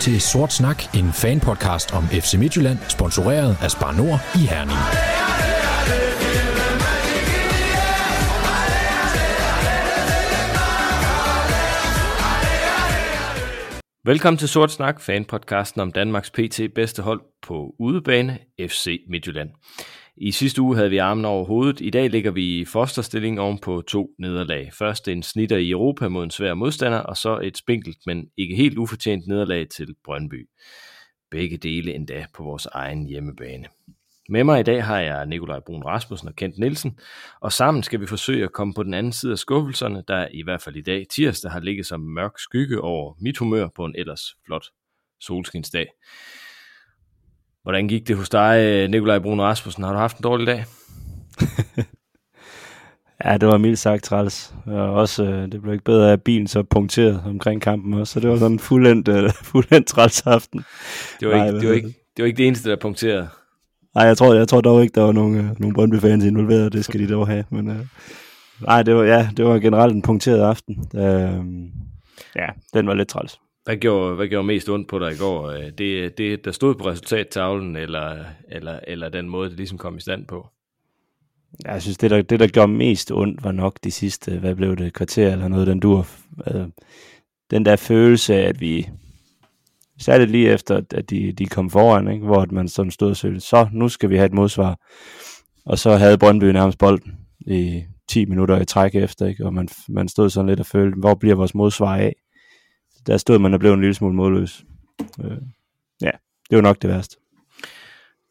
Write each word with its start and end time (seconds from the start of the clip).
Til 0.00 0.20
Sort 0.20 0.52
Snak, 0.52 0.94
en 0.94 1.12
fanpodcast 1.12 1.94
om 1.94 2.04
FC 2.04 2.34
Midtjylland, 2.34 2.78
sponsoreret 2.88 3.56
af 3.62 3.70
Spar 3.70 3.92
Nord 3.92 4.20
i 4.34 4.46
Herning. 4.52 4.78
Velkommen 14.04 14.38
til 14.38 14.48
Sort 14.48 14.72
Snak, 14.72 15.00
fanpodcasten 15.00 15.80
om 15.80 15.92
Danmarks 15.92 16.30
PT 16.30 16.60
bedste 16.74 17.02
hold 17.02 17.20
på 17.42 17.74
udebane, 17.78 18.38
FC 18.60 19.00
Midtjylland. 19.08 19.50
I 20.20 20.30
sidste 20.30 20.62
uge 20.62 20.76
havde 20.76 20.90
vi 20.90 20.98
armen 20.98 21.24
over 21.24 21.44
hovedet. 21.44 21.80
I 21.80 21.90
dag 21.90 22.10
ligger 22.10 22.30
vi 22.30 22.60
i 22.60 22.64
fosterstilling 22.64 23.40
oven 23.40 23.58
på 23.58 23.82
to 23.82 24.10
nederlag. 24.18 24.70
Først 24.72 25.08
en 25.08 25.22
snitter 25.22 25.56
i 25.56 25.70
Europa 25.70 26.08
mod 26.08 26.24
en 26.24 26.30
svær 26.30 26.54
modstander, 26.54 26.98
og 26.98 27.16
så 27.16 27.40
et 27.42 27.56
spinkelt, 27.56 27.98
men 28.06 28.26
ikke 28.36 28.56
helt 28.56 28.78
ufortjent 28.78 29.26
nederlag 29.26 29.68
til 29.68 29.94
Brøndby. 30.04 30.48
Begge 31.30 31.56
dele 31.56 31.94
endda 31.94 32.26
på 32.34 32.42
vores 32.42 32.66
egen 32.66 33.06
hjemmebane. 33.06 33.64
Med 34.28 34.44
mig 34.44 34.60
i 34.60 34.62
dag 34.62 34.84
har 34.84 35.00
jeg 35.00 35.26
Nikolaj 35.26 35.60
Brun 35.60 35.82
Rasmussen 35.82 36.28
og 36.28 36.36
Kent 36.36 36.58
Nielsen, 36.58 36.98
og 37.40 37.52
sammen 37.52 37.82
skal 37.82 38.00
vi 38.00 38.06
forsøge 38.06 38.44
at 38.44 38.52
komme 38.52 38.74
på 38.74 38.82
den 38.82 38.94
anden 38.94 39.12
side 39.12 39.32
af 39.32 39.38
skuffelserne, 39.38 40.02
der 40.08 40.28
i 40.30 40.42
hvert 40.42 40.62
fald 40.62 40.76
i 40.76 40.82
dag 40.82 41.06
tirsdag 41.10 41.50
har 41.50 41.60
ligget 41.60 41.86
som 41.86 42.00
mørk 42.00 42.38
skygge 42.38 42.80
over 42.80 43.14
mit 43.20 43.38
humør 43.38 43.68
på 43.76 43.84
en 43.84 43.94
ellers 43.98 44.36
flot 44.46 44.64
solskinsdag. 45.20 45.86
Hvordan 47.68 47.88
gik 47.88 48.08
det 48.08 48.16
hos 48.16 48.28
dig, 48.28 48.88
Nikolaj 48.88 49.18
Brun 49.18 49.40
Rasmussen? 49.40 49.84
Har 49.84 49.92
du 49.92 49.98
haft 49.98 50.16
en 50.16 50.22
dårlig 50.22 50.46
dag? 50.46 50.64
ja, 53.24 53.36
det 53.36 53.48
var 53.48 53.58
mildt 53.58 53.78
sagt 53.78 54.04
træls. 54.04 54.54
Og 54.66 54.94
også, 54.94 55.24
øh, 55.24 55.52
det 55.52 55.62
blev 55.62 55.72
ikke 55.72 55.84
bedre 55.84 56.12
af 56.12 56.22
bilen 56.22 56.46
så 56.46 56.62
punkteret 56.62 57.22
omkring 57.26 57.62
kampen 57.62 57.94
også, 57.94 58.12
så 58.12 58.20
det 58.20 58.30
var 58.30 58.36
sådan 58.36 58.52
en 58.52 58.58
fuldendt, 58.58 59.08
uh, 59.08 59.30
fuldendt 59.52 59.86
træls 59.86 60.22
aften. 60.26 60.64
Det 61.20 61.28
var, 61.28 61.34
ikke, 61.34 61.44
Nej, 61.44 61.60
det, 61.60 61.68
var 61.68 61.74
ikke, 61.74 61.88
det 61.88 62.22
var 62.22 62.26
ikke 62.26 62.36
det 62.36 62.46
eneste, 62.46 62.70
der 62.70 62.76
punkterede. 62.76 63.28
Nej, 63.94 64.04
jeg 64.04 64.16
tror, 64.16 64.34
jeg 64.34 64.48
tror 64.48 64.60
dog 64.60 64.82
ikke, 64.82 64.94
der 64.94 65.02
var 65.02 65.12
nogen, 65.12 65.56
nogen 65.58 65.74
Brøndby-fans 65.74 66.24
involveret, 66.24 66.72
det 66.72 66.84
skal 66.84 67.00
de 67.00 67.08
dog 67.08 67.26
have. 67.26 67.44
Men, 67.50 67.68
uh, 67.68 67.76
nej, 68.60 68.82
det 68.82 68.94
var, 68.94 69.04
ja, 69.04 69.28
det 69.36 69.44
var 69.44 69.58
generelt 69.58 69.94
en 69.94 70.02
punkteret 70.02 70.40
aften. 70.40 70.78
Uh, 70.94 71.46
ja, 72.36 72.46
den 72.74 72.86
var 72.86 72.94
lidt 72.94 73.08
træls. 73.08 73.38
Hvad 73.68 73.76
gjorde, 73.76 74.14
hvad 74.14 74.28
gjorde 74.28 74.46
mest 74.46 74.68
ondt 74.68 74.88
på 74.88 74.98
dig 74.98 75.12
i 75.12 75.16
går? 75.16 75.48
Øh, 75.48 75.70
det, 75.78 76.18
det 76.18 76.44
der 76.44 76.52
stod 76.52 76.74
på 76.74 76.88
resultattavlen, 76.88 77.76
eller, 77.76 78.24
eller, 78.48 78.80
eller 78.86 79.08
den 79.08 79.28
måde, 79.28 79.48
det 79.48 79.56
ligesom 79.56 79.78
kom 79.78 79.96
i 79.96 80.00
stand 80.00 80.26
på? 80.26 80.46
Jeg 81.64 81.82
synes, 81.82 81.98
det 81.98 82.10
der, 82.10 82.22
det 82.22 82.40
der 82.40 82.46
gjorde 82.46 82.72
mest 82.72 83.12
ondt, 83.12 83.44
var 83.44 83.52
nok 83.52 83.78
de 83.84 83.90
sidste, 83.90 84.38
hvad 84.38 84.54
blev 84.54 84.76
det, 84.76 84.92
kvarter 84.92 85.32
eller 85.32 85.48
noget, 85.48 85.66
den 85.66 85.80
dur. 85.80 86.06
Øh, 86.46 86.66
den 87.50 87.64
der 87.64 87.76
følelse 87.76 88.34
af, 88.34 88.48
at 88.48 88.60
vi, 88.60 88.88
særligt 90.00 90.30
lige 90.30 90.50
efter, 90.50 90.76
at 90.94 91.10
de, 91.10 91.32
de 91.32 91.46
kom 91.46 91.70
foran, 91.70 92.10
ikke? 92.12 92.26
hvor 92.26 92.46
man 92.50 92.68
sådan 92.68 92.90
stod 92.90 93.10
og 93.10 93.16
søgte, 93.16 93.40
så 93.40 93.68
nu 93.72 93.88
skal 93.88 94.10
vi 94.10 94.16
have 94.16 94.26
et 94.26 94.32
modsvar. 94.32 94.78
Og 95.66 95.78
så 95.78 95.96
havde 95.96 96.18
Brøndby 96.18 96.44
nærmest 96.44 96.78
bolden 96.78 97.18
i 97.40 97.82
10 98.08 98.24
minutter 98.24 98.60
i 98.60 98.64
træk 98.64 98.94
efter, 98.94 99.26
ikke? 99.26 99.46
og 99.46 99.54
man, 99.54 99.68
man 99.88 100.08
stod 100.08 100.30
sådan 100.30 100.48
lidt 100.48 100.60
og 100.60 100.66
følte, 100.66 101.00
hvor 101.00 101.14
bliver 101.14 101.34
vores 101.34 101.54
modsvar 101.54 101.96
af? 101.96 102.14
Der 103.08 103.16
stod 103.16 103.38
man 103.38 103.54
og 103.54 103.60
blev 103.60 103.72
en 103.72 103.80
lille 103.80 103.94
smule 103.94 104.14
målløs. 104.14 104.64
Øh, 105.24 105.38
ja, 106.02 106.10
det 106.50 106.56
var 106.56 106.60
nok 106.60 106.82
det 106.82 106.90
værste. 106.90 107.16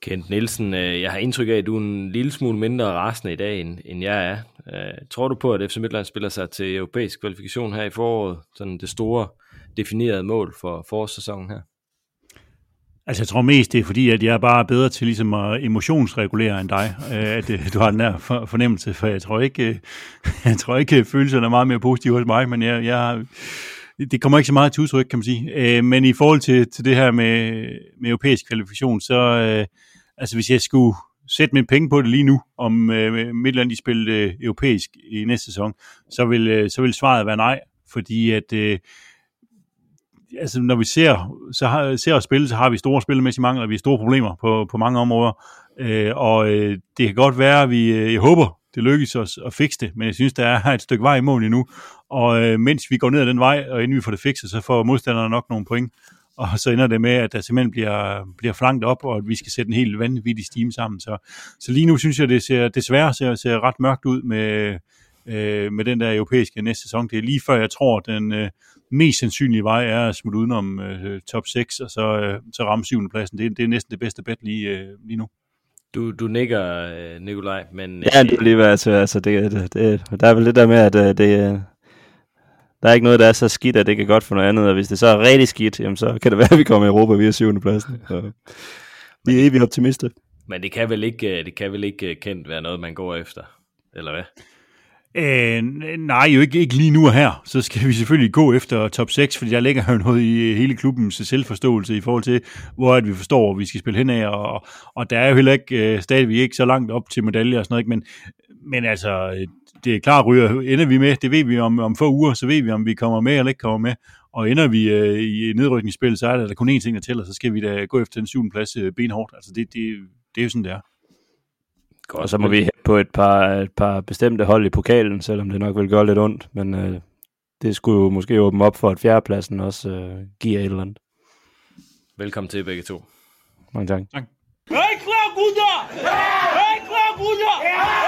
Kent 0.02 0.30
Nielsen, 0.30 0.74
øh, 0.74 1.02
jeg 1.02 1.12
har 1.12 1.18
indtryk 1.18 1.48
af, 1.48 1.54
at 1.54 1.66
du 1.66 1.76
er 1.76 1.80
en 1.80 2.12
lille 2.12 2.32
smule 2.32 2.58
mindre 2.58 2.86
rasende 2.86 3.34
i 3.34 3.36
dag, 3.36 3.62
end, 3.62 3.80
end 3.86 4.04
jeg 4.04 4.26
er. 4.32 4.38
Øh, 4.74 4.98
tror 5.10 5.28
du 5.28 5.36
på, 5.36 5.54
at 5.54 5.72
FC 5.72 5.78
Midtland 5.78 6.06
spiller 6.06 6.30
sig 6.30 6.50
til 6.50 6.76
europæisk 6.76 7.22
kvalifikation 7.22 7.74
her 7.74 7.84
i 7.84 7.90
foråret? 7.90 8.38
Sådan 8.56 8.78
det 8.78 8.90
store 8.90 9.28
definerede 9.78 10.24
mål 10.24 10.56
for 10.62 10.86
forårssæsonen 10.90 11.50
her? 11.50 11.60
Altså 13.08 13.22
jeg 13.22 13.28
tror 13.28 13.42
mest, 13.42 13.72
det 13.72 13.80
er 13.80 13.84
fordi, 13.84 14.10
at 14.10 14.24
jeg 14.24 14.34
er 14.34 14.38
bare 14.38 14.66
bedre 14.66 14.90
til 14.90 15.08
ligesom 15.08 15.34
at 15.34 15.64
emotionsregulere 15.64 16.62
end 16.62 16.70
dig, 16.70 16.96
at 17.12 17.48
du 17.74 17.80
har 17.80 17.92
den 17.92 18.00
her 18.00 18.18
fornemmelse, 18.48 18.94
for 18.94 19.08
jeg 19.08 19.22
tror 19.22 19.40
ikke, 19.40 19.82
jeg 20.46 20.58
tror 20.58 20.78
ikke 20.78 21.06
følelserne 21.06 21.46
er 21.46 21.50
meget 21.50 21.68
mere 21.68 21.80
positive 21.80 22.18
hos 22.18 22.26
mig, 22.26 22.50
men 22.50 22.62
jeg, 22.62 22.84
jeg, 22.84 23.26
det 24.12 24.22
kommer 24.22 24.38
ikke 24.38 24.48
så 24.48 24.54
meget 24.54 24.72
til 24.72 24.82
udtryk, 24.82 25.06
kan 25.10 25.20
man 25.20 25.24
sige. 25.24 25.52
Øh, 25.56 25.84
men 25.84 26.06
i 26.06 26.14
forhold 26.14 26.40
til, 26.40 26.72
til 26.72 26.86
det 26.86 26.96
her 26.96 27.12
med, 27.12 27.52
med 28.02 28.10
europæisk 28.10 28.48
kvalifikation, 28.48 29.02
så 29.02 29.20
øh, 29.20 29.66
altså 30.18 30.36
hvis 30.36 30.50
jeg 30.50 30.62
skulle 30.62 30.98
sætte 31.28 31.54
mine 31.54 31.68
penge 31.68 31.90
på 31.90 32.02
det 32.02 32.10
lige 32.10 32.24
nu, 32.24 32.42
om 32.58 32.90
øh, 32.90 33.36
Midtland 33.36 33.70
de 33.70 33.78
spiller 33.78 34.26
øh, 34.26 34.34
europæisk 34.42 34.90
i 35.12 35.26
næste 35.26 35.46
sæson, 35.46 35.74
så 36.10 36.26
vil, 36.26 36.48
øh, 36.48 36.70
så 36.70 36.82
vil 36.82 36.94
svaret 36.94 37.26
være 37.26 37.38
nej, 37.38 37.60
fordi 37.92 38.32
at 38.32 38.54
øh, 38.54 38.80
altså 40.40 40.62
når 40.62 40.76
vi 40.76 40.86
ser, 40.86 41.38
så 41.52 41.68
har, 41.68 41.96
ser 41.96 42.14
os 42.14 42.24
spille, 42.24 42.48
så 42.48 42.56
har 42.56 42.70
vi 42.70 42.78
store 42.78 43.02
spillemæssige 43.02 43.42
mangler, 43.42 43.64
og 43.64 43.70
vi 43.70 43.76
har 43.76 43.80
store 43.80 43.98
problemer 43.98 44.36
på, 44.42 44.68
på 44.72 44.78
mange 44.78 45.00
områder, 45.00 45.44
øh, 45.80 46.12
og 46.16 46.50
øh, 46.50 46.78
det 46.98 47.06
kan 47.06 47.16
godt 47.16 47.38
være, 47.38 47.62
at 47.62 47.70
vi, 47.70 47.92
øh, 47.92 48.14
jeg 48.14 48.22
håber, 48.22 48.60
det 48.76 48.84
lykkes 48.84 49.16
os 49.16 49.40
at 49.46 49.54
fikse 49.54 49.80
det, 49.80 49.92
men 49.96 50.06
jeg 50.06 50.16
synes, 50.16 50.34
der 50.34 50.46
er 50.46 50.66
et 50.74 50.82
stykke 50.82 51.04
vej 51.04 51.16
i 51.16 51.22
mål 51.22 51.44
endnu, 51.44 51.66
og 52.10 52.44
øh, 52.44 52.60
mens 52.60 52.84
vi 52.90 52.98
går 52.98 53.10
ned 53.10 53.20
ad 53.22 53.26
den 53.26 53.40
vej, 53.40 53.66
og 53.70 53.84
inden 53.84 53.96
vi 53.96 54.02
får 54.02 54.12
det 54.12 54.20
fikset, 54.20 54.50
så 54.50 54.62
får 54.62 54.84
modstanderne 54.84 55.30
nok 55.30 55.46
nogle 55.50 55.66
point. 55.66 55.94
Og 56.38 56.60
så 56.60 56.70
ender 56.70 56.88
det 56.88 57.02
med, 57.02 57.12
at 57.12 57.34
der 57.34 57.42
simpelthen 57.42 57.72
bliver, 57.72 58.28
bliver 58.38 58.54
flankt 58.54 58.86
op, 58.86 59.06
og 59.06 59.18
at 59.18 59.28
vi 59.28 59.36
skal 59.36 59.52
sætte 59.52 59.70
en 59.70 59.74
helt 59.74 60.00
vanvittig 60.00 60.46
stime 60.46 60.72
sammen. 60.72 61.00
Så, 61.00 61.18
så 61.60 61.72
lige 61.72 61.86
nu 61.86 61.98
synes 61.98 62.20
jeg, 62.20 62.30
det 62.30 62.44
ser 62.44 62.68
desværre 62.68 63.14
ser, 63.14 63.36
ser 63.36 63.64
ret 63.64 63.80
mørkt 63.80 64.06
ud 64.06 64.22
med, 64.22 64.78
øh, 65.26 65.74
med 65.74 65.86
den 65.86 66.00
der 66.00 66.16
europæiske 66.16 66.62
næste 66.62 66.82
sæson. 66.82 67.08
Det 67.08 67.18
er 67.18 67.22
lige 67.22 67.42
før, 67.46 67.60
jeg 67.60 67.70
tror, 67.70 68.00
den 68.00 68.32
øh, 68.32 68.50
mest 68.92 69.20
sandsynlige 69.20 69.64
vej 69.64 69.86
er 69.86 70.10
at 70.10 70.16
smutte 70.16 70.40
udenom 70.40 70.80
øh, 70.80 71.22
top 71.22 71.48
6, 71.48 71.80
og 71.80 71.90
så, 71.90 72.20
øh, 72.20 72.40
så 72.54 72.64
ramme 72.64 72.86
syvende 72.86 73.10
pladsen. 73.10 73.38
Det, 73.38 73.58
det 73.58 73.64
er 73.64 73.68
næsten 73.68 73.92
det 73.92 74.00
bedste 74.00 74.24
bet 74.24 74.38
lige, 74.42 74.70
øh, 74.70 74.88
lige 75.06 75.18
nu. 75.18 75.28
Du, 75.96 76.12
du 76.12 76.28
nikker, 76.28 76.64
øh, 76.98 77.22
Nikolaj, 77.22 77.66
men... 77.74 78.04
Ja, 78.14 78.24
det 78.24 78.34
er 78.34 78.42
lige 78.42 78.56
hvad 78.56 78.66
altså, 78.66 78.92
altså 78.92 79.20
det, 79.20 79.52
det, 79.52 79.74
det, 79.74 80.20
der 80.20 80.28
er 80.28 80.34
vel 80.34 80.46
det 80.46 80.56
der 80.56 80.68
med, 80.68 80.76
at 80.76 80.96
øh, 80.96 81.18
det, 81.18 81.64
der 82.88 82.92
er 82.92 82.96
ikke 82.96 83.04
noget, 83.04 83.20
der 83.20 83.26
er 83.26 83.34
så 83.34 83.48
skidt, 83.48 83.76
at 83.76 83.86
det 83.86 83.98
kan 83.98 84.08
godt 84.08 84.24
for 84.24 84.36
noget 84.36 84.50
andet, 84.50 84.68
og 84.68 84.74
hvis 84.74 84.88
det 84.88 85.00
så 85.00 85.08
er 85.08 85.20
rigtig 85.20 85.48
skidt, 85.48 85.80
jamen 85.80 85.98
så 85.98 86.18
kan 86.22 86.32
det 86.32 86.38
være, 86.38 86.48
at 86.52 86.58
vi 86.58 86.64
kommer 86.64 86.86
i 86.86 86.90
Europa 86.90 87.14
via 87.14 87.32
syvende 87.32 87.62
pladsen. 87.62 88.02
Så 88.08 88.22
vi 89.26 89.40
er 89.40 89.48
evigt 89.48 89.64
optimister. 89.64 90.10
Men 90.48 90.64
det 90.64 90.72
kan 90.72 90.90
vel 90.90 91.04
ikke, 91.04 91.44
det 91.44 91.56
kan 91.56 91.72
vel 91.72 91.84
ikke 91.84 92.16
kendt 92.16 92.50
være 92.50 92.62
noget, 92.62 92.80
man 92.80 92.94
går 92.94 93.16
efter, 93.16 93.42
eller 93.96 94.12
hvad? 94.12 94.24
Øh, 95.16 95.64
nej, 95.98 96.28
jo 96.30 96.42
ikke, 96.42 96.60
ikke 96.60 96.76
lige 96.76 96.92
nu 96.92 97.06
og 97.08 97.14
her. 97.14 97.42
Så 97.46 97.62
skal 97.62 97.88
vi 97.88 97.94
selvfølgelig 97.94 98.34
gå 98.34 98.54
efter 98.54 98.88
top 98.88 99.10
6, 99.10 99.38
fordi 99.38 99.52
der 99.52 99.60
ligger 99.60 99.84
jo 99.92 99.98
noget 99.98 100.22
i 100.22 100.54
hele 100.54 100.76
klubbens 100.76 101.16
selvforståelse 101.16 101.98
i 101.98 102.02
forhold 102.02 102.24
til, 102.24 102.42
hvor 102.76 102.96
at 102.96 103.08
vi 103.08 103.14
forstår, 103.14 103.40
hvor 103.40 103.54
vi 103.54 103.66
skal 103.66 103.80
spille 103.80 103.98
hen 103.98 104.10
af, 104.10 104.28
og, 104.28 104.66
og 104.96 105.10
der 105.10 105.20
er 105.20 105.30
jo 105.30 105.36
heller 105.36 105.52
ikke 105.52 105.94
øh, 105.94 106.02
stadigvæk 106.02 106.36
ikke 106.36 106.56
så 106.56 106.66
langt 106.66 106.92
op 106.92 107.10
til 107.10 107.24
medaljer 107.24 107.60
og 107.60 107.66
sådan 107.66 107.74
noget, 107.74 107.82
ikke? 107.82 107.90
men, 107.90 108.04
men 108.72 108.86
altså, 108.86 109.46
det 109.84 109.96
er 109.96 110.00
klart, 110.00 110.26
ryger, 110.26 110.62
ender 110.62 110.86
vi 110.86 110.98
med, 110.98 111.16
det 111.16 111.32
ved 111.32 111.44
vi 111.44 111.60
om, 111.60 111.80
om 111.80 111.96
få 111.96 112.12
uger, 112.12 112.34
så 112.34 112.48
ved 112.48 112.64
vi, 112.64 112.72
om 112.72 112.86
vi 112.86 112.94
kommer 112.94 113.22
med 113.22 113.38
eller 113.38 113.50
ikke 113.50 113.60
kommer 113.60 113.78
med, 113.78 113.96
og 114.34 114.52
ender 114.52 114.68
vi 114.68 114.90
øh, 114.92 115.20
i 115.20 115.54
nedrykningsspil, 115.54 116.18
så 116.18 116.28
er 116.28 116.38
der, 116.38 116.48
der 116.48 116.54
kun 116.54 116.70
én 116.70 116.80
ting, 116.80 116.96
der 116.96 117.02
tæller, 117.02 117.26
så 117.26 117.34
skal 117.34 117.54
vi 117.54 117.62
da 117.62 117.86
gå 117.86 118.02
efter 118.02 118.20
den 118.20 118.28
syvende 118.28 118.52
plads 118.52 118.76
øh, 118.76 118.92
benhårdt. 118.92 119.34
Altså, 119.36 119.52
det, 119.56 119.74
det, 119.74 119.98
det 120.36 120.42
er 120.42 120.44
jo 120.44 120.50
sådan, 120.50 120.64
det 120.64 120.72
er. 120.72 120.80
Godt, 122.08 122.22
og 122.22 122.30
så 122.30 122.38
må 122.38 122.48
vi 122.48 122.70
på 122.84 122.98
et 122.98 123.10
par, 123.14 123.54
et 123.54 123.72
par 123.72 124.02
bestemte 124.02 124.46
hold 124.46 124.66
i 124.66 124.70
pokalen, 124.70 125.22
selvom 125.22 125.50
det 125.50 125.60
nok 125.60 125.78
vil 125.78 125.90
gøre 125.90 126.06
lidt 126.06 126.18
ondt, 126.18 126.50
men 126.54 126.74
øh, 126.74 127.00
det 127.62 127.76
skulle 127.76 128.04
jo 128.04 128.10
måske 128.10 128.42
åbne 128.42 128.66
op 128.66 128.76
for, 128.76 128.90
at 128.90 129.00
fjerdepladsen 129.00 129.60
også 129.60 129.90
øh, 129.90 130.26
giver 130.40 130.60
et 130.60 130.66
eller 130.66 130.82
andet. 130.82 131.00
Velkommen 132.18 132.50
til 132.50 132.64
begge 132.64 132.84
to. 132.84 133.04
Mange 133.74 133.88
tak. 133.88 134.02
tak. 134.14 134.24
Hey, 134.70 134.76
klar, 134.76 135.36
gutter! 135.36 135.88
Hey, 135.92 136.88
klar, 136.88 137.18
gutter! 137.18 138.07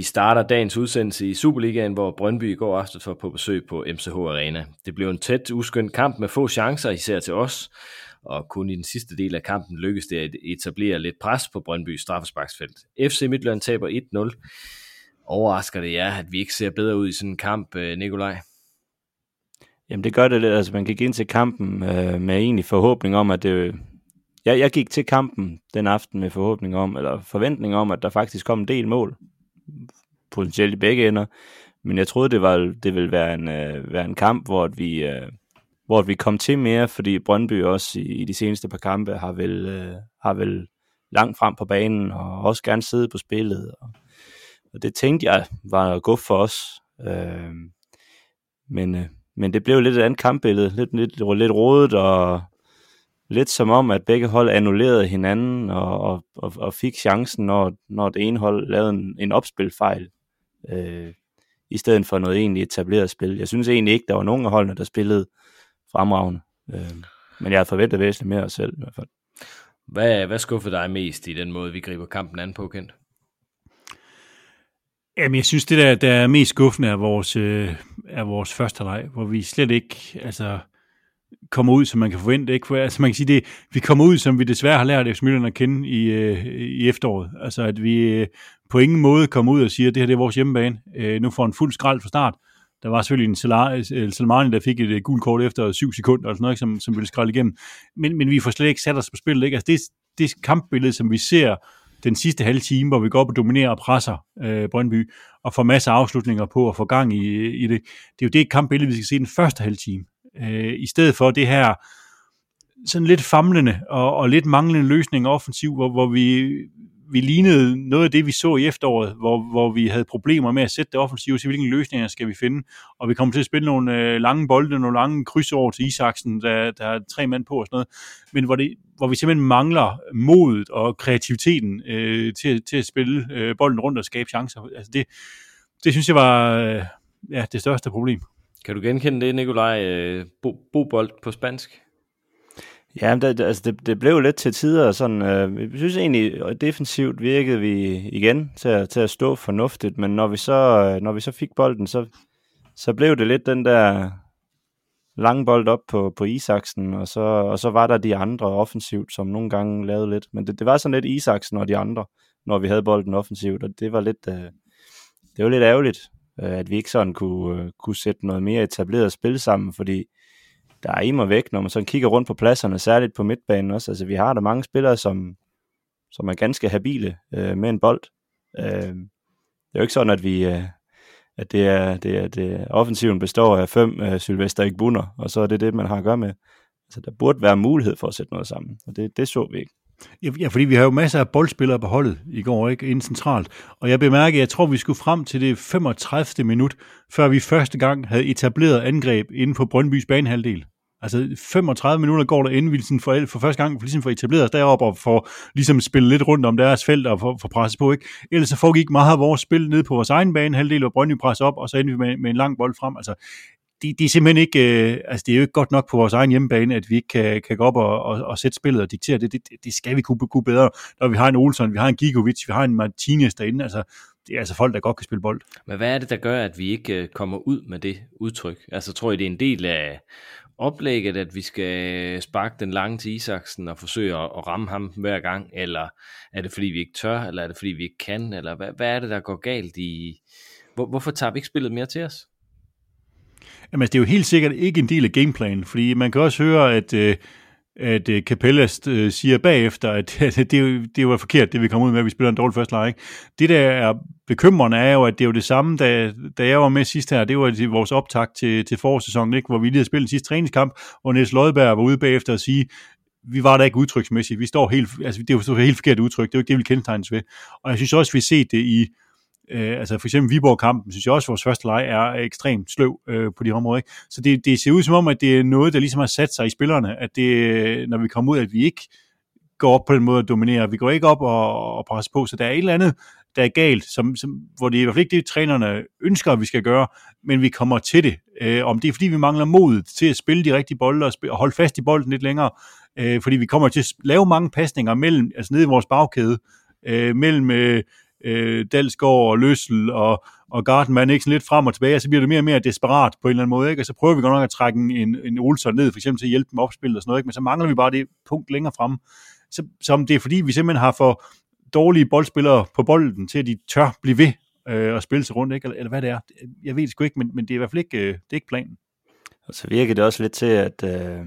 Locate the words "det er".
90.06-90.18, 108.18-108.26, 179.72-179.78, 181.52-181.96, 181.96-182.28, 182.28-182.66, 215.26-215.36, 224.26-224.38, 229.16-229.30, 243.92-244.02, 255.18-255.26, 275.20-275.42, 284.68-284.80, 288.78-288.92, 310.06-310.20, 316.02-316.20, 317.44-317.54, 318.06-318.34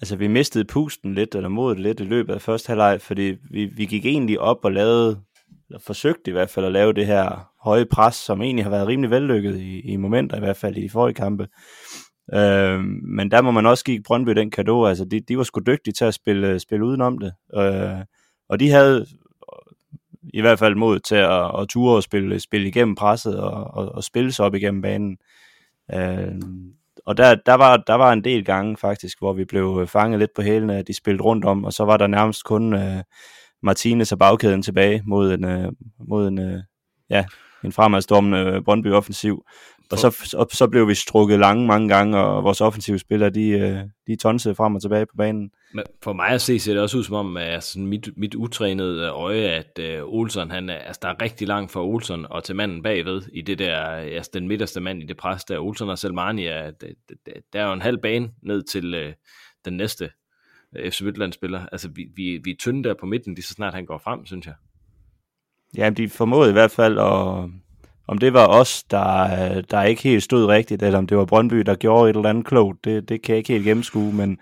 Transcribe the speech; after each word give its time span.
altså, 0.00 0.16
vi 0.16 0.26
mistede 0.26 0.64
pusten 0.64 1.14
lidt, 1.14 1.34
eller 1.34 1.48
modet 1.48 1.80
lidt 1.80 2.00
i 2.00 2.04
løbet 2.04 2.34
af 2.34 2.42
første 2.42 2.68
halvleg, 2.68 3.00
fordi 3.00 3.36
vi, 3.50 3.64
vi 3.64 3.86
gik 3.86 4.06
egentlig 4.06 4.40
op 4.40 4.64
og 4.64 4.72
lavede 4.72 5.20
eller 5.70 5.80
forsøgt 5.80 6.28
i 6.28 6.30
hvert 6.30 6.50
fald 6.50 6.66
at 6.66 6.72
lave 6.72 6.92
det 6.92 7.06
her 7.06 7.50
høje 7.60 7.86
pres, 7.86 8.14
som 8.14 8.42
egentlig 8.42 8.64
har 8.64 8.70
været 8.70 8.86
rimelig 8.86 9.10
vellykket 9.10 9.60
i, 9.60 9.80
i 9.80 9.96
momenter, 9.96 10.36
i 10.36 10.40
hvert 10.40 10.56
fald 10.56 10.76
i 10.76 10.82
de 10.82 10.90
forrige 10.90 11.14
kampe. 11.14 11.48
Øh, 12.34 12.80
men 13.02 13.30
der 13.30 13.42
må 13.42 13.50
man 13.50 13.66
også 13.66 13.84
give 13.84 14.02
Brøndby 14.02 14.30
den 14.30 14.50
kado, 14.50 14.86
altså 14.86 15.04
de, 15.04 15.20
de 15.20 15.38
var 15.38 15.44
sgu 15.44 15.60
dygtige 15.60 15.94
til 15.94 16.04
at 16.04 16.14
spille, 16.14 16.60
spille 16.60 16.84
udenom 16.84 17.18
det, 17.18 17.32
øh, 17.54 18.04
og 18.48 18.60
de 18.60 18.70
havde 18.70 19.06
i 20.34 20.40
hvert 20.40 20.58
fald 20.58 20.74
mod 20.74 20.98
til 20.98 21.14
at, 21.14 21.60
at 21.60 21.68
ture 21.68 21.96
og 21.96 22.02
spille, 22.02 22.40
spille 22.40 22.68
igennem 22.68 22.94
presset 22.94 23.40
og, 23.40 23.64
og, 23.64 23.88
og 23.88 24.04
spille 24.04 24.32
sig 24.32 24.44
op 24.44 24.54
igennem 24.54 24.82
banen. 24.82 25.18
Øh, 25.94 26.34
og 27.06 27.16
der, 27.16 27.34
der, 27.34 27.54
var, 27.54 27.76
der 27.76 27.94
var 27.94 28.12
en 28.12 28.24
del 28.24 28.44
gange 28.44 28.76
faktisk, 28.76 29.18
hvor 29.18 29.32
vi 29.32 29.44
blev 29.44 29.86
fanget 29.86 30.18
lidt 30.18 30.34
på 30.36 30.42
hælene, 30.42 30.76
at 30.76 30.88
de 30.88 30.94
spillede 30.94 31.22
rundt 31.22 31.44
om, 31.44 31.64
og 31.64 31.72
så 31.72 31.84
var 31.84 31.96
der 31.96 32.06
nærmest 32.06 32.44
kun 32.44 32.74
øh, 32.74 33.02
Martinez 33.62 34.12
og 34.12 34.18
bagkæden 34.18 34.62
tilbage 34.62 35.02
mod 35.06 35.32
en, 35.32 35.44
øh, 35.44 35.72
mod 36.08 36.28
en, 36.28 36.38
øh, 36.38 36.62
ja, 37.10 37.24
en 37.64 37.72
fremadstormende 37.72 38.38
øh, 38.38 38.62
Brøndby 38.62 38.92
offensiv. 38.92 39.44
Og 39.92 39.98
så, 39.98 40.10
så, 40.10 40.46
så 40.52 40.68
blev 40.68 40.88
vi 40.88 40.94
strukket 40.94 41.38
lange 41.38 41.66
mange 41.66 41.88
gange, 41.88 42.18
og 42.18 42.44
vores 42.44 42.60
offensive 42.60 42.98
spillere, 42.98 43.30
de, 43.30 43.48
øh, 43.48 43.78
de 44.06 44.16
tonsede 44.16 44.54
frem 44.54 44.74
og 44.74 44.82
tilbage 44.82 45.06
på 45.06 45.14
banen. 45.18 45.50
Men 45.74 45.84
for 46.02 46.12
mig 46.12 46.28
at 46.28 46.40
se, 46.40 46.58
ser 46.58 46.72
det 46.72 46.82
også 46.82 46.98
ud 46.98 47.04
som 47.04 47.14
om, 47.14 47.36
at 47.36 47.64
sådan 47.64 47.86
mit, 47.86 48.08
mit 48.16 48.34
utrænede 48.34 49.08
øje, 49.08 49.42
at 49.42 49.80
uh, 50.02 50.14
Olsen, 50.14 50.50
han 50.50 50.70
er, 50.70 50.74
altså, 50.74 51.00
der 51.02 51.08
er 51.08 51.22
rigtig 51.22 51.48
langt 51.48 51.72
fra 51.72 51.84
Olsen 51.84 52.26
og 52.30 52.44
til 52.44 52.56
manden 52.56 52.82
bagved, 52.82 53.22
i 53.32 53.42
det 53.42 53.58
der, 53.58 53.76
altså 53.86 54.30
den 54.34 54.48
midterste 54.48 54.80
mand 54.80 55.02
i 55.02 55.06
det 55.06 55.16
pres, 55.16 55.44
der 55.44 55.58
Olsen 55.58 55.88
og 55.88 55.98
Selmani, 55.98 56.46
er, 56.46 56.70
der 57.52 57.60
er 57.60 57.66
jo 57.66 57.72
en 57.72 57.82
halv 57.82 57.98
bane 57.98 58.30
ned 58.42 58.62
til 58.62 59.06
uh, 59.06 59.12
den 59.64 59.76
næste 59.76 60.10
Øh, 60.76 60.90
FC 60.90 61.00
Midtland-spiller. 61.00 61.66
Altså, 61.72 61.88
vi, 61.88 62.06
vi, 62.16 62.40
vi 62.44 62.50
er 62.50 62.56
tynde 62.58 62.84
der 62.84 62.94
på 63.00 63.06
midten, 63.06 63.34
lige 63.34 63.44
så 63.44 63.54
snart 63.54 63.74
han 63.74 63.86
går 63.86 63.98
frem, 63.98 64.26
synes 64.26 64.46
jeg. 64.46 64.54
Ja, 65.76 65.90
de 65.90 66.08
formåede 66.08 66.50
i 66.50 66.52
hvert 66.52 66.70
fald 66.70 66.98
at 66.98 67.50
om 68.08 68.18
det 68.18 68.32
var 68.32 68.46
os, 68.46 68.84
der, 68.84 69.60
der 69.60 69.82
ikke 69.82 70.02
helt 70.02 70.22
stod 70.22 70.46
rigtigt, 70.46 70.82
eller 70.82 70.98
om 70.98 71.06
det 71.06 71.16
var 71.16 71.24
Brøndby, 71.24 71.56
der 71.56 71.74
gjorde 71.74 72.10
et 72.10 72.16
eller 72.16 72.30
andet 72.30 72.46
klogt, 72.46 72.84
det, 72.84 73.08
det 73.08 73.22
kan 73.22 73.32
jeg 73.32 73.38
ikke 73.38 73.52
helt 73.52 73.64
gennemskue, 73.64 74.12
men 74.12 74.38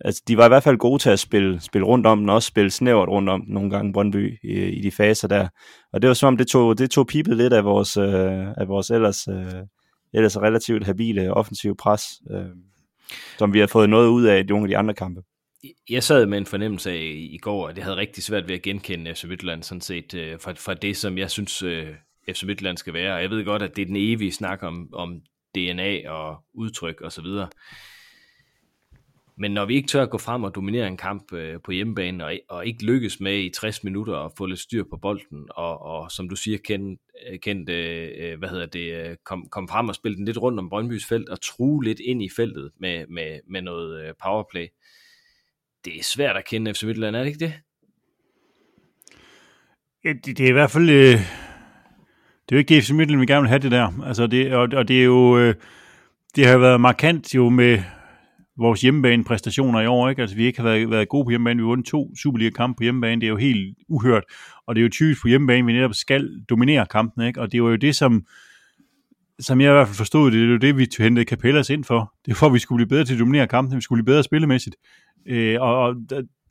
altså, 0.00 0.22
de 0.28 0.36
var 0.36 0.44
i 0.44 0.48
hvert 0.48 0.62
fald 0.62 0.76
gode 0.76 1.02
til 1.02 1.10
at 1.10 1.18
spille, 1.18 1.60
spille 1.60 1.86
rundt 1.86 2.06
om 2.06 2.18
den, 2.18 2.28
også 2.28 2.46
spille 2.46 2.70
snævert 2.70 3.08
rundt 3.08 3.28
om 3.28 3.42
den 3.44 3.54
nogle 3.54 3.70
gange 3.70 3.92
Brøndby 3.92 4.38
i, 4.42 4.52
i 4.52 4.80
de 4.82 4.90
faser 4.90 5.28
der. 5.28 5.48
Og 5.92 6.02
det 6.02 6.08
var 6.08 6.14
som 6.14 6.26
om, 6.26 6.36
det 6.36 6.46
tog, 6.46 6.78
det 6.78 6.90
tog 6.90 7.06
pipet 7.06 7.36
lidt 7.36 7.52
af 7.52 7.64
vores, 7.64 7.96
øh, 7.96 8.46
af 8.56 8.68
vores 8.68 8.90
ellers, 8.90 9.28
øh, 9.28 9.62
ellers 10.14 10.38
relativt 10.38 10.84
habile 10.84 11.34
offensive 11.34 11.76
pres, 11.76 12.02
øh, 12.30 12.46
som 13.38 13.54
vi 13.54 13.58
har 13.58 13.66
fået 13.66 13.90
noget 13.90 14.08
ud 14.08 14.24
af 14.24 14.40
i 14.40 14.42
nogle 14.42 14.64
af 14.64 14.68
de 14.68 14.76
andre 14.76 14.94
kampe. 14.94 15.22
Jeg 15.90 16.02
sad 16.02 16.26
med 16.26 16.38
en 16.38 16.46
fornemmelse 16.46 16.90
af 16.90 17.28
i 17.30 17.38
går, 17.38 17.68
at 17.68 17.76
det 17.76 17.84
havde 17.84 17.96
rigtig 17.96 18.22
svært 18.22 18.48
ved 18.48 18.54
at 18.54 18.62
genkende 18.62 19.14
FC 19.14 19.24
Midtjylland 19.24 19.62
sådan 19.62 19.80
set, 19.80 20.14
øh, 20.14 20.40
fra, 20.40 20.52
fra 20.52 20.74
det, 20.74 20.96
som 20.96 21.18
jeg 21.18 21.30
synes, 21.30 21.62
øh, 21.62 21.88
FC 22.32 22.42
Midtjylland 22.42 22.78
skal 22.78 22.94
være. 22.94 23.14
Og 23.14 23.22
jeg 23.22 23.30
ved 23.30 23.44
godt, 23.44 23.62
at 23.62 23.76
det 23.76 23.82
er 23.82 23.86
den 23.86 23.96
evige 23.98 24.32
snak 24.32 24.62
om, 24.62 24.88
om 24.92 25.20
DNA 25.54 26.10
og 26.10 26.36
udtryk 26.54 27.00
og 27.00 27.12
så 27.12 27.22
videre. 27.22 27.48
Men 29.36 29.50
når 29.50 29.64
vi 29.64 29.74
ikke 29.74 29.88
tør 29.88 30.02
at 30.02 30.10
gå 30.10 30.18
frem 30.18 30.42
og 30.44 30.54
dominere 30.54 30.86
en 30.86 30.96
kamp 30.96 31.32
øh, 31.32 31.60
på 31.64 31.70
hjemmebane, 31.70 32.24
og, 32.24 32.32
og 32.48 32.66
ikke 32.66 32.84
lykkes 32.84 33.20
med 33.20 33.38
i 33.38 33.50
60 33.50 33.84
minutter 33.84 34.16
at 34.16 34.32
få 34.36 34.46
lidt 34.46 34.60
styr 34.60 34.84
på 34.90 34.96
bolden, 34.96 35.46
og, 35.50 35.82
og 35.82 36.10
som 36.10 36.28
du 36.28 36.36
siger, 36.36 36.58
kendt, 36.64 37.00
øh, 37.30 37.38
kendt 37.38 37.70
øh, 37.70 38.08
øh, 38.18 38.38
hvad 38.38 38.48
hedder 38.48 38.66
det, 38.66 38.94
øh, 38.94 39.16
kom, 39.24 39.48
kom 39.50 39.68
frem 39.68 39.88
og 39.88 39.94
spille 39.94 40.16
den 40.16 40.24
lidt 40.24 40.38
rundt 40.38 40.58
om 40.58 40.68
Brøndbys 40.68 41.06
felt, 41.06 41.28
og 41.28 41.40
true 41.40 41.84
lidt 41.84 42.00
ind 42.00 42.22
i 42.22 42.28
feltet 42.36 42.70
med, 42.80 43.06
med, 43.06 43.40
med 43.50 43.62
noget 43.62 44.04
øh, 44.04 44.14
powerplay. 44.22 44.66
Det 45.84 45.98
er 45.98 46.02
svært 46.02 46.36
at 46.36 46.44
kende 46.44 46.74
FC 46.74 46.82
Midtjylland, 46.82 47.16
er 47.16 47.20
det 47.20 47.26
ikke 47.26 47.44
det? 47.44 47.52
Ja, 50.04 50.12
det, 50.12 50.38
det 50.38 50.44
er 50.44 50.48
i 50.48 50.52
hvert 50.52 50.70
fald... 50.70 50.90
Øh 50.90 51.18
det 52.48 52.54
er 52.54 52.56
jo 52.56 52.58
ikke 52.58 52.74
det 52.74 52.84
FC 52.84 52.90
Midtjylland, 52.90 53.20
vi 53.20 53.26
gerne 53.26 53.42
vil 53.42 53.48
have 53.48 53.58
det 53.58 53.70
der. 53.70 54.04
Altså 54.06 54.26
det, 54.26 54.54
og, 54.54 54.68
og 54.72 54.88
det 54.88 55.00
er 55.00 55.04
jo, 55.04 55.38
øh, 55.38 55.54
det 56.36 56.46
har 56.46 56.58
været 56.58 56.80
markant 56.80 57.34
jo 57.34 57.48
med 57.48 57.78
vores 58.58 58.80
hjemmebane-præstationer 58.80 59.80
i 59.80 59.86
år, 59.86 60.08
ikke? 60.08 60.22
Altså 60.22 60.36
vi 60.36 60.44
ikke 60.44 60.60
har 60.60 60.68
været, 60.68 60.90
været 60.90 61.08
gode 61.08 61.24
på 61.24 61.30
hjemmebane. 61.30 61.56
Vi 61.56 61.62
har 61.62 61.68
vundet 61.68 61.86
to 61.86 62.16
Superliga-kampe 62.16 62.76
på 62.76 62.82
hjemmebane. 62.82 63.20
Det 63.20 63.26
er 63.26 63.30
jo 63.30 63.36
helt 63.36 63.78
uhørt. 63.88 64.24
Og 64.66 64.74
det 64.74 64.80
er 64.80 64.82
jo 64.82 64.88
typisk 64.88 65.22
på 65.22 65.28
hjemmebane, 65.28 65.66
vi 65.66 65.72
netop 65.72 65.94
skal 65.94 66.30
dominere 66.50 66.86
kampen, 66.86 67.26
ikke? 67.26 67.40
Og 67.40 67.52
det 67.52 67.62
var 67.62 67.70
jo 67.70 67.76
det, 67.76 67.96
som, 67.96 68.26
som 69.40 69.60
jeg 69.60 69.70
i 69.70 69.72
hvert 69.72 69.86
fald 69.86 69.96
forstod, 69.96 70.30
det 70.30 70.42
er 70.42 70.46
jo 70.46 70.56
det, 70.56 70.76
vi 70.76 70.88
hentede 70.98 71.26
Capellas 71.26 71.70
ind 71.70 71.84
for. 71.84 72.14
Det 72.24 72.30
er 72.30 72.34
for, 72.34 72.46
at 72.46 72.52
vi 72.52 72.58
skulle 72.58 72.78
blive 72.78 72.88
bedre 72.88 73.04
til 73.04 73.14
at 73.14 73.20
dominere 73.20 73.48
kampen, 73.48 73.76
vi 73.76 73.82
skulle 73.82 74.02
blive 74.02 74.12
bedre 74.12 74.22
spillemæssigt. 74.22 74.76
Øh, 75.26 75.60
og, 75.60 75.82
og, 75.88 75.94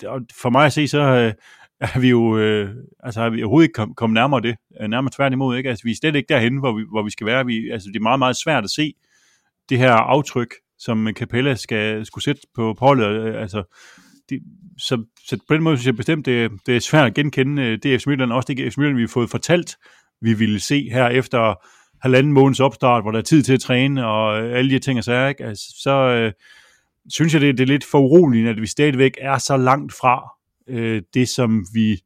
og 0.06 0.22
for 0.42 0.50
mig 0.50 0.66
at 0.66 0.74
se, 0.74 0.88
så, 0.88 1.00
øh, 1.00 1.34
er 1.82 2.00
vi 2.00 2.10
jo, 2.10 2.38
øh, 2.38 2.70
altså 3.04 3.22
har 3.22 3.30
vi 3.30 3.44
overhovedet 3.44 3.66
ikke 3.66 3.74
kommet 3.74 3.98
kom 3.98 4.10
nærmere 4.10 4.42
det, 4.42 4.56
øh, 4.82 4.88
nærmere 4.88 5.12
tværtimod, 5.16 5.58
ikke? 5.58 5.70
Altså 5.70 5.84
vi 5.84 5.92
er 5.92 5.96
slet 5.96 6.16
ikke 6.16 6.34
derhen, 6.34 6.58
hvor 6.58 6.78
vi, 6.78 6.84
hvor 6.92 7.04
vi 7.04 7.10
skal 7.10 7.28
være. 7.28 7.46
Vi, 7.46 7.70
altså 7.70 7.88
det 7.88 7.96
er 7.96 8.04
meget, 8.04 8.20
meget 8.20 8.36
svært 8.36 8.64
at 8.64 8.70
se 8.70 8.94
det 9.70 9.78
her 9.78 9.92
aftryk, 9.92 10.54
som 10.84 11.08
Capella 11.12 11.56
skal, 11.56 12.06
skulle 12.06 12.24
sætte 12.24 12.42
på 12.56 12.76
holdet. 12.80 13.06
Øh, 13.06 13.42
altså, 13.42 13.64
det, 14.30 14.40
så, 14.78 15.04
så 15.28 15.38
på 15.48 15.54
den 15.54 15.64
måde 15.64 15.78
synes 15.78 15.86
jeg 15.86 15.96
bestemt, 15.96 16.26
det, 16.26 16.52
det 16.66 16.76
er 16.76 16.80
svært 16.80 17.06
at 17.06 17.14
genkende 17.14 17.64
øh, 17.64 17.80
det 17.84 18.02
FC 18.02 18.08
Midtjylland, 18.08 18.32
også 18.32 18.54
det 18.54 18.58
FC 18.58 18.78
Midtjylland, 18.78 18.96
vi 18.96 19.02
har 19.02 19.08
fået 19.08 19.30
fortalt, 19.30 19.78
vi 20.22 20.34
ville 20.34 20.60
se 20.60 20.90
her 20.92 21.08
efter 21.08 21.56
halvanden 22.02 22.34
måneds 22.34 22.60
opstart, 22.60 23.04
hvor 23.04 23.12
der 23.12 23.20
er 23.20 23.24
tid 23.24 23.44
til 23.44 23.54
at 23.54 23.60
træne, 23.60 24.08
og 24.08 24.42
øh, 24.42 24.58
alle 24.58 24.72
de 24.72 24.80
ting 24.80 24.98
og 24.98 25.04
sager, 25.04 25.28
ikke? 25.28 25.46
Altså, 25.46 25.66
så 25.84 25.92
øh, 25.92 26.32
synes 27.10 27.34
jeg, 27.34 27.42
det, 27.42 27.58
det 27.58 27.64
er 27.64 27.68
lidt 27.68 27.86
for 27.86 28.00
uroligt, 28.00 28.48
at 28.48 28.62
vi 28.62 28.68
stadigvæk 28.68 29.18
er 29.22 29.38
så 29.38 29.58
langt 29.58 29.94
fra 29.94 30.30
øh, 30.68 31.02
det, 31.14 31.30
som 31.30 31.66
vi 31.74 32.02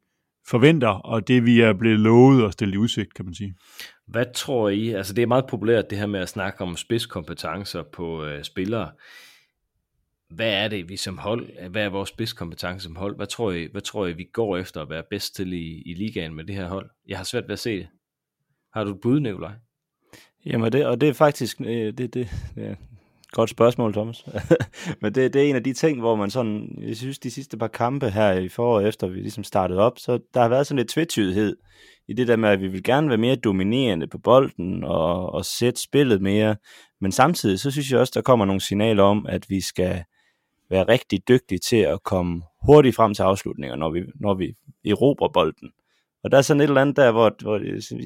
forventer, 0.48 0.88
og 0.88 1.28
det, 1.28 1.46
vi 1.46 1.62
er 1.62 1.74
blevet 1.74 2.00
lovet 2.00 2.44
og 2.44 2.54
stillet 2.54 2.76
i 2.76 2.78
udsigt, 2.78 3.14
kan 3.14 3.26
man 3.26 3.34
sige. 3.34 3.56
Hvad 4.08 4.26
tror 4.34 4.70
I? 4.70 4.90
Altså, 4.90 5.14
det 5.14 5.22
er 5.22 5.28
meget 5.28 5.46
populært, 5.48 5.90
det 5.90 5.98
her 5.98 6.06
med 6.06 6.20
at 6.20 6.30
snakke 6.30 6.62
om 6.62 6.78
spidskompetencer 6.78 7.84
på 7.84 8.26
øh, 8.26 8.44
spillere. 8.44 8.92
Hvad 10.30 10.54
er 10.54 10.68
det, 10.68 10.90
vi 10.90 10.98
som 10.98 11.18
hold, 11.18 11.70
hvad 11.70 11.84
er 11.84 11.90
vores 11.90 12.10
spidskompetence 12.10 12.84
som 12.84 12.96
hold? 12.96 13.16
Hvad 13.16 13.28
tror 13.28 13.52
I, 13.52 13.68
hvad 13.72 13.82
tror 13.82 14.08
I 14.08 14.14
vi 14.14 14.24
går 14.34 14.58
efter 14.58 14.82
at 14.82 14.90
være 14.90 15.04
bedst 15.10 15.36
til 15.36 15.54
i, 15.54 15.82
i 15.86 15.94
ligaen 15.94 16.36
med 16.36 16.44
det 16.44 16.56
her 16.56 16.68
hold? 16.68 16.90
Jeg 17.08 17.18
har 17.18 17.24
svært 17.24 17.44
ved 17.44 17.54
at 17.54 17.60
se 17.60 17.78
det. 17.78 17.88
Har 18.74 18.84
du 18.84 18.92
et 18.92 19.02
bud, 19.02 19.20
Nikolaj? 19.20 19.54
Jamen, 20.46 20.72
det, 20.72 20.86
og 20.86 21.02
det 21.02 21.10
er 21.10 21.14
faktisk, 21.14 21.62
øh, 21.62 21.94
det, 21.98 22.14
det, 22.14 22.28
ja, 22.58 22.76
Godt 23.36 23.50
spørgsmål, 23.50 23.94
Thomas. 23.94 24.26
Men 25.02 25.16
det, 25.16 25.34
det 25.34 25.42
er 25.42 25.50
en 25.50 25.56
af 25.56 25.64
de 25.64 25.74
ting, 25.74 26.00
hvor 26.00 26.16
man 26.16 26.30
sådan, 26.30 26.78
jeg 26.82 26.98
synes, 26.98 27.20
de 27.20 27.32
sidste 27.32 27.58
par 27.58 27.68
kampe 27.68 28.10
her 28.10 28.32
i 28.32 28.50
foråret, 28.50 28.88
efter 28.88 29.08
vi 29.08 29.20
ligesom 29.20 29.44
startede 29.44 29.80
op, 29.80 30.00
så 30.00 30.20
der 30.34 30.42
har 30.42 30.50
været 30.50 30.68
sådan 30.68 30.78
lidt 30.78 30.90
tvetydighed 30.90 31.56
i 32.08 32.14
det 32.14 32.28
der 32.28 32.36
med, 32.36 32.50
at 32.50 32.62
vi 32.62 32.68
vil 32.68 32.84
gerne 32.84 33.10
være 33.10 33.18
mere 33.18 33.36
dominerende 33.36 34.08
på 34.08 34.18
bolden 34.18 34.84
og, 34.84 35.34
og 35.34 35.46
sætte 35.46 35.82
spillet 35.82 36.22
mere. 36.22 36.56
Men 37.02 37.12
samtidig, 37.12 37.60
så 37.60 37.72
synes 37.72 37.92
jeg 37.92 38.00
også, 38.00 38.12
der 38.16 38.22
kommer 38.22 38.46
nogle 38.46 38.62
signaler 38.62 39.04
om, 39.04 39.26
at 39.30 39.50
vi 39.50 39.62
skal 39.62 40.04
være 40.70 40.84
rigtig 40.84 41.28
dygtige 41.28 41.60
til 41.60 41.78
at 41.78 42.04
komme 42.04 42.42
hurtigt 42.66 42.96
frem 42.96 43.14
til 43.14 43.24
afslutninger, 43.24 43.76
når 43.76 43.92
vi, 43.92 44.04
når 44.16 44.34
vi 44.34 44.54
erobrer 44.86 45.30
bolden. 45.34 45.70
Og 46.24 46.32
der 46.32 46.38
er 46.38 46.42
sådan 46.42 46.62
et 46.62 46.68
eller 46.68 46.82
andet 46.82 46.96
der, 46.96 47.12
hvor, 47.12 47.36
hvor 47.42 47.58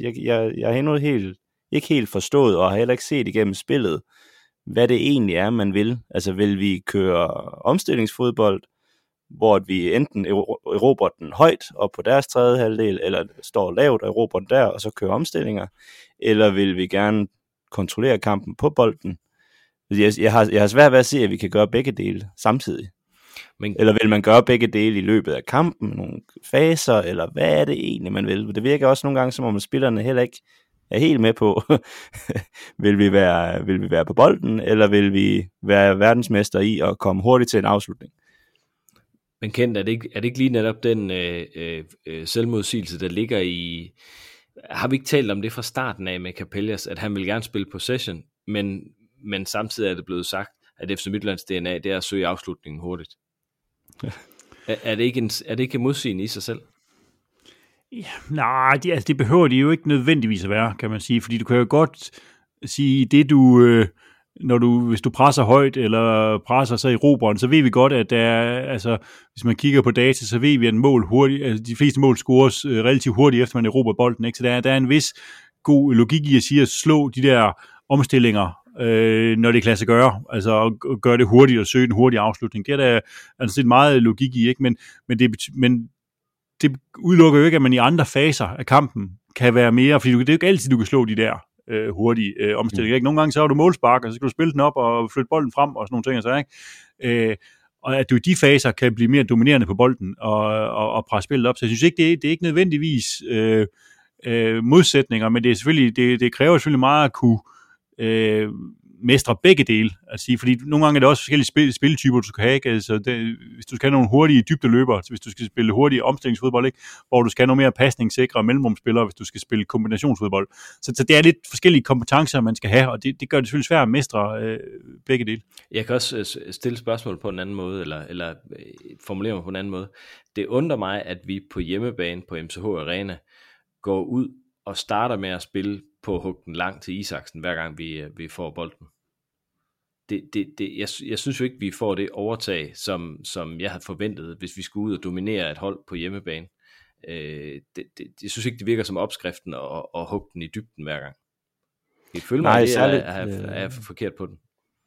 jeg, 0.03 0.13
jeg, 0.23 0.53
jeg 0.57 0.69
har 0.69 0.75
endnu 0.75 0.95
helt, 0.95 1.37
ikke 1.71 1.87
helt 1.87 2.09
forstået, 2.09 2.57
og 2.57 2.69
har 2.69 2.77
heller 2.77 2.91
ikke 2.91 3.05
set 3.05 3.27
igennem 3.27 3.53
spillet, 3.53 4.01
hvad 4.65 4.87
det 4.87 5.07
egentlig 5.07 5.35
er, 5.35 5.49
man 5.49 5.73
vil. 5.73 5.99
Altså 6.09 6.33
vil 6.33 6.59
vi 6.59 6.83
køre 6.85 7.27
omstillingsfodbold, 7.65 8.61
hvor 9.29 9.59
vi 9.59 9.95
enten 9.95 10.25
erobrer 10.25 11.09
den 11.19 11.33
højt 11.33 11.63
og 11.75 11.91
på 11.91 12.01
deres 12.01 12.27
tredje 12.27 12.59
halvdel, 12.59 12.99
eller 13.03 13.23
står 13.41 13.71
lavt 13.71 14.01
og 14.01 14.07
erobrer 14.07 14.39
den 14.39 14.49
der, 14.49 14.63
og 14.63 14.81
så 14.81 14.91
kører 14.91 15.11
omstillinger, 15.11 15.67
eller 16.19 16.49
vil 16.49 16.75
vi 16.75 16.87
gerne 16.87 17.27
kontrollere 17.71 18.17
kampen 18.17 18.55
på 18.55 18.69
bolden. 18.69 19.17
Jeg, 19.89 20.13
jeg, 20.19 20.31
har, 20.31 20.49
jeg 20.51 20.61
har 20.61 20.67
svært 20.67 20.91
ved 20.91 20.99
at 20.99 21.05
se, 21.05 21.23
at 21.23 21.29
vi 21.29 21.37
kan 21.37 21.49
gøre 21.49 21.67
begge 21.67 21.91
dele 21.91 22.29
samtidig. 22.37 22.89
Men... 23.59 23.75
Eller 23.79 23.93
vil 24.01 24.09
man 24.09 24.21
gøre 24.21 24.43
begge 24.43 24.67
dele 24.67 24.97
i 24.97 25.01
løbet 25.01 25.33
af 25.33 25.45
kampen, 25.45 25.89
nogle 25.89 26.21
faser, 26.45 26.97
eller 26.97 27.27
hvad 27.31 27.61
er 27.61 27.65
det 27.65 27.73
egentlig, 27.73 28.11
man 28.11 28.27
vil? 28.27 28.55
Det 28.55 28.63
virker 28.63 28.87
også 28.87 29.07
nogle 29.07 29.19
gange, 29.19 29.31
som 29.31 29.45
om 29.45 29.59
spillerne 29.59 30.03
heller 30.03 30.21
ikke 30.21 30.41
er 30.91 30.99
helt 30.99 31.19
med 31.19 31.33
på, 31.33 31.61
vil, 32.83 32.97
vi 32.97 33.11
være, 33.11 33.65
vil 33.65 33.81
vi 33.81 33.91
være 33.91 34.05
på 34.05 34.13
bolden, 34.13 34.59
eller 34.59 34.87
vil 34.87 35.13
vi 35.13 35.47
være 35.63 35.99
verdensmester 35.99 36.59
i 36.59 36.79
at 36.79 36.97
komme 36.97 37.21
hurtigt 37.21 37.49
til 37.49 37.57
en 37.57 37.65
afslutning? 37.65 38.13
Men 39.41 39.51
Kent, 39.51 39.77
er 39.77 39.83
det 39.83 39.91
ikke, 39.91 40.09
er 40.15 40.19
det 40.19 40.25
ikke 40.25 40.37
lige 40.37 40.49
netop 40.49 40.83
den 40.83 41.11
øh, 41.11 41.83
øh, 42.07 42.27
selvmodsigelse, 42.27 42.99
der 42.99 43.07
ligger 43.07 43.39
i... 43.39 43.91
Har 44.69 44.87
vi 44.87 44.95
ikke 44.95 45.05
talt 45.05 45.31
om 45.31 45.41
det 45.41 45.51
fra 45.51 45.61
starten 45.61 46.07
af 46.07 46.19
med 46.19 46.33
Capellas, 46.37 46.87
at 46.87 46.99
han 46.99 47.15
vil 47.15 47.25
gerne 47.25 47.43
spille 47.43 47.67
possession, 47.71 48.23
men, 48.47 48.81
men 49.23 49.45
samtidig 49.45 49.91
er 49.91 49.95
det 49.95 50.05
blevet 50.05 50.25
sagt, 50.25 50.49
at 50.79 50.99
FC 50.99 51.07
Midtlands 51.07 51.43
DNA, 51.43 51.77
det 51.77 51.91
er 51.91 51.97
at 51.97 52.03
søge 52.03 52.27
afslutningen 52.27 52.81
hurtigt. 52.81 53.15
Er, 54.67 54.75
er, 54.83 54.95
det 54.95 55.03
ikke 55.03 55.17
en, 55.17 55.29
er 55.45 55.55
det 55.55 55.63
ikke 55.63 55.75
en 55.75 55.81
modsigende 55.81 56.23
i 56.23 56.27
sig 56.27 56.43
selv? 56.43 56.59
Ja, 57.91 58.05
nej, 58.29 58.73
det, 58.83 58.91
altså, 58.91 59.05
det 59.07 59.17
behøver 59.17 59.47
de 59.47 59.55
jo 59.55 59.71
ikke 59.71 59.87
nødvendigvis 59.87 60.43
at 60.43 60.49
være, 60.49 60.73
kan 60.79 60.89
man 60.89 60.99
sige, 60.99 61.21
fordi 61.21 61.37
du 61.37 61.45
kan 61.45 61.57
jo 61.57 61.65
godt 61.69 62.11
sige, 62.65 63.05
det 63.05 63.29
du, 63.29 63.61
øh, 63.61 63.87
når 64.41 64.57
du, 64.57 64.87
hvis 64.87 65.01
du 65.01 65.09
presser 65.09 65.43
højt, 65.43 65.77
eller 65.77 66.37
presser 66.47 66.75
sig 66.75 66.93
i 66.93 66.95
roberen, 66.95 67.37
så 67.37 67.47
ved 67.47 67.61
vi 67.61 67.69
godt, 67.69 67.93
at 67.93 68.09
der 68.09 68.17
er, 68.17 68.71
altså, 68.71 68.97
hvis 69.33 69.43
man 69.43 69.55
kigger 69.55 69.81
på 69.81 69.91
data, 69.91 70.25
så 70.25 70.39
ved 70.39 70.59
vi, 70.59 70.67
at 70.67 70.73
mål 70.73 71.05
hurtigt, 71.05 71.45
altså, 71.45 71.63
de 71.63 71.75
fleste 71.75 71.99
mål 71.99 72.17
scores 72.17 72.65
øh, 72.65 72.83
relativt 72.83 73.15
hurtigt, 73.15 73.43
efter 73.43 73.57
man 73.57 73.65
erobrer 73.65 73.93
bolden, 73.93 74.25
ikke? 74.25 74.37
så 74.37 74.43
der 74.43 74.51
er, 74.51 74.61
der 74.61 74.71
er 74.71 74.77
en 74.77 74.89
vis 74.89 75.13
god 75.63 75.93
logik 75.93 76.25
i 76.25 76.35
at 76.35 76.43
sige, 76.43 76.61
at 76.61 76.67
slå 76.67 77.09
de 77.09 77.21
der 77.21 77.51
omstillinger 77.89 78.59
øh, 78.79 79.37
når 79.37 79.51
det 79.51 79.61
kan 79.61 79.69
lade 79.69 79.77
sig 79.77 79.87
gøre. 79.87 80.21
Altså 80.29 80.65
at 80.65 81.01
gøre 81.01 81.17
det 81.17 81.27
hurtigt 81.27 81.59
og 81.59 81.67
søge 81.67 81.85
en 81.85 81.91
hurtig 81.91 82.19
afslutning. 82.19 82.65
Det 82.65 82.71
er 82.71 82.77
der 82.77 82.99
altså, 83.39 83.63
meget 83.63 84.03
logik 84.03 84.35
i, 84.35 84.49
ikke? 84.49 84.63
Men, 84.63 84.77
men, 85.07 85.19
det, 85.19 85.35
men 85.55 85.89
det 86.61 86.75
udelukker 86.99 87.39
jo 87.39 87.45
ikke, 87.45 87.55
at 87.55 87.61
man 87.61 87.73
i 87.73 87.77
andre 87.77 88.05
faser 88.05 88.45
af 88.45 88.65
kampen 88.65 89.09
kan 89.35 89.55
være 89.55 89.71
mere, 89.71 89.99
fordi 89.99 90.13
det 90.13 90.29
er 90.29 90.33
jo 90.33 90.35
ikke 90.35 90.47
altid, 90.47 90.69
du 90.69 90.77
kan 90.77 90.85
slå 90.85 91.05
de 91.05 91.15
der 91.15 91.33
øh, 91.69 91.89
hurtige 91.89 92.33
øh, 92.39 92.57
omstillinger. 92.57 92.93
Mm. 92.93 92.95
Ikke? 92.95 93.03
Nogle 93.03 93.21
gange 93.21 93.31
så 93.31 93.39
har 93.39 93.47
du 93.47 93.55
målspark, 93.55 94.05
og 94.05 94.11
så 94.11 94.15
skal 94.15 94.25
du 94.25 94.31
spille 94.31 94.51
den 94.51 94.59
op 94.59 94.73
og 94.75 95.11
flytte 95.11 95.27
bolden 95.29 95.51
frem 95.55 95.75
og 95.75 95.87
sådan 95.87 95.93
nogle 95.93 96.03
ting. 96.03 96.23
Så, 96.23 96.35
ikke? 96.35 97.29
Øh, 97.29 97.35
og 97.83 97.99
at 97.99 98.09
du 98.09 98.15
i 98.15 98.19
de 98.19 98.35
faser 98.35 98.71
kan 98.71 98.95
blive 98.95 99.07
mere 99.07 99.23
dominerende 99.23 99.67
på 99.67 99.73
bolden 99.73 100.15
og, 100.19 100.41
og, 100.69 100.91
og 100.91 101.05
presse 101.09 101.25
spillet 101.25 101.47
op. 101.47 101.57
Så 101.57 101.65
jeg 101.65 101.69
synes 101.69 101.83
ikke, 101.83 101.97
det 101.97 102.11
er, 102.11 102.15
det 102.15 102.25
er 102.25 102.31
ikke 102.31 102.43
nødvendigvis 102.43 103.05
øh, 103.29 103.67
øh, 104.25 104.63
modsætninger, 104.63 105.29
men 105.29 105.43
det, 105.43 105.51
er 105.51 105.55
selvfølgelig, 105.55 105.95
det, 105.95 106.19
det 106.19 106.33
kræver 106.33 106.57
selvfølgelig 106.57 106.79
meget 106.79 107.05
at 107.05 107.13
kunne 107.13 107.39
øh, 107.99 108.49
mestre 109.03 109.35
begge 109.43 109.63
dele. 109.63 109.89
At 110.07 110.19
sige, 110.19 110.37
fordi 110.37 110.57
nogle 110.65 110.85
gange 110.85 110.97
er 110.97 110.99
det 110.99 111.09
også 111.09 111.23
forskellige 111.23 111.45
spil, 111.45 111.73
spiltyper, 111.73 112.19
du 112.19 112.27
skal 112.27 112.41
have. 112.41 112.55
Ikke? 112.55 112.69
Altså, 112.69 112.97
det, 112.97 113.37
hvis 113.55 113.65
du 113.65 113.75
skal 113.75 113.87
have 113.87 113.91
nogle 113.91 114.09
hurtige 114.09 114.43
så 114.47 114.93
altså, 114.95 115.09
hvis 115.09 115.19
du 115.19 115.31
skal 115.31 115.45
spille 115.45 115.73
hurtige 115.73 116.03
omstillingsfodbold, 116.03 116.65
ikke? 116.65 116.77
hvor 117.07 117.23
du 117.23 117.29
skal 117.29 117.43
have 117.43 117.47
nogle 117.47 117.61
mere 117.61 117.71
pasningssikre 117.71 118.43
mellemrumspillere, 118.43 119.05
hvis 119.05 119.15
du 119.15 119.25
skal 119.25 119.41
spille 119.41 119.65
kombinationsfodbold. 119.65 120.47
Så, 120.81 120.91
så 120.95 121.03
det 121.03 121.17
er 121.17 121.21
lidt 121.21 121.37
forskellige 121.49 121.83
kompetencer, 121.83 122.41
man 122.41 122.55
skal 122.55 122.69
have, 122.69 122.91
og 122.91 123.03
det, 123.03 123.19
det 123.19 123.29
gør 123.29 123.39
det 123.39 123.47
selvfølgelig 123.47 123.67
svært 123.67 123.81
at 123.81 123.89
mestre 123.89 124.41
øh, 124.43 124.59
begge 125.05 125.25
dele. 125.25 125.41
Jeg 125.71 125.85
kan 125.85 125.95
også 125.95 126.17
øh, 126.45 126.53
stille 126.53 126.77
spørgsmål 126.77 127.19
på 127.19 127.29
en 127.29 127.39
anden 127.39 127.55
måde, 127.55 127.81
eller, 127.81 128.01
eller 128.01 128.29
øh, 128.29 128.65
formulere 129.07 129.33
mig 129.33 129.43
på 129.43 129.49
en 129.49 129.55
anden 129.55 129.71
måde. 129.71 129.89
Det 130.35 130.45
undrer 130.45 130.77
mig, 130.77 131.03
at 131.05 131.17
vi 131.25 131.41
på 131.53 131.59
hjemmebane 131.59 132.21
på 132.29 132.35
MCH 132.35 132.65
Arena 132.65 133.17
går 133.81 134.03
ud 134.03 134.27
og 134.65 134.77
starter 134.77 135.17
med 135.17 135.29
at 135.29 135.41
spille 135.41 135.81
på 136.03 136.19
huggen 136.19 136.55
langt 136.55 136.83
til 136.83 136.99
Isaksen, 136.99 137.39
hver 137.39 137.55
gang 137.55 137.77
vi, 137.77 137.99
øh, 137.99 138.17
vi 138.17 138.27
får 138.27 138.51
bolden. 138.51 138.87
Det, 140.09 140.29
det, 140.33 140.53
det, 140.57 140.77
jeg, 140.77 140.87
jeg 141.09 141.19
synes 141.19 141.39
jo 141.39 141.45
ikke, 141.45 141.59
vi 141.59 141.71
får 141.71 141.95
det 141.95 142.09
overtag, 142.09 142.77
som, 142.77 143.19
som 143.23 143.59
jeg 143.59 143.71
havde 143.71 143.83
forventet, 143.85 144.37
hvis 144.39 144.57
vi 144.57 144.61
skulle 144.61 144.91
ud 144.91 144.97
og 144.97 145.03
dominere 145.03 145.51
et 145.51 145.57
hold 145.57 145.79
på 145.87 145.95
hjemmebane. 145.95 146.47
Øh, 147.07 147.61
det, 147.75 147.85
det, 147.97 148.07
jeg 148.21 148.31
synes 148.31 148.45
ikke, 148.45 148.57
det 148.57 148.67
virker 148.67 148.83
som 148.83 148.97
opskriften 148.97 149.53
at, 149.53 149.85
at 149.95 150.05
hugge 150.09 150.29
den 150.33 150.41
i 150.41 150.47
dybden 150.47 150.83
hver 150.83 150.99
gang. 150.99 151.15
Jeg 152.13 152.21
føler 152.21 152.41
mig, 152.41 152.51
Nej, 152.51 152.59
det 152.59 152.69
særligt, 152.69 153.03
er, 153.03 153.07
er, 153.07 153.27
er, 153.27 153.65
er 153.65 153.69
forkert 153.69 154.13
på 154.17 154.25
den. 154.25 154.39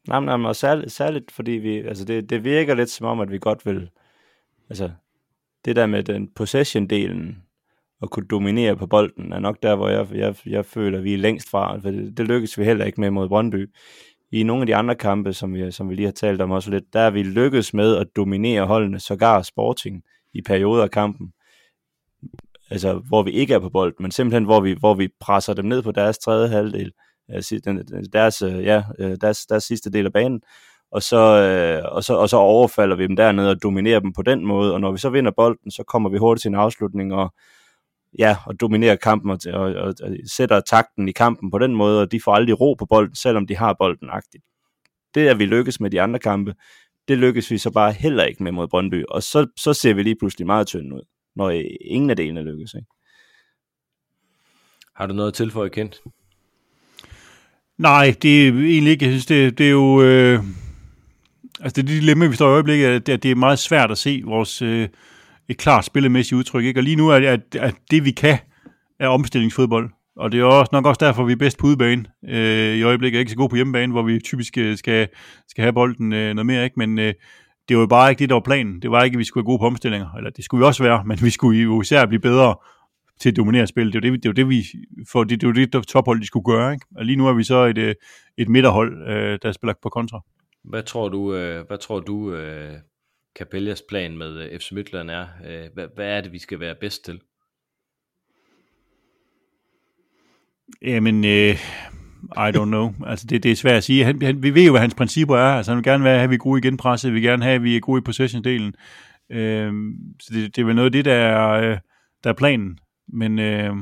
Nej, 0.09 0.21
nej, 0.21 0.37
men 0.37 0.55
særligt, 0.55 0.93
særligt 0.93 1.31
fordi 1.31 1.51
vi, 1.51 1.79
altså 1.79 2.05
det, 2.05 2.31
det 2.31 2.45
virker 2.45 2.75
lidt 2.75 2.91
som 2.91 3.07
om, 3.07 3.21
at 3.21 3.31
vi 3.31 3.39
godt 3.39 3.67
vil, 3.67 3.91
altså 4.69 4.91
det 5.65 5.77
der 5.77 5.87
med 5.87 6.03
den 6.03 6.31
possession-delen, 6.41 7.52
at 8.03 8.11
kunne 8.11 8.27
dominere 8.27 8.77
på 8.77 8.87
bolden, 8.87 9.33
er 9.33 9.39
nok 9.39 9.63
der, 9.63 9.75
hvor 9.75 9.89
jeg, 9.89 10.07
jeg, 10.15 10.35
jeg 10.47 10.65
føler, 10.65 10.99
at 10.99 11.05
vi 11.05 11.15
er 11.15 11.19
længst 11.19 11.51
fra. 11.51 11.79
For 11.79 11.91
det, 11.91 12.17
det 12.17 12.27
lykkes 12.27 12.59
vi 12.59 12.65
heller 12.65 12.85
ikke 12.85 13.01
med 13.01 13.11
mod 13.11 13.29
Brøndby. 13.29 13.71
I 14.33 14.43
nogle 14.43 14.63
af 14.63 14.67
de 14.67 14.77
andre 14.77 14.95
kampe, 14.95 15.33
som 15.33 15.55
vi, 15.55 15.71
som 15.71 15.91
vi 15.91 15.95
lige 15.95 16.07
har 16.07 16.13
talt 16.13 16.41
om 16.41 16.51
også 16.51 16.71
lidt, 16.71 16.85
der 16.93 17.01
er 17.01 17.11
vi 17.11 17.23
lykkedes 17.23 17.75
med 17.75 17.97
at 17.97 18.07
dominere 18.17 18.67
holdene, 18.67 19.01
sågar 19.01 19.43
Sporting, 19.43 20.03
i 20.35 20.43
perioder 20.43 20.83
af 20.83 20.91
kampen. 20.91 21.33
Altså, 22.71 22.93
hvor 23.09 23.23
vi 23.23 23.31
ikke 23.31 23.55
er 23.55 23.59
på 23.59 23.69
bolden, 23.69 24.03
men 24.03 24.11
simpelthen, 24.11 24.45
hvor 24.45 24.61
vi, 24.61 24.77
hvor 24.81 24.95
vi 24.95 25.09
presser 25.21 25.55
dem 25.55 25.65
ned 25.65 25.83
på 25.83 25.93
deres 25.93 26.19
tredje 26.19 26.49
halvdel, 26.49 26.93
øh, 27.31 27.43
deres, 28.13 28.43
øh, 28.43 28.65
ja, 28.65 28.83
øh, 28.99 29.17
deres, 29.21 29.47
deres 29.47 29.65
sidste 29.65 29.91
del 29.91 30.07
af 30.07 30.13
banen, 30.13 30.43
og 30.93 31.03
så, 31.03 31.17
øh, 31.17 31.95
og, 31.95 32.05
så, 32.05 32.15
og 32.15 32.29
så 32.29 32.37
overfalder 32.37 32.97
vi 32.97 33.07
dem 33.07 33.17
dernede 33.17 33.51
og 33.51 33.63
dominerer 33.63 34.01
dem 34.01 34.13
på 34.13 34.23
den 34.23 34.47
måde, 34.47 34.75
og 34.75 34.81
når 34.81 34.93
vi 34.93 34.99
så 34.99 35.11
vinder 35.11 35.31
bolden, 35.37 35.71
så 35.71 35.83
kommer 35.83 36.11
vi 36.11 36.19
hurtigt 36.19 36.43
til 36.43 36.49
en 36.49 36.55
afslutning, 36.55 37.15
og, 37.15 37.35
ja, 38.19 38.37
og 38.47 38.61
dominerer 38.61 38.97
kampen 38.97 39.31
og, 39.31 39.39
og, 39.47 39.63
og, 39.63 39.95
og 40.03 40.17
sætter 40.27 40.61
takten 40.61 41.09
i 41.09 41.13
kampen 41.13 41.51
på 41.51 41.59
den 41.59 41.75
måde, 41.75 42.01
og 42.01 42.13
de 42.13 42.21
får 42.21 42.35
aldrig 42.35 42.61
ro 42.61 42.75
på 42.75 42.87
bolden, 42.87 43.15
selvom 43.15 43.47
de 43.47 43.57
har 43.57 43.77
bolden 43.79 44.09
agtigt. 44.11 44.45
Det 45.15 45.29
er 45.29 45.35
vi 45.35 45.47
lykkes 45.47 45.81
med 45.81 45.91
de 45.91 46.01
andre 46.01 46.19
kampe, 46.19 46.55
det 47.09 47.19
lykkes 47.19 47.51
vi 47.51 47.59
så 47.59 47.71
bare 47.71 47.93
heller 47.93 48.25
ikke 48.25 48.43
med 48.43 48.53
mod 48.53 48.69
Brøndby, 48.69 49.05
og 49.09 49.23
så, 49.23 49.47
så 49.57 49.75
ser 49.75 49.95
vi 49.95 50.03
lige 50.03 50.17
pludselig 50.17 50.47
meget 50.47 50.67
tynde 50.67 50.95
ud, 50.95 51.03
når 51.37 51.51
ingen 51.81 52.11
af 52.11 52.17
delene 52.17 52.43
lykkes. 52.43 52.75
Ikke? 52.75 52.87
Har 54.97 55.07
du 55.07 55.15
noget 55.15 55.29
at 55.29 55.35
tilføje, 55.35 55.69
Kent? 55.69 56.03
Nej, 57.79 58.15
det 58.23 58.49
er 58.49 58.53
egentlig 58.53 58.91
ikke. 58.93 59.05
Jeg 59.05 59.13
synes, 59.13 59.27
det, 59.27 59.59
det 59.59 59.67
er 59.67 59.71
jo... 59.71 60.03
Øh, 60.03 60.41
altså 61.61 61.83
det 61.83 61.89
dilemma, 61.89 62.27
vi 62.27 62.35
står 62.35 62.49
i 62.49 62.53
øjeblikket, 62.53 62.87
at 62.87 63.07
det, 63.07 63.13
at 63.13 63.23
det 63.23 63.31
er 63.31 63.35
meget 63.35 63.59
svært 63.59 63.91
at 63.91 63.99
se 63.99 64.23
vores... 64.25 64.63
Øh, 64.63 64.89
et 65.53 65.59
klart 65.59 65.85
spillemæssigt 65.85 66.39
udtryk. 66.39 66.65
Ikke? 66.65 66.81
Og 66.81 66.85
lige 66.85 66.97
nu 66.97 67.09
er 67.09 67.21
det, 67.21 67.27
at, 67.27 67.41
at 67.55 67.75
det, 67.91 68.05
vi 68.05 68.11
kan, 68.11 68.39
er 69.01 69.09
omstillingsfodbold. 69.09 69.91
Og 70.17 70.33
det 70.33 70.41
er 70.41 70.45
også 70.45 70.71
nok 70.73 70.87
også 70.87 71.05
derfor, 71.05 71.25
vi 71.25 71.33
er 71.33 71.37
bedst 71.37 71.59
på 71.59 71.67
udebane. 71.67 72.05
Øh, 72.29 72.77
I 72.77 72.83
øjeblikket 72.83 73.19
er 73.19 73.21
ikke 73.21 73.31
så 73.31 73.37
god 73.37 73.49
på 73.49 73.57
hjemmebane, 73.57 73.93
hvor 73.93 74.03
vi 74.03 74.19
typisk 74.19 74.59
øh, 74.59 74.77
skal, 74.77 75.09
skal 75.49 75.63
have 75.63 75.73
bolden 75.73 76.13
øh, 76.13 76.35
noget 76.35 76.47
mere. 76.47 76.65
ikke. 76.65 76.79
Men 76.79 76.99
øh, 76.99 77.15
det 77.69 77.77
var 77.77 77.81
jo 77.81 77.87
bare 77.87 78.11
ikke 78.11 78.19
det, 78.19 78.29
der 78.29 78.35
var 78.35 78.41
planen. 78.41 78.83
Det 78.83 78.91
var 78.91 79.03
ikke, 79.03 79.15
at 79.15 79.19
vi 79.19 79.25
skulle 79.25 79.43
være 79.43 79.47
gode 79.47 79.59
på 79.59 79.67
omstillinger. 79.67 80.15
Eller 80.17 80.31
det 80.31 80.45
skulle 80.45 80.59
vi 80.59 80.67
også 80.67 80.83
være, 80.83 81.05
men 81.05 81.19
vi 81.23 81.31
skulle 81.31 81.61
jo 81.61 81.81
især 81.81 82.07
blive 82.07 82.21
bedre 82.21 82.55
til 83.21 83.29
at 83.29 83.37
dominere 83.37 83.67
spillet. 83.67 83.93
Det 83.93 84.03
var 84.03 84.11
det, 84.11 84.23
det, 84.23 84.29
var 84.29 84.35
det 84.35 84.49
vi 84.49 84.65
for 85.13 85.25
det, 85.25 85.41
det, 85.41 85.47
var 85.47 85.53
det, 85.53 85.87
tophold, 85.87 86.21
de 86.21 86.27
skulle 86.27 86.45
gøre. 86.45 86.73
Ikke? 86.73 86.87
Og 86.97 87.05
lige 87.05 87.17
nu 87.17 87.29
er 87.29 87.33
vi 87.33 87.45
så 87.45 87.65
et, 87.65 87.79
øh, 87.79 87.95
et 88.39 88.49
midterhold, 88.49 89.09
øh, 89.09 89.39
der 89.43 89.53
spiller 89.53 89.75
på 89.83 89.89
kontra. 89.89 90.21
Hvad 90.65 90.83
tror 90.83 91.09
du, 91.09 91.33
hvad 91.67 91.79
tror 91.79 92.01
du 92.01 92.35
Capellas 93.39 93.83
plan 93.89 94.19
med 94.19 94.39
øh, 94.39 94.61
FC 94.61 94.73
Midtjylland 94.73 95.11
er. 95.11 95.27
Øh, 95.47 95.65
hvad, 95.75 95.87
hvad 95.95 96.07
er 96.07 96.21
det, 96.21 96.33
vi 96.33 96.39
skal 96.39 96.61
være 96.61 96.75
bedst 96.81 97.05
til? 97.05 97.21
Jamen, 100.83 101.25
øh, 101.25 101.55
I 102.23 102.51
don't 102.57 102.65
know. 102.65 102.95
Altså, 103.07 103.27
det, 103.27 103.43
det 103.43 103.51
er 103.51 103.57
svært 103.57 103.77
at 103.77 103.85
sige. 103.85 104.05
Han, 104.05 104.23
han, 104.23 104.43
vi 104.43 104.55
ved 104.55 104.65
jo, 104.65 104.71
hvad 104.71 104.81
hans 104.81 104.95
principper 104.95 105.37
er. 105.37 105.57
Altså, 105.57 105.73
han 105.73 105.77
vil 105.77 105.85
gerne 105.85 106.05
være, 106.05 106.15
have, 106.15 106.25
at 106.25 106.31
vi 106.31 106.35
er 106.35 106.39
gode 106.39 106.59
i 106.59 106.63
genpresset. 106.63 107.11
Vi 107.11 107.15
vil 107.15 107.23
gerne 107.23 107.43
have, 107.43 107.55
at 107.55 107.63
vi 107.63 107.77
er 107.77 107.81
gode 107.81 107.99
i 107.99 108.03
possession-delen. 108.03 108.73
Øh, 109.31 109.73
så 110.21 110.35
det, 110.35 110.57
det 110.57 110.63
er 110.63 110.67
vel 110.67 110.75
noget 110.75 110.87
af 110.87 110.93
det, 110.93 111.05
der 111.05 111.15
er, 111.15 111.71
øh, 111.71 111.79
der 112.25 112.31
er 112.31 112.35
planen. 112.35 112.79
Men, 113.09 113.39
øh, 113.39 113.75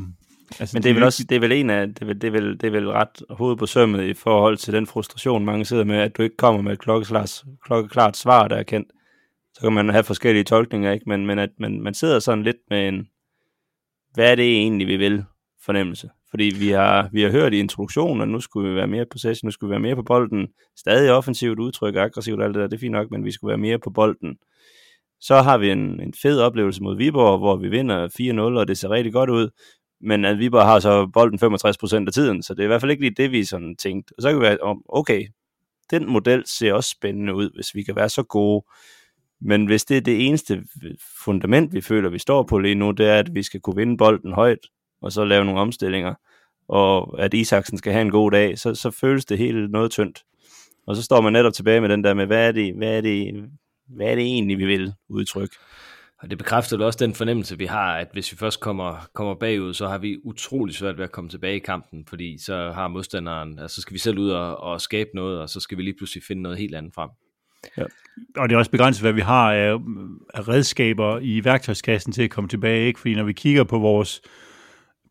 altså, 0.60 0.76
Men 0.76 0.82
det 0.82 0.90
er 0.90 0.94
vel 0.94 1.02
også 1.02 1.24
det 1.24 1.36
er 1.36 1.40
vel 1.40 1.52
en 1.52 1.70
af 1.70 1.88
det 1.88 2.02
er 2.02 2.06
vel, 2.06 2.20
det 2.20 2.26
er 2.26 2.30
vel, 2.30 2.52
det 2.60 2.64
er 2.64 2.70
vel 2.70 2.90
ret 2.90 3.22
hoved 3.30 3.56
på 3.56 3.66
sømmet 3.66 4.04
i 4.04 4.14
forhold 4.14 4.56
til 4.56 4.74
den 4.74 4.86
frustration, 4.86 5.44
mange 5.44 5.64
sidder 5.64 5.84
med, 5.84 5.96
at 5.96 6.16
du 6.16 6.22
ikke 6.22 6.36
kommer 6.36 6.62
med 6.62 6.72
et 6.72 6.78
klokkeklart, 6.78 7.44
klokkeklart 7.64 8.16
svar, 8.16 8.48
der 8.48 8.56
er 8.56 8.62
kendt 8.62 8.88
så 9.61 9.66
kan 9.66 9.73
man 9.73 9.88
have 9.88 10.05
forskellige 10.05 10.44
tolkninger, 10.44 10.92
ikke? 10.92 11.09
Men, 11.09 11.27
men 11.27 11.38
at 11.38 11.51
man, 11.59 11.81
man 11.81 11.94
sidder 11.94 12.18
sådan 12.18 12.44
lidt 12.44 12.57
med 12.70 12.88
en, 12.88 13.09
hvad 14.14 14.31
er 14.31 14.35
det 14.35 14.57
egentlig, 14.57 14.87
vi 14.87 14.96
vil 14.96 15.25
fornemmelse? 15.64 16.11
Fordi 16.31 16.53
vi 16.59 16.68
har, 16.68 17.09
vi 17.12 17.23
har 17.23 17.31
hørt 17.31 17.55
i 17.55 17.59
introduktionen, 17.59 18.23
at 18.23 18.29
nu 18.29 18.40
skulle 18.40 18.70
vi 18.70 18.77
være 18.77 18.87
mere 18.87 19.05
på 19.05 19.09
possession, 19.12 19.46
nu 19.46 19.51
skulle 19.51 19.68
vi 19.68 19.73
være 19.73 19.81
mere 19.81 19.96
på 19.96 20.03
bolden, 20.03 20.49
stadig 20.77 21.12
offensivt 21.12 21.59
udtryk, 21.59 21.96
aggressivt 21.96 22.42
alt 22.42 22.55
det 22.55 22.61
der, 22.61 22.66
det 22.66 22.77
er 22.77 22.81
fint 22.81 22.92
nok, 22.92 23.11
men 23.11 23.25
vi 23.25 23.33
skulle 23.33 23.49
være 23.49 23.59
mere 23.59 23.79
på 23.79 23.90
bolden. 23.90 24.37
Så 25.20 25.37
har 25.37 25.59
vi 25.59 25.70
en, 25.70 26.01
en 26.01 26.14
fed 26.23 26.40
oplevelse 26.40 26.83
mod 26.83 26.96
Viborg, 26.96 27.38
hvor 27.38 27.57
vi 27.57 27.68
vinder 27.68 28.09
4-0, 28.55 28.59
og 28.59 28.68
det 28.68 28.79
ser 28.79 28.90
rigtig 28.90 29.12
godt 29.12 29.31
ud, 29.31 29.49
men 30.01 30.25
at 30.25 30.38
Viborg 30.38 30.66
har 30.66 30.81
så 30.81 31.07
bolden 31.07 31.38
65% 32.03 32.07
af 32.07 32.12
tiden, 32.12 32.42
så 32.42 32.55
det 32.55 32.61
er 32.61 32.64
i 32.64 32.66
hvert 32.66 32.81
fald 32.81 32.90
ikke 32.90 33.03
lige 33.03 33.14
det, 33.23 33.33
vi 33.33 33.44
sådan 33.44 33.77
tænkt. 33.77 34.12
Og 34.16 34.23
så 34.23 34.29
kan 34.31 34.38
vi 34.38 34.42
være, 34.42 34.77
okay, 34.88 35.27
den 35.90 36.11
model 36.11 36.42
ser 36.46 36.73
også 36.73 36.90
spændende 36.90 37.35
ud, 37.35 37.51
hvis 37.55 37.75
vi 37.75 37.83
kan 37.83 37.96
være 37.96 38.09
så 38.09 38.23
gode, 38.23 38.64
men 39.40 39.66
hvis 39.66 39.85
det 39.85 39.96
er 39.96 40.00
det 40.00 40.26
eneste 40.26 40.62
fundament, 41.24 41.74
vi 41.74 41.81
føler, 41.81 42.09
vi 42.09 42.18
står 42.18 42.42
på 42.42 42.59
lige 42.59 42.74
nu, 42.74 42.90
det 42.90 43.07
er, 43.07 43.18
at 43.18 43.35
vi 43.35 43.42
skal 43.42 43.61
kunne 43.61 43.76
vinde 43.76 43.96
bolden 43.96 44.33
højt, 44.33 44.59
og 45.03 45.12
så 45.12 45.24
lave 45.24 45.44
nogle 45.44 45.61
omstillinger, 45.61 46.14
og 46.68 47.20
at 47.22 47.35
Isaksen 47.35 47.79
skal 47.79 47.92
have 47.92 48.03
en 48.03 48.11
god 48.11 48.31
dag, 48.31 48.59
så, 48.59 48.74
så 48.74 48.90
føles 48.90 49.24
det 49.24 49.38
helt 49.38 49.70
noget 49.70 49.90
tyndt. 49.90 50.22
Og 50.87 50.96
så 50.96 51.03
står 51.03 51.20
man 51.20 51.33
netop 51.33 51.53
tilbage 51.53 51.81
med 51.81 51.88
den 51.88 52.05
der 52.05 52.14
med, 52.14 52.26
hvad 52.26 52.48
er 52.48 52.53
det, 52.53 52.74
hvad 52.76 52.96
er 52.96 53.00
det, 53.00 53.35
hvad 53.88 54.07
er 54.07 54.14
det 54.14 54.24
egentlig, 54.24 54.59
vi 54.59 54.66
vil 54.66 54.92
udtrykke? 55.09 55.57
Og 56.18 56.31
det 56.31 56.38
bekræfter 56.38 56.85
også 56.85 56.98
den 57.05 57.14
fornemmelse, 57.14 57.59
vi 57.59 57.66
har, 57.66 57.96
at 57.96 58.09
hvis 58.12 58.33
vi 58.33 58.37
først 58.37 58.61
kommer, 58.61 59.09
kommer 59.14 59.35
bagud, 59.35 59.74
så 59.74 59.88
har 59.88 59.98
vi 59.98 60.18
utrolig 60.24 60.74
svært 60.74 60.96
ved 60.96 61.05
at 61.05 61.12
komme 61.12 61.31
tilbage 61.31 61.57
i 61.57 61.59
kampen, 61.59 62.07
fordi 62.07 62.38
så 62.38 62.70
har 62.74 62.88
modstanderen, 62.88 63.59
altså 63.59 63.74
så 63.74 63.81
skal 63.81 63.94
vi 63.94 63.98
selv 63.98 64.18
ud 64.18 64.31
og, 64.31 64.57
og 64.57 64.81
skabe 64.81 65.11
noget, 65.14 65.40
og 65.40 65.48
så 65.48 65.61
skal 65.61 65.79
vi 65.79 65.83
lige 65.83 65.96
pludselig 65.98 66.22
finde 66.24 66.42
noget 66.42 66.59
helt 66.59 66.74
andet 66.74 66.94
frem. 66.94 67.11
Ja. 67.79 67.83
Og 68.37 68.49
det 68.49 68.55
er 68.55 68.59
også 68.59 68.70
begrænset, 68.70 69.03
hvad 69.03 69.12
vi 69.12 69.20
har 69.20 69.53
af, 69.53 69.79
af 70.35 70.49
redskaber 70.49 71.18
i 71.18 71.44
værktøjskassen 71.44 72.12
til 72.12 72.23
at 72.23 72.31
komme 72.31 72.49
tilbage, 72.49 72.87
ikke? 72.87 73.01
Fordi 73.01 73.14
når 73.14 73.25
vi 73.25 73.33
kigger 73.33 73.64
på 73.64 73.79
vores 73.79 74.20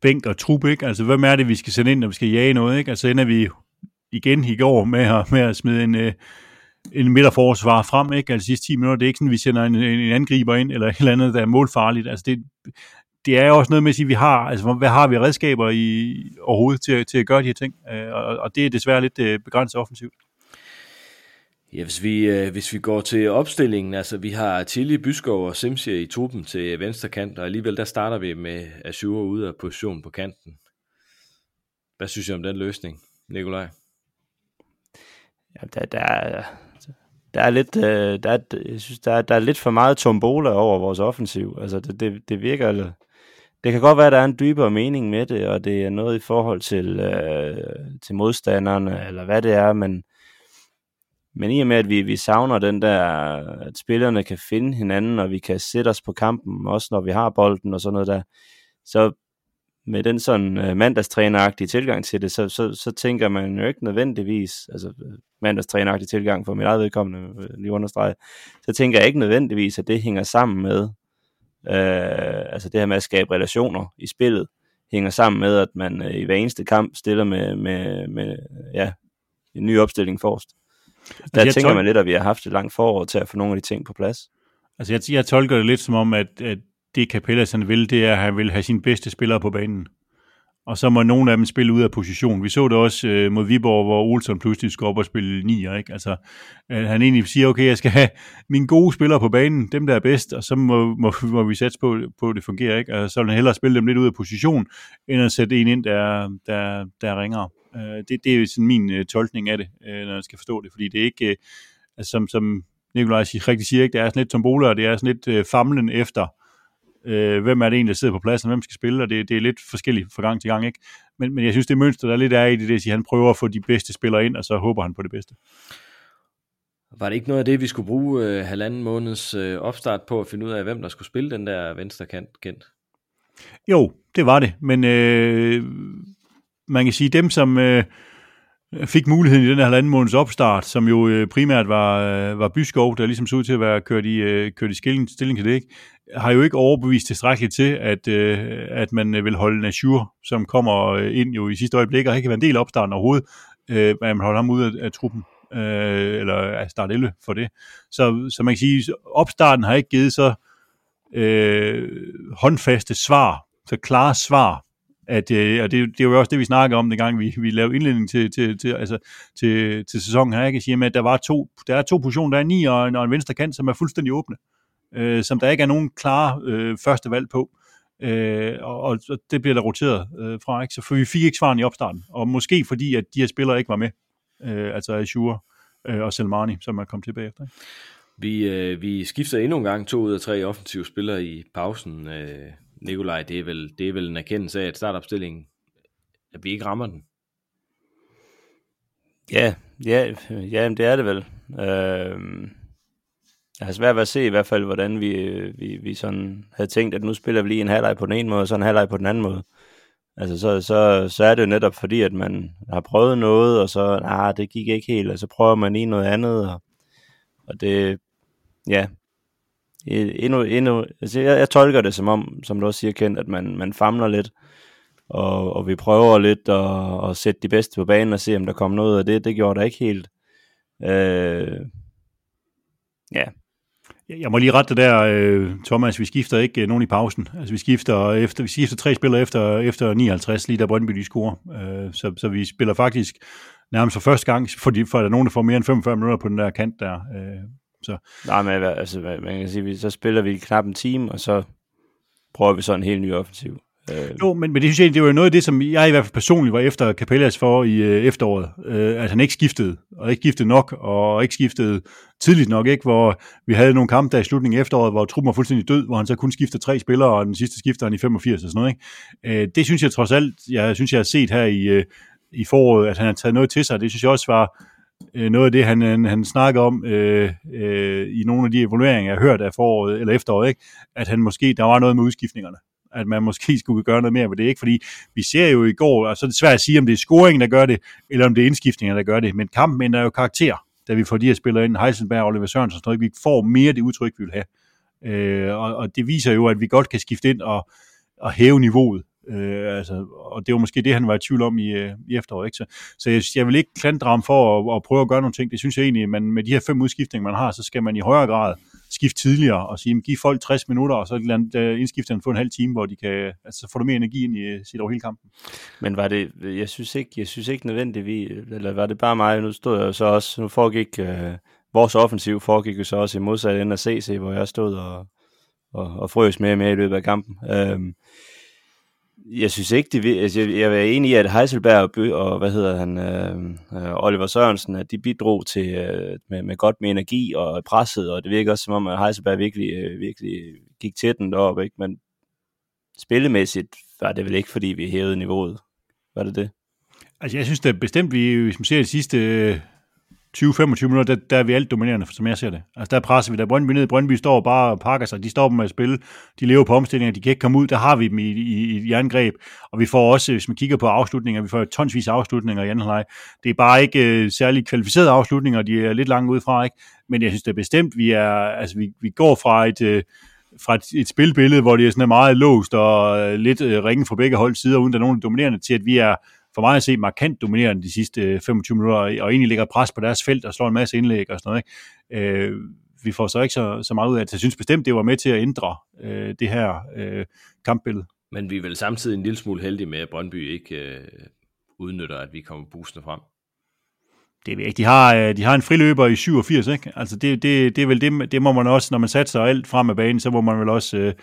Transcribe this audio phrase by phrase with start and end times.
[0.02, 0.86] bænk og trup, ikke?
[0.86, 2.90] Altså, hvem er det, vi skal sende ind, når vi skal jage noget, ikke?
[2.90, 3.50] Altså, ender vi
[4.12, 6.14] igen i går med at, med at smide en, øh,
[6.92, 8.34] en midterforsvar frem, ikke?
[8.34, 10.56] Altså, de sidste 10 minutter, det er ikke sådan, at vi sender en, en angriber
[10.56, 12.08] ind, eller et eller andet, der er målfarligt.
[12.08, 12.44] Altså, det,
[13.26, 15.20] det er jo også noget med at sige, at vi har, altså, hvad har vi
[15.20, 17.74] redskaber i overhovedet til, til at gøre de her ting?
[17.92, 20.14] Øh, og, og det er desværre lidt øh, begrænset offensivt.
[21.74, 25.56] Ja, hvis vi, øh, hvis vi går til opstillingen, altså vi har Tilly, Byskov og
[25.56, 29.56] Simsie i truppen til venstre kant, og alligevel der starter vi med Azure ude af
[29.56, 30.58] position på kanten.
[31.98, 33.68] Hvad synes du om den løsning, Nikolaj?
[35.56, 36.44] Ja, der, der, er,
[37.34, 40.80] der er lidt, øh, der jeg synes, der der er lidt for meget tombola over
[40.80, 41.58] vores offensiv.
[41.62, 42.92] Altså, det, det, det virker,
[43.64, 45.90] det kan godt være, at der er en dybere mening med det, og det er
[45.90, 47.58] noget i forhold til, øh,
[48.02, 50.04] til modstanderne, eller hvad det er, men,
[51.36, 53.02] men i og med, at vi, vi savner den der,
[53.62, 57.12] at spillerne kan finde hinanden, og vi kan sætte os på kampen, også når vi
[57.12, 58.22] har bolden og sådan noget der,
[58.86, 59.12] så
[59.88, 63.84] med den sådan øh, mandagstræneragtige tilgang til det, så, så, så tænker man jo ikke
[63.84, 68.16] nødvendigvis, altså øh, mandagstræneragtig tilgang for mit eget vedkommende, øh, lige understreget,
[68.66, 70.84] så tænker jeg ikke nødvendigvis, at det hænger sammen med,
[71.70, 74.48] øh, altså det her med at skabe relationer i spillet,
[74.92, 78.36] hænger sammen med, at man øh, i hver eneste kamp stiller med, med, med
[78.74, 78.92] ja,
[79.56, 80.59] en ny opstilling forrest.
[81.10, 83.20] Altså, der altså, tænker tol- man lidt, at vi har haft et langt forår til
[83.20, 84.18] at få nogle af de ting på plads.
[84.80, 86.58] Altså jeg, jeg tolker det lidt som om, at, at
[86.96, 89.88] det Capellas han vil, det er, at han vil have sine bedste spillere på banen.
[90.68, 92.44] Og så må nogle af dem spille ud af position.
[92.44, 95.76] Vi så det også øh, mod Viborg, hvor Olsen pludselig skulle op og spille nier.
[95.76, 95.94] Ikke?
[95.94, 96.16] Altså,
[96.72, 98.10] øh, han egentlig siger, okay, jeg skal have
[98.50, 101.56] mine gode spillere på banen, dem der er bedst, og så må, må, må vi
[101.56, 102.78] sætte på, på, at det fungerer.
[102.78, 102.94] Ikke?
[102.94, 104.66] Altså, så vil han hellere spille dem lidt ud af position,
[105.08, 107.52] end at sætte en ind, der, der, der ringer.
[107.76, 110.62] Øh, det, det er sådan min øh, tolkning af det, øh, når jeg skal forstå
[110.62, 111.36] det, fordi det er ikke, øh,
[111.98, 112.64] altså, som, som
[112.96, 113.94] Nikolaj rigtig siger, ikke?
[113.94, 116.28] det er sådan lidt tombola, og det er sådan lidt øh, famlen efter,
[117.06, 119.30] øh, hvem er det egentlig, der sidder på pladsen, og hvem skal spille, og det,
[119.30, 120.80] det er lidt forskelligt fra gang til gang, ikke?
[121.20, 123.30] Men, men jeg synes, det mønster, der lidt er i det, det at han prøver
[123.30, 125.36] at få de bedste spillere ind, og så håber han på det bedste.
[126.98, 130.20] Var det ikke noget af det, vi skulle bruge øh, halvanden måneds øh, opstart på
[130.20, 132.64] at finde ud af, hvem der skulle spille den der venstre kant, Kent?
[133.68, 135.64] Jo, det var det, men øh,
[136.70, 137.84] man kan sige, dem som øh,
[138.86, 142.48] fik muligheden i den her halvanden måneds opstart, som jo øh, primært var, øh, var
[142.48, 145.38] Byskov, der ligesom så ud til at være kørt i, øh, kørt i skilling, stilling
[145.38, 145.68] til det, ikke?
[146.16, 150.46] har jo ikke overbevist tilstrækkeligt til, at, øh, at man øh, vil holde Nashur, som
[150.46, 153.26] kommer øh, ind jo i sidste øjeblik, og ikke være en del af opstarten overhovedet,
[153.70, 157.34] øh, at man holder ham ud af, af truppen, øh, eller af start 11 for
[157.34, 157.50] det.
[157.92, 158.84] Så, så man kan sige,
[159.16, 160.34] opstarten har ikke givet så
[161.16, 161.90] øh,
[162.38, 164.66] håndfaste svar, så klare svar
[165.10, 167.52] at, øh, og det, det er jo også det, vi snakker om, dengang vi, vi
[167.52, 168.98] lavede indledning til, til, til, altså,
[169.40, 170.62] til, til sæsonen her, ikke?
[170.62, 173.04] Sige, at der, var to, der er to positioner, der er ni og en, og
[173.04, 174.36] en venstre kant, som er fuldstændig åbne,
[174.96, 177.50] øh, som der ikke er nogen klare øh, første valg på.
[178.02, 179.00] Øh, og, og
[179.32, 180.74] det bliver der roteret øh, fra, ikke?
[180.74, 183.58] så for vi fik ikke svaren i opstarten, og måske fordi, at de her spillere
[183.58, 183.90] ikke var med,
[184.44, 185.40] øh, altså Azure
[185.88, 187.44] øh, og Selmani, som er kommet tilbage efter.
[187.44, 187.54] Ikke?
[188.18, 192.08] Vi, øh, vi skifter endnu en gang to ud af tre offensive spillere i pausen.
[192.08, 195.48] Øh, Nikolaj, det er vel, det er vel en erkendelse af, at startopstillingen,
[196.34, 197.04] at vi ikke rammer den.
[199.32, 201.26] Ja, ja, ja det er det vel.
[201.60, 202.50] Øh,
[203.60, 206.70] jeg har svært ved at se i hvert fald, hvordan vi, vi, vi sådan havde
[206.70, 208.62] tænkt, at nu spiller vi lige en halvleg på den ene måde, og så en
[208.62, 209.44] halvleg på den anden måde.
[210.18, 213.70] Altså, så, så, så er det jo netop fordi, at man har prøvet noget, og
[213.70, 216.62] så, nej, det gik ikke helt, og så prøver man lige noget andet, og,
[217.48, 218.00] og det,
[218.68, 218.88] ja,
[219.90, 223.28] endnu, endnu, altså jeg, jeg tolker det som om, som du også siger, Kent, at
[223.28, 224.32] man, man famler lidt,
[225.10, 228.46] og, og vi prøver lidt at, at sætte de bedste på banen og se, om
[228.46, 229.24] der kommer noget af det.
[229.24, 230.10] Det gjorde der ikke helt.
[230.84, 231.60] Øh,
[233.16, 233.24] ja.
[234.10, 237.28] Jeg må lige rette det der, øh, Thomas, vi skifter ikke øh, nogen i pausen.
[237.40, 241.04] Altså vi skifter, efter, vi skifter tre spillere efter, efter 59, lige da Brøndby de
[241.04, 241.36] scorer.
[241.54, 243.16] Øh, så, så vi spiller faktisk
[243.72, 246.18] nærmest for første gang, fordi for der er nogen, der får mere end 45 minutter
[246.18, 247.00] på den der kant der.
[247.84, 247.98] Så.
[248.28, 251.44] Nej, men altså, man kan sige, så spiller vi knap en time, og så
[252.34, 253.60] prøver vi så en helt ny offensiv.
[253.92, 254.12] Øh.
[254.22, 256.06] Jo, men, men det synes jeg, det var noget af det, som jeg i hvert
[256.06, 258.50] fald personligt var efter Capellas for i øh, efteråret.
[258.66, 261.82] Øh, at han ikke skiftede, og ikke skiftede nok, og ikke skiftede
[262.22, 262.84] tidligt nok, ikke?
[262.84, 265.86] hvor vi havde nogle kampe der i slutningen af efteråret, hvor truppen var fuldstændig død,
[265.86, 268.50] hvor han så kun skiftede tre spillere, og den sidste skifter han i 85 og
[268.50, 268.76] sådan noget.
[269.26, 269.42] Ikke?
[269.42, 271.84] Øh, det synes jeg trods alt, jeg synes, jeg har set her i, øh,
[272.34, 273.82] i foråret, at han har taget noget til sig.
[273.82, 274.66] Det synes jeg også var
[275.14, 278.62] øh, noget af det, han, han, han snakker om øh, øh, i nogle af de
[278.62, 280.62] evalueringer, jeg har hørt af foråret eller efteråret, ikke?
[280.96, 282.58] at han måske, der var noget med udskiftningerne
[282.92, 284.60] at man måske skulle gøre noget mere ved det, ikke?
[284.60, 284.80] Fordi
[285.16, 286.94] vi ser jo i går, altså, og så er det svært at sige, om det
[286.94, 289.82] er scoringen, der gør det, eller om det er indskiftningerne, der gør det, men kampen
[289.82, 292.98] ændrer jo karakter, da vi får de her spillere ind, Heisenberg og Oliver Sørensen, så
[293.00, 294.46] vi får mere det udtryk, vi vil have.
[295.06, 297.70] Øh, og, og det viser jo, at vi godt kan skifte ind og,
[298.22, 299.04] og hæve niveauet.
[299.28, 302.18] Øh, altså, og det var måske det, han var i tvivl om i, øh, i
[302.18, 302.48] efteråret.
[302.48, 302.56] Ikke?
[302.56, 302.66] Så,
[303.00, 305.52] så jeg, jeg vil ikke klandre ham for at, at prøve at gøre nogle ting.
[305.52, 307.96] Det synes jeg egentlig, at med de her fem udskiftninger, man har, så skal man
[307.96, 308.56] i højere grad
[308.90, 311.16] skifte tidligere og sige, give folk 60 minutter, og så
[311.56, 313.96] øh, indskifter han få en halv time, hvor de kan, altså, så får du mere
[313.96, 315.30] energi ind i øh, sit over hele kampen.
[315.80, 319.42] Men var det, jeg synes ikke, jeg synes ikke nødvendigvis, eller var det bare mig,
[319.42, 321.34] nu stod jeg så også, nu foregik, øh,
[321.74, 325.08] vores offensiv foregik jo så også i modsat ende af CC, hvor jeg stod og,
[325.74, 327.36] og, og frøs mere og mere i løbet af kampen.
[327.52, 327.80] Øh,
[329.32, 332.38] jeg synes ikke, det, altså, jeg, jeg er enig i, at Heiselberg og, Bø, og
[332.38, 333.36] hvad hedder han, øh,
[333.74, 338.12] øh, Oliver Sørensen, at de bidrog til, øh, med, med godt med energi og presset,
[338.12, 340.42] og det virker også som om, at Heiselberg virkelig, øh, virkelig
[340.82, 341.76] gik til den deroppe, ikke?
[341.80, 342.00] men
[342.98, 345.60] spillemæssigt var det vel ikke, fordi vi hævede niveauet.
[346.16, 346.50] Var det det?
[347.22, 349.60] Altså, jeg synes da bestemt, vi, hvis man ser de sidste øh,
[350.38, 352.62] 20-25 minutter, der, der er vi alt dominerende, som jeg ser det.
[352.76, 355.50] Altså, der presser vi, der Brøndby ned, Brøndby står bare og pakker sig, de står
[355.50, 355.98] med at spille,
[356.40, 358.78] de lever på omstillinger, de kan ikke komme ud, der har vi dem i, i,
[358.78, 359.34] i jerngreb,
[359.72, 362.70] og vi får også, hvis man kigger på afslutninger, vi får tonsvis af afslutninger i
[362.70, 363.04] anden halvleg.
[363.44, 366.76] Det er bare ikke uh, særlig kvalificerede afslutninger, de er lidt langt ud fra, ikke?
[367.10, 370.02] Men jeg synes det er bestemt, vi er, altså vi, vi går fra et, uh,
[370.66, 374.06] fra et, et spilbillede, hvor det er sådan meget låst og uh, lidt uh, ringen
[374.06, 376.16] fra begge hold sider, uden der er nogen dominerende, til at vi er
[376.60, 380.02] for mig at se markant dominerende de sidste 25 minutter, og egentlig lægger pres på
[380.02, 381.64] deres felt og slår en masse indlæg og sådan noget.
[382.12, 382.30] Ikke?
[382.30, 382.62] Øh,
[383.04, 384.34] vi får så ikke så, så meget ud af det.
[384.34, 387.26] Jeg synes bestemt, det var med til at ændre øh, det her øh,
[387.66, 388.06] kampbillede.
[388.32, 391.08] Men vi er vel samtidig en lille smule heldige med, at Brøndby ikke øh,
[391.80, 393.20] udnytter, at vi kommer boostende frem.
[394.46, 394.78] Det er ikke.
[394.78, 396.92] De har, øh, de har en friløber i 87, ikke?
[396.96, 399.68] Altså det, det, det er vel det, det må man også, når man satser alt
[399.68, 401.14] frem af banen, så må man vel også øh,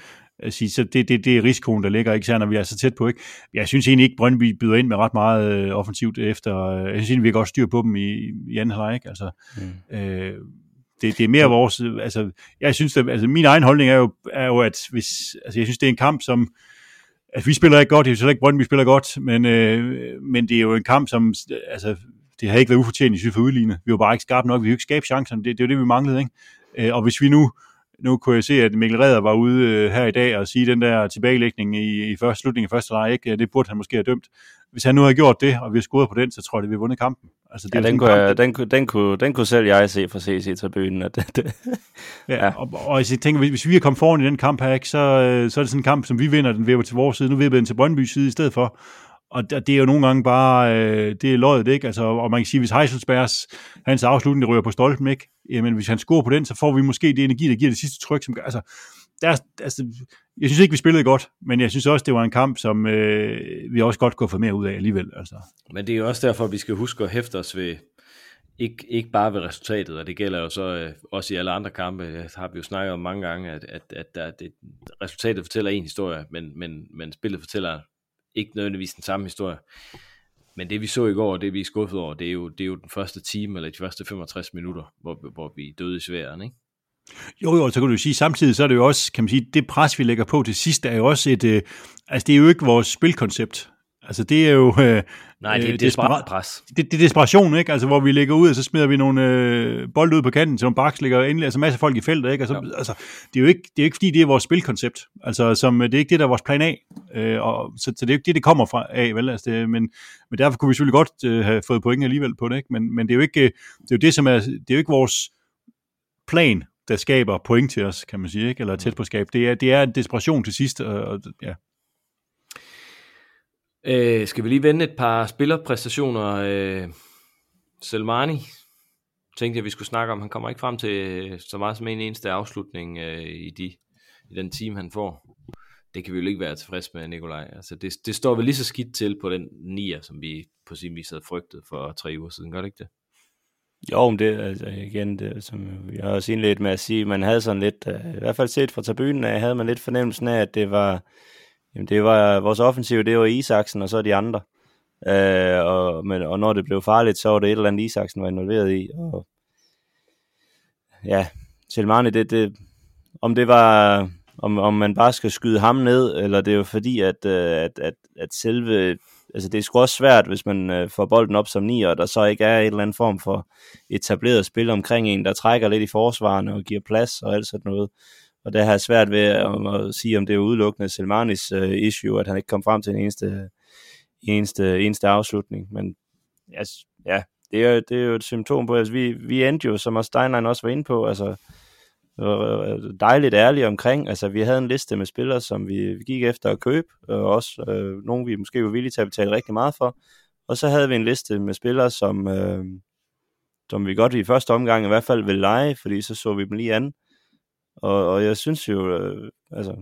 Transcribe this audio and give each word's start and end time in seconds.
sige, 0.49 0.71
så 0.71 0.85
det, 0.85 1.09
det, 1.09 1.25
det 1.25 1.37
er 1.37 1.45
risikoen, 1.45 1.83
der 1.83 1.89
ligger, 1.89 2.13
ikke 2.13 2.39
når 2.39 2.47
vi 2.47 2.57
er 2.57 2.63
så 2.63 2.77
tæt 2.77 2.95
på. 2.95 3.09
Ikke? 3.09 3.21
Jeg 3.55 3.69
synes 3.69 3.89
egentlig 3.89 4.05
ikke, 4.05 4.17
Brøndby 4.17 4.57
byder 4.61 4.75
ind 4.75 4.89
med 4.89 4.97
ret 4.97 5.15
meget 5.15 5.53
øh, 5.53 5.71
offensivt 5.71 6.19
efter. 6.19 6.59
Øh, 6.59 6.85
jeg 6.85 6.95
synes 6.95 7.11
egentlig, 7.11 7.25
vi 7.25 7.31
godt 7.31 7.49
styr 7.49 7.67
på 7.67 7.83
dem 7.83 7.97
i, 7.97 8.33
i 8.49 8.57
anden 8.59 8.71
halvleg. 8.71 8.95
Ikke? 8.95 9.09
Altså, 9.09 9.31
mm. 9.57 9.97
øh, 9.97 10.35
det, 11.01 11.19
det 11.19 11.25
er 11.25 11.29
mere 11.29 11.47
vores, 11.47 11.81
altså, 12.03 12.31
jeg 12.61 12.75
synes, 12.75 12.97
at, 12.97 13.11
altså, 13.11 13.27
min 13.27 13.45
egen 13.45 13.63
holdning 13.63 13.91
er 13.91 13.95
jo, 13.95 14.13
er 14.33 14.47
jo 14.47 14.59
at 14.59 14.83
hvis, 14.91 15.37
altså, 15.45 15.61
jeg 15.61 15.67
synes, 15.67 15.79
det 15.79 15.87
er 15.87 15.91
en 15.91 15.97
kamp, 15.97 16.23
som, 16.23 16.49
at 17.35 17.47
vi 17.47 17.53
spiller 17.53 17.81
ikke 17.81 17.91
godt, 17.91 18.07
jeg 18.07 18.17
synes 18.17 18.31
ikke, 18.31 18.41
Brøndby 18.41 18.63
spiller 18.63 18.85
godt, 18.85 19.23
men, 19.23 19.45
øh, 19.45 20.23
men 20.23 20.49
det 20.49 20.57
er 20.57 20.61
jo 20.61 20.75
en 20.75 20.85
kamp, 20.85 21.09
som, 21.09 21.35
altså, 21.71 21.97
det 22.41 22.51
har 22.51 22.59
ikke 22.59 22.71
været 22.71 22.79
ufortjent 22.79 23.17
i 23.17 23.19
synes 23.19 23.35
for 23.35 23.41
udlignet. 23.41 23.79
Vi 23.87 23.93
var 23.93 23.99
bare 23.99 24.15
ikke 24.15 24.23
skarpe 24.23 24.49
nok, 24.49 24.63
vi 24.63 24.69
har 24.69 24.75
ikke 24.75 24.83
skabt 24.83 25.07
chancerne, 25.07 25.45
det, 25.45 25.59
det 25.59 25.65
er 25.65 25.69
jo 25.69 25.71
det, 25.71 25.79
vi 25.79 25.85
manglede, 25.85 26.19
ikke? 26.19 26.31
Øh, 26.79 26.95
og 26.95 27.03
hvis 27.03 27.21
vi 27.21 27.29
nu, 27.29 27.51
nu 27.99 28.17
kunne 28.17 28.35
jeg 28.35 28.45
se, 28.45 28.63
at 28.63 28.75
Mikkel 28.75 28.99
Redder 28.99 29.21
var 29.21 29.35
ude 29.35 29.65
øh, 29.65 29.91
her 29.91 30.07
i 30.07 30.11
dag 30.11 30.37
og 30.37 30.49
sige 30.49 30.67
den 30.67 30.83
der 30.83 31.09
tilbagelægning 31.09 31.77
i, 31.77 32.13
i 32.13 32.17
første, 32.17 32.41
slutningen 32.41 32.67
af 32.67 32.71
første 32.71 32.95
leg, 32.95 33.13
ikke? 33.13 33.37
det 33.37 33.51
burde 33.51 33.69
han 33.69 33.77
måske 33.77 33.97
have 33.97 34.03
dømt. 34.03 34.25
Hvis 34.73 34.85
han 34.85 34.95
nu 34.95 35.01
havde 35.01 35.15
gjort 35.15 35.41
det, 35.41 35.59
og 35.63 35.73
vi 35.73 35.79
har 35.79 35.83
scoret 35.83 36.09
på 36.09 36.15
den, 36.15 36.31
så 36.31 36.43
tror 36.43 36.59
jeg, 36.59 36.65
at 36.65 36.71
vi 36.71 36.75
har 36.75 36.79
vundet 36.79 36.99
kampen. 36.99 37.31
Altså, 37.51 37.69
det 37.69 37.75
ja, 37.75 37.89
den, 37.89 37.99
kunne, 37.99 38.09
kamp, 38.09 38.21
jeg, 38.21 38.39
den, 38.39 38.53
kunne, 38.53 38.67
den, 38.67 38.87
kunne, 38.87 39.17
den 39.17 39.33
kunne 39.33 39.47
selv 39.47 39.67
jeg 39.67 39.91
se 39.91 40.09
fra 40.09 40.19
CC-tribunen. 40.19 41.03
At 41.03 41.17
det, 41.17 41.37
det. 41.37 41.57
ja, 42.29 42.47
ja. 42.47 42.53
Og, 42.57 42.71
og 42.87 42.99
jeg 42.99 43.21
tænker, 43.21 43.39
hvis, 43.39 43.51
hvis 43.51 43.69
vi 43.69 43.77
er 43.77 43.81
kommet 43.81 43.99
foran 43.99 44.21
i 44.21 44.25
den 44.25 44.37
kamp 44.37 44.61
her, 44.61 44.73
ikke, 44.73 44.89
så, 44.89 44.99
øh, 44.99 45.51
så 45.51 45.61
er 45.61 45.63
det 45.63 45.71
sådan 45.71 45.79
en 45.79 45.83
kamp, 45.83 46.07
som 46.07 46.19
vi 46.19 46.27
vinder, 46.27 46.53
den 46.53 46.67
vipper 46.67 46.83
til 46.83 46.95
vores 46.95 47.17
side. 47.17 47.29
Nu 47.29 47.37
vipper 47.37 47.59
den 47.59 47.67
til 47.67 47.75
Brøndby 47.75 48.05
side 48.05 48.27
i 48.29 48.31
stedet 48.31 48.53
for. 48.53 48.79
Og 49.31 49.51
det 49.51 49.69
er 49.69 49.77
jo 49.77 49.85
nogle 49.85 50.07
gange 50.07 50.23
bare, 50.23 50.77
øh, 50.77 51.15
det 51.21 51.35
er 51.35 51.37
løjet, 51.37 51.69
ikke? 51.69 51.87
Altså, 51.87 52.05
og 52.05 52.31
man 52.31 52.41
kan 52.41 52.47
sige, 52.47 52.61
hvis 52.61 52.71
Heiselsbergs, 52.71 53.47
hans 53.87 54.05
afslutning 54.05 54.49
ryger 54.49 54.63
på 54.63 54.71
stolpen, 54.71 55.07
ikke? 55.07 55.29
Jamen, 55.51 55.75
hvis 55.75 55.87
han 55.87 55.99
scorer 55.99 56.23
på 56.23 56.31
den, 56.31 56.45
så 56.45 56.57
får 56.61 56.73
vi 56.73 56.83
måske 56.83 57.07
det 57.07 57.25
energi, 57.25 57.49
der 57.49 57.57
giver 57.57 57.71
det 57.71 57.79
sidste 57.79 58.07
tryk. 58.07 58.23
Som, 58.25 58.37
altså, 58.45 58.61
der, 59.21 59.37
altså, 59.63 59.87
jeg 60.41 60.49
synes 60.49 60.61
ikke, 60.61 60.73
vi 60.73 60.77
spillede 60.77 61.05
godt, 61.05 61.29
men 61.47 61.61
jeg 61.61 61.71
synes 61.71 61.87
også, 61.87 62.05
det 62.05 62.15
var 62.15 62.23
en 62.23 62.31
kamp, 62.31 62.59
som 62.59 62.87
øh, 62.87 63.41
vi 63.73 63.83
også 63.83 63.99
godt 63.99 64.17
kunne 64.17 64.29
få 64.29 64.39
mere 64.39 64.55
ud 64.55 64.67
af 64.67 64.73
alligevel. 64.73 65.11
Altså. 65.17 65.37
Men 65.73 65.87
det 65.87 65.93
er 65.93 65.97
jo 65.97 66.09
også 66.09 66.27
derfor, 66.27 66.47
vi 66.47 66.59
skal 66.59 66.75
huske 66.75 67.05
at 67.05 67.11
hæfte 67.11 67.39
os 67.39 67.57
ved, 67.57 67.77
ikke, 68.59 68.87
ikke 68.89 69.11
bare 69.11 69.33
ved 69.33 69.41
resultatet, 69.41 69.99
og 69.99 70.07
det 70.07 70.17
gælder 70.17 70.39
jo 70.39 70.49
så 70.49 70.63
øh, 70.63 70.93
også 71.13 71.35
i 71.35 71.37
alle 71.37 71.51
andre 71.51 71.71
kampe, 71.71 72.23
det 72.23 72.35
har 72.37 72.49
vi 72.49 72.57
jo 72.57 72.63
snakket 72.63 72.93
om 72.93 73.01
mange 73.01 73.27
gange, 73.29 73.51
at, 73.51 73.65
at, 73.69 73.83
at 73.97 74.15
der, 74.15 74.31
det, 74.31 74.53
resultatet 75.03 75.45
fortæller 75.45 75.71
en 75.71 75.83
historie, 75.83 76.25
men, 76.31 76.59
men, 76.59 76.87
men 76.95 77.13
spillet 77.13 77.41
fortæller 77.41 77.81
ikke 78.37 78.53
nødvendigvis 78.55 78.95
den 78.95 79.03
samme 79.03 79.27
historie. 79.27 79.57
Men 80.57 80.71
det 80.71 80.81
vi 80.81 80.87
så 80.87 81.07
i 81.07 81.13
går, 81.13 81.33
og 81.33 81.41
det 81.41 81.53
vi 81.53 81.61
er 81.61 81.65
skuffet 81.65 82.01
over, 82.01 82.15
det 82.15 82.27
er 82.27 82.33
jo, 82.33 82.49
det 82.49 82.61
er 82.61 82.67
jo 82.67 82.77
den 82.77 82.91
første 82.91 83.23
time, 83.23 83.59
eller 83.59 83.71
de 83.71 83.77
første 83.79 84.05
65 84.05 84.55
minutter, 84.55 84.93
hvor, 85.03 85.31
hvor 85.35 85.53
vi 85.57 85.75
døde 85.79 85.97
i 85.97 86.01
sværen, 86.01 86.43
ikke? 86.43 86.57
Jo, 87.43 87.57
jo, 87.57 87.71
så 87.71 87.81
kan 87.81 87.89
du 87.89 87.97
sige, 87.97 88.15
samtidig 88.15 88.57
så 88.57 88.63
er 88.63 88.67
det 88.67 88.75
jo 88.75 88.87
også, 88.87 89.13
kan 89.13 89.25
man 89.25 89.29
sige, 89.29 89.47
det 89.55 89.67
pres, 89.67 89.99
vi 89.99 90.05
lægger 90.05 90.25
på 90.25 90.43
til 90.43 90.55
sidst, 90.55 90.87
er 90.87 90.97
jo 90.97 91.07
også 91.07 91.31
et, 91.31 91.45
øh, 91.45 91.63
altså 92.09 92.27
det 92.27 92.33
er 92.33 92.37
jo 92.37 92.49
ikke 92.49 92.65
vores 92.65 92.87
spilkoncept. 92.87 93.71
Altså 94.07 94.25
det 94.25 94.49
er 94.49 94.53
jo... 94.53 94.75
Øh, 94.81 95.03
Nej, 95.41 95.59
det 95.59 95.69
er 95.69 95.73
øh, 95.73 95.81
desperat 95.81 96.25
pres. 96.25 96.65
Det, 96.69 96.77
det, 96.77 96.95
er 96.95 96.99
desperation, 96.99 97.57
ikke? 97.57 97.73
Altså 97.73 97.87
hvor 97.87 98.01
vi 98.01 98.13
lægger 98.13 98.35
ud, 98.35 98.49
og 98.49 98.55
så 98.55 98.63
smider 98.63 98.87
vi 98.87 98.97
nogle 98.97 99.27
øh, 99.27 99.89
bolde 99.95 100.17
ud 100.17 100.23
på 100.23 100.31
kanten, 100.31 100.59
så 100.59 100.65
nogle 100.65 100.75
baks 100.75 101.01
ligger 101.01 101.23
endelig, 101.23 101.45
altså 101.45 101.59
masser 101.59 101.77
af 101.77 101.81
folk 101.81 101.97
i 101.97 102.01
feltet, 102.01 102.33
ikke? 102.33 102.43
Altså, 102.43 102.55
ja. 102.55 102.79
altså, 102.79 102.95
det 103.35 103.41
er 103.41 103.41
jo 103.41 103.47
ikke, 103.47 103.63
det 103.77 103.83
er 103.83 103.85
ikke 103.85 103.95
fordi, 103.95 104.11
det 104.11 104.23
er 104.23 104.27
vores 104.27 104.43
spilkoncept. 104.43 105.01
Altså 105.25 105.55
som, 105.55 105.79
det 105.79 105.95
er 105.95 105.99
ikke 105.99 106.11
det, 106.11 106.19
der 106.19 106.25
er 106.25 106.29
vores 106.29 106.43
plan 106.43 106.63
A. 106.63 106.75
Øh, 107.15 107.43
og, 107.43 107.73
så, 107.77 107.93
så, 107.97 108.07
det 108.07 108.11
er 108.11 108.15
jo 108.15 108.19
ikke 108.19 108.27
det, 108.27 108.35
det 108.35 108.43
kommer 108.43 108.67
fra 108.67 108.87
A, 108.91 109.11
vel? 109.11 109.29
Altså, 109.29 109.51
det, 109.51 109.71
men, 109.71 109.89
men 110.31 110.39
derfor 110.39 110.59
kunne 110.59 110.69
vi 110.69 110.75
selvfølgelig 110.75 110.93
godt 110.93 111.25
øh, 111.25 111.45
have 111.45 111.63
fået 111.67 111.83
point 111.83 112.05
alligevel 112.05 112.37
på 112.37 112.49
det, 112.49 112.57
ikke? 112.57 112.69
Men, 112.71 112.95
men 112.95 113.07
det 113.07 113.13
er 113.13 113.17
jo 113.17 113.23
ikke, 113.23 113.41
det 113.41 113.91
er 113.91 113.95
jo 113.95 113.97
det, 113.97 114.15
som 114.15 114.27
er, 114.27 114.39
det 114.39 114.71
er 114.71 114.75
jo 114.75 114.79
ikke 114.79 114.91
vores 114.91 115.31
plan, 116.29 116.65
der 116.89 116.97
skaber 116.97 117.39
point 117.45 117.71
til 117.71 117.85
os, 117.85 118.05
kan 118.05 118.21
man 118.21 118.31
sige, 118.31 118.49
ikke? 118.49 118.61
eller 118.61 118.77
tæt 118.77 118.95
på 118.95 119.05
skab. 119.05 119.27
Det 119.33 119.49
er, 119.49 119.55
det 119.55 119.73
er 119.73 119.83
en 119.83 119.93
desperation 119.95 120.45
til 120.45 120.55
sidst, 120.55 120.81
og, 120.81 121.05
og 121.05 121.21
ja, 121.43 121.55
Øh, 123.89 124.27
skal 124.27 124.45
vi 124.45 124.49
lige 124.49 124.63
vende 124.63 124.85
et 124.85 124.97
par 124.99 125.27
spillerpræstationer? 125.27 126.35
Øh, 126.35 126.89
Selmani 127.83 128.39
tænkte 129.37 129.57
jeg, 129.57 129.65
vi 129.65 129.71
skulle 129.71 129.89
snakke 129.89 130.13
om. 130.13 130.21
Han 130.21 130.29
kommer 130.31 130.49
ikke 130.49 130.61
frem 130.61 130.77
til 130.77 131.37
så 131.51 131.59
meget 131.59 131.77
som 131.77 131.89
en 131.89 132.01
eneste 132.01 132.31
afslutning 132.31 132.99
øh, 132.99 133.23
i, 133.23 133.51
de, 133.51 133.65
i 134.31 134.35
den 134.37 134.51
team, 134.51 134.77
han 134.77 134.91
får. 134.91 135.37
Det 135.95 136.05
kan 136.05 136.15
vi 136.15 136.21
jo 136.21 136.27
ikke 136.27 136.41
være 136.41 136.57
tilfreds 136.57 136.95
med, 136.95 137.09
Nikolaj. 137.09 137.51
Altså, 137.53 137.75
det, 137.77 137.93
det 138.07 138.15
står 138.15 138.35
vel 138.35 138.45
lige 138.45 138.55
så 138.55 138.65
skidt 138.65 138.95
til 138.95 139.21
på 139.21 139.31
den 139.31 139.49
nier, 139.65 140.01
som 140.01 140.21
vi 140.21 140.45
på 140.67 140.75
sin 140.75 140.95
vis 140.95 141.11
havde 141.11 141.25
frygtet 141.29 141.61
for 141.69 141.93
tre 141.93 142.17
uger 142.19 142.29
siden. 142.29 142.53
Gør 142.53 142.61
det 142.61 142.67
ikke 142.67 142.79
det? 142.79 142.89
Jo, 143.93 144.11
men 144.11 144.19
det 144.19 144.41
altså 144.41 144.67
igen, 144.67 145.19
det, 145.19 145.45
som 145.45 145.91
jeg 145.93 146.05
har 146.05 146.11
også 146.11 146.33
indledt 146.33 146.61
med 146.61 146.71
at 146.71 146.81
sige, 146.81 147.05
man 147.05 147.23
havde 147.23 147.41
sådan 147.41 147.63
lidt, 147.63 147.85
øh, 147.89 148.15
i 148.15 148.19
hvert 148.19 148.37
fald 148.37 148.49
set 148.49 148.71
fra 148.71 148.83
tribunen 148.83 149.25
af, 149.25 149.41
havde 149.41 149.55
man 149.55 149.67
lidt 149.67 149.81
fornemmelsen 149.81 150.29
af, 150.29 150.41
at 150.41 150.55
det 150.55 150.71
var, 150.71 151.03
Jamen 151.77 151.87
det 151.87 152.05
var 152.05 152.41
vores 152.41 152.61
offensiv, 152.61 153.05
det 153.05 153.19
var 153.19 153.25
Isaksen 153.25 153.83
og 153.83 153.89
så 153.89 154.03
de 154.03 154.15
andre. 154.15 154.41
Øh, 155.07 155.65
og, 155.65 156.07
men, 156.07 156.23
og 156.23 156.39
når 156.39 156.53
det 156.53 156.65
blev 156.65 156.83
farligt, 156.83 157.19
så 157.19 157.29
var 157.29 157.39
det 157.39 157.47
et 157.47 157.53
eller 157.53 157.69
andet 157.69 157.85
Isaksen 157.85 158.23
var 158.23 158.29
involveret 158.29 158.73
i. 158.73 158.89
Og, 158.99 159.27
ja, 161.05 161.27
Selmani, 161.69 162.11
det, 162.11 162.31
det, 162.31 162.57
om 163.23 163.35
det 163.35 163.49
var, 163.49 164.11
om, 164.39 164.59
om 164.59 164.75
man 164.75 164.95
bare 164.95 165.13
skal 165.13 165.31
skyde 165.31 165.61
ham 165.61 165.77
ned, 165.77 166.17
eller 166.17 166.41
det 166.41 166.53
er 166.53 166.57
jo 166.57 166.65
fordi, 166.65 167.01
at, 167.01 167.25
øh, 167.25 167.57
at, 167.57 167.79
at, 167.79 167.95
at 168.21 168.35
selve, 168.35 168.99
altså 169.35 169.49
det 169.49 169.59
er 169.59 169.63
sgu 169.63 169.79
også 169.79 169.97
svært, 169.97 170.27
hvis 170.27 170.47
man 170.47 170.71
øh, 170.71 170.91
får 170.91 171.07
bolden 171.07 171.37
op 171.37 171.49
som 171.49 171.63
nier, 171.63 171.89
og 171.89 171.97
der 171.97 172.07
så 172.07 172.25
ikke 172.25 172.45
er 172.45 172.61
et 172.61 172.67
eller 172.67 172.83
andet 172.83 172.97
form 172.97 173.21
for 173.21 173.47
etableret 173.91 174.47
spil 174.47 174.71
omkring 174.71 175.09
en, 175.09 175.25
der 175.25 175.33
trækker 175.33 175.69
lidt 175.69 175.83
i 175.83 175.87
forsvarene 175.87 176.55
og 176.55 176.63
giver 176.63 176.81
plads 176.87 177.23
og 177.23 177.35
alt 177.35 177.47
sådan 177.47 177.73
noget. 177.73 177.91
Og 178.47 178.53
der 178.53 178.65
har 178.65 178.71
jeg 178.71 178.81
svært 178.81 179.11
ved 179.11 179.37
øh, 179.37 179.75
at, 179.75 179.87
at 179.87 179.95
sige, 179.95 180.19
om 180.19 180.27
det 180.27 180.35
er 180.35 180.39
udelukkende 180.39 180.89
Selmanis 180.89 181.53
uh, 181.53 181.71
issue, 181.71 182.21
at 182.21 182.27
han 182.27 182.37
ikke 182.37 182.47
kom 182.47 182.63
frem 182.63 182.83
til 182.83 182.91
en 182.91 182.99
eneste, 182.99 183.49
eneste, 184.23 184.81
eneste 184.81 185.09
afslutning. 185.09 185.67
Men 185.73 185.97
yes, 186.61 186.69
ja, 187.07 187.23
det 187.51 187.65
er, 187.67 187.81
det 187.89 187.97
er 188.01 188.05
jo 188.05 188.15
et 188.15 188.25
symptom 188.25 188.67
på, 188.67 188.75
at 188.75 188.79
altså, 188.79 188.93
vi, 188.93 189.13
vi 189.13 189.45
endte 189.45 189.69
jo, 189.69 189.77
som 189.77 189.97
også 189.97 190.07
Steinlein 190.07 190.47
også 190.47 190.67
var 190.67 190.73
inde 190.73 190.85
på, 190.85 191.07
altså 191.07 191.37
øh, 192.21 192.93
dejligt 193.01 193.35
ærlige 193.35 193.67
omkring. 193.67 194.09
Altså, 194.09 194.29
vi 194.29 194.41
havde 194.41 194.59
en 194.59 194.69
liste 194.69 194.97
med 194.97 195.07
spillere, 195.07 195.41
som 195.41 195.69
vi, 195.69 195.95
vi 195.95 196.05
gik 196.07 196.23
efter 196.23 196.51
at 196.51 196.61
købe, 196.61 196.89
og 197.09 197.25
også 197.25 197.65
øh, 197.69 198.05
nogle, 198.05 198.27
vi 198.27 198.37
måske 198.37 198.65
var 198.65 198.71
villige 198.71 198.91
til 198.91 199.01
at 199.01 199.07
betale 199.07 199.31
rigtig 199.31 199.55
meget 199.55 199.75
for. 199.79 199.97
Og 200.49 200.57
så 200.57 200.69
havde 200.69 200.89
vi 200.89 200.95
en 200.95 201.05
liste 201.05 201.39
med 201.39 201.55
spillere, 201.55 201.91
som, 201.91 202.29
øh, 202.29 202.65
som 203.71 203.87
vi 203.87 203.95
godt 203.95 204.15
i 204.15 204.25
første 204.25 204.51
omgang 204.51 204.85
i 204.85 204.89
hvert 204.89 205.05
fald 205.05 205.25
ville 205.25 205.41
lege, 205.41 205.77
fordi 205.83 206.03
så 206.03 206.15
så 206.15 206.35
vi 206.35 206.45
dem 206.45 206.57
lige 206.57 206.75
an. 206.75 206.93
Og, 207.77 208.09
og 208.09 208.25
jeg 208.25 208.37
synes 208.37 208.69
jo, 208.69 208.97
øh, 208.97 209.31
altså, 209.51 209.77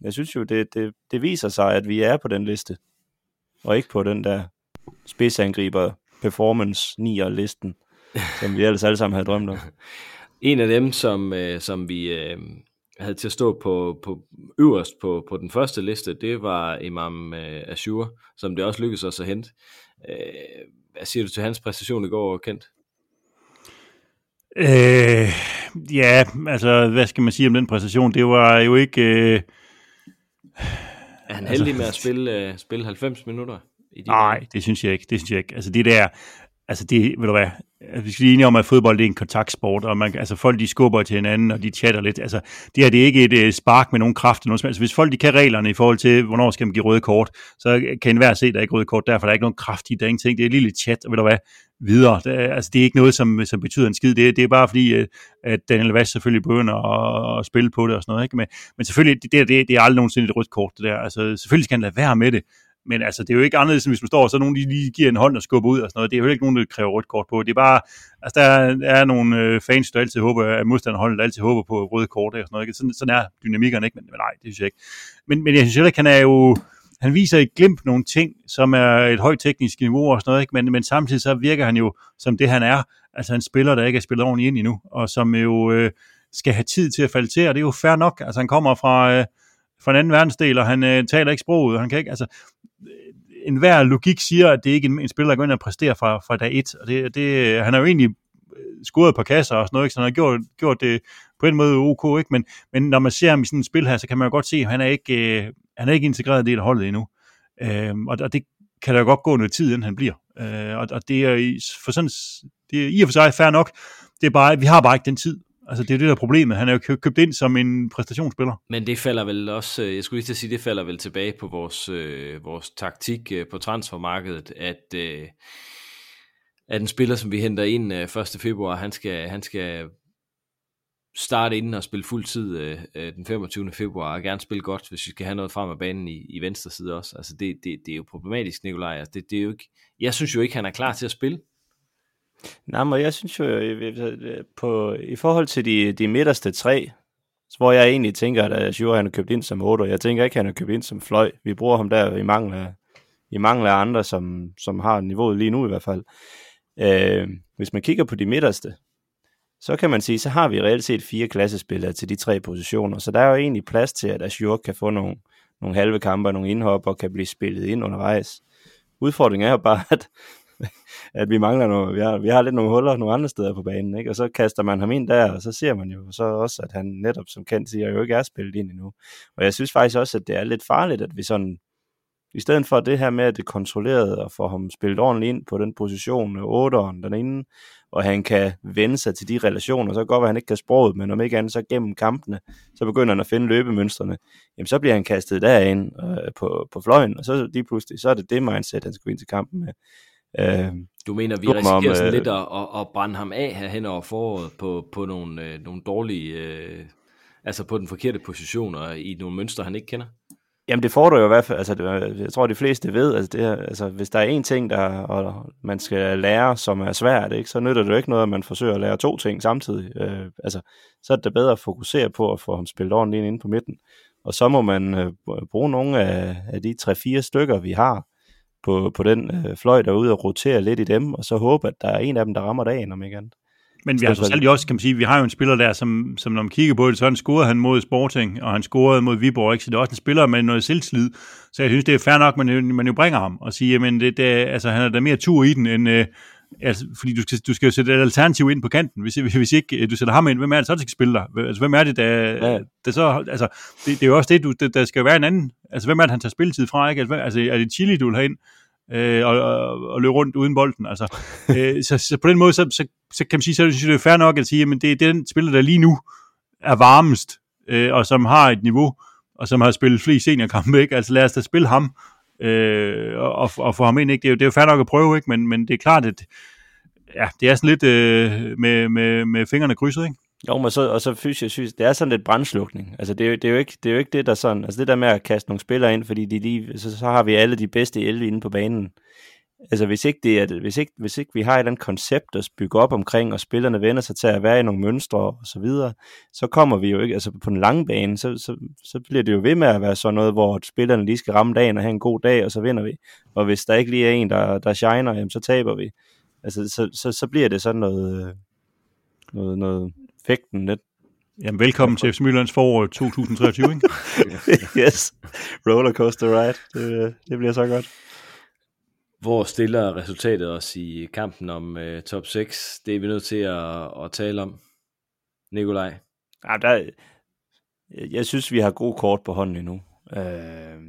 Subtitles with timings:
[0.00, 2.76] jeg synes jo, det, det, det viser sig, at vi er på den liste,
[3.64, 4.44] og ikke på den der
[5.06, 5.92] spidsangriber
[6.22, 7.74] performance 9'er listen,
[8.40, 9.58] som vi ellers alle sammen havde drømt om.
[10.40, 12.38] En af dem, som, øh, som vi øh,
[12.98, 14.22] havde til at stå på, på
[14.58, 19.04] øverst på, på den første liste, det var Imam øh, Ashur, som det også lykkedes
[19.04, 19.50] os at hente.
[20.08, 20.16] Øh,
[20.92, 22.64] hvad siger du til hans præstation i går, Kent?
[24.56, 25.28] Øh,
[25.92, 28.12] ja, altså, hvad skal man sige om den præstation?
[28.12, 29.02] Det var jo ikke...
[29.02, 29.40] Øh,
[31.28, 33.58] er han heldig altså, med at spille, uh, spille 90 minutter?
[33.96, 35.06] I de nej, det synes jeg ikke.
[35.10, 35.54] Det synes jeg ikke.
[35.54, 36.08] Altså det der,
[36.68, 37.46] altså det, ved du hvad,
[37.80, 40.36] altså, vi skal lige enige om, at fodbold det er en kontaktsport, og man, altså
[40.36, 42.18] folk de skubber til hinanden, og de chatter lidt.
[42.18, 42.40] Altså
[42.74, 44.46] det her, det er ikke et uh, spark med nogen kraft.
[44.46, 47.00] Noget, altså hvis folk de kan reglerne i forhold til, hvornår skal man give røde
[47.00, 49.42] kort, så kan enhver se, at der er ikke røde kort, derfor der er ikke
[49.44, 50.38] nogen kraft i, der er ingenting.
[50.38, 51.38] Det er et lille chat, og ved du hvad,
[51.82, 52.20] videre.
[52.24, 54.14] Det, er, altså, det er ikke noget, som, som betyder en skid.
[54.14, 55.06] Det, det er bare fordi, øh,
[55.44, 58.24] at Daniel Vass selvfølgelig begynder at, at spille på det og sådan noget.
[58.24, 58.36] Ikke?
[58.36, 58.46] Men,
[58.76, 60.96] men selvfølgelig, det, det, det er aldrig nogensinde et rødt kort, det der.
[60.96, 62.42] Altså, selvfølgelig skal han lade være med det.
[62.86, 64.68] Men altså, det er jo ikke anderledes, end hvis man står, og så nogen de
[64.68, 66.10] lige giver en hånd og skubber ud og sådan noget.
[66.10, 67.42] Det er jo ikke nogen, der kræver rødt kort på.
[67.42, 67.80] Det er bare,
[68.22, 71.62] altså der er, der er nogle øh, fans, der altid håber, at modstanderholdet altid håber
[71.62, 72.66] på røde kort og sådan noget.
[72.66, 72.74] Ikke?
[72.74, 74.78] Sådan, sådan er dynamikkerne ikke, men, men nej, det synes jeg ikke.
[75.28, 76.56] Men, men jeg synes ikke, han er jo,
[77.00, 80.42] han viser i glimt nogle ting, som er et højt teknisk niveau og sådan noget,
[80.42, 80.54] ikke?
[80.54, 82.82] Men, men samtidig så virker han jo som det, han er.
[83.14, 85.90] Altså en spiller, der ikke er spillet ordentligt ind endnu, og som jo øh,
[86.32, 88.22] skal have tid til at falde til, og det er jo fair nok.
[88.26, 89.24] Altså han kommer fra, øh,
[89.84, 92.26] fra en anden verdensdel, og han øh, taler ikke sproget, han kan ikke, altså
[93.46, 95.58] en hver logik siger, at det ikke er en, en spiller, der går ind og
[95.58, 96.74] præsterer fra, fra dag 1.
[96.74, 98.10] og det, det, han har jo egentlig
[98.56, 99.94] øh, scoret på kasser og sådan noget, ikke?
[99.94, 101.00] så han har gjort, gjort det
[101.40, 102.28] på en måde ok, ikke?
[102.30, 104.30] Men, men når man ser ham i sådan et spil her, så kan man jo
[104.30, 107.06] godt se, at han er ikke, øh, han er ikke integreret del af holdet endnu.
[107.62, 108.42] Øh, og, og det
[108.82, 110.14] kan der godt gå noget tid, inden han bliver.
[110.38, 112.10] Øh, og, og det er for sådan,
[112.70, 113.70] det er i og for sig fair nok.
[114.20, 115.40] Det er bare, vi har bare ikke den tid.
[115.68, 116.56] Altså, det er det der problemet.
[116.56, 118.62] Han er jo købt ind som en præstationsspiller.
[118.70, 120.98] Men det falder vel også, øh, jeg skulle lige til at sige, det falder vel
[120.98, 125.28] tilbage på vores, øh, vores taktik øh, på transfermarkedet, at, øh,
[126.68, 128.36] at en spiller, som vi henter ind øh, 1.
[128.40, 129.88] februar, han skal, han skal
[131.16, 133.72] starte inden og spille fuld tid øh, øh den 25.
[133.72, 136.40] februar, og gerne spille godt, hvis vi skal have noget frem af banen i, i
[136.40, 137.16] venstre side også.
[137.16, 138.98] Altså det, det, det er jo problematisk, Nikolaj.
[138.98, 139.68] Altså det, det er jo ikke,
[140.00, 141.38] jeg synes jo ikke, han er klar til at spille.
[142.66, 146.90] Nej, men jeg synes jo, øh, på, i forhold til de, de midterste tre,
[147.56, 150.24] hvor jeg egentlig tænker, at øh, Sjure han er købt ind som 8, jeg tænker
[150.24, 151.30] ikke, at han er købt ind som fløj.
[151.44, 152.72] Vi bruger ham der i mangel af,
[153.30, 156.04] i mangel af andre, som, som har niveauet lige nu i hvert fald.
[156.78, 158.74] Øh, hvis man kigger på de midterste,
[159.60, 162.98] så kan man sige, så har vi reelt set fire klassespillere til de tre positioner,
[162.98, 165.16] så der er jo egentlig plads til, at Azure kan få nogle,
[165.60, 168.42] nogle halve kampe, og nogle indhop og kan blive spillet ind undervejs.
[169.00, 170.08] Udfordringen er jo bare, at,
[171.20, 173.62] at vi mangler noget, vi har, vi har lidt nogle huller nogle andre steder på
[173.62, 174.10] banen, ikke?
[174.10, 176.72] og så kaster man ham ind der, og så ser man jo så også, at
[176.72, 178.92] han netop, som Kent siger, jo ikke er spillet ind endnu.
[179.36, 181.58] Og jeg synes faktisk også, at det er lidt farligt, at vi sådan
[182.34, 185.46] i stedet for det her med, at det kontrollerede og få ham spillet ordentligt ind
[185.46, 187.44] på den position, 8'eren derinde,
[187.92, 190.46] og han kan vende sig til de relationer, så kan godt være, at han ikke
[190.46, 192.40] kan sproget, men om ikke andet så gennem kampene,
[192.74, 194.18] så begynder han at finde løbemønstrene,
[194.58, 198.10] jamen så bliver han kastet derind øh, på, på fløjen, og så lige pludselig, så
[198.10, 199.72] er det det mindset, han skal ind til kampen med.
[200.40, 200.72] Øh,
[201.06, 203.68] du mener, vi risikerer om, sådan øh, lidt at, at, at brænde ham af her
[203.68, 206.84] hen over foråret på, på nogle, øh, nogle dårlige, øh,
[207.44, 210.06] altså på den forkerte position og i nogle mønstre, han ikke kender?
[210.68, 213.14] Jamen det får du jo i hvert fald, altså det, jeg tror de fleste ved,
[213.14, 216.92] altså, det, altså hvis der er en ting, der og man skal lære, som er
[216.92, 219.42] svært, ikke, så nytter det jo ikke noget, at man forsøger at lære to ting
[219.42, 219.96] samtidig.
[219.96, 220.60] Øh, altså,
[221.02, 223.74] så er det bedre at fokusere på at få ham spillet ordentligt ind på midten.
[224.24, 225.12] Og så må man øh,
[225.50, 228.06] bruge nogle af, af de 3-4 stykker, vi har
[228.64, 231.74] på, på den øh, fløj derude og rotere lidt i dem, og så håbe, at
[231.80, 233.32] der er en af dem, der rammer dagen, om ikke andet.
[233.84, 235.72] Men vi har så selv også, kan man sige, vi har jo en spiller der,
[235.72, 238.62] som, som når man kigger på det, så han scorede han mod Sporting, og han
[238.62, 239.64] scorede mod Viborg, ikke?
[239.64, 241.10] så det er også en spiller med noget selvslid.
[241.52, 244.00] Så jeg synes, det er fair nok, man, man jo bringer ham og siger, men
[244.00, 246.06] det, det, altså, han er der mere tur i den, end, øh,
[246.62, 249.02] altså, fordi du skal, du skal jo sætte et alternativ ind på kanten.
[249.02, 251.14] Hvis, hvis ikke øh, du sætter ham ind, hvem er det så, der skal spille
[251.14, 251.46] der?
[251.46, 252.58] Altså, hvem er det, der, ja.
[252.84, 253.48] der så, altså,
[253.86, 255.98] det, det, er jo også det, du, der, der skal være en anden, altså, hvem
[255.98, 257.00] er det, han tager spilletid fra, ikke?
[257.00, 258.36] Altså, altså er det Chili, du vil have ind?
[258.92, 260.86] øh, og, og, og løbe rundt uden bolden.
[260.86, 261.16] Altså,
[261.56, 263.88] øh, så, så på den måde, så, så, så kan man sige, så synes jeg,
[263.88, 265.98] det er fair nok at sige, at det er den spiller, der lige nu
[266.60, 267.38] er varmest,
[267.68, 268.94] øh, og som har et niveau,
[269.34, 270.96] og som har spillet flest seniorkampe, ikke?
[270.96, 271.94] Altså lad os da spille ham,
[272.42, 274.22] øh, og, og få ham ind, ikke?
[274.22, 275.30] Det er jo, det er jo fair nok at prøve, ikke?
[275.30, 276.24] Men, men det er klart, at
[277.14, 280.16] ja, det er sådan lidt øh, med, med, med fingrene krydset, ikke?
[280.48, 282.96] Jo, men så, og så fysisk jeg, det er sådan lidt brændslukning.
[282.98, 284.80] Altså, det er, det, er jo ikke, det er jo ikke det, der sådan, altså
[284.80, 287.34] det der med at kaste nogle spillere ind, fordi de lige, så, så har vi
[287.34, 288.88] alle de bedste 11 inde på banen.
[289.70, 292.36] Altså, hvis ikke, det er, hvis ikke, hvis ikke vi har et eller andet koncept
[292.36, 295.38] at bygge op omkring, og spillerne vender sig til at være i nogle mønstre og
[295.44, 295.92] så videre,
[296.32, 299.32] så kommer vi jo ikke, altså på den lange bane, så, så, så bliver det
[299.32, 301.90] jo ved med at være sådan noget, hvor spillerne lige skal ramme dagen og have
[301.90, 302.96] en god dag, og så vinder vi.
[303.34, 305.90] Og hvis der ikke lige er en, der, der shiner, jamen, så taber vi.
[306.44, 308.36] Altså, så, så, så bliver det sådan noget,
[309.32, 309.92] noget, noget
[310.26, 310.80] fægten lidt.
[311.42, 313.88] Jamen, velkommen til FC Midtjyllands forår 2023, ikke?
[314.86, 315.14] yes,
[315.66, 316.54] rollercoaster ride.
[316.74, 317.90] Det, det bliver så godt.
[319.22, 322.80] Hvor stiller resultatet os i kampen om uh, top 6?
[322.86, 324.60] Det er vi nødt til at, at tale om.
[325.50, 325.94] Nikolaj?
[326.44, 326.90] Ja, der,
[327.90, 329.82] jeg synes, vi har gode kort på hånden endnu.
[330.16, 330.82] Øh,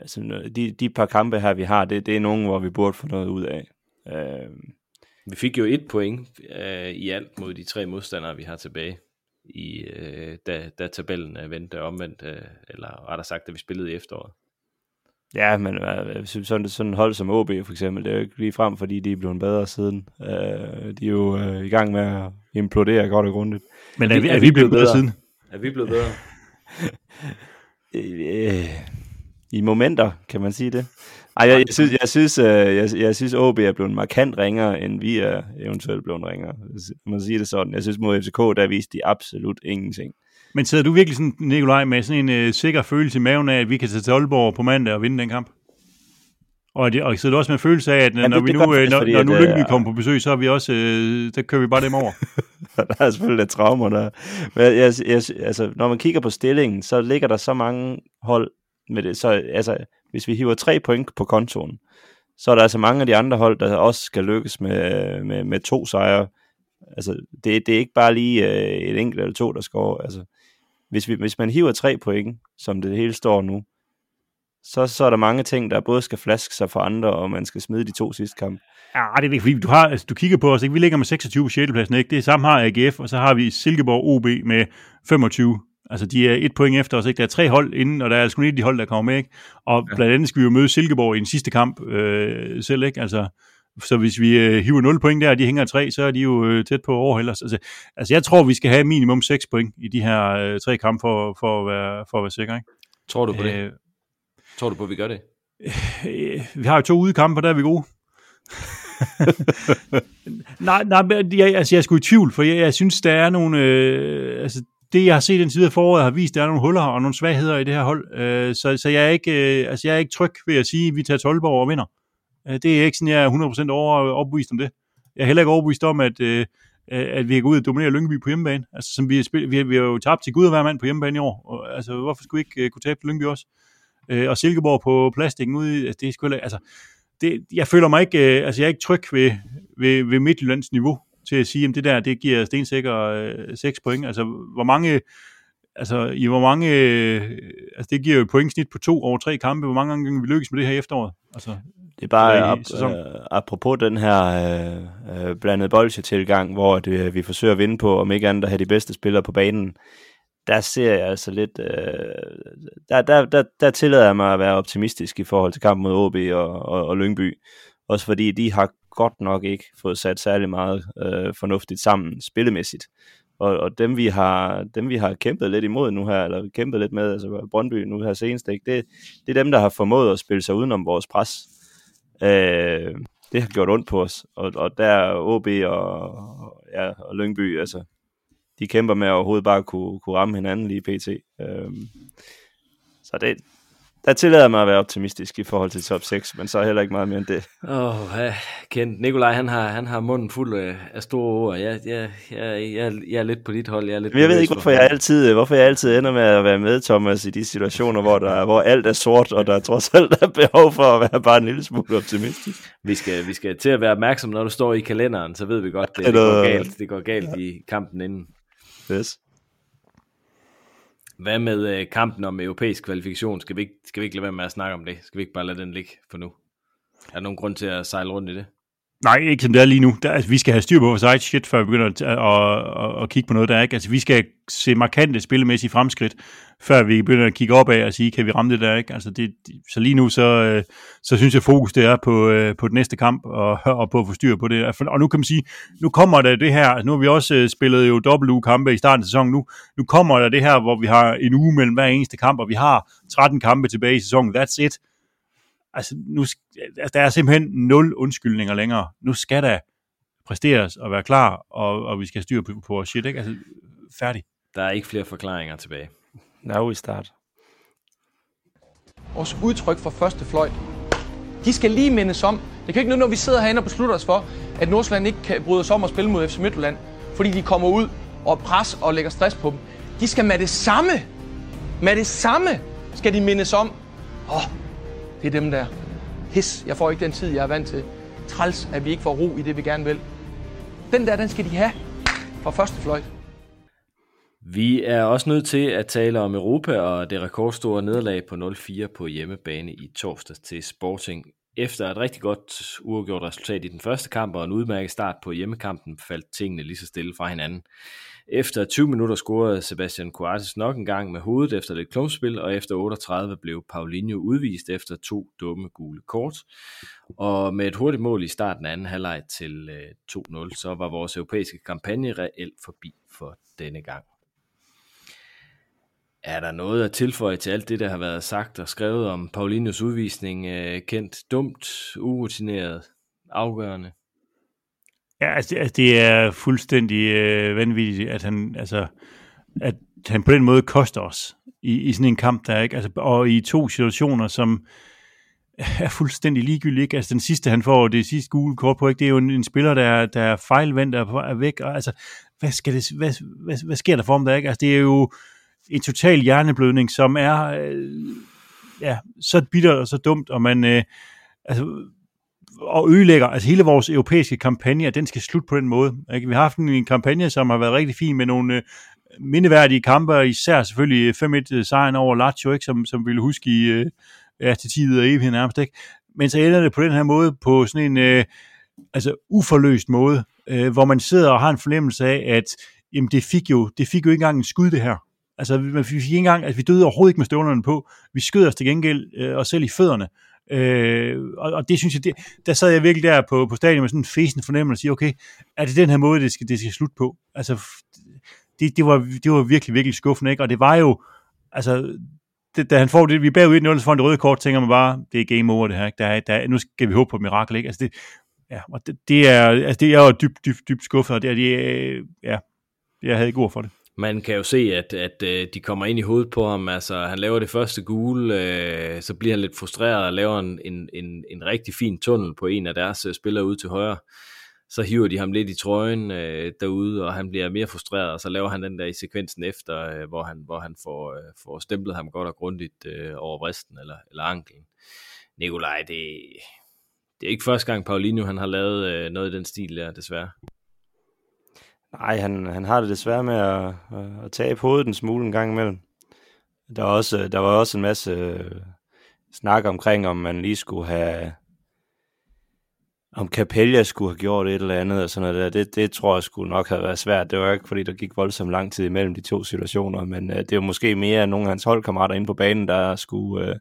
[0.00, 2.92] altså, de, de par kampe her, vi har, det, det er nogen, hvor vi burde
[2.92, 3.70] få noget ud af.
[4.08, 4.50] Øh,
[5.26, 8.98] vi fik jo et point uh, i alt mod de tre modstandere, vi har tilbage,
[9.44, 13.94] i, uh, da, da tabellen vendte omvendt, uh, eller rettere sagt, da vi spillede i
[13.94, 14.32] efteråret.
[15.34, 18.52] Ja, men uh, sådan, sådan hold som OB for eksempel, det er jo ikke lige
[18.52, 20.08] frem, fordi de er blevet bedre siden.
[20.20, 20.26] Uh,
[21.00, 23.64] de er jo uh, i gang med at implodere godt og grundigt.
[23.98, 25.10] Men er, er, vi, er vi blevet bedre siden?
[25.52, 26.08] Er vi blevet bedre?
[29.52, 30.86] I momenter, kan man sige det.
[31.36, 35.00] Ej, jeg, jeg synes, jeg synes, jeg, jeg synes, OB er blevet markant ringere, end
[35.00, 36.54] vi er eventuelt blevet ringere.
[37.06, 37.74] Man sige det sådan.
[37.74, 40.12] Jeg synes, mod FCK, der viste de absolut ingenting.
[40.54, 43.60] Men sidder du virkelig sådan, Nikolaj, med sådan en uh, sikker følelse i maven af,
[43.60, 45.50] at vi kan tage til Aalborg på mandag og vinde den kamp?
[46.74, 48.74] Og, det, og sidder du også med en følelse af, at når, det, vi nu,
[48.74, 51.42] det, når, fordi, når nu Lyngby kommer på besøg, så er vi også, øh, der
[51.42, 52.12] kører vi bare dem over.
[52.76, 54.10] der er selvfølgelig lidt traumer der.
[54.54, 57.98] Men jeg, jeg, jeg, altså, når man kigger på stillingen, så ligger der så mange
[58.22, 58.50] hold
[58.90, 59.16] med det.
[59.16, 59.76] Så altså,
[60.10, 61.78] hvis vi hiver tre point på kontoen,
[62.38, 65.44] så er der altså mange af de andre hold, der også skal lykkes med, med,
[65.44, 66.26] med to sejre.
[66.96, 70.24] Altså, det, det er ikke bare lige øh, et enkelt eller to, der skal Altså,
[70.90, 73.62] hvis, vi, hvis man hiver tre point, som det hele står nu,
[74.62, 77.46] så, så er der mange ting, der både skal flaske sig for andre, og man
[77.46, 78.60] skal smide de to sidste kampe.
[78.94, 80.72] Ja, det er ikke, fordi du, har, altså, du kigger på os, ikke?
[80.72, 81.72] vi ligger med 26 på 6.
[81.72, 82.10] pladsen, ikke?
[82.10, 84.66] det samme har AGF, og så har vi Silkeborg OB med
[85.08, 85.60] 25.
[85.90, 87.16] Altså, de er et point efter os, ikke?
[87.16, 88.84] Der er tre hold inden, og der er altså kun et af de hold, der
[88.84, 89.30] kommer med, ikke?
[89.66, 89.96] Og ja.
[89.96, 93.00] blandt andet skal vi jo møde Silkeborg i den sidste kamp øh, selv, ikke?
[93.00, 93.28] Altså,
[93.82, 96.20] så hvis vi øh, hiver 0 point der, og de hænger 3, så er de
[96.20, 97.42] jo øh, tæt på overhælders.
[97.42, 97.58] Altså,
[97.96, 101.00] altså, jeg tror, vi skal have minimum 6 point i de her øh, tre kampe
[101.00, 102.70] for, for, at være, for at være sikre, ikke?
[103.08, 103.54] Tror du på det?
[103.54, 103.70] Øh,
[104.58, 105.20] Tror du på, at vi gør det?
[106.08, 107.84] Øh, vi har jo to udekampe, og der er vi gode.
[110.60, 111.02] nej, nej,
[111.32, 113.58] jeg, altså, jeg er sgu i tvivl, for jeg, jeg synes, der er nogle...
[113.58, 114.62] Øh, altså,
[114.92, 116.80] det, jeg har set den side af foråret, har vist, at der er nogle huller
[116.80, 118.18] og nogle svagheder i det her hold.
[118.18, 120.88] Øh, så, så jeg, er ikke, øh, altså, jeg er ikke tryg ved at sige,
[120.88, 121.84] at vi tager 12 og vinder.
[122.48, 123.30] Øh, det er ikke sådan, jeg er
[123.66, 124.70] 100% over, øh, overbevist om det.
[125.16, 126.46] Jeg er heller ikke overbevist om, at, øh,
[126.88, 128.64] at vi kan gå ud og dominere Lyngby på hjemmebane.
[128.72, 130.86] Altså, som vi, spil, vi, vi har jo tabt til Gud og hver mand på
[130.86, 131.42] hjemmebane i år.
[131.44, 133.46] Og, altså, hvorfor skulle vi ikke øh, kunne tabe til Lyngby også?
[134.08, 136.58] Øh, og Silkeborg på plastikken ude, altså, det er sgu altså,
[137.20, 139.32] det, jeg føler mig ikke, øh, altså jeg er ikke tryg ved,
[139.78, 143.80] ved, ved Midtjyllands niveau til at sige, at det der, det giver stensikker øh, 6
[143.80, 144.06] point.
[144.06, 144.24] Altså,
[144.54, 145.00] hvor mange,
[145.76, 147.22] altså, i hvor mange, øh,
[147.76, 149.66] altså det giver jo et pointsnit på to over tre kampe.
[149.66, 151.12] Hvor mange gange vi lykkes med det her efteråret?
[151.34, 151.56] Altså,
[152.00, 152.94] det er bare ap, øh,
[153.30, 158.00] apropos den her øh, øh, blandede bolsje-tilgang, hvor det, øh, vi forsøger at vinde på,
[158.00, 159.76] om ikke andet at have de bedste spillere på banen
[160.46, 161.66] der ser jeg altså lidt, øh,
[162.88, 165.92] der, der, der, der tillader jeg mig at være optimistisk i forhold til kampen mod
[165.92, 167.38] OB og, og, og Lyngby.
[167.88, 172.86] Også fordi de har godt nok ikke fået sat særlig meget øh, fornuftigt sammen spillemæssigt.
[173.38, 176.80] Og, og dem, vi har, dem vi har kæmpet lidt imod nu her, eller kæmpet
[176.80, 178.76] lidt med, altså Brøndby nu her senest, ikke?
[178.76, 178.84] Det,
[179.26, 181.38] det er dem, der har formået at spille sig udenom vores pres.
[182.22, 182.94] Øh,
[183.32, 187.58] det har gjort ondt på os, og, og der er OB og, ja, og Lyngby,
[187.60, 187.84] altså
[188.58, 191.08] de kæmper med at overhovedet bare kunne, kunne ramme hinanden lige pt.
[191.40, 191.72] Øh,
[193.02, 193.36] så det,
[194.04, 196.82] der tillader mig at være optimistisk i forhold til top 6, men så er heller
[196.82, 197.48] ikke meget mere end det.
[197.68, 198.34] Åh, oh, ja,
[198.70, 199.00] Kent.
[199.00, 201.58] Nikolaj, han har, han har munden fuld af, af store ord.
[201.58, 203.86] Jeg, jeg, jeg, jeg, jeg er lidt på dit hold.
[203.86, 206.22] Jeg, er lidt men jeg ved ikke, hvorfor jeg, altid, hvorfor jeg altid ender med
[206.22, 209.60] at være med, Thomas, i de situationer, hvor, der, hvor alt er sort, og der
[209.60, 212.74] trods alt er behov for at være bare en lille smule optimistisk.
[212.84, 215.60] Vi skal, vi skal til at være opmærksom, når du står i kalenderen, så ved
[215.60, 216.78] vi godt, det, det, går, galt.
[216.78, 218.26] det går galt i kampen inden.
[218.92, 219.18] Yes.
[221.20, 223.40] Hvad med øh, kampen om europæisk kvalifikation?
[223.40, 224.98] Skal vi, ikke, skal vi ikke lade være med at snakke om det?
[225.02, 226.32] Skal vi ikke bare lade den ligge for nu?
[227.08, 228.46] Er der nogen grund til at sejle rundt i det?
[229.04, 229.96] Nej, ikke som det er lige nu.
[230.02, 232.84] Der, altså, vi skal have styr på vores eget shit, før vi begynder at, at,
[232.84, 233.74] at, at kigge på noget, der er ikke.
[233.74, 236.14] Altså, vi skal se markante spillemæssige fremskridt,
[236.62, 238.94] før vi begynder at kigge op af og sige, kan vi ramme det der, ikke?
[238.94, 239.34] Altså, det,
[239.72, 240.64] så lige nu, så, øh,
[241.02, 244.00] så synes jeg, fokus det er på, øh, på den næste kamp, og, og på
[244.00, 244.80] at få styr på det.
[244.80, 245.42] Og nu kan man sige,
[245.82, 248.76] nu kommer der det her, nu har vi også øh, spillet jo dobbelt kampe i
[248.76, 249.44] starten af sæsonen, nu,
[249.78, 252.48] nu kommer der det her, hvor vi har en uge mellem hver eneste kamp, og
[252.48, 254.78] vi har 13 kampe tilbage i sæsonen, that's it
[255.74, 256.22] altså, nu,
[256.78, 258.88] altså, der er simpelthen nul undskyldninger længere.
[259.00, 259.58] Nu skal der
[260.26, 263.18] præsteres og være klar, og, og vi skal styre på, på shit, ikke?
[263.18, 263.36] Altså,
[263.98, 264.24] færdig.
[264.54, 265.90] Der er ikke flere forklaringer tilbage.
[266.42, 267.12] Now we start.
[269.14, 270.52] Vores udtryk for første fløjt,
[271.44, 272.40] de skal lige mindes om.
[272.66, 274.24] Det kan ikke noget, når vi sidder herinde og beslutter os for,
[274.60, 276.76] at Nordsjælland ikke kan bryde os om at spille mod FC Midtjylland,
[277.16, 277.88] fordi de kommer ud
[278.26, 279.58] og pres og lægger stress på dem,
[280.00, 280.90] de skal med det samme,
[281.82, 282.50] med det samme,
[282.94, 283.72] skal de mindes om,
[284.28, 284.42] åh, oh,
[285.22, 285.66] det er dem der.
[286.30, 287.84] His, jeg får ikke den tid, jeg er vant til.
[288.28, 290.00] Træls, at vi ikke får ro i det, vi gerne vil.
[290.92, 291.72] Den der, den skal de have
[292.42, 293.04] fra første fløjt.
[294.46, 298.86] Vi er også nødt til at tale om Europa og det rekordstore nederlag på 0-4
[298.96, 301.26] på hjemmebane i torsdag til Sporting.
[301.56, 305.30] Efter et rigtig godt uafgjort resultat i den første kamp og en udmærket start på
[305.30, 307.62] hjemmekampen, faldt tingene lige så stille fra hinanden.
[308.32, 312.54] Efter 20 minutter scorede Sebastian Coates nok en gang med hovedet efter lidt klumpspil, og
[312.54, 316.34] efter 38 blev Paulinho udvist efter to dumme gule kort.
[317.16, 320.88] Og med et hurtigt mål i starten af anden halvleg til øh, 2-0, så var
[320.88, 324.04] vores europæiske kampagne reelt forbi for denne gang.
[326.22, 329.28] Er der noget at tilføje til alt det, der har været sagt og skrevet om
[329.28, 330.46] Paulinhos udvisning?
[330.46, 331.66] Øh, kendt dumt,
[331.96, 332.82] urutineret,
[333.30, 333.92] afgørende?
[335.20, 338.86] Ja, altså, altså det er fuldstændig øh, vanvittigt, at han, altså,
[339.60, 339.74] at
[340.08, 343.30] han på den måde koster os i, i sådan en kamp, der ikke, altså, og
[343.30, 344.64] i to situationer, som
[345.84, 346.82] er fuldstændig ligegyldige.
[346.82, 346.96] Ikke?
[346.96, 348.98] Altså den sidste, han får det sidste gule kort på, ikke?
[348.98, 351.60] det er jo en, en spiller, der, der er fejlvendt og er væk.
[351.60, 351.92] Og, altså,
[352.38, 353.14] hvad, skal det, hvad,
[353.44, 354.34] hvad, hvad sker der for ham der?
[354.34, 354.48] Ikke?
[354.48, 355.10] Altså, det er jo
[355.70, 357.90] en total hjerneblødning, som er øh,
[358.80, 360.82] ja, så bitter og så dumt, og man øh,
[361.44, 361.90] altså,
[362.60, 365.96] og ødelægger, altså hele vores europæiske kampagne, den skal slutte på den måde.
[366.14, 366.28] Ikke?
[366.28, 368.62] Vi har haft en, en kampagne, som har været rigtig fin med nogle øh,
[369.20, 372.64] mindeværdige kampe, især selvfølgelig øh, 5-1 øh, sejren over Lazio, ikke?
[372.64, 373.86] Som, som vi ville huske i øh,
[374.40, 375.58] ja, til tid og evighed nærmest.
[375.58, 375.72] Ikke?
[376.16, 378.24] Men så ender det på den her måde, på sådan en øh,
[378.94, 382.44] altså uforløst måde, øh, hvor man sidder og har en fornemmelse af, at
[382.92, 384.96] jamen, det, fik jo, det fik jo ikke engang en skud, det her.
[385.38, 387.88] Altså, vi fik ikke engang, altså, vi døde overhovedet ikke med støvlerne på.
[388.14, 390.04] Vi skød os til gengæld øh, os selv i fødderne.
[390.04, 392.14] Øh, Øh, og, og det synes jeg, det,
[392.46, 394.90] der sad jeg virkelig der på, på stadion med sådan en fesen fornemmelse og sige,
[394.90, 395.12] okay,
[395.56, 397.16] er det den her måde, det skal, det skal slutte på?
[397.34, 397.60] Altså,
[398.60, 400.42] det, det, var, det var virkelig, virkelig skuffende, ikke?
[400.42, 401.02] Og det var jo,
[401.52, 401.98] altså,
[402.56, 404.40] det, da han får det, vi er bagud 1-0, så får han det røde kort,
[404.40, 405.96] tænker man bare, det er game over det her, ikke?
[405.98, 407.66] Der, er, der, nu skal vi håbe på et mirakel, ikke?
[407.66, 407.94] Altså, det,
[408.50, 411.30] ja, og det, det er, altså, det er jo dybt, dybt, dybt skuffet, og det
[411.30, 412.38] er, det, ja,
[413.02, 413.70] jeg havde ikke ord for det
[414.00, 416.68] man kan jo se, at, at øh, de kommer ind i hovedet på ham.
[416.68, 420.60] Altså, han laver det første gule, øh, så bliver han lidt frustreret og laver en,
[420.64, 423.98] en, en, en rigtig fin tunnel på en af deres øh, spillere ude til højre.
[424.68, 428.20] Så hiver de ham lidt i trøjen øh, derude, og han bliver mere frustreret, og
[428.20, 431.32] så laver han den der i sekvensen efter, øh, hvor han, hvor han får, øh,
[431.44, 434.62] får stemplet ham godt og grundigt øh, over vristen eller, eller anklen.
[435.38, 436.20] Nikolaj, det,
[437.20, 439.90] det er ikke første gang Paulinho han har lavet øh, noget i den stil der,
[439.90, 440.30] desværre.
[441.92, 443.66] Nej, han, han har det desværre med at,
[444.24, 445.78] at, tage tabe hovedet en smule en gang imellem.
[446.76, 448.60] Der var også, der var også en masse øh,
[449.32, 451.32] snak omkring, om man lige skulle have
[453.12, 456.16] om Capella skulle have gjort et eller andet og sådan noget der, det, det tror
[456.16, 457.30] jeg skulle nok have været svært.
[457.30, 460.36] Det var ikke, fordi der gik voldsomt lang tid imellem de to situationer, men uh,
[460.36, 463.56] det var måske mere nogle af hans holdkammerater inde på banen, der skulle, uh,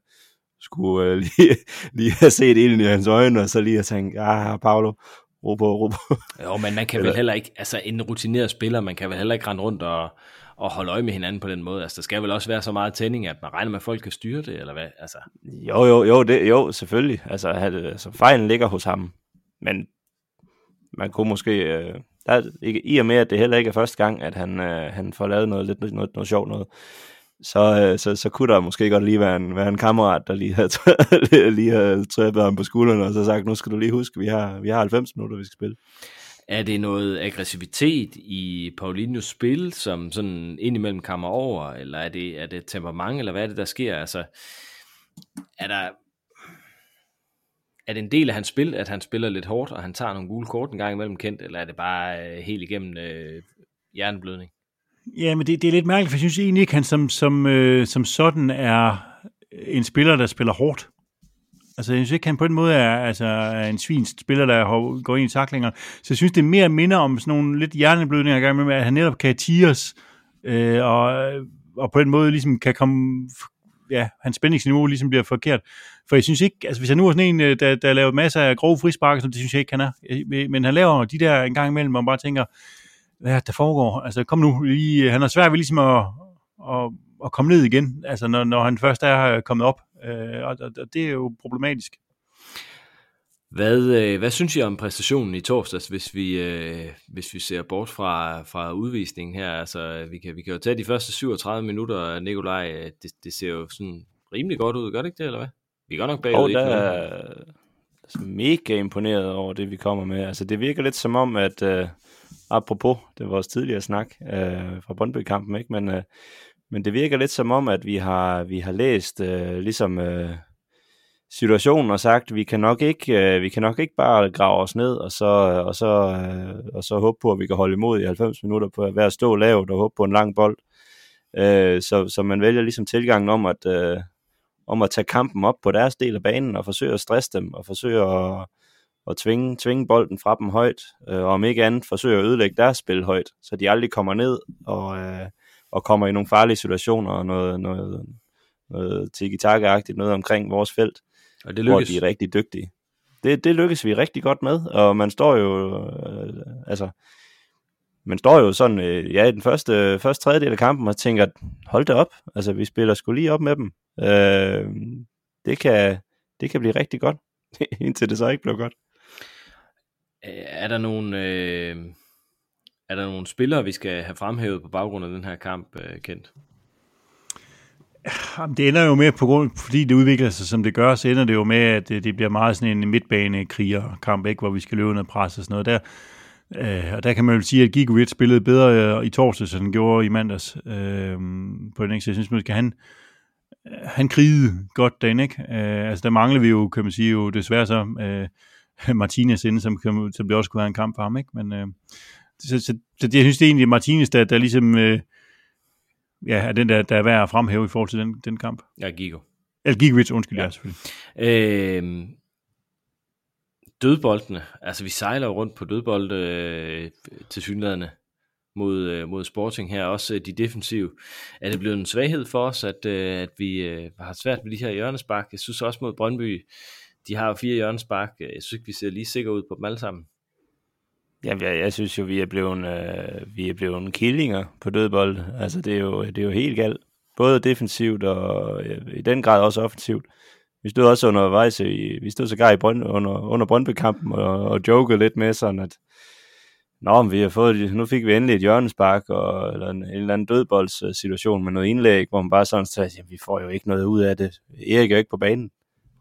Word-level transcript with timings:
skulle 0.61 1.11
uh, 1.11 1.17
lige, 1.37 1.55
lige 1.93 2.11
have 2.11 2.31
set 2.31 2.57
ilden 2.57 2.79
i 2.81 2.83
hans 2.83 3.07
øjne, 3.07 3.41
og 3.41 3.49
så 3.49 3.61
lige 3.61 3.75
have 3.75 3.83
tænkt, 3.83 4.15
ah, 4.19 4.59
Paolo, 4.59 4.93
på, 5.41 5.77
ro 5.77 5.87
på. 5.87 6.15
Jo, 6.43 6.57
men 6.57 6.75
man 6.75 6.85
kan 6.85 7.03
vel 7.03 7.15
heller 7.15 7.33
ikke, 7.33 7.51
altså 7.57 7.81
en 7.83 8.01
rutineret 8.01 8.49
spiller, 8.49 8.81
man 8.81 8.95
kan 8.95 9.09
vel 9.09 9.17
heller 9.17 9.33
ikke 9.33 9.47
rende 9.47 9.63
rundt 9.63 9.83
og, 9.83 10.09
og 10.55 10.71
holde 10.71 10.91
øje 10.91 11.01
med 11.01 11.13
hinanden 11.13 11.39
på 11.39 11.49
den 11.49 11.63
måde. 11.63 11.83
Altså, 11.83 11.95
der 11.95 12.01
skal 12.01 12.21
vel 12.21 12.31
også 12.31 12.47
være 12.47 12.61
så 12.61 12.71
meget 12.71 12.93
tænding, 12.93 13.27
at 13.27 13.35
man 13.41 13.53
regner 13.53 13.71
med, 13.71 13.77
at 13.77 13.83
folk 13.83 14.01
kan 14.01 14.11
styre 14.11 14.41
det, 14.41 14.59
eller 14.59 14.73
hvad? 14.73 14.87
Altså. 14.99 15.17
Jo, 15.43 15.85
jo, 15.85 16.03
jo, 16.03 16.23
det, 16.23 16.49
jo, 16.49 16.71
selvfølgelig. 16.71 17.21
Altså, 17.25 17.49
altså, 17.49 18.11
fejlen 18.11 18.47
ligger 18.47 18.67
hos 18.67 18.83
ham. 18.83 19.13
Men 19.61 19.87
man 20.97 21.11
kunne 21.11 21.29
måske... 21.29 21.51
Øh, 21.51 21.95
der, 22.25 22.41
ikke, 22.61 22.87
I 22.87 22.97
og 22.97 23.05
med, 23.05 23.15
at 23.15 23.29
det 23.29 23.37
heller 23.37 23.57
ikke 23.57 23.67
er 23.67 23.73
første 23.73 23.97
gang, 23.97 24.21
at 24.21 24.35
han, 24.35 24.59
øh, 24.59 24.93
han 24.93 25.13
får 25.13 25.27
lavet 25.27 25.49
noget, 25.49 25.65
lidt, 25.65 25.93
noget, 25.93 26.09
noget 26.13 26.27
sjovt 26.27 26.49
noget, 26.49 26.67
så, 27.41 27.59
øh, 27.81 27.99
så, 27.99 28.15
så 28.15 28.29
kunne 28.29 28.53
der 28.53 28.59
måske 28.59 28.89
godt 28.89 29.03
lige 29.03 29.19
være 29.19 29.35
en, 29.35 29.55
være 29.55 29.67
en 29.67 29.77
kammerat, 29.77 30.21
der 30.27 30.33
lige 30.33 30.53
havde, 30.53 30.69
lige 31.59 31.71
havde 31.71 32.05
trippet 32.05 32.43
ham 32.43 32.55
på 32.55 32.63
skulderen, 32.63 33.01
og 33.01 33.13
så 33.13 33.25
sagt, 33.25 33.45
nu 33.45 33.55
skal 33.55 33.71
du 33.71 33.77
lige 33.77 33.91
huske, 33.91 34.19
vi 34.19 34.27
har, 34.27 34.59
vi 34.59 34.69
har 34.69 34.79
90 34.79 35.15
minutter, 35.15 35.37
vi 35.37 35.43
skal 35.43 35.57
spille. 35.57 35.75
Er 36.47 36.63
det 36.63 36.81
noget 36.81 37.19
aggressivitet 37.19 38.15
i 38.15 38.71
Paulinhos 38.77 39.25
spil, 39.25 39.73
som 39.73 40.11
sådan 40.11 40.57
indimellem 40.59 40.99
kammer 40.99 41.27
over, 41.27 41.71
eller 41.71 41.97
er 41.97 42.09
det, 42.09 42.41
er 42.41 42.45
det 42.45 42.63
temperament, 42.67 43.19
eller 43.19 43.31
hvad 43.31 43.43
er 43.43 43.47
det, 43.47 43.57
der 43.57 43.65
sker? 43.65 43.95
Altså, 43.95 44.23
er 45.59 45.67
der, 45.67 45.89
er 47.87 47.93
det 47.93 47.97
en 47.97 48.11
del 48.11 48.29
af 48.29 48.35
hans 48.35 48.47
spil, 48.47 48.75
at 48.75 48.87
han 48.87 49.01
spiller 49.01 49.29
lidt 49.29 49.45
hårdt, 49.45 49.71
og 49.71 49.81
han 49.81 49.93
tager 49.93 50.13
nogle 50.13 50.27
gule 50.27 50.47
kort 50.47 50.71
en 50.71 50.77
gang 50.77 50.93
imellem 50.93 51.15
kendt, 51.15 51.41
eller 51.41 51.59
er 51.59 51.65
det 51.65 51.75
bare 51.75 52.29
øh, 52.29 52.37
helt 52.37 52.63
igennem 52.63 52.97
øh, 52.97 53.43
hjerneblødning? 53.93 54.51
Ja, 55.17 55.35
men 55.35 55.47
det, 55.47 55.61
det 55.61 55.67
er 55.67 55.71
lidt 55.71 55.85
mærkeligt, 55.85 56.09
for 56.09 56.15
jeg 56.15 56.19
synes 56.19 56.39
egentlig 56.39 56.61
ikke, 56.61 56.73
han 56.73 56.83
som, 56.83 57.09
som, 57.09 57.45
øh, 57.45 57.87
som 57.87 58.05
sådan 58.05 58.49
er 58.49 58.97
en 59.67 59.83
spiller, 59.83 60.15
der 60.15 60.25
spiller 60.25 60.53
hårdt. 60.53 60.89
Altså, 61.77 61.93
jeg 61.93 62.05
synes 62.05 62.11
ikke, 62.11 62.27
han 62.27 62.37
på 62.37 62.47
den 62.47 62.55
måde 62.55 62.73
er, 62.73 62.97
altså, 62.97 63.25
er 63.25 63.69
en 63.69 63.77
svinsk 63.77 64.15
spiller, 64.21 64.45
der 64.45 65.01
går 65.01 65.17
ind 65.17 65.31
i 65.31 65.33
taklinger. 65.33 65.71
Så 65.75 66.07
jeg 66.09 66.17
synes, 66.17 66.31
det 66.31 66.41
er 66.41 66.45
mere 66.45 66.69
minder 66.69 66.97
om 66.97 67.19
sådan 67.19 67.33
nogle 67.33 67.59
lidt 67.59 67.71
hjerneblødninger, 67.71 68.39
gang 68.39 68.65
med, 68.65 68.75
at 68.75 68.83
han 68.83 68.93
netop 68.93 69.17
kan 69.17 69.35
tires, 69.35 69.95
øh, 70.43 70.85
og, 70.85 71.31
og 71.77 71.91
på 71.91 71.99
den 71.99 72.09
måde 72.09 72.31
ligesom 72.31 72.59
kan 72.59 72.73
komme, 72.73 73.29
ja, 73.91 74.09
hans 74.21 74.35
spændingsniveau 74.35 74.85
ligesom 74.85 75.09
bliver 75.09 75.23
forkert. 75.23 75.61
For 76.09 76.15
jeg 76.15 76.23
synes 76.23 76.41
ikke, 76.41 76.57
altså 76.65 76.81
hvis 76.81 76.89
han 76.89 76.97
nu 76.97 77.07
er 77.07 77.11
sådan 77.11 77.25
en, 77.27 77.41
øh, 77.41 77.59
der, 77.59 77.75
der 77.75 77.93
laver 77.93 78.11
masser 78.11 78.41
af 78.41 78.57
grove 78.57 78.77
frispark, 78.77 79.21
så 79.21 79.27
det 79.27 79.35
synes 79.35 79.53
jeg 79.53 79.59
ikke, 79.59 79.73
han 79.73 79.81
er. 79.81 79.91
Øh, 80.09 80.49
men 80.49 80.63
han 80.63 80.73
laver 80.73 81.05
de 81.05 81.19
der 81.19 81.43
en 81.43 81.53
gang 81.53 81.67
imellem, 81.67 81.91
hvor 81.91 82.01
man 82.01 82.05
bare 82.05 82.17
tænker, 82.17 82.45
hvad 83.19 83.33
er 83.33 83.39
der 83.39 83.53
foregår? 83.53 83.99
Altså, 83.99 84.23
kom 84.23 84.39
nu 84.39 84.61
lige, 84.63 85.11
han 85.11 85.21
har 85.21 85.27
svært 85.27 85.51
ved 85.51 85.57
ligesom 85.57 85.77
at, 85.77 86.05
at, 86.69 86.91
at 87.25 87.31
komme 87.31 87.49
ned 87.49 87.63
igen, 87.63 88.03
altså 88.07 88.27
når, 88.27 88.43
når 88.43 88.63
han 88.63 88.77
først 88.77 89.03
er 89.03 89.41
kommet 89.41 89.67
op, 89.67 89.81
øh, 90.05 90.43
og, 90.43 90.57
og 90.59 90.93
det 90.93 91.05
er 91.05 91.09
jo 91.09 91.35
problematisk. 91.41 91.95
Hvad, 93.51 93.81
øh, 93.81 94.19
hvad 94.19 94.31
synes 94.31 94.55
I 94.55 94.61
om 94.61 94.77
præstationen 94.77 95.35
i 95.35 95.41
torsdags, 95.41 95.87
hvis 95.87 96.15
vi, 96.15 96.41
øh, 96.41 96.85
hvis 97.07 97.33
vi 97.33 97.39
ser 97.39 97.61
bort 97.63 97.89
fra, 97.89 98.41
fra 98.41 98.73
udvisningen 98.73 99.35
her? 99.35 99.51
Altså, 99.51 100.07
vi 100.11 100.17
kan, 100.17 100.35
vi 100.35 100.41
kan 100.41 100.53
jo 100.53 100.59
tage 100.59 100.77
de 100.77 100.85
første 100.85 101.11
37 101.11 101.67
minutter, 101.67 102.19
Nikolaj, 102.19 102.71
øh, 102.71 102.91
det, 103.03 103.11
det 103.23 103.33
ser 103.33 103.49
jo 103.49 103.67
sådan 103.69 104.05
rimelig 104.33 104.59
godt 104.59 104.75
ud, 104.75 104.91
gør 104.91 105.01
det 105.01 105.09
ikke 105.09 105.17
det, 105.17 105.25
eller 105.25 105.39
hvad? 105.39 105.47
Vi 105.87 105.95
er 105.95 105.99
godt 105.99 106.09
nok 106.09 106.21
bagud. 106.21 106.43
Oh, 106.43 106.51
der 106.51 106.59
er 106.59 107.33
mega 108.19 108.77
imponeret 108.77 109.33
over 109.33 109.53
det, 109.53 109.71
vi 109.71 109.75
kommer 109.75 110.05
med. 110.05 110.23
Altså, 110.23 110.45
det 110.45 110.59
virker 110.59 110.83
lidt 110.83 110.95
som 110.95 111.15
om, 111.15 111.35
at, 111.35 111.61
øh, 111.61 111.87
apropos, 112.49 112.97
det 113.17 113.25
var 113.25 113.31
vores 113.31 113.47
tidligere 113.47 113.81
snak 113.81 114.07
øh, 114.21 114.83
fra 114.83 114.93
Brøndby-kampen, 114.93 115.55
ikke? 115.55 115.73
Men, 115.73 115.89
øh, 115.89 116.03
men 116.71 116.85
det 116.85 116.93
virker 116.93 117.17
lidt 117.17 117.31
som 117.31 117.51
om, 117.51 117.67
at 117.67 117.85
vi 117.85 117.95
har, 117.95 118.43
vi 118.43 118.59
har 118.59 118.71
læst 118.71 119.21
øh, 119.21 119.57
ligesom 119.57 119.99
øh, 119.99 120.29
situationen 121.31 121.91
og 121.91 121.99
sagt, 121.99 122.35
vi 122.35 122.43
kan 122.43 122.59
nok 122.59 122.81
ikke, 122.81 123.35
øh, 123.35 123.41
vi 123.41 123.49
kan 123.49 123.61
nok 123.61 123.79
ikke 123.79 123.93
bare 123.97 124.31
grave 124.31 124.61
os 124.61 124.75
ned 124.75 124.93
og 124.95 125.11
så, 125.11 125.25
øh, 125.25 125.65
og 125.65 125.75
så, 125.75 125.87
øh, 125.87 126.55
og 126.73 126.83
så 126.83 126.99
håbe 126.99 127.17
på, 127.21 127.31
at 127.31 127.39
vi 127.39 127.47
kan 127.47 127.55
holde 127.55 127.73
imod 127.73 127.99
i 127.99 128.05
90 128.05 128.43
minutter 128.43 128.67
på 128.75 128.83
at 128.83 128.95
være 128.95 129.11
stå 129.11 129.35
lavt 129.35 129.69
og 129.69 129.77
håbe 129.77 129.93
på 129.97 130.03
en 130.03 130.13
lang 130.13 130.35
bold. 130.35 130.57
Øh, 131.37 131.81
så, 131.81 132.07
så 132.07 132.23
man 132.23 132.41
vælger 132.41 132.61
ligesom 132.61 132.85
tilgangen 132.85 133.29
om 133.29 133.45
at, 133.45 133.65
øh, 133.65 133.97
om 134.67 134.81
at 134.81 134.89
tage 134.89 135.05
kampen 135.05 135.45
op 135.45 135.55
på 135.63 135.71
deres 135.71 135.95
del 135.95 136.15
af 136.15 136.23
banen 136.23 136.55
og 136.55 136.65
forsøge 136.65 136.93
at 136.93 136.99
stresse 136.99 137.29
dem 137.33 137.53
og 137.53 137.65
forsøge 137.65 138.01
at, 138.01 138.45
at 139.09 139.17
tvinge, 139.17 139.55
tvinge 139.59 139.87
bolden 139.87 140.19
fra 140.19 140.35
dem 140.39 140.49
højt, 140.49 140.81
øh, 141.09 141.19
og 141.19 141.25
om 141.25 141.43
ikke 141.43 141.65
andet 141.65 141.85
forsøge 141.85 142.19
at 142.19 142.25
ødelægge 142.25 142.55
deres 142.55 142.77
spil 142.77 143.03
højt, 143.03 143.29
så 143.41 143.55
de 143.55 143.69
aldrig 143.69 143.91
kommer 143.91 144.13
ned 144.13 144.39
og, 144.65 144.97
øh, 144.97 145.29
og 145.71 145.83
kommer 145.83 146.07
i 146.07 146.11
nogle 146.11 146.27
farlige 146.27 146.57
situationer 146.57 147.11
og 147.11 147.25
noget, 147.25 147.59
noget, 147.59 148.05
noget 148.69 149.13
tiki-taka-agtigt, 149.13 149.97
noget 149.97 150.13
omkring 150.13 150.51
vores 150.51 150.71
felt, 150.71 151.01
Og 151.45 151.57
det 151.57 151.65
hvor 151.65 151.79
lykkes. 151.79 151.89
de 151.89 151.97
er 151.97 152.03
rigtig 152.03 152.33
dygtige. 152.33 152.71
Det, 153.23 153.43
det 153.43 153.55
lykkes 153.55 153.85
vi 153.85 153.93
rigtig 153.93 154.23
godt 154.23 154.41
med, 154.41 154.65
og 154.65 154.97
man 154.97 155.11
står 155.11 155.35
jo, 155.35 155.77
øh, 155.85 156.33
altså, 156.67 156.89
man 158.03 158.17
står 158.17 158.39
jo 158.39 158.53
sådan, 158.53 158.79
øh, 158.79 159.13
ja, 159.13 159.25
i 159.25 159.31
den 159.31 159.41
første, 159.41 159.99
første 159.99 160.23
tredjedel 160.23 160.51
af 160.51 160.57
kampen 160.57 160.87
og 160.87 160.97
tænker, 160.97 161.25
hold 161.67 161.85
det 161.85 161.95
op, 161.95 162.09
altså 162.35 162.53
vi 162.53 162.65
spiller 162.65 162.93
sgu 162.93 163.11
lige 163.11 163.33
op 163.33 163.41
med 163.41 163.55
dem. 163.55 163.71
Øh, 163.99 164.69
det, 165.45 165.59
kan, 165.59 165.97
det 166.39 166.49
kan 166.49 166.59
blive 166.59 166.75
rigtig 166.75 167.01
godt, 167.01 167.17
indtil 167.81 168.09
det 168.09 168.17
så 168.17 168.27
ikke 168.27 168.43
blev 168.43 168.57
godt. 168.57 168.73
Er 170.23 170.67
der 170.67 170.77
nogle, 170.77 171.17
øh, 171.17 171.75
er 172.89 172.95
der 172.95 173.05
nogle 173.05 173.27
spillere, 173.27 173.63
vi 173.63 173.71
skal 173.71 174.03
have 174.03 174.15
fremhævet 174.15 174.61
på 174.61 174.69
baggrund 174.69 175.05
af 175.05 175.11
den 175.11 175.23
her 175.23 175.35
kamp, 175.35 175.67
øh, 175.75 176.01
Kent? 176.01 176.33
Jamen, 178.37 178.57
det 178.57 178.67
ender 178.67 178.85
jo 178.85 178.95
med, 178.95 179.11
på 179.11 179.25
grund, 179.25 179.51
fordi 179.55 179.83
det 179.83 179.95
udvikler 179.95 180.29
sig, 180.29 180.47
som 180.47 180.63
det 180.63 180.73
gør, 180.73 180.95
så 180.95 181.07
ender 181.07 181.23
det 181.23 181.33
jo 181.33 181.43
med, 181.43 181.57
at 181.57 181.89
det, 181.89 182.03
det 182.03 182.15
bliver 182.15 182.29
meget 182.29 182.57
sådan 182.57 182.77
en 182.77 182.89
midtbane-krigerkamp, 182.89 184.25
ikke, 184.25 184.39
hvor 184.39 184.49
vi 184.49 184.59
skal 184.59 184.77
løbe 184.77 184.93
ned 184.93 185.03
pres 185.03 185.37
og 185.37 185.43
sådan 185.43 185.53
noget. 185.53 185.65
Der, 185.65 185.79
øh, 186.55 186.93
og 186.93 187.03
der 187.03 187.13
kan 187.13 187.25
man 187.25 187.35
jo 187.35 187.41
sige, 187.41 187.63
at 187.63 187.71
Gigovic 187.71 188.09
spillede 188.09 188.41
bedre 188.41 188.97
øh, 188.99 189.05
i 189.05 189.09
torsdags, 189.09 189.53
end 189.53 189.61
han 189.61 189.71
gjorde 189.71 190.05
i 190.05 190.09
mandags. 190.09 190.57
Øh, 190.65 191.17
på 191.75 191.83
den, 191.83 191.91
ikke? 191.91 192.03
Så 192.03 192.11
jeg 192.11 192.15
synes 192.15 192.31
måske, 192.31 192.53
han, 192.53 192.73
øh, 193.67 193.73
han 193.83 194.09
krigede 194.09 194.67
godt 194.73 195.01
den, 195.01 195.19
ikke? 195.19 195.41
Øh, 195.41 195.89
altså, 195.89 196.03
der 196.03 196.09
mangler 196.09 196.39
vi 196.39 196.47
jo, 196.47 196.67
kan 196.67 196.83
man 196.83 196.91
sige, 196.91 197.11
jo 197.11 197.29
desværre 197.29 197.65
så 197.65 197.87
øh, 197.99 198.27
Martinez 198.95 199.45
inde, 199.45 199.61
som, 199.61 199.77
kan- 199.77 200.11
som 200.15 200.27
det 200.27 200.37
også 200.37 200.49
kunne 200.49 200.59
være 200.59 200.67
en 200.67 200.73
kamp 200.73 200.95
for 200.95 201.03
ham, 201.03 201.17
ikke? 201.17 201.29
Men 201.33 201.53
øh, 201.53 201.67
så, 202.39 202.59
så, 202.59 202.77
så, 203.01 203.09
jeg 203.13 203.21
synes, 203.23 203.37
det 203.37 203.45
er 203.45 203.49
egentlig 203.49 203.67
Martinez, 203.69 204.09
der, 204.09 204.23
der 204.23 204.37
ligesom... 204.37 204.77
Øh, 204.77 204.99
ja, 206.27 206.37
er 206.37 206.51
den, 206.51 206.69
der, 206.69 206.81
der 206.81 206.95
er 206.97 207.03
værd 207.03 207.23
at 207.23 207.29
fremhæve 207.29 207.65
i 207.65 207.67
forhold 207.67 207.89
til 207.89 207.99
den, 207.99 208.15
den 208.25 208.37
kamp. 208.37 208.61
Ja, 208.79 208.89
Gigo. 208.91 209.19
Eller 209.65 209.77
Gigovic, 209.79 210.11
undskyld, 210.11 210.37
ja, 210.37 210.43
Ja. 210.43 210.49
selvfølgelig. 210.49 210.77
Øh, 211.19 212.07
dødboldene. 213.81 214.41
Altså, 214.61 214.83
vi 214.83 214.89
sejler 214.89 215.27
rundt 215.27 215.55
på 215.55 215.65
dødbolde 215.65 216.15
øh, 216.15 216.91
til 217.29 217.41
synlædende 217.41 217.89
mod, 218.55 218.77
øh, 218.89 219.09
mod 219.09 219.23
Sporting 219.23 219.69
her. 219.69 219.83
Også 219.85 220.15
øh, 220.15 220.21
de 220.25 220.31
defensive. 220.33 220.91
Er 221.41 221.49
det 221.51 221.59
blevet 221.59 221.77
en 221.77 221.85
svaghed 221.85 222.25
for 222.25 222.47
os, 222.47 222.63
at, 222.63 222.85
øh, 222.85 223.21
at 223.21 223.29
vi 223.37 223.61
øh, 223.61 223.91
har 223.99 224.13
svært 224.23 224.39
med 224.43 224.51
de 224.57 224.63
her 224.65 224.71
hjørnespark? 224.71 225.27
Jeg 225.31 225.39
synes 225.39 225.61
også 225.61 225.79
mod 225.81 225.93
Brøndby, 225.93 226.45
de 227.07 227.15
har 227.15 227.27
jo 227.27 227.33
fire 227.33 227.55
hjørnespark. 227.55 228.09
Øh, 228.21 228.29
jeg 228.35 228.43
synes 228.43 228.53
ikke, 228.53 228.65
vi 228.65 228.73
ser 228.73 228.89
lige 228.89 229.05
sikre 229.05 229.31
ud 229.31 229.43
på 229.49 229.55
dem 229.55 229.65
alle 229.65 229.79
sammen. 229.79 230.05
Ja, 231.25 231.35
jeg, 231.41 231.59
jeg 231.59 231.73
synes 231.73 231.97
jo, 231.97 232.03
vi 232.03 232.19
er 232.19 232.25
blevet, 232.25 232.57
øh, 232.57 233.35
vi 233.35 233.49
er 233.49 233.53
blevet 233.53 233.93
killinger 233.93 234.45
på 234.61 234.69
dødbold. 234.69 235.17
Altså, 235.39 235.61
det 235.61 235.73
er 235.73 235.79
jo, 235.79 236.05
det 236.05 236.17
er 236.17 236.23
jo 236.23 236.31
helt 236.31 236.55
galt. 236.55 236.77
Både 237.17 237.39
defensivt 237.39 238.03
og 238.03 238.63
øh, 238.63 238.81
i 238.93 239.01
den 239.01 239.21
grad 239.21 239.41
også 239.41 239.61
offensivt. 239.61 240.05
Vi 240.63 240.69
stod 240.69 240.85
også 240.85 241.07
undervejs, 241.07 241.59
i, 241.59 241.99
vi 242.01 242.09
stod 242.11 242.27
sågar 242.27 242.51
i 242.51 242.57
Brønd, 242.57 242.83
under, 242.83 243.19
under 243.19 243.45
Brøndby-kampen 243.45 244.11
og, 244.11 244.41
og 244.41 244.59
jokede 244.67 244.99
lidt 244.99 245.17
med 245.17 245.33
sådan, 245.33 245.59
at 245.59 245.77
Nå, 246.81 247.01
men 247.01 247.11
vi 247.11 247.21
har 247.21 247.29
fået, 247.29 247.73
nu 247.73 247.85
fik 247.85 248.05
vi 248.05 248.15
endelig 248.15 248.35
et 248.35 248.41
hjørnespark, 248.41 249.09
og, 249.09 249.53
eller 249.53 249.69
en, 249.69 249.83
en 249.83 249.89
eller 249.89 250.13
anden 250.13 250.25
dødboldssituation 250.25 251.41
øh, 251.41 251.43
med 251.43 251.51
noget 251.51 251.67
indlæg, 251.67 252.07
hvor 252.09 252.21
man 252.21 252.29
bare 252.29 252.45
sådan 252.45 252.65
sagde, 252.65 252.89
jamen, 252.97 253.09
vi 253.09 253.17
får 253.25 253.41
jo 253.41 253.47
ikke 253.47 253.67
noget 253.67 253.85
ud 253.85 254.01
af 254.01 254.17
det. 254.17 254.31
Erik 254.67 254.91
er 254.91 254.95
jo 254.95 254.97
ikke 254.97 255.09
på 255.09 255.17
banen. 255.17 255.49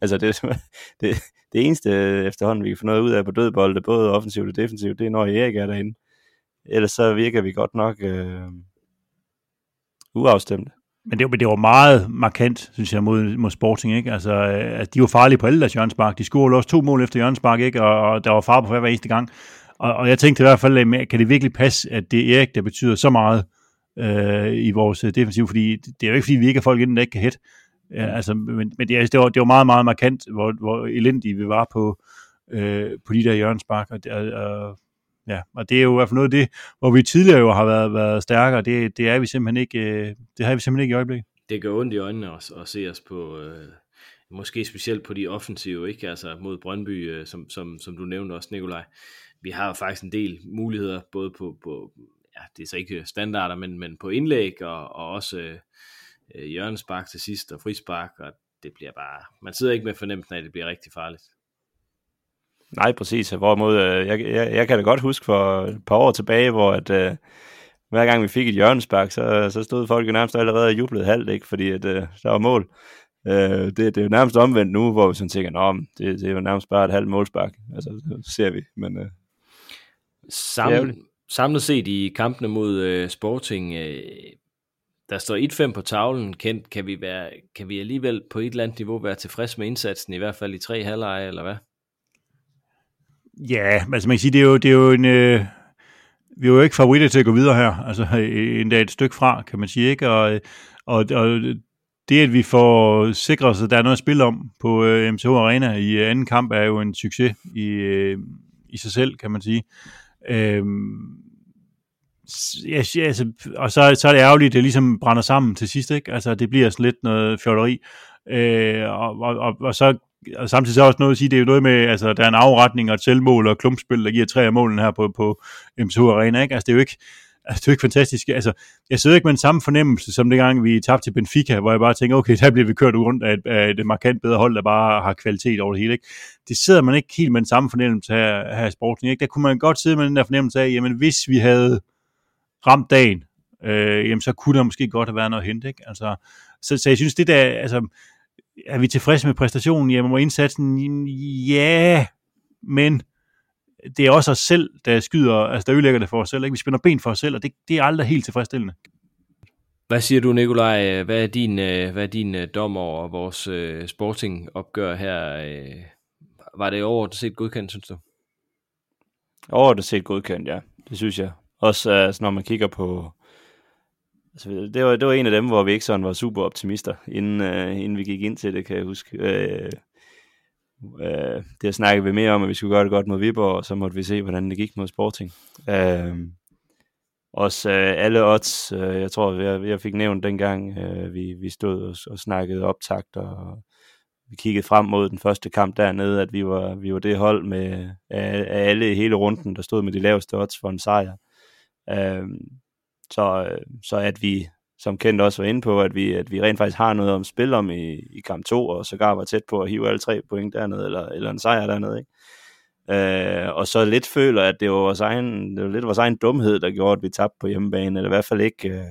Altså, 0.00 0.18
det, 0.18 0.40
det, 1.00 1.16
det 1.52 1.66
eneste 1.66 1.90
øh, 1.90 2.26
efterhånden, 2.26 2.64
vi 2.64 2.68
kan 2.68 2.76
få 2.76 2.86
noget 2.86 3.00
ud 3.00 3.10
af 3.10 3.24
på 3.24 3.30
dødbolde, 3.30 3.80
både 3.80 4.12
offensivt 4.12 4.48
og 4.48 4.56
defensivt, 4.56 4.98
det 4.98 5.06
er, 5.06 5.10
når 5.10 5.26
Erik 5.26 5.56
er 5.56 5.66
derinde. 5.66 5.94
Ellers 6.66 6.92
så 6.92 7.14
virker 7.14 7.40
vi 7.40 7.52
godt 7.52 7.74
nok 7.74 7.96
øh, 8.00 8.42
uafstemte. 10.14 10.70
Men 11.06 11.18
det, 11.18 11.30
men 11.30 11.40
det 11.40 11.48
var 11.48 11.56
meget 11.56 12.10
markant, 12.10 12.70
synes 12.72 12.92
jeg, 12.92 13.04
mod, 13.04 13.36
mod 13.36 13.50
Sporting. 13.50 13.96
Ikke? 13.96 14.12
Altså, 14.12 14.32
øh, 14.32 14.80
at 14.80 14.94
de 14.94 15.00
var 15.00 15.06
farlige 15.06 15.38
på 15.38 15.46
alle 15.46 15.60
deres 15.60 15.72
hjørnespark. 15.72 16.18
De 16.18 16.24
scorede 16.24 16.56
også 16.56 16.68
to 16.68 16.80
mål 16.80 17.02
efter 17.02 17.18
hjørnespark, 17.18 17.60
ikke? 17.60 17.82
Og, 17.82 18.10
og 18.10 18.24
der 18.24 18.30
var 18.30 18.40
far 18.40 18.60
på 18.60 18.78
hver 18.78 18.88
eneste 18.88 19.08
gang. 19.08 19.28
Og, 19.78 19.94
og 19.94 20.08
jeg 20.08 20.18
tænkte 20.18 20.42
i 20.42 20.44
hvert 20.44 20.60
fald, 20.60 21.06
kan 21.06 21.18
det 21.18 21.28
virkelig 21.28 21.52
passe, 21.52 21.92
at 21.92 22.10
det 22.10 22.30
er 22.30 22.38
Erik, 22.38 22.54
der 22.54 22.62
betyder 22.62 22.94
så 22.94 23.10
meget 23.10 23.44
øh, 23.98 24.66
i 24.66 24.70
vores 24.70 25.04
øh, 25.04 25.14
defensiv? 25.14 25.46
Fordi 25.46 25.76
det 25.76 26.02
er 26.02 26.08
jo 26.08 26.14
ikke, 26.14 26.24
fordi 26.24 26.36
vi 26.36 26.46
ikke 26.46 26.58
har 26.58 26.62
folk 26.62 26.80
inden, 26.80 26.96
der 26.96 27.00
ikke 27.00 27.10
kan 27.10 27.20
hætte. 27.20 27.38
Ja, 27.90 28.06
altså, 28.16 28.34
men 28.34 28.72
men 28.78 28.88
det, 28.88 29.12
det, 29.12 29.20
var, 29.20 29.28
det 29.28 29.40
var 29.40 29.46
meget, 29.46 29.66
meget 29.66 29.84
markant, 29.84 30.24
hvor, 30.32 30.52
hvor 30.52 30.86
elendige 30.86 31.34
vi 31.36 31.48
var 31.48 31.66
på, 31.72 32.02
øh, 32.50 32.90
på 33.06 33.12
de 33.12 33.24
der. 33.24 33.90
Og, 33.90 34.04
det- 34.04 34.12
og, 34.12 34.26
og, 34.32 34.78
ja, 35.28 35.40
og 35.54 35.68
det 35.68 35.78
er 35.78 35.82
jo 35.82 35.92
i 35.92 35.96
hvert 35.96 36.08
fald 36.08 36.14
noget 36.14 36.26
af 36.34 36.38
det, 36.38 36.48
hvor 36.78 36.90
vi 36.90 37.02
tidligere 37.02 37.38
jo 37.38 37.52
har 37.52 37.64
været, 37.64 37.94
været 37.94 38.22
stærkere. 38.22 38.62
Det, 38.62 38.96
det 38.96 39.08
er 39.08 39.18
vi 39.18 39.26
simpelthen 39.26 39.56
ikke, 39.56 39.78
øh, 39.78 40.14
det 40.38 40.46
har 40.46 40.54
vi 40.54 40.60
simpelthen 40.60 40.82
ikke 40.82 40.92
i 40.92 40.96
øjeblikket. 40.96 41.26
det 41.48 41.62
gør 41.62 41.72
ondt 41.72 41.94
i 41.94 41.96
øjnene 41.98 42.32
også 42.32 42.54
at 42.54 42.68
se 42.68 42.90
os 42.90 43.00
på, 43.00 43.38
øh, 43.40 43.68
måske 44.30 44.64
specielt 44.64 45.02
på 45.02 45.14
de 45.14 45.26
offensive, 45.28 45.88
ikke? 45.88 46.10
Altså 46.10 46.36
mod 46.40 46.58
Brøndby, 46.58 47.10
øh, 47.10 47.26
som, 47.26 47.50
som, 47.50 47.78
som 47.80 47.96
du 47.96 48.04
nævnte 48.04 48.32
også, 48.32 48.48
Nikolaj. 48.52 48.84
Vi 49.42 49.50
har 49.50 49.66
jo 49.66 49.72
faktisk 49.72 50.02
en 50.02 50.12
del 50.12 50.38
muligheder, 50.44 51.00
både 51.12 51.30
på, 51.38 51.56
på 51.64 51.92
ja, 52.36 52.42
det 52.56 52.62
er 52.62 52.66
så 52.66 52.76
ikke 52.76 53.02
standarder, 53.04 53.54
men, 53.54 53.78
men 53.78 53.96
på 53.96 54.08
indlæg, 54.08 54.62
og, 54.62 54.96
og 54.96 55.10
også 55.10 55.38
øh, 55.40 55.54
øh, 56.34 56.44
hjørnespark 56.44 57.10
til 57.10 57.20
sidst, 57.20 57.52
og 57.52 57.60
frispark, 57.60 58.10
og 58.18 58.32
det 58.62 58.72
bliver 58.74 58.92
bare, 58.92 59.22
man 59.42 59.54
sidder 59.54 59.72
ikke 59.72 59.84
med 59.84 59.94
fornemmelsen 59.94 60.34
af, 60.34 60.38
at 60.38 60.44
det 60.44 60.52
bliver 60.52 60.66
rigtig 60.66 60.92
farligt. 60.92 61.22
Nej, 62.76 62.92
præcis. 62.92 63.30
Hvorimod, 63.30 63.76
øh, 63.76 64.06
jeg, 64.06 64.20
jeg, 64.20 64.52
jeg 64.52 64.68
kan 64.68 64.78
da 64.78 64.82
godt 64.82 65.00
huske 65.00 65.24
for 65.24 65.64
et 65.64 65.84
par 65.86 65.96
år 65.96 66.12
tilbage, 66.12 66.50
hvor 66.50 66.72
at, 66.72 66.90
øh, 66.90 67.16
hver 67.90 68.06
gang 68.06 68.22
vi 68.22 68.28
fik 68.28 68.48
et 68.48 68.54
hjørnespark, 68.54 69.10
så, 69.10 69.50
så 69.50 69.62
stod 69.62 69.86
folk 69.86 70.06
jo 70.06 70.12
nærmest 70.12 70.36
allerede 70.36 70.66
og 70.66 70.78
jublede 70.78 71.04
halvt, 71.04 71.30
ikke? 71.30 71.46
fordi 71.46 71.70
at, 71.70 71.84
øh, 71.84 72.02
der 72.22 72.30
var 72.30 72.38
mål. 72.38 72.68
Øh, 73.26 73.66
det, 73.66 73.76
det 73.76 73.96
er 73.96 74.02
jo 74.02 74.08
nærmest 74.08 74.36
omvendt 74.36 74.72
nu, 74.72 74.92
hvor 74.92 75.08
vi 75.08 75.14
sådan 75.14 75.28
tænker, 75.28 75.50
Nå, 75.50 75.72
det, 75.98 76.20
det 76.20 76.28
er 76.28 76.32
jo 76.32 76.40
nærmest 76.40 76.68
bare 76.68 76.84
et 76.84 76.90
halvt 76.90 77.08
målspark. 77.08 77.52
Altså, 77.74 78.00
det 78.16 78.34
ser 78.34 78.50
vi. 78.50 78.62
Men 78.76 78.98
øh, 78.98 79.06
Sam, 80.28 80.72
ærgerligt. 80.72 80.98
samlet 81.28 81.62
set 81.62 81.88
i 81.88 82.12
kampene 82.16 82.48
mod 82.48 82.74
øh, 82.80 83.08
Sporting, 83.08 83.74
øh, 83.74 84.02
der 85.10 85.18
står 85.18 85.66
1-5 85.68 85.72
på 85.72 85.80
tavlen, 85.80 86.34
Kent, 86.34 86.70
kan 86.70 86.86
vi, 86.86 87.00
være, 87.00 87.30
kan 87.56 87.68
vi 87.68 87.80
alligevel 87.80 88.22
på 88.30 88.38
et 88.38 88.46
eller 88.46 88.64
andet 88.64 88.78
niveau 88.78 88.98
være 88.98 89.14
tilfreds 89.14 89.58
med 89.58 89.66
indsatsen, 89.66 90.14
i 90.14 90.18
hvert 90.18 90.34
fald 90.34 90.54
i 90.54 90.58
tre 90.58 90.84
halvleje, 90.84 91.28
eller 91.28 91.42
hvad? 91.42 91.56
Ja, 93.50 93.84
altså 93.92 94.08
man 94.08 94.14
kan 94.14 94.18
sige, 94.18 94.30
det 94.30 94.40
er 94.40 94.44
jo, 94.44 94.56
det 94.56 94.68
er 94.68 94.74
jo 94.74 94.90
en... 94.90 95.04
Øh, 95.04 95.44
vi 96.40 96.46
er 96.46 96.52
jo 96.52 96.60
ikke 96.60 96.76
favoritter 96.76 97.08
til 97.08 97.18
at 97.18 97.24
gå 97.24 97.32
videre 97.32 97.54
her, 97.54 97.74
altså 97.74 98.06
øh, 98.18 98.60
endda 98.60 98.80
et 98.80 98.90
stykke 98.90 99.14
fra, 99.14 99.42
kan 99.42 99.58
man 99.58 99.68
sige, 99.68 99.90
ikke? 99.90 100.08
Og, 100.08 100.34
øh, 100.34 100.40
og, 100.86 101.04
og 101.10 101.40
det, 102.08 102.22
at 102.22 102.32
vi 102.32 102.42
får 102.42 103.12
sikret 103.12 103.50
os, 103.50 103.62
at 103.62 103.70
der 103.70 103.78
er 103.78 103.82
noget 103.82 103.92
at 103.92 103.98
spille 103.98 104.24
om 104.24 104.50
på 104.60 104.84
øh, 104.84 105.12
MCH 105.12 105.26
Arena 105.26 105.74
i 105.74 105.90
øh, 105.90 106.10
anden 106.10 106.26
kamp, 106.26 106.52
er 106.52 106.62
jo 106.62 106.80
en 106.80 106.94
succes 106.94 107.36
i, 107.54 107.66
øh, 107.66 108.18
i 108.68 108.78
sig 108.78 108.92
selv, 108.92 109.16
kan 109.16 109.30
man 109.30 109.40
sige. 109.40 109.62
Øhm, 110.30 111.17
ja, 112.68 112.82
altså, 113.02 113.32
og 113.56 113.72
så, 113.72 113.94
så 113.98 114.08
er 114.08 114.12
det 114.12 114.20
ærgerligt, 114.20 114.48
at 114.48 114.52
det 114.52 114.62
ligesom 114.62 114.98
brænder 115.00 115.22
sammen 115.22 115.54
til 115.54 115.68
sidst, 115.68 115.90
ikke? 115.90 116.12
Altså, 116.12 116.34
det 116.34 116.50
bliver 116.50 116.70
sådan 116.70 116.84
lidt 116.84 116.96
noget 117.02 117.40
fjolleri. 117.40 117.78
Øh, 118.30 118.90
og, 118.90 119.20
og, 119.20 119.36
og, 119.38 119.56
og 119.60 119.74
så 119.74 119.98
og 120.36 120.50
samtidig 120.50 120.74
så 120.74 120.82
er 120.82 120.86
også 120.86 120.96
noget 120.98 121.12
at 121.12 121.18
sige, 121.18 121.28
det 121.28 121.36
er 121.36 121.40
jo 121.40 121.44
noget 121.44 121.62
med, 121.62 121.86
altså 121.86 122.12
der 122.12 122.24
er 122.24 122.28
en 122.28 122.34
afretning 122.34 122.90
og 122.90 122.94
et 122.94 123.04
selvmål 123.04 123.46
og 123.46 123.58
klumpspil, 123.58 124.04
der 124.04 124.10
giver 124.10 124.26
tre 124.26 124.44
af 124.44 124.52
målene 124.52 124.82
her 124.82 124.90
på, 124.90 125.12
på 125.16 125.40
M2 125.80 126.00
Arena, 126.02 126.42
ikke? 126.42 126.54
Altså 126.54 126.64
det 126.66 126.72
er 126.72 126.74
jo 126.74 126.80
ikke, 126.80 126.96
altså, 127.44 127.60
det 127.60 127.68
er 127.68 127.72
jo 127.72 127.72
ikke 127.72 127.80
fantastisk. 127.80 128.28
Altså, 128.28 128.52
jeg 128.90 129.00
sidder 129.00 129.16
ikke 129.16 129.26
med 129.26 129.32
den 129.32 129.38
samme 129.38 129.60
fornemmelse, 129.60 130.12
som 130.12 130.30
dengang 130.30 130.64
vi 130.64 130.80
tabte 130.80 131.06
til 131.06 131.10
Benfica, 131.12 131.60
hvor 131.60 131.70
jeg 131.70 131.80
bare 131.80 131.94
tænker, 131.94 132.16
okay, 132.16 132.36
der 132.40 132.50
bliver 132.50 132.66
vi 132.66 132.74
kørt 132.74 132.94
rundt 132.94 133.24
af 133.24 133.32
et, 133.32 133.46
af 133.46 133.70
et 133.70 133.86
markant 133.86 134.22
bedre 134.22 134.38
hold, 134.38 134.54
der 134.54 134.62
bare 134.62 135.02
har 135.02 135.12
kvalitet 135.12 135.60
over 135.60 135.72
det 135.72 135.80
hele, 135.80 135.92
ikke? 135.92 136.06
Det 136.48 136.56
sidder 136.56 136.82
man 136.82 136.94
ikke 136.94 137.14
helt 137.16 137.32
med 137.32 137.40
den 137.40 137.48
samme 137.48 137.70
fornemmelse 137.70 138.12
her, 138.12 138.56
her 138.56 138.66
i 138.66 138.70
sporten, 138.70 139.08
ikke? 139.08 139.20
Der 139.20 139.26
kunne 139.26 139.42
man 139.42 139.58
godt 139.58 139.78
sidde 139.78 139.96
med 139.96 140.04
den 140.04 140.16
der 140.16 140.24
fornemmelse 140.24 140.60
af, 140.60 140.70
jamen 140.70 140.92
hvis 140.92 141.28
vi 141.28 141.36
havde 141.36 141.80
ramt 142.68 142.90
dagen, 142.90 143.24
øh, 143.64 144.08
jamen 144.08 144.20
så 144.20 144.32
kunne 144.32 144.58
der 144.58 144.64
måske 144.64 144.88
godt 144.88 145.08
have 145.08 145.16
været 145.16 145.30
noget 145.30 145.42
at 145.42 145.46
hente, 145.46 145.68
ikke? 145.68 145.82
Altså, 145.86 146.16
så, 146.62 146.76
så 146.76 146.90
jeg 146.90 146.96
synes, 146.96 147.14
det 147.14 147.26
der, 147.26 147.42
altså, 147.42 147.88
er 148.66 148.78
vi 148.78 148.88
tilfredse 148.88 149.26
med 149.26 149.34
præstationen? 149.34 149.90
Jamen, 149.90 150.10
må 150.10 150.16
indsatsen? 150.16 151.06
Ja, 151.48 152.06
men 152.62 153.02
det 153.96 154.06
er 154.06 154.10
også 154.10 154.30
os 154.30 154.38
selv, 154.38 154.70
der 154.84 155.00
skyder, 155.00 155.34
altså 155.34 155.66
der 155.66 155.74
ødelægger 155.74 155.98
det 155.98 156.08
for 156.08 156.20
os 156.20 156.30
selv. 156.30 156.44
Ikke? 156.44 156.52
Vi 156.52 156.58
spænder 156.58 156.78
ben 156.78 157.00
for 157.00 157.10
os 157.10 157.18
selv, 157.18 157.34
og 157.34 157.42
det, 157.42 157.52
det 157.68 157.78
er 157.78 157.82
aldrig 157.82 158.06
helt 158.06 158.24
tilfredsstillende. 158.24 158.74
Hvad 159.88 160.00
siger 160.00 160.20
du, 160.20 160.32
Nikolaj? 160.32 161.02
Hvad 161.02 161.22
er 161.22 161.26
din, 161.26 161.58
øh, 161.58 161.92
hvad 161.92 162.02
er 162.02 162.06
din 162.06 162.34
øh, 162.34 162.48
dom 162.54 162.76
over 162.76 163.08
vores 163.08 163.48
uh, 163.48 163.86
sporting-opgør 163.86 164.94
her? 164.94 165.14
Var 166.56 166.70
det 166.70 166.82
overordnet 166.82 167.16
set 167.16 167.36
godkendt, 167.36 167.70
synes 167.70 167.86
du? 167.86 167.98
Overordnet 169.48 169.84
set 169.84 170.04
godkendt, 170.04 170.48
ja. 170.48 170.60
Det 170.88 170.96
synes 170.96 171.18
jeg. 171.18 171.30
Også 171.60 171.90
øh, 171.90 172.06
altså, 172.06 172.24
når 172.24 172.30
man 172.30 172.44
kigger 172.44 172.66
på... 172.66 173.10
Altså, 174.34 174.70
det, 174.74 174.84
var, 174.84 174.96
det 174.96 175.08
var 175.08 175.12
en 175.12 175.26
af 175.26 175.32
dem, 175.32 175.46
hvor 175.46 175.62
vi 175.62 175.72
ikke 175.72 175.84
sådan 175.84 176.04
var 176.04 176.12
super 176.12 176.42
optimister, 176.42 176.94
inden, 177.08 177.40
uh, 177.40 177.80
inden 177.80 177.98
vi 177.98 178.04
gik 178.04 178.22
ind 178.22 178.36
til 178.36 178.54
det, 178.54 178.66
kan 178.66 178.76
jeg 178.76 178.84
huske. 178.84 179.18
Uh, 179.20 179.68
uh, 181.00 181.42
det 181.62 181.74
snakkede 181.74 182.04
vi 182.04 182.12
mere 182.12 182.32
om, 182.32 182.42
at 182.42 182.48
vi 182.48 182.54
skulle 182.54 182.74
gøre 182.74 182.84
det 182.84 182.90
godt 182.90 183.06
mod 183.06 183.18
Viborg, 183.18 183.56
og 183.56 183.64
så 183.64 183.74
måtte 183.74 183.96
vi 183.96 184.02
se, 184.02 184.22
hvordan 184.22 184.50
det 184.50 184.58
gik 184.58 184.76
mod 184.76 184.88
Sporting. 184.88 185.32
Uh, 185.68 186.18
også 187.32 187.70
øh, 187.70 188.04
alle 188.04 188.24
odds, 188.24 188.72
øh, 188.72 189.00
jeg 189.00 189.10
tror, 189.12 189.40
jeg, 189.40 189.68
jeg 189.68 189.80
fik 189.80 189.94
nævnt 189.94 190.22
dengang, 190.22 190.78
øh, 190.78 191.14
vi, 191.14 191.34
vi 191.40 191.50
stod 191.50 191.82
og, 191.82 191.96
og 192.10 192.18
snakkede 192.18 192.64
optakt, 192.64 193.16
og 193.16 193.62
vi 194.30 194.36
kiggede 194.36 194.66
frem 194.66 194.84
mod 194.84 195.08
den 195.08 195.18
første 195.18 195.50
kamp 195.50 195.76
dernede, 195.76 196.22
at 196.22 196.32
vi 196.32 196.46
var, 196.46 196.74
vi 196.74 196.92
var 196.92 196.98
det 196.98 197.16
hold 197.16 197.44
med 197.44 197.90
af, 198.10 198.46
af 198.48 198.68
alle 198.68 198.92
i 198.92 198.94
hele 198.94 199.14
runden, 199.14 199.56
der 199.56 199.62
stod 199.62 199.82
med 199.82 199.92
de 199.92 199.98
laveste 199.98 200.34
odds 200.34 200.58
for 200.60 200.68
en 200.68 200.78
sejr. 200.78 201.12
Øh, 201.90 202.28
så, 203.10 203.56
så 203.82 203.96
at 203.96 204.22
vi, 204.22 204.48
som 204.78 204.98
kendt 204.98 205.20
også 205.20 205.42
var 205.42 205.48
inde 205.48 205.60
på, 205.60 205.82
at 205.82 205.94
vi, 205.94 206.12
at 206.12 206.30
vi 206.30 206.42
rent 206.42 206.58
faktisk 206.58 206.78
har 206.78 206.92
noget 206.92 207.12
om 207.12 207.24
spil 207.24 207.54
om 207.54 207.70
i, 207.70 207.94
i 207.94 208.20
kamp 208.20 208.44
2, 208.44 208.68
og 208.68 208.86
sågar 208.86 209.14
var 209.14 209.24
tæt 209.24 209.42
på 209.48 209.60
at 209.60 209.70
hive 209.70 209.88
alle 209.88 209.98
tre 209.98 210.22
point 210.28 210.54
dernede, 210.54 210.84
eller, 210.84 211.06
eller 211.06 211.30
en 211.30 211.38
sejr 211.38 211.66
dernede, 211.66 211.98
ikke? 211.98 212.10
Øh, 212.90 213.56
og 213.56 213.66
så 213.66 213.84
lidt 213.84 214.06
føler, 214.06 214.42
at 214.42 214.56
det 214.60 214.70
var, 214.70 214.76
vores 214.76 215.00
egen, 215.00 215.56
det 215.56 215.64
var 215.64 215.70
lidt 215.70 215.84
vores 215.84 215.98
egen 215.98 216.16
dumhed, 216.16 216.60
der 216.60 216.70
gjorde, 216.70 216.98
at 216.98 217.02
vi 217.02 217.08
tabte 217.08 217.36
på 217.40 217.46
hjemmebane, 217.46 217.98
eller 217.98 218.08
i 218.08 218.14
hvert 218.14 218.24
fald 218.24 218.40
ikke, 218.40 218.68
øh, 218.68 218.84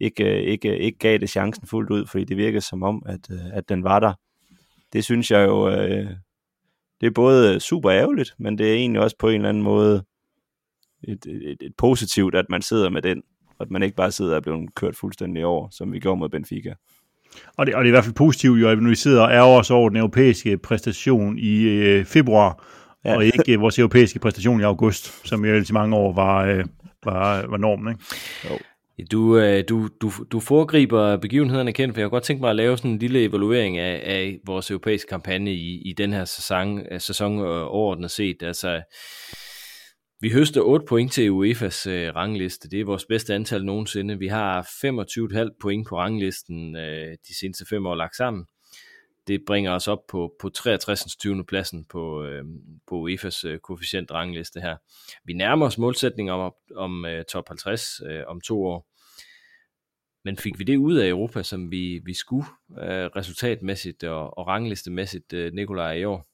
ikke, 0.00 0.24
øh, 0.24 0.42
ikke, 0.42 0.68
øh, 0.68 0.76
ikke 0.76 0.98
gav 0.98 1.18
det 1.18 1.30
chancen 1.30 1.66
fuldt 1.66 1.90
ud, 1.90 2.06
fordi 2.06 2.24
det 2.24 2.36
virkede 2.36 2.60
som 2.60 2.82
om, 2.82 3.02
at, 3.06 3.30
øh, 3.30 3.38
at 3.52 3.68
den 3.68 3.84
var 3.84 4.00
der. 4.00 4.12
Det 4.92 5.04
synes 5.04 5.30
jeg 5.30 5.48
jo, 5.48 5.68
øh, 5.68 6.10
det 7.00 7.06
er 7.06 7.10
både 7.14 7.60
super 7.60 7.90
ærgerligt, 7.90 8.34
men 8.38 8.58
det 8.58 8.70
er 8.70 8.74
egentlig 8.74 9.02
også 9.02 9.16
på 9.18 9.28
en 9.28 9.34
eller 9.34 9.48
anden 9.48 9.62
måde 9.62 10.04
et, 11.08 11.26
et, 11.26 11.56
et 11.62 11.72
positivt, 11.78 12.34
at 12.34 12.44
man 12.48 12.62
sidder 12.62 12.90
med 12.90 13.02
den, 13.02 13.22
og 13.48 13.62
at 13.62 13.70
man 13.70 13.82
ikke 13.82 13.96
bare 13.96 14.12
sidder 14.12 14.30
og 14.30 14.36
er 14.36 14.40
blevet 14.40 14.74
kørt 14.74 14.96
fuldstændig 14.96 15.44
over, 15.44 15.68
som 15.70 15.92
vi 15.92 15.98
gjorde 15.98 16.18
mod 16.18 16.28
Benfica. 16.28 16.74
Og 17.56 17.66
det, 17.66 17.74
og 17.74 17.84
det 17.84 17.88
er 17.88 17.90
i 17.90 17.94
hvert 17.94 18.04
fald 18.04 18.14
positivt, 18.14 18.60
jo, 18.60 18.68
at 18.68 18.78
vi 18.84 18.94
sidder 18.94 19.22
og 19.22 19.32
ærger 19.32 19.58
os 19.58 19.70
over 19.70 19.88
den 19.88 19.98
europæiske 19.98 20.58
præstation 20.58 21.38
i 21.38 21.62
øh, 21.62 22.04
februar, 22.04 22.64
ja. 23.04 23.16
og 23.16 23.24
ikke 23.24 23.58
vores 23.58 23.78
europæiske 23.78 24.18
præstation 24.18 24.60
i 24.60 24.62
august, 24.62 25.28
som 25.28 25.44
jo 25.44 25.54
i 25.54 25.72
mange 25.72 25.96
år 25.96 26.12
var, 26.12 26.44
øh, 26.44 26.64
var, 27.04 27.46
var 27.46 27.56
normen. 27.56 27.88
Ikke? 27.88 28.04
Jo. 28.50 28.58
Du, 29.10 29.38
øh, 29.38 29.64
du, 29.68 29.88
du, 30.02 30.10
du 30.32 30.40
foregriber 30.40 31.16
begivenhederne 31.16 31.72
kendt, 31.72 31.94
for 31.94 32.00
jeg 32.00 32.04
har 32.04 32.10
godt 32.10 32.24
tænkt 32.24 32.40
mig 32.40 32.50
at 32.50 32.56
lave 32.56 32.76
sådan 32.76 32.90
en 32.90 32.98
lille 32.98 33.24
evaluering 33.24 33.78
af, 33.78 34.02
af 34.04 34.38
vores 34.46 34.70
europæiske 34.70 35.08
kampagne 35.08 35.52
i, 35.52 35.82
i 35.84 35.92
den 35.92 36.12
her 36.12 36.24
sæson, 36.24 36.80
øh, 36.90 37.00
sæson 37.00 37.38
overordnet 37.38 38.10
set. 38.10 38.42
Altså, 38.42 38.80
vi 40.20 40.30
høster 40.30 40.60
8 40.62 40.86
point 40.88 41.12
til 41.12 41.30
UEFA's 41.30 41.88
øh, 41.88 42.14
rangliste. 42.14 42.70
Det 42.70 42.80
er 42.80 42.84
vores 42.84 43.04
bedste 43.04 43.34
antal 43.34 43.64
nogensinde. 43.64 44.18
Vi 44.18 44.26
har 44.26 44.62
25,5 44.62 45.56
point 45.60 45.88
på 45.88 45.98
ranglisten 45.98 46.76
øh, 46.76 47.16
de 47.28 47.38
seneste 47.38 47.66
fem 47.66 47.86
år 47.86 47.94
lagt 47.94 48.16
sammen 48.16 48.46
det 49.30 49.44
bringer 49.46 49.72
os 49.72 49.88
op 49.88 50.06
på, 50.08 50.34
på 50.40 50.48
63. 50.48 51.16
20. 51.16 51.44
pladsen 51.44 51.84
på, 51.84 52.24
øh, 52.24 52.44
på 52.86 53.08
UEFA's 53.08 53.46
øh, 53.46 53.58
koefficient 53.58 54.10
rangliste 54.10 54.60
her. 54.60 54.76
Vi 55.24 55.32
nærmer 55.32 55.66
os 55.66 55.78
målsætningen 55.78 56.34
om, 56.34 56.52
om 56.76 57.04
øh, 57.04 57.24
top 57.24 57.48
50 57.48 58.00
øh, 58.06 58.22
om 58.26 58.40
to 58.40 58.64
år. 58.64 58.86
Men 60.24 60.36
fik 60.36 60.58
vi 60.58 60.64
det 60.64 60.76
ud 60.76 60.96
af 60.96 61.08
Europa, 61.08 61.42
som 61.42 61.70
vi, 61.70 62.00
vi 62.04 62.14
skulle 62.14 62.46
øh, 62.70 63.06
resultatmæssigt 63.16 64.04
og, 64.04 64.38
og 64.38 64.46
ranglistemæssigt, 64.46 65.32
øh, 65.32 65.52
Nikolaj, 65.52 65.92
i 65.92 66.04
år? 66.04 66.26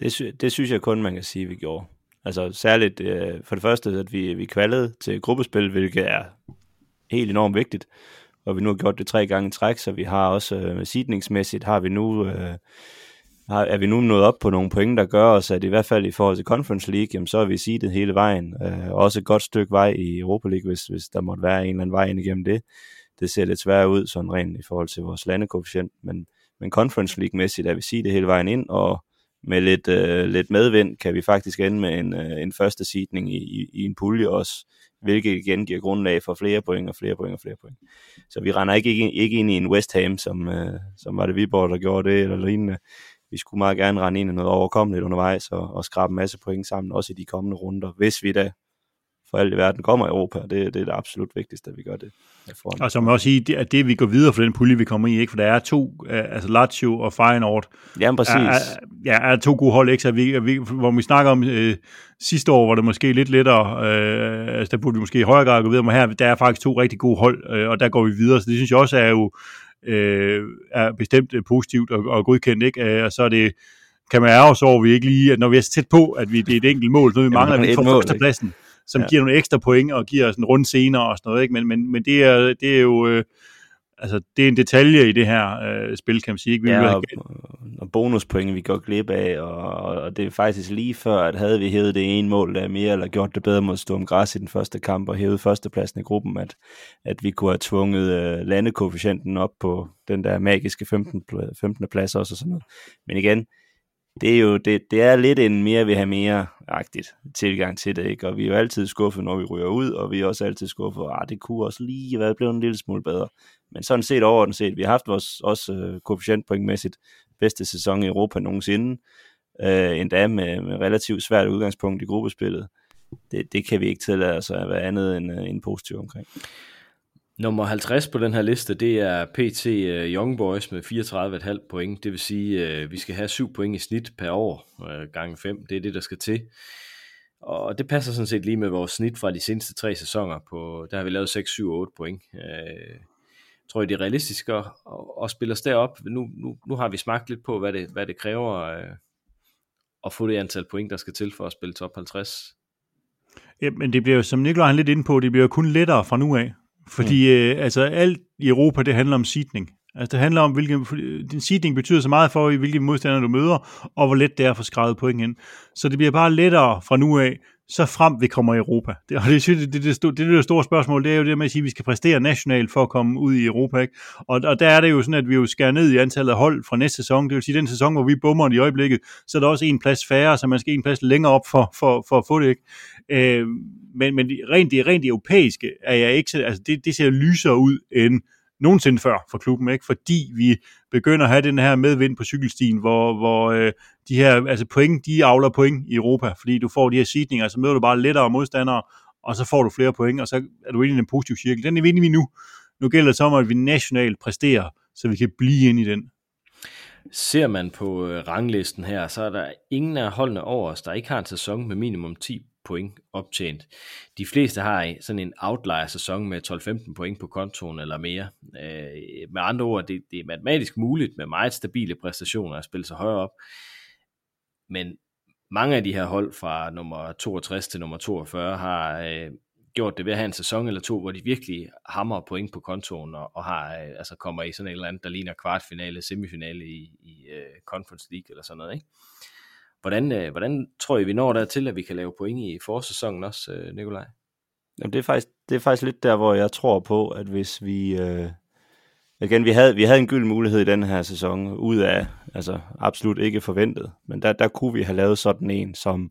Det, 0.00 0.12
sy- 0.12 0.32
det 0.40 0.52
synes 0.52 0.70
jeg 0.70 0.80
kun, 0.80 1.02
man 1.02 1.14
kan 1.14 1.22
sige, 1.22 1.46
vi 1.46 1.54
gjorde. 1.54 1.86
Altså 2.24 2.52
særligt 2.52 3.00
øh, 3.00 3.40
for 3.44 3.54
det 3.54 3.62
første, 3.62 3.90
at 3.90 4.12
vi, 4.12 4.34
vi 4.34 4.44
kvalede 4.44 4.94
til 5.00 5.20
gruppespil, 5.20 5.70
hvilket 5.70 6.10
er 6.10 6.24
helt 7.10 7.30
enormt 7.30 7.54
vigtigt 7.54 7.86
og 8.44 8.56
vi 8.56 8.60
nu 8.60 8.68
har 8.68 8.74
gjort 8.74 8.98
det 8.98 9.06
tre 9.06 9.26
gange 9.26 9.48
i 9.48 9.50
træk, 9.50 9.78
så 9.78 9.92
vi 9.92 10.02
har 10.02 10.28
også 10.28 10.56
øh, 10.56 10.86
sidningsmæssigt 10.86 11.64
har 11.64 11.80
vi 11.80 11.88
nu 11.88 12.26
øh, 12.26 12.54
har, 13.48 13.64
er 13.64 13.78
vi 13.78 13.86
nu 13.86 14.00
nået 14.00 14.24
op 14.24 14.38
på 14.40 14.50
nogle 14.50 14.70
point, 14.70 14.98
der 14.98 15.06
gør 15.06 15.24
os, 15.24 15.50
at 15.50 15.64
i 15.64 15.68
hvert 15.68 15.84
fald 15.84 16.06
i 16.06 16.10
forhold 16.10 16.36
til 16.36 16.44
Conference 16.44 16.90
League, 16.90 17.08
jamen, 17.14 17.26
så 17.26 17.38
er 17.38 17.44
vi 17.44 17.56
seedet 17.56 17.92
hele 17.92 18.14
vejen. 18.14 18.54
Øh, 18.62 18.92
også 18.92 19.18
et 19.18 19.24
godt 19.24 19.42
stykke 19.42 19.70
vej 19.70 19.94
i 19.98 20.18
Europa 20.18 20.48
League, 20.48 20.68
hvis, 20.68 20.86
hvis 20.86 21.08
der 21.08 21.20
måtte 21.20 21.42
være 21.42 21.62
en 21.62 21.70
eller 21.70 21.82
anden 21.82 21.92
vej 21.92 22.06
ind 22.06 22.20
igennem 22.20 22.44
det. 22.44 22.62
Det 23.20 23.30
ser 23.30 23.44
lidt 23.44 23.60
svært 23.60 23.86
ud, 23.86 24.06
sådan 24.06 24.32
rent 24.32 24.56
i 24.58 24.62
forhold 24.68 24.88
til 24.88 25.02
vores 25.02 25.26
landekoefficient, 25.26 25.92
men, 26.02 26.26
men 26.60 26.70
Conference 26.70 27.20
League-mæssigt 27.20 27.68
er 27.68 27.74
vi 27.74 27.82
seedet 27.82 28.12
hele 28.12 28.26
vejen 28.26 28.48
ind, 28.48 28.66
og 28.68 29.04
med 29.44 29.60
lidt, 29.60 29.88
øh, 29.88 30.24
lidt 30.24 30.50
medvind 30.50 30.96
kan 30.96 31.14
vi 31.14 31.22
faktisk 31.22 31.60
ende 31.60 31.80
med 31.80 31.98
en, 31.98 32.14
øh, 32.14 32.42
en 32.42 32.52
første 32.52 32.84
sidning 32.84 33.34
i, 33.34 33.36
i, 33.36 33.68
i 33.72 33.84
en 33.84 33.94
pulje 33.94 34.28
også, 34.28 34.66
hvilket 35.02 35.36
igen 35.36 35.66
giver 35.66 35.80
grundlag 35.80 36.22
for 36.22 36.34
flere 36.34 36.62
point 36.62 36.88
og 36.88 36.96
flere 36.96 37.16
point 37.16 37.34
og 37.34 37.40
flere 37.40 37.56
point. 37.60 37.78
Så 38.30 38.40
vi 38.40 38.52
render 38.52 38.74
ikke, 38.74 38.90
ikke, 38.90 39.12
ikke 39.12 39.36
ind 39.36 39.50
i 39.50 39.56
en 39.56 39.66
West 39.66 39.92
Ham, 39.92 40.18
som, 40.18 40.48
øh, 40.48 40.80
som 40.96 41.16
var 41.16 41.26
det 41.26 41.36
Viborg, 41.36 41.70
der 41.70 41.78
gjorde 41.78 42.10
det, 42.10 42.20
eller 42.20 42.36
lignende. 42.36 42.78
Vi 43.30 43.38
skulle 43.38 43.58
meget 43.58 43.76
gerne 43.76 44.00
rende 44.00 44.20
ind 44.20 44.30
i 44.30 44.32
noget 44.32 44.50
overkommeligt 44.50 45.04
undervejs 45.04 45.48
og, 45.48 45.74
og 45.74 45.84
skrabe 45.84 46.10
en 46.10 46.16
masse 46.16 46.38
point 46.44 46.66
sammen, 46.66 46.92
også 46.92 47.12
i 47.12 47.20
de 47.20 47.24
kommende 47.24 47.56
runder, 47.56 47.92
hvis 47.96 48.22
vi 48.22 48.32
da 48.32 48.52
for 49.32 49.38
alt 49.38 49.54
i 49.54 49.56
verden 49.56 49.82
kommer 49.82 50.06
i 50.06 50.08
Europa, 50.08 50.38
og 50.38 50.50
det, 50.50 50.74
det 50.74 50.80
er 50.80 50.84
det 50.84 50.92
absolut 50.94 51.28
vigtigste, 51.34 51.70
at 51.70 51.76
vi 51.76 51.82
gør 51.82 51.96
det. 51.96 52.10
Og 52.80 52.90
så 52.90 53.00
må 53.00 53.10
jeg 53.10 53.12
også 53.12 53.24
sige, 53.24 53.58
at 53.58 53.72
det 53.72 53.86
vi 53.86 53.94
går 53.94 54.06
videre 54.06 54.32
for 54.32 54.42
den 54.42 54.52
pulje, 54.52 54.78
vi 54.78 54.84
kommer 54.84 55.08
i, 55.08 55.18
ikke? 55.20 55.30
for 55.30 55.36
der 55.36 55.44
er 55.44 55.58
to, 55.58 55.94
øh, 56.06 56.24
altså 56.30 56.48
Lazio 56.48 57.00
og 57.00 57.12
Feyenoord, 57.12 57.66
ja, 58.00 58.14
præcis. 58.16 58.34
Er, 58.34 58.40
er, 58.40 58.58
ja, 59.04 59.18
er 59.32 59.36
to 59.36 59.54
gode 59.58 59.72
hold, 59.72 59.88
ikke? 59.88 60.02
Så 60.02 60.10
vi, 60.10 60.38
vi, 60.38 60.60
hvor 60.70 60.90
vi 60.90 61.02
snakker 61.02 61.30
om 61.32 61.44
øh, 61.44 61.76
sidste 62.20 62.52
år, 62.52 62.66
hvor 62.66 62.74
det 62.74 62.84
måske 62.84 63.12
lidt 63.12 63.28
lettere, 63.28 63.86
øh, 63.86 64.58
altså 64.58 64.76
der 64.76 64.82
burde 64.82 64.94
vi 64.94 65.00
måske 65.00 65.18
i 65.18 65.22
højere 65.22 65.44
grad 65.44 65.62
gå 65.62 65.68
videre, 65.68 65.82
men 65.82 65.94
her 65.94 66.06
der 66.06 66.26
er 66.26 66.34
faktisk 66.34 66.62
to 66.62 66.80
rigtig 66.80 66.98
gode 66.98 67.16
hold, 67.16 67.50
øh, 67.50 67.68
og 67.68 67.80
der 67.80 67.88
går 67.88 68.04
vi 68.04 68.10
videre, 68.10 68.40
så 68.40 68.44
det 68.50 68.56
synes 68.56 68.70
jeg 68.70 68.78
også 68.78 68.96
er 68.96 69.08
jo 69.08 69.30
øh, 69.86 70.42
er 70.72 70.92
bestemt 70.92 71.34
øh, 71.34 71.42
positivt 71.48 71.90
og, 71.90 72.04
og 72.06 72.24
godkendt, 72.24 72.62
ikke? 72.62 72.82
Øh, 72.82 73.04
og 73.04 73.12
så 73.12 73.22
er 73.22 73.28
det, 73.28 73.52
kan 74.10 74.22
man 74.22 74.30
ærge 74.30 74.56
så 74.56 74.64
over, 74.64 74.82
vi 74.82 74.92
ikke 74.92 75.06
lige, 75.06 75.32
at 75.32 75.38
når 75.38 75.48
vi 75.48 75.56
er 75.56 75.60
så 75.60 75.70
tæt 75.70 75.88
på, 75.90 76.10
at 76.10 76.32
vi, 76.32 76.42
det 76.42 76.52
er 76.52 76.56
et 76.56 76.70
enkelt 76.70 76.92
mål, 76.92 77.14
så 77.14 77.22
vi 77.22 77.28
mangler, 77.28 77.60
vi 77.60 77.74
får 77.74 77.84
førstepladsen 77.84 78.54
som 78.86 79.00
ja. 79.00 79.06
giver 79.06 79.22
nogle 79.22 79.38
ekstra 79.38 79.58
point 79.58 79.92
og 79.92 80.06
giver 80.06 80.30
sådan 80.30 80.42
en 80.42 80.46
rund 80.46 80.64
senere 80.64 81.08
og 81.08 81.18
sådan 81.18 81.30
noget, 81.30 81.42
ikke? 81.42 81.52
Men, 81.52 81.68
men, 81.68 81.92
men 81.92 82.02
det, 82.02 82.24
er, 82.24 82.54
det 82.60 82.76
er 82.76 82.80
jo... 82.80 83.06
Øh, 83.06 83.24
altså, 84.02 84.20
det 84.36 84.44
er 84.44 84.48
en 84.48 84.56
detalje 84.56 85.08
i 85.08 85.12
det 85.12 85.26
her 85.26 85.60
øh, 85.60 85.96
spil, 85.96 86.22
kan 86.22 86.32
man 86.32 86.38
sige. 86.38 86.52
Ikke? 86.52 86.64
Vi 86.64 86.70
ja, 86.70 86.94
og, 86.94 87.02
og 87.78 87.92
bonuspoint, 87.92 88.54
vi 88.54 88.60
går 88.60 88.78
glip 88.78 89.10
af, 89.10 89.40
og, 89.40 89.74
og 90.02 90.16
det 90.16 90.26
er 90.26 90.30
faktisk 90.30 90.70
lige 90.70 90.94
før, 90.94 91.18
at 91.18 91.34
havde 91.34 91.58
vi 91.58 91.70
hævet 91.70 91.94
det 91.94 92.18
ene 92.18 92.28
mål 92.28 92.54
der 92.54 92.68
mere, 92.68 92.92
eller 92.92 93.08
gjort 93.08 93.34
det 93.34 93.42
bedre 93.42 93.62
mod 93.62 93.76
Storm 93.76 94.06
Græs 94.06 94.36
i 94.36 94.38
den 94.38 94.48
første 94.48 94.78
kamp, 94.78 95.08
og 95.08 95.16
hævet 95.16 95.40
førstepladsen 95.40 96.00
i 96.00 96.02
gruppen, 96.02 96.38
at, 96.38 96.56
at 97.04 97.16
vi 97.22 97.30
kunne 97.30 97.50
have 97.50 97.58
tvunget 97.60 98.10
øh, 98.10 98.46
landekoefficienten 98.46 99.36
op 99.36 99.50
på 99.60 99.88
den 100.08 100.24
der 100.24 100.38
magiske 100.38 100.86
15. 100.86 101.22
15. 101.60 101.88
plads 101.88 102.14
også 102.14 102.34
og 102.34 102.38
sådan 102.38 102.50
noget. 102.50 102.64
Men 103.06 103.16
igen, 103.16 103.46
det 104.20 104.34
er 104.34 104.38
jo 104.38 104.56
det, 104.56 104.82
det 104.90 105.02
er 105.02 105.16
lidt 105.16 105.38
en 105.38 105.62
mere 105.62 105.86
vil 105.86 105.96
have 105.96 106.06
mere 106.06 106.46
agtigt 106.68 107.14
tilgang 107.34 107.78
til 107.78 107.96
det, 107.96 108.06
ikke? 108.06 108.28
Og 108.28 108.36
vi 108.36 108.44
er 108.44 108.48
jo 108.48 108.54
altid 108.54 108.86
skuffet, 108.86 109.24
når 109.24 109.36
vi 109.36 109.44
ryger 109.44 109.66
ud, 109.66 109.90
og 109.90 110.10
vi 110.10 110.20
er 110.20 110.26
også 110.26 110.44
altid 110.44 110.66
skuffet, 110.66 111.02
at 111.02 111.10
ah, 111.10 111.28
det 111.28 111.40
kunne 111.40 111.64
også 111.64 111.82
lige 111.82 112.18
være 112.18 112.34
blevet 112.34 112.54
en 112.54 112.60
lille 112.60 112.78
smule 112.78 113.02
bedre. 113.02 113.28
Men 113.70 113.82
sådan 113.82 114.02
set 114.02 114.22
overordnet 114.22 114.56
set, 114.56 114.76
vi 114.76 114.82
har 114.82 114.90
haft 114.90 115.08
vores 115.08 115.40
også 115.40 115.72
uh, 115.72 116.00
koefficientpointmæssigt 116.00 116.96
bedste 117.40 117.64
sæson 117.64 118.02
i 118.02 118.06
Europa 118.06 118.38
nogensinde, 118.40 119.00
uh, 119.62 119.98
endda 119.98 120.26
med, 120.26 120.60
med 120.60 120.76
relativt 120.76 121.22
svært 121.22 121.48
udgangspunkt 121.48 122.02
i 122.02 122.06
gruppespillet. 122.06 122.68
Det, 123.30 123.52
det 123.52 123.68
kan 123.68 123.80
vi 123.80 123.86
ikke 123.88 124.04
tillade 124.04 124.36
os 124.36 124.50
at 124.50 124.68
være 124.68 124.82
andet 124.82 125.16
end, 125.16 125.32
uh, 125.32 125.48
end 125.48 125.62
positiv 125.62 125.98
omkring. 125.98 126.26
Nummer 127.42 127.64
50 127.64 128.08
på 128.08 128.18
den 128.18 128.34
her 128.34 128.42
liste, 128.42 128.74
det 128.74 129.00
er 129.00 129.24
PT 129.24 129.66
øh, 129.66 130.14
Young 130.14 130.38
Boys 130.38 130.72
med 130.72 130.82
34,5 131.60 131.66
point. 131.70 132.04
Det 132.04 132.12
vil 132.12 132.18
sige, 132.18 132.68
øh, 132.68 132.90
vi 132.90 132.98
skal 132.98 133.14
have 133.14 133.28
7 133.28 133.52
point 133.52 133.76
i 133.76 133.78
snit 133.78 134.12
per 134.18 134.30
år, 134.30 134.70
øh, 134.90 135.08
gange 135.12 135.36
5. 135.36 135.66
Det 135.66 135.76
er 135.76 135.80
det, 135.80 135.94
der 135.94 136.00
skal 136.00 136.18
til. 136.18 136.40
Og 137.40 137.78
det 137.78 137.88
passer 137.88 138.12
sådan 138.12 138.26
set 138.26 138.44
lige 138.44 138.56
med 138.56 138.68
vores 138.68 138.90
snit 138.90 139.18
fra 139.18 139.30
de 139.30 139.40
seneste 139.40 139.74
tre 139.74 139.94
sæsoner. 139.94 140.38
På, 140.50 140.86
der 140.90 140.96
har 140.96 141.04
vi 141.04 141.10
lavet 141.10 141.28
6, 141.28 141.50
7, 141.50 141.72
8 141.72 141.92
point. 141.96 142.22
Uh, 142.34 142.40
tror 143.72 143.82
jeg, 143.82 143.88
det 143.88 143.94
er 143.94 144.00
realistisk 144.00 144.48
at, 144.48 144.64
at 145.22 145.30
spille 145.30 145.52
os 145.52 145.60
derop. 145.60 145.98
Nu, 146.04 146.28
nu, 146.34 146.58
nu 146.66 146.76
har 146.76 146.88
vi 146.88 146.96
smagt 146.96 147.30
lidt 147.30 147.44
på, 147.44 147.58
hvad 147.58 147.72
det, 147.72 147.88
hvad 147.92 148.06
det 148.06 148.18
kræver 148.18 148.82
at 150.06 150.12
få 150.12 150.26
det 150.26 150.36
antal 150.36 150.64
point, 150.70 150.90
der 150.90 150.96
skal 150.96 151.12
til 151.12 151.32
for 151.36 151.46
at 151.46 151.52
spille 151.52 151.72
top 151.72 151.90
50. 151.94 152.56
Ja, 153.62 153.70
men 153.70 153.92
det 153.92 154.02
bliver 154.02 154.16
jo, 154.16 154.22
som 154.22 154.38
Nikolaj 154.38 154.68
er 154.68 154.72
lidt 154.72 154.88
inde 154.88 155.04
på, 155.04 155.20
det 155.20 155.32
bliver 155.32 155.42
jo 155.42 155.48
kun 155.48 155.66
lettere 155.66 156.04
fra 156.04 156.16
nu 156.16 156.36
af. 156.36 156.52
Fordi 156.88 157.26
mm. 157.26 157.32
øh, 157.32 157.64
altså 157.64 157.82
alt 157.82 158.18
i 158.38 158.48
Europa, 158.48 158.82
det 158.82 158.94
handler 158.94 159.14
om 159.14 159.24
seedning. 159.24 159.70
Altså 159.94 160.16
det 160.16 160.20
handler 160.20 160.40
om, 160.40 160.52
hvilken, 160.52 160.86
din 161.30 161.40
seeding 161.40 161.74
betyder 161.74 162.00
så 162.00 162.08
meget 162.08 162.30
for, 162.30 162.56
hvilke 162.56 162.80
modstandere 162.80 163.22
du 163.22 163.28
møder, 163.28 163.88
og 163.96 164.06
hvor 164.06 164.14
let 164.14 164.38
det 164.38 164.46
er 164.46 164.50
at 164.50 164.56
få 164.56 164.62
skrevet 164.62 164.96
point 164.96 165.20
ind. 165.20 165.36
Så 165.76 165.88
det 165.88 165.98
bliver 165.98 166.10
bare 166.10 166.32
lettere 166.32 166.82
fra 166.82 166.96
nu 166.96 167.18
af, 167.18 167.38
så 167.68 167.86
frem 167.86 168.12
vi 168.20 168.26
kommer 168.26 168.54
i 168.54 168.56
Europa. 168.56 168.94
Det, 169.08 169.16
og 169.16 169.22
det, 169.24 169.46
det, 169.46 169.72
det, 169.72 169.84
det, 169.84 170.02
det, 170.02 170.16
det, 170.18 170.28
det 170.28 170.44
store 170.44 170.64
spørgsmål, 170.64 171.04
det 171.04 171.12
er 171.12 171.16
jo 171.16 171.24
det 171.24 171.38
med 171.38 171.44
at 171.44 171.52
sige, 171.52 171.60
at 171.60 171.64
vi 171.64 171.70
skal 171.70 171.84
præstere 171.84 172.20
nationalt 172.20 172.70
for 172.70 172.82
at 172.82 172.88
komme 172.88 173.20
ud 173.20 173.34
i 173.34 173.44
Europa. 173.44 173.78
Ikke? 173.78 173.94
Og, 174.18 174.40
og 174.44 174.58
der 174.58 174.68
er 174.68 174.80
det 174.80 174.90
jo 174.90 175.02
sådan, 175.02 175.14
at 175.14 175.28
vi 175.28 175.34
jo 175.34 175.46
skærer 175.46 175.72
ned 175.72 175.92
i 175.92 175.96
antallet 175.96 176.32
af 176.32 176.38
hold 176.38 176.64
fra 176.64 176.76
næste 176.76 176.96
sæson. 176.96 177.28
Det 177.28 177.34
vil 177.34 177.42
sige, 177.42 177.58
den 177.58 177.66
sæson, 177.66 177.92
hvor 177.92 178.04
vi 178.04 178.16
bummer 178.16 178.52
i 178.52 178.58
øjeblikket, 178.58 179.00
så 179.26 179.38
er 179.38 179.40
der 179.40 179.48
også 179.48 179.64
en 179.64 179.78
plads 179.78 180.06
færre, 180.06 180.38
så 180.38 180.46
man 180.46 180.58
skal 180.58 180.74
en 180.74 180.82
plads 180.82 181.02
længere 181.02 181.32
op 181.32 181.46
for, 181.50 181.74
for, 181.78 182.04
for 182.08 182.18
at 182.18 182.24
få 182.28 182.40
det. 182.40 182.48
Ikke? 182.48 182.62
Øh, 183.40 183.46
men, 183.94 184.14
men 184.14 184.30
rent 184.50 184.70
det 184.70 184.86
rent 184.86 185.04
europæiske 185.04 185.70
er 185.84 185.94
jeg 185.94 186.14
ikke, 186.14 186.38
altså 186.38 186.62
det, 186.66 186.84
det 186.84 186.96
ser 186.96 187.10
lysere 187.10 187.56
ud 187.56 187.78
end 187.92 188.20
nogensinde 188.62 188.98
før 188.98 189.26
for 189.30 189.38
klubben, 189.38 189.68
ikke? 189.68 189.84
fordi 189.84 190.30
vi 190.36 190.56
begynder 190.90 191.26
at 191.26 191.32
have 191.32 191.42
den 191.42 191.58
her 191.58 191.76
medvind 191.76 192.16
på 192.16 192.24
cykelstien, 192.24 192.76
hvor, 192.76 193.14
hvor 193.18 193.50
øh, 193.50 193.72
de 194.08 194.16
her 194.16 194.46
altså 194.46 194.66
point, 194.66 195.06
de 195.06 195.24
avler 195.24 195.48
point 195.48 195.88
i 195.88 195.94
Europa, 195.94 196.32
fordi 196.40 196.58
du 196.58 196.68
får 196.68 196.90
de 196.90 196.96
her 196.96 197.04
sidninger, 197.04 197.48
så 197.48 197.60
møder 197.60 197.74
du 197.74 197.80
bare 197.80 198.00
lettere 198.00 198.30
modstandere, 198.30 198.82
og 199.24 199.36
så 199.36 199.44
får 199.44 199.62
du 199.62 199.70
flere 199.70 199.92
point, 199.92 200.20
og 200.20 200.28
så 200.28 200.42
er 200.66 200.72
du 200.72 200.82
inde 200.82 200.94
i 200.94 200.98
en 200.98 201.06
positiv 201.06 201.36
cirkel. 201.36 201.64
Den 201.64 201.76
er 201.76 201.82
vi 201.82 201.88
inde 201.88 202.06
i 202.06 202.08
nu. 202.08 202.28
Nu 202.80 202.88
gælder 202.88 203.08
det 203.08 203.16
så 203.16 203.24
om, 203.24 203.34
at 203.34 203.48
vi 203.48 203.54
nationalt 203.54 204.20
præsterer, 204.20 204.70
så 204.94 205.08
vi 205.08 205.16
kan 205.16 205.30
blive 205.38 205.68
inde 205.68 205.82
i 205.82 205.84
den. 205.84 206.10
Ser 207.12 207.46
man 207.46 207.70
på 207.70 208.06
øh, 208.06 208.28
ranglisten 208.28 208.84
her, 208.84 209.08
så 209.08 209.22
er 209.22 209.30
der 209.30 209.52
ingen 209.70 209.96
af 209.96 210.10
holdene 210.10 210.44
over 210.44 210.70
os, 210.70 210.82
der 210.82 210.92
ikke 210.92 211.08
har 211.08 211.18
en 211.18 211.26
sæson 211.26 211.68
med 211.68 211.76
minimum 211.76 212.16
10 212.16 212.46
point 212.64 213.00
optjent. 213.12 213.68
De 214.18 214.26
fleste 214.26 214.60
har 214.60 214.94
sådan 215.00 215.18
en 215.18 215.32
outlier-sæson 215.38 216.28
med 216.28 216.50
12-15 216.88 216.94
point 216.94 217.20
på 217.20 217.26
kontoen 217.26 217.80
eller 217.80 217.96
mere. 217.96 218.28
Øh, 218.42 219.32
med 219.32 219.42
andre 219.42 219.64
ord, 219.64 219.86
det, 219.86 220.02
det 220.10 220.20
er 220.20 220.24
matematisk 220.24 220.76
muligt 220.76 221.16
med 221.16 221.26
meget 221.26 221.52
stabile 221.52 221.94
præstationer 221.94 222.56
at 222.56 222.64
spille 222.64 222.86
sig 222.86 222.96
højere 222.96 223.18
op. 223.18 223.30
Men 224.68 224.96
mange 225.50 225.76
af 225.76 225.84
de 225.84 225.94
her 225.94 226.04
hold 226.04 226.32
fra 226.32 226.70
nummer 226.70 227.12
62 227.12 227.68
til 227.68 227.80
nummer 227.80 227.96
42 227.96 228.58
har 228.58 229.00
øh, 229.00 229.30
gjort 229.74 229.96
det 229.96 230.06
ved 230.06 230.12
at 230.12 230.18
have 230.18 230.26
en 230.26 230.32
sæson 230.32 230.68
eller 230.68 230.80
to, 230.80 231.00
hvor 231.00 231.12
de 231.12 231.24
virkelig 231.24 231.68
hammer 231.88 232.20
point 232.20 232.52
på 232.52 232.60
kontoen 232.60 233.14
og, 233.14 233.36
og 233.36 233.44
har, 233.44 233.74
øh, 233.74 233.90
altså 233.98 234.16
kommer 234.16 234.42
i 234.42 234.52
sådan 234.52 234.66
et 234.66 234.72
eller 234.72 234.88
andet, 234.88 235.02
der 235.02 235.08
ligner 235.08 235.34
kvartfinale, 235.42 236.02
semifinale 236.02 236.64
i, 236.64 236.90
i 237.00 237.26
øh, 237.30 237.60
Conference 237.66 238.08
League 238.10 238.26
eller 238.30 238.42
sådan 238.42 238.58
noget. 238.58 238.74
Ikke? 238.74 238.86
Hvordan, 239.82 240.12
øh, 240.12 240.30
hvordan 240.30 240.66
tror 240.80 240.98
I, 240.98 241.04
vi 241.04 241.12
når 241.12 241.32
dertil, 241.32 241.68
at 241.68 241.76
vi 241.76 241.82
kan 241.82 241.96
lave 241.96 242.12
point 242.18 242.38
i 242.38 242.58
forsæsonen 242.64 243.24
også, 243.24 243.52
øh, 243.52 243.74
Nikolaj? 243.76 244.04
Jamen, 244.78 244.92
det, 244.92 244.98
er 244.98 245.02
faktisk, 245.02 245.28
det 245.48 245.54
er 245.54 245.58
faktisk 245.58 245.82
lidt 245.82 246.02
der, 246.02 246.16
hvor 246.16 246.34
jeg 246.34 246.52
tror 246.52 246.80
på, 246.80 247.08
at 247.08 247.26
hvis 247.26 247.64
vi... 247.64 248.00
Øh, 248.00 248.28
igen, 249.20 249.44
vi 249.44 249.50
havde, 249.50 249.74
vi 249.74 249.84
havde 249.84 249.98
en 249.98 250.06
gyld 250.06 250.24
mulighed 250.24 250.60
i 250.60 250.64
den 250.64 250.82
her 250.82 251.02
sæson, 251.02 251.52
ud 251.52 251.76
af, 251.76 252.06
altså 252.34 252.60
absolut 252.78 253.18
ikke 253.18 253.40
forventet, 253.40 253.92
men 254.08 254.22
der, 254.22 254.32
der 254.32 254.48
kunne 254.48 254.72
vi 254.72 254.82
have 254.82 254.96
lavet 254.96 255.18
sådan 255.18 255.50
en, 255.50 255.74
som 255.74 256.10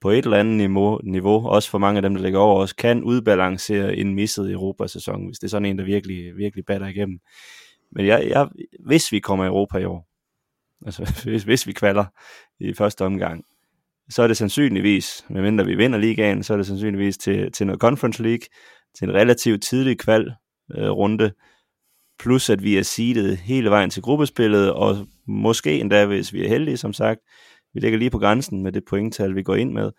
på 0.00 0.10
et 0.10 0.24
eller 0.24 0.36
andet 0.36 0.56
niveau, 0.56 1.00
niveau, 1.04 1.48
også 1.48 1.70
for 1.70 1.78
mange 1.78 1.98
af 1.98 2.02
dem, 2.02 2.14
der 2.14 2.22
ligger 2.22 2.38
over 2.38 2.62
os, 2.62 2.72
kan 2.72 3.02
udbalancere 3.02 3.96
en 3.96 4.14
misset 4.14 4.52
Europasæson, 4.52 5.26
hvis 5.26 5.38
det 5.38 5.46
er 5.46 5.50
sådan 5.50 5.66
en, 5.66 5.78
der 5.78 5.84
virkelig, 5.84 6.36
virkelig 6.36 6.64
batter 6.64 6.86
igennem. 6.86 7.18
Men 7.92 8.06
jeg, 8.06 8.26
jeg, 8.28 8.48
hvis 8.86 9.12
vi 9.12 9.18
kommer 9.18 9.44
i 9.44 9.48
Europa 9.48 9.78
i 9.78 9.84
år, 9.84 10.05
altså 10.86 11.12
hvis, 11.24 11.42
hvis 11.42 11.66
vi 11.66 11.72
kvalder 11.72 12.04
i 12.60 12.74
første 12.74 13.04
omgang, 13.04 13.44
så 14.10 14.22
er 14.22 14.26
det 14.26 14.36
sandsynligvis, 14.36 15.24
medmindre 15.28 15.66
vi 15.66 15.74
vinder 15.74 15.98
ligaen, 15.98 16.42
så 16.42 16.52
er 16.52 16.56
det 16.56 16.66
sandsynligvis 16.66 17.18
til, 17.18 17.52
til 17.52 17.66
noget 17.66 17.80
Conference 17.80 18.22
League, 18.22 18.46
til 18.98 19.08
en 19.08 19.14
relativt 19.14 19.62
tidlig 19.62 19.98
kval 19.98 20.32
øh, 20.76 20.90
runde, 20.90 21.32
plus 22.18 22.50
at 22.50 22.62
vi 22.62 22.76
er 22.76 22.82
seedet 22.82 23.36
hele 23.36 23.70
vejen 23.70 23.90
til 23.90 24.02
gruppespillet, 24.02 24.72
og 24.72 25.06
måske 25.26 25.80
endda, 25.80 26.06
hvis 26.06 26.32
vi 26.32 26.44
er 26.44 26.48
heldige, 26.48 26.76
som 26.76 26.92
sagt, 26.92 27.20
vi 27.74 27.80
ligger 27.80 27.98
lige 27.98 28.10
på 28.10 28.18
grænsen 28.18 28.62
med 28.62 28.72
det 28.72 28.84
pointtal, 28.84 29.34
vi 29.34 29.42
går 29.42 29.54
ind 29.54 29.72
med, 29.72 29.90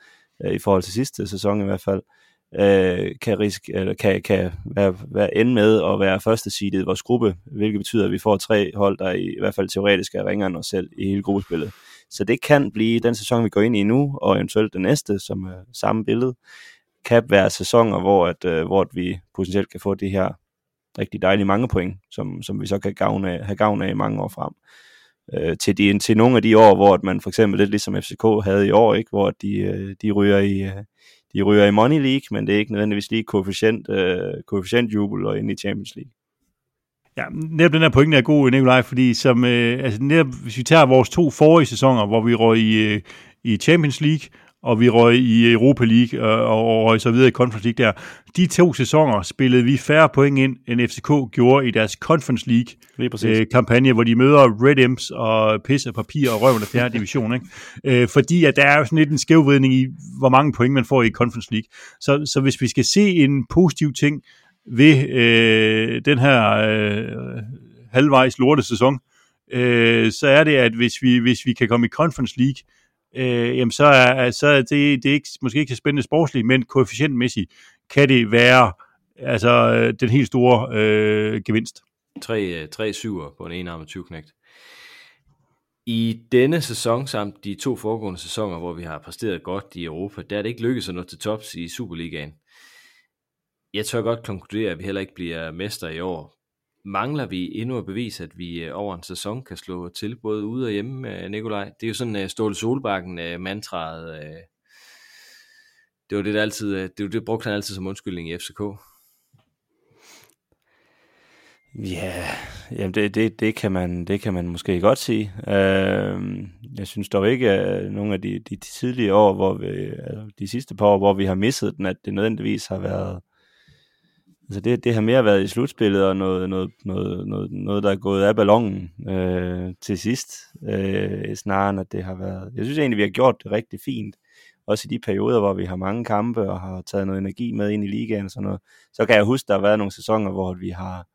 øh, 0.45 0.53
i 0.53 0.59
forhold 0.59 0.83
til 0.83 0.93
sidste 0.93 1.27
sæson 1.27 1.61
i 1.61 1.65
hvert 1.65 1.81
fald, 1.81 2.01
øh, 2.01 2.26
Øh, 2.55 3.11
kan, 3.21 3.39
risk, 3.39 3.69
eller 3.69 3.93
kan, 3.93 4.21
kan 4.21 4.51
være, 4.65 4.95
være 5.11 5.37
ende 5.37 5.53
med 5.53 5.83
at 5.83 5.99
være 5.99 6.19
første 6.19 6.49
seedet 6.49 6.81
i 6.81 6.85
vores 6.85 7.01
gruppe, 7.01 7.35
hvilket 7.45 7.79
betyder, 7.79 8.05
at 8.05 8.11
vi 8.11 8.17
får 8.17 8.37
tre 8.37 8.71
hold, 8.75 8.97
der 8.97 9.11
i, 9.11 9.23
i 9.23 9.39
hvert 9.39 9.55
fald 9.55 9.69
teoretisk 9.69 10.15
er 10.15 10.25
ringere 10.25 10.47
end 10.47 10.57
os 10.57 10.65
selv 10.65 10.89
i 10.97 11.09
hele 11.09 11.23
gruppespillet. 11.23 11.71
Så 12.09 12.23
det 12.23 12.41
kan 12.41 12.71
blive 12.71 12.99
den 12.99 13.15
sæson, 13.15 13.43
vi 13.43 13.49
går 13.49 13.61
ind 13.61 13.77
i 13.77 13.83
nu, 13.83 14.17
og 14.21 14.35
eventuelt 14.35 14.73
den 14.73 14.81
næste, 14.81 15.19
som 15.19 15.43
er 15.43 15.63
samme 15.73 16.05
billede, 16.05 16.35
kan 17.05 17.23
være 17.29 17.49
sæsoner, 17.49 17.99
hvor, 17.99 18.27
at, 18.27 18.45
øh, 18.45 18.65
hvor 18.65 18.81
at 18.81 18.87
vi 18.93 19.19
potentielt 19.35 19.69
kan 19.69 19.79
få 19.79 19.95
de 19.95 20.09
her 20.09 20.29
rigtig 20.99 21.21
dejlige 21.21 21.45
mange 21.45 21.67
point, 21.67 21.97
som, 22.11 22.43
som 22.43 22.61
vi 22.61 22.67
så 22.67 22.79
kan 22.79 22.93
gavne 22.93 23.31
af, 23.31 23.45
have 23.45 23.55
gavn 23.55 23.81
af 23.81 23.89
i 23.89 23.93
mange 23.93 24.21
år 24.21 24.27
frem. 24.27 24.53
Øh, 25.33 25.57
til, 25.57 25.77
de, 25.77 25.99
til 25.99 26.17
nogle 26.17 26.35
af 26.35 26.41
de 26.41 26.57
år, 26.57 26.75
hvor 26.75 26.93
at 26.93 27.03
man 27.03 27.21
for 27.21 27.29
eksempel 27.29 27.59
lidt 27.59 27.69
ligesom 27.69 28.01
FCK 28.01 28.23
havde 28.43 28.67
i 28.67 28.71
år, 28.71 28.93
ikke, 28.93 29.09
hvor 29.09 29.31
de, 29.31 29.57
øh, 29.57 29.95
de 30.01 30.11
ryger 30.11 30.37
i, 30.37 30.61
øh, 30.61 30.83
de 31.33 31.41
ryger 31.41 31.65
i 31.65 31.71
Money 31.71 31.99
League, 31.99 32.27
men 32.31 32.47
det 32.47 32.55
er 32.55 32.59
ikke 32.59 32.71
nødvendigvis 32.71 33.11
lige 33.11 33.23
koefficient, 33.23 33.89
øh, 33.89 34.33
koefficient 34.47 34.93
jubel 34.93 35.25
og 35.25 35.37
ind 35.37 35.51
i 35.51 35.55
Champions 35.55 35.95
League. 35.95 36.11
Ja, 37.17 37.23
netop 37.31 37.73
den 37.73 37.81
her 37.81 37.89
pointe 37.89 38.17
er 38.17 38.21
god, 38.21 38.51
Nikolaj, 38.51 38.81
fordi 38.81 39.13
som, 39.13 39.45
øh, 39.45 39.83
altså 39.83 40.03
netop, 40.03 40.27
hvis 40.43 40.57
vi 40.57 40.63
tager 40.63 40.85
vores 40.85 41.09
to 41.09 41.29
forrige 41.29 41.65
sæsoner, 41.65 42.05
hvor 42.05 42.21
vi 42.21 42.35
røg 42.35 42.57
i, 42.57 42.93
øh, 42.93 43.01
i 43.43 43.57
Champions 43.57 44.01
League, 44.01 44.29
og 44.67 44.79
vi 44.79 44.89
røg 44.89 45.15
i 45.15 45.51
Europa 45.51 45.85
League 45.85 46.21
og, 46.21 46.45
og, 46.45 46.65
og 46.65 46.85
røg 46.85 47.01
så 47.01 47.11
videre 47.11 47.27
i 47.27 47.31
Conference 47.31 47.67
League 47.67 47.85
der. 47.85 47.91
De 48.37 48.45
to 48.45 48.73
sæsoner 48.73 49.21
spillede 49.21 49.63
vi 49.63 49.77
færre 49.77 50.09
point 50.13 50.39
ind, 50.39 50.55
end 50.67 50.87
FCK 50.87 51.31
gjorde 51.31 51.67
i 51.67 51.71
deres 51.71 51.91
Conference 51.91 52.49
League 52.49 52.73
øh, 53.25 53.45
kampagne, 53.51 53.93
hvor 53.93 54.03
de 54.03 54.15
møder 54.15 54.65
Red 54.65 54.77
Imps 54.77 55.09
og 55.09 55.63
pisse 55.63 55.93
papir 55.93 56.31
og 56.31 56.41
røven 56.41 56.61
af 56.61 56.67
fjerde 56.67 56.93
division. 56.93 57.33
Ikke? 57.33 57.45
Øh, 58.01 58.07
fordi 58.07 58.45
at 58.45 58.55
der 58.55 58.63
er 58.63 58.77
jo 58.77 58.85
sådan 58.85 58.97
lidt 58.97 59.11
en 59.11 59.17
skævvridning 59.17 59.73
i, 59.73 59.87
hvor 60.19 60.29
mange 60.29 60.53
point 60.53 60.73
man 60.73 60.85
får 60.85 61.03
i 61.03 61.09
Conference 61.09 61.51
League. 61.51 61.67
Så, 62.01 62.31
så 62.33 62.41
hvis 62.41 62.61
vi 62.61 62.67
skal 62.67 62.85
se 62.85 63.01
en 63.01 63.45
positiv 63.49 63.93
ting 63.93 64.21
ved 64.71 65.09
øh, 65.09 66.01
den 66.05 66.19
her 66.19 66.53
øh, 66.53 67.43
halvvejs 67.91 68.39
lorte 68.39 68.63
sæson, 68.63 68.99
øh, 69.53 70.11
så 70.11 70.27
er 70.27 70.43
det, 70.43 70.55
at 70.55 70.73
hvis 70.73 70.93
vi, 71.01 71.17
hvis 71.17 71.45
vi 71.45 71.53
kan 71.53 71.67
komme 71.67 71.85
i 71.85 71.89
Conference 71.89 72.33
League, 72.37 72.76
øh, 73.15 73.57
jamen 73.57 73.71
så 73.71 73.85
er, 73.85 74.31
så 74.31 74.47
er 74.47 74.61
det, 74.61 75.03
det 75.03 75.09
er 75.09 75.13
ikke, 75.13 75.29
måske 75.41 75.59
ikke 75.59 75.69
så 75.69 75.77
spændende 75.77 76.03
sportsligt, 76.03 76.47
men 76.47 76.65
koefficientmæssigt 76.65 77.51
kan 77.89 78.09
det 78.09 78.31
være 78.31 78.73
altså, 79.19 79.49
øh, 79.49 79.93
den 79.99 80.09
helt 80.09 80.27
store 80.27 80.77
øh, 80.79 81.41
gevinst. 81.45 81.81
3, 82.21 82.67
3 82.67 82.87
øh, 82.87 82.93
syver 82.93 83.29
på 83.37 83.45
en 83.45 83.51
enarmet 83.51 83.87
20 83.87 84.03
knægt. 84.03 84.33
I 85.85 86.19
denne 86.31 86.61
sæson 86.61 87.07
samt 87.07 87.43
de 87.43 87.55
to 87.55 87.75
foregående 87.75 88.19
sæsoner, 88.19 88.59
hvor 88.59 88.73
vi 88.73 88.83
har 88.83 88.99
præsteret 88.99 89.43
godt 89.43 89.65
i 89.75 89.85
Europa, 89.85 90.21
der 90.29 90.37
er 90.37 90.41
det 90.41 90.49
ikke 90.49 90.61
lykkedes 90.61 90.89
at 90.89 90.95
nå 90.95 91.03
til 91.03 91.19
tops 91.19 91.55
i 91.55 91.67
Superligaen 91.67 92.33
jeg 93.73 93.85
tør 93.85 94.01
godt 94.01 94.25
konkludere, 94.25 94.71
at 94.71 94.79
vi 94.79 94.83
heller 94.83 95.01
ikke 95.01 95.15
bliver 95.15 95.51
mester 95.51 95.89
i 95.89 95.99
år. 95.99 96.36
Mangler 96.87 97.25
vi 97.25 97.59
endnu 97.61 97.77
at 97.77 97.85
bevise, 97.85 98.23
at 98.23 98.37
vi 98.37 98.63
øh, 98.63 98.71
over 98.73 98.95
en 98.95 99.03
sæson 99.03 99.43
kan 99.43 99.57
slå 99.57 99.89
til 99.89 100.15
både 100.15 100.45
ude 100.45 100.65
og 100.65 100.71
hjemme, 100.71 101.23
øh, 101.23 101.31
Nikolaj? 101.31 101.63
Det 101.65 101.83
er 101.83 101.87
jo 101.87 101.93
sådan 101.93 102.15
uh, 102.15 102.27
Ståle 102.27 102.55
Solbakken 102.55 103.41
mantraet. 103.41 104.21
det 106.09 106.17
var 106.17 106.23
det, 106.23 106.33
der 106.33 106.41
altid, 106.41 106.75
det, 106.75 107.03
var 107.03 107.09
det 107.09 107.25
brugte 107.25 107.43
han 107.43 107.53
altid 107.53 107.75
som 107.75 107.87
undskyldning 107.87 108.29
i 108.29 108.37
FCK. 108.37 108.61
Ja, 111.75 112.23
jamen 112.71 112.93
det, 112.93 113.15
det, 113.15 113.39
det, 113.39 113.55
kan 113.55 113.71
man, 113.71 114.05
det 114.05 114.21
kan 114.21 114.33
man 114.33 114.47
måske 114.47 114.81
godt 114.81 114.97
sige. 114.97 115.31
Uh, 115.47 116.43
jeg 116.77 116.87
synes 116.87 117.09
dog 117.09 117.29
ikke, 117.31 117.51
at 117.51 117.91
nogle 117.91 118.13
af 118.13 118.21
de, 118.21 118.39
de 118.49 118.55
tidlige 118.55 119.13
år, 119.13 119.33
hvor 119.33 119.53
vi, 119.53 119.65
altså 119.67 120.29
de 120.39 120.47
sidste 120.47 120.75
par 120.75 120.85
år, 120.85 120.97
hvor 120.97 121.13
vi 121.13 121.25
har 121.25 121.35
misset 121.35 121.77
den, 121.77 121.85
at 121.85 121.95
det 122.05 122.13
nødvendigvis 122.13 122.67
har 122.67 122.77
været 122.77 123.21
Altså 124.49 124.59
det, 124.59 124.83
det 124.83 124.93
har 124.93 125.01
mere 125.01 125.25
været 125.25 125.43
i 125.43 125.47
slutspillet 125.47 126.05
og 126.05 126.15
noget, 126.17 126.49
noget, 126.49 126.71
noget, 126.85 127.27
noget, 127.27 127.51
noget 127.51 127.83
der 127.83 127.91
er 127.91 127.95
gået 127.95 128.23
af 128.23 128.35
ballonen 128.35 128.91
øh, 129.09 129.73
til 129.81 129.97
sidst, 129.97 130.31
øh, 130.69 131.35
snarere 131.35 131.69
end 131.69 131.79
at 131.79 131.91
det 131.91 132.03
har 132.03 132.15
været... 132.15 132.51
Jeg 132.55 132.65
synes 132.65 132.79
egentlig, 132.79 132.97
vi 132.97 133.01
har 133.01 133.09
gjort 133.09 133.35
det 133.43 133.51
rigtig 133.51 133.79
fint. 133.85 134.15
Også 134.67 134.87
i 134.87 134.93
de 134.95 134.99
perioder, 134.99 135.39
hvor 135.39 135.53
vi 135.53 135.65
har 135.65 135.75
mange 135.75 136.05
kampe 136.05 136.49
og 136.51 136.61
har 136.61 136.81
taget 136.81 137.07
noget 137.07 137.19
energi 137.19 137.51
med 137.51 137.69
ind 137.69 137.83
i 137.83 137.87
ligaen 137.87 138.25
og 138.25 138.31
sådan 138.31 138.43
noget. 138.43 138.61
Så 138.93 139.05
kan 139.05 139.15
jeg 139.15 139.23
huske, 139.23 139.47
der 139.47 139.53
har 139.53 139.61
været 139.61 139.77
nogle 139.77 139.91
sæsoner, 139.91 140.31
hvor 140.31 140.53
vi 140.53 140.69
har 140.69 141.07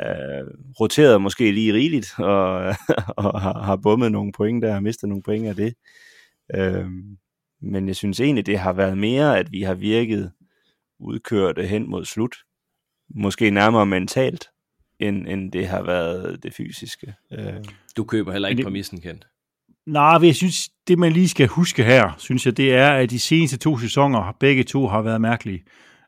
øh, 0.00 0.46
roteret 0.80 1.22
måske 1.22 1.52
lige 1.52 1.72
rigeligt 1.72 2.14
og, 2.18 2.56
og 3.16 3.40
har, 3.40 3.62
har 3.62 3.76
bummet 3.76 4.12
nogle 4.12 4.32
point 4.32 4.62
der, 4.62 4.74
og 4.74 4.82
mistet 4.82 5.08
nogle 5.08 5.22
point 5.22 5.46
af 5.46 5.56
det. 5.56 5.74
Øh, 6.54 6.86
men 7.60 7.88
jeg 7.88 7.96
synes 7.96 8.20
egentlig, 8.20 8.46
det 8.46 8.58
har 8.58 8.72
været 8.72 8.98
mere, 8.98 9.38
at 9.38 9.52
vi 9.52 9.62
har 9.62 9.74
virket 9.74 10.32
udkørte 11.02 11.66
hen 11.66 11.90
mod 11.90 12.04
slut. 12.04 12.36
Måske 13.14 13.50
nærmere 13.50 13.86
mentalt, 13.86 14.46
end, 15.00 15.28
end 15.28 15.52
det 15.52 15.66
har 15.68 15.82
været 15.82 16.42
det 16.42 16.54
fysiske. 16.54 17.14
Øh. 17.32 17.54
Du 17.96 18.04
køber 18.04 18.32
heller 18.32 18.48
ikke 18.48 18.56
det, 18.56 18.66
præmissen, 18.66 19.00
Kent? 19.00 19.26
Nej, 19.86 20.18
jeg 20.22 20.34
synes, 20.34 20.68
det 20.88 20.98
man 20.98 21.12
lige 21.12 21.28
skal 21.28 21.46
huske 21.46 21.84
her, 21.84 22.14
synes 22.18 22.46
jeg, 22.46 22.56
det 22.56 22.74
er, 22.74 22.90
at 22.90 23.10
de 23.10 23.18
seneste 23.18 23.56
to 23.56 23.78
sæsoner, 23.78 24.36
begge 24.40 24.64
to 24.64 24.86
har 24.88 25.02
været 25.02 25.20
mærkelige. 25.20 25.64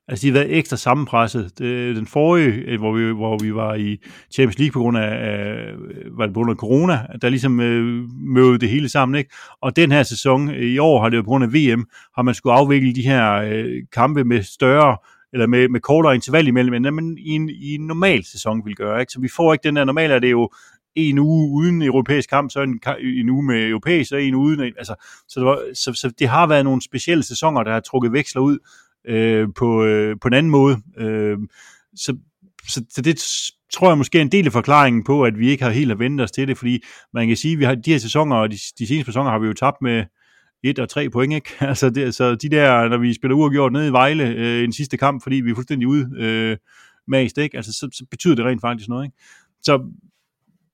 Altså, 0.09 0.23
de 0.23 0.33
har 0.33 0.39
været 0.39 0.57
ekstra 0.59 0.77
sammenpresset. 0.77 1.59
Det, 1.59 1.97
den 1.97 2.07
forrige, 2.07 2.53
øh, 2.53 2.79
hvor 2.79 2.93
vi, 2.93 3.13
hvor 3.13 3.39
vi 3.39 3.55
var 3.55 3.75
i 3.75 3.97
Champions 4.35 4.59
League 4.59 4.73
på 4.73 4.79
grund 4.79 4.99
af, 4.99 5.03
af 5.03 5.73
var 6.11 6.27
det 6.27 6.35
på 6.35 6.41
grund 6.41 6.51
af 6.51 6.57
corona, 6.57 7.07
der 7.23 7.29
ligesom 7.29 7.61
øh, 7.61 8.09
mødte 8.11 8.59
det 8.59 8.69
hele 8.69 8.89
sammen, 8.89 9.19
ikke? 9.19 9.31
Og 9.61 9.77
den 9.77 9.93
her 9.93 10.03
sæson, 10.03 10.51
øh, 10.51 10.63
i 10.63 10.79
år 10.79 11.03
har 11.03 11.09
det 11.09 11.17
jo 11.17 11.23
på 11.23 11.27
grund 11.27 11.45
af 11.45 11.53
VM, 11.53 11.87
har 12.17 12.23
man 12.23 12.35
skulle 12.35 12.55
afvikle 12.55 12.95
de 12.95 13.03
her 13.03 13.33
øh, 13.35 13.83
kampe 13.93 14.25
med 14.25 14.43
større 14.43 14.97
eller 15.33 15.47
med, 15.47 15.69
med 15.69 15.81
kortere 15.81 16.15
interval 16.15 16.47
imellem, 16.47 16.75
end 16.75 16.91
man 16.91 17.19
i 17.19 17.31
en, 17.31 17.49
i 17.49 17.75
en 17.75 17.87
normal 17.87 18.25
sæson 18.25 18.63
vil 18.65 18.77
gøre. 18.77 19.01
Ikke? 19.01 19.13
Så 19.13 19.21
vi 19.21 19.29
får 19.37 19.53
ikke 19.53 19.63
den 19.63 19.77
der 19.77 19.85
normale, 19.85 20.15
er 20.15 20.19
det 20.19 20.31
jo 20.31 20.51
en 20.95 21.19
uge 21.19 21.51
uden 21.51 21.83
europæisk 21.83 22.31
kamp, 22.31 22.51
så 22.51 22.61
en, 22.61 22.81
en 23.01 23.31
uge 23.31 23.47
med 23.47 23.69
europæisk, 23.69 24.13
og 24.13 24.23
en 24.23 24.35
uden. 24.35 24.61
Altså, 24.61 24.95
så, 25.29 25.41
det 25.41 25.47
var, 25.47 25.61
så, 25.75 25.93
så 25.95 26.13
det 26.19 26.29
har 26.29 26.47
været 26.47 26.65
nogle 26.65 26.83
specielle 26.83 27.25
sæsoner, 27.25 27.63
der 27.63 27.73
har 27.73 27.81
trukket 27.81 28.13
veksler 28.13 28.43
ud 28.43 28.59
øh, 29.09 29.49
på, 29.57 29.85
øh, 29.85 30.17
på 30.21 30.29
en 30.29 30.35
anden 30.35 30.51
måde. 30.51 30.77
Øh, 30.99 31.39
så, 31.97 32.17
så, 32.69 32.85
så 32.91 33.03
det 33.03 33.19
tror 33.73 33.89
jeg 33.89 33.99
måske 33.99 34.19
er 34.19 34.23
en 34.23 34.33
del 34.33 34.47
af 34.47 34.53
forklaringen 34.53 35.05
på, 35.05 35.23
at 35.23 35.39
vi 35.39 35.51
ikke 35.51 35.65
har 35.65 35.71
helt 35.71 35.93
at 35.93 35.99
vendt 35.99 36.21
os 36.21 36.31
til 36.31 36.49
det, 36.49 36.59
fordi 36.59 36.83
man 37.15 37.29
kan 37.29 37.37
sige, 37.37 37.53
at 37.53 37.59
vi 37.59 37.65
har 37.65 37.75
de 37.75 37.91
her 37.91 37.99
sæsoner, 37.99 38.37
og 38.37 38.51
de, 38.51 38.57
de 38.79 38.87
seneste 38.87 39.05
sæsoner 39.05 39.31
har 39.31 39.39
vi 39.39 39.47
jo 39.47 39.53
tabt 39.53 39.77
med 39.83 40.05
et 40.65 40.79
og 40.79 40.89
tre 40.89 41.11
point, 41.11 41.35
ikke? 41.35 41.51
Altså, 41.71 41.91
det, 41.91 42.15
så 42.15 42.35
de 42.35 42.49
der, 42.49 42.89
når 42.89 42.99
vi 42.99 43.15
spiller 43.15 43.37
uafgjort 43.37 43.73
nede 43.73 43.89
i 43.89 43.93
Vejle 43.93 44.29
øh, 44.29 44.65
en 44.65 44.73
sidste 44.73 44.97
kamp, 44.97 45.23
fordi 45.23 45.37
vi 45.37 45.51
er 45.51 45.55
fuldstændig 45.55 45.89
ude 45.89 46.11
øh, 46.17 46.57
mast, 47.09 47.39
ikke? 47.39 47.57
Altså, 47.57 47.73
så, 47.73 47.89
så 47.93 48.05
betyder 48.11 48.35
det 48.35 48.45
rent 48.45 48.61
faktisk 48.61 48.89
noget, 48.89 49.05
ikke? 49.05 49.17
Så, 49.63 49.83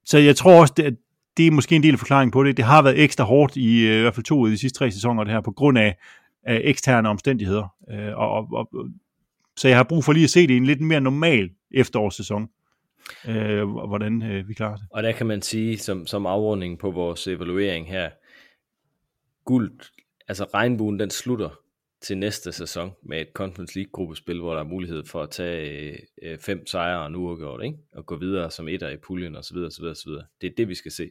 så 0.05 0.19
jeg 0.19 0.37
tror 0.37 0.61
også, 0.61 0.75
det, 0.77 0.97
det 1.37 1.47
er 1.47 1.51
måske 1.51 1.77
en 1.77 1.83
del 1.83 1.93
af 1.93 1.99
forklaringen 1.99 2.31
på 2.31 2.45
det. 2.45 2.57
Det 2.57 2.65
har 2.65 2.83
været 2.83 2.99
ekstra 2.99 3.25
hårdt 3.25 3.57
i, 3.57 3.87
øh, 3.87 3.99
i 3.99 4.01
hvert 4.01 4.15
fald 4.15 4.25
to 4.25 4.45
af 4.45 4.51
de 4.51 4.59
sidste 4.59 4.79
tre 4.79 4.91
sæsoner, 4.91 5.25
det 5.25 5.33
her, 5.33 5.41
på 5.41 5.53
grund 5.53 5.79
af, 5.79 5.97
af 6.43 6.61
eksterne 6.65 7.09
omstændigheder. 7.09 7.75
Øh, 7.91 8.19
og, 8.19 8.49
og, 8.53 8.69
og, 8.73 8.89
så 9.57 9.69
jeg 9.69 9.77
har 9.77 9.85
brug 9.85 10.05
for 10.05 10.13
lige 10.13 10.25
at 10.25 10.31
se 10.31 10.47
det 10.47 10.55
i 10.55 10.57
en 10.57 10.67
lidt 10.67 10.81
mere 10.81 11.01
normal 11.01 11.51
efterårssæson, 11.71 12.49
øh, 13.29 13.69
hvordan 13.69 14.23
øh, 14.23 14.49
vi 14.49 14.55
klarer 14.55 14.77
det. 14.77 14.87
Og 14.91 15.03
der 15.03 15.13
kan 15.13 15.27
man 15.27 15.43
sige, 15.43 15.79
som, 15.79 16.07
som 16.07 16.27
afrunding 16.27 16.79
på 16.79 16.91
vores 16.91 17.27
evaluering 17.27 17.89
her, 17.89 18.11
guld, 19.45 19.81
altså 20.29 20.45
regnbuen, 20.55 20.99
den 20.99 21.11
slutter 21.11 21.51
til 22.01 22.19
næste 22.19 22.53
sæson 22.53 22.93
med 23.03 23.21
et 23.21 23.29
Conference 23.35 23.77
League 23.77 23.91
gruppespil, 23.93 24.41
hvor 24.41 24.53
der 24.53 24.61
er 24.61 24.65
mulighed 24.65 25.05
for 25.05 25.23
at 25.23 25.31
tage 25.31 25.99
øh, 26.23 26.39
fem 26.39 26.67
sejre 26.67 27.01
og 27.01 27.07
en 27.07 27.17
uafgjort, 27.17 27.65
ikke? 27.65 27.79
Og 27.93 28.07
gå 28.07 28.17
videre 28.17 28.51
som 28.51 28.69
etter 28.69 28.89
i 28.89 28.97
puljen 28.97 29.37
osv. 29.37 29.57
osv., 29.57 29.85
osv. 29.85 30.11
Det 30.41 30.47
er 30.47 30.55
det, 30.57 30.69
vi 30.69 30.75
skal 30.75 30.93
se. 30.93 31.11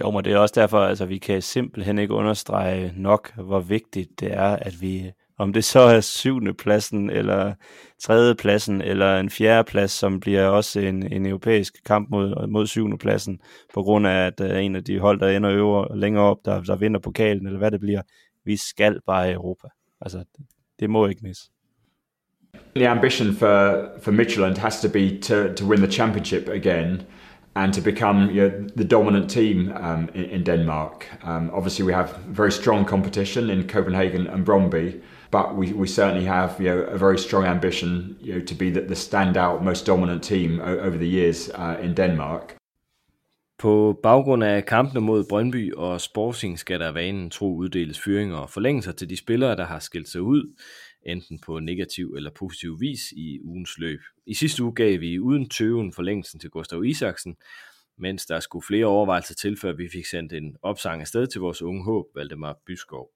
Jo, 0.00 0.10
men 0.10 0.24
det 0.24 0.32
er 0.32 0.38
også 0.38 0.60
derfor, 0.60 0.78
altså 0.78 1.06
vi 1.06 1.18
kan 1.18 1.42
simpelthen 1.42 1.98
ikke 1.98 2.14
understrege 2.14 2.92
nok, 2.96 3.34
hvor 3.34 3.60
vigtigt 3.60 4.20
det 4.20 4.32
er, 4.32 4.56
at 4.56 4.80
vi, 4.80 5.12
om 5.38 5.52
det 5.52 5.64
så 5.64 5.80
er 5.80 6.00
syvende 6.00 6.54
pladsen, 6.54 7.10
eller 7.10 7.54
tredje 8.02 8.34
pladsen, 8.34 8.82
eller 8.82 9.20
en 9.20 9.30
fjerde 9.30 9.64
plads, 9.64 9.90
som 9.90 10.20
bliver 10.20 10.46
også 10.46 10.80
en, 10.80 11.12
en 11.12 11.26
europæisk 11.26 11.84
kamp 11.84 12.10
mod, 12.10 12.46
mod 12.46 12.66
syvende 12.66 12.98
pladsen, 12.98 13.40
på 13.74 13.82
grund 13.82 14.06
af, 14.06 14.26
at 14.26 14.40
uh, 14.40 14.64
en 14.64 14.76
af 14.76 14.84
de 14.84 14.98
hold, 14.98 15.20
der 15.20 15.28
ender 15.28 15.50
øver 15.50 15.94
længere 15.96 16.24
op, 16.24 16.38
der, 16.44 16.62
der 16.62 16.76
vinder 16.76 17.00
pokalen, 17.00 17.46
eller 17.46 17.58
hvad 17.58 17.70
det 17.70 17.80
bliver, 17.80 18.02
vi 18.44 18.56
skal 18.56 19.00
bare 19.06 19.30
i 19.30 19.32
Europa. 19.32 19.68
Altså, 20.00 20.18
det, 20.18 20.46
det 20.80 20.90
må 20.90 21.06
ikke 21.06 21.22
misse. 21.22 21.50
The 22.76 22.88
ambition 22.88 23.34
for, 23.34 23.88
for 24.02 24.10
Midtjylland 24.10 24.56
has 24.56 24.80
to 24.80 24.88
be 24.88 25.20
to, 25.20 25.54
to 25.56 25.66
win 25.66 25.78
the 25.78 25.90
championship 25.90 26.48
again 26.48 27.02
and 27.56 27.72
to 27.74 27.80
become 27.80 28.30
you 28.30 28.42
know, 28.42 28.66
the 28.74 28.84
dominant 28.84 29.30
team 29.30 29.72
um, 29.76 30.08
in, 30.14 30.24
in, 30.24 30.44
Denmark. 30.44 31.08
Um, 31.22 31.50
obviously, 31.52 31.84
we 31.84 31.92
have 31.92 32.16
very 32.26 32.50
strong 32.50 32.84
competition 32.84 33.50
in 33.50 33.68
Copenhagen 33.68 34.26
and 34.26 34.44
Bromby, 34.44 35.00
but 35.30 35.56
we, 35.56 35.72
we 35.72 35.86
certainly 35.86 36.24
have 36.24 36.60
you 36.60 36.68
know, 36.70 36.78
a 36.82 36.98
very 36.98 37.18
strong 37.18 37.44
ambition 37.44 38.16
you 38.20 38.34
know, 38.34 38.40
to 38.40 38.54
be 38.54 38.70
the, 38.70 38.80
the 38.80 38.94
standout, 38.94 39.62
most 39.62 39.86
dominant 39.86 40.22
team 40.22 40.60
over 40.60 40.98
the 40.98 41.08
years 41.08 41.50
uh, 41.54 41.76
in 41.82 41.94
Denmark. 41.94 42.56
På 43.58 44.00
baggrund 44.02 44.44
af 44.44 44.66
kampene 44.66 45.00
mod 45.00 45.24
Brøndby 45.28 45.74
og 45.74 46.00
Sporting 46.00 46.58
skal 46.58 46.80
der 46.80 46.92
vanen 46.92 47.30
tro 47.30 47.56
uddeles 47.56 48.00
fyringer 48.00 48.36
og 48.36 48.50
forlængelser 48.50 48.92
til 48.92 49.10
de 49.10 49.16
spillere, 49.16 49.56
der 49.56 49.64
har 49.64 49.78
skilt 49.78 50.08
sig 50.08 50.22
ud, 50.22 50.54
enten 51.06 51.38
på 51.38 51.58
negativ 51.58 52.14
eller 52.16 52.30
positiv 52.30 52.80
vis 52.80 53.12
i 53.12 53.40
ugens 53.42 53.78
løb. 53.78 54.00
I 54.26 54.34
sidste 54.34 54.62
uge 54.62 54.74
gav 54.74 55.00
vi 55.00 55.18
uden 55.18 55.48
tøven 55.48 55.92
forlængelsen 55.92 56.40
til 56.40 56.50
Gustav 56.50 56.84
Isaksen, 56.84 57.36
mens 57.98 58.26
der 58.26 58.40
skulle 58.40 58.66
flere 58.66 58.86
overvejelser 58.86 59.34
til, 59.34 59.56
før 59.56 59.72
vi 59.72 59.88
fik 59.88 60.06
sendt 60.06 60.32
en 60.32 60.56
opsang 60.62 61.00
afsted 61.00 61.26
til 61.26 61.40
vores 61.40 61.62
unge 61.62 61.84
håb, 61.84 62.06
Valdemar 62.14 62.58
Byskov. 62.66 63.10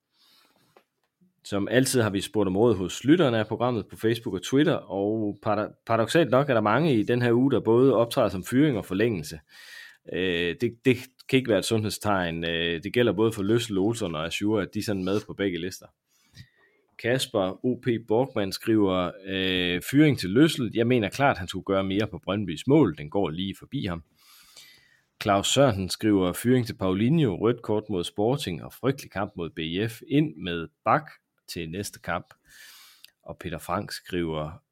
Som 1.45 1.69
altid 1.69 2.01
har 2.01 2.11
vi 2.11 2.21
spurgt 2.21 2.47
om 2.47 2.57
råd 2.57 2.75
hos 2.75 3.05
lytterne 3.05 3.39
af 3.39 3.47
programmet 3.47 3.87
på 3.87 3.97
Facebook 3.97 4.35
og 4.35 4.43
Twitter, 4.43 4.75
og 4.75 5.39
paradoxalt 5.87 6.31
nok 6.31 6.51
er 6.51 6.55
der 6.55 6.61
mange 6.61 6.95
i 6.95 7.03
den 7.03 7.23
her 7.23 7.33
uge, 7.33 7.51
der 7.51 7.61
både 7.61 7.95
optræder 7.95 8.29
som 8.29 8.45
fyring 8.45 8.79
og 8.79 8.85
forlængelse. 8.85 9.41
Øh, 10.13 10.57
det, 10.61 10.79
det 10.85 10.97
kan 11.29 11.37
ikke 11.37 11.49
være 11.49 11.59
et 11.59 11.65
sundhedstegn. 11.65 12.45
Øh, 12.45 12.83
det 12.83 12.93
gælder 12.93 13.13
både 13.13 13.33
for 13.33 13.43
Løssel, 13.43 13.79
Olsen 13.79 14.15
og 14.15 14.27
Azure, 14.27 14.63
at 14.63 14.75
de 14.75 14.79
er 14.79 14.83
sådan 14.83 15.05
med 15.05 15.21
på 15.27 15.35
begge 15.35 15.59
lister. 15.59 15.87
Kasper 17.03 17.65
O.P. 17.67 17.87
Borgman 18.09 18.53
skriver, 18.53 19.11
øh, 19.27 19.83
fyring 19.91 20.19
til 20.19 20.31
Løssel. 20.31 20.71
Jeg 20.75 20.87
mener 20.87 21.09
klart, 21.09 21.35
at 21.35 21.39
han 21.39 21.49
skulle 21.49 21.65
gøre 21.65 21.85
mere 21.85 22.07
på 22.07 22.19
Brøndbys 22.25 22.67
mål. 22.67 22.99
Den 22.99 23.11
går 23.11 23.31
lige 23.31 23.55
forbi 23.59 23.85
ham. 23.85 24.05
Claus 25.23 25.49
Sørensen 25.49 25.89
skriver, 25.89 26.33
fyring 26.33 26.67
til 26.67 26.77
Paulinho, 26.77 27.37
rødt 27.37 27.63
kort 27.63 27.85
mod 27.91 28.05
Sporting 28.05 28.65
og 28.65 28.73
frygtelig 28.73 29.11
kamp 29.11 29.33
mod 29.37 29.51
BF. 29.51 30.01
Ind 30.09 30.37
med 30.37 30.69
Bak 30.85 31.11
til 31.49 31.71
næste 31.71 32.01
kamp. 32.01 32.35
Og 33.23 33.37
Peter 33.41 33.59
Frank 33.59 33.93
skriver, 33.93 34.63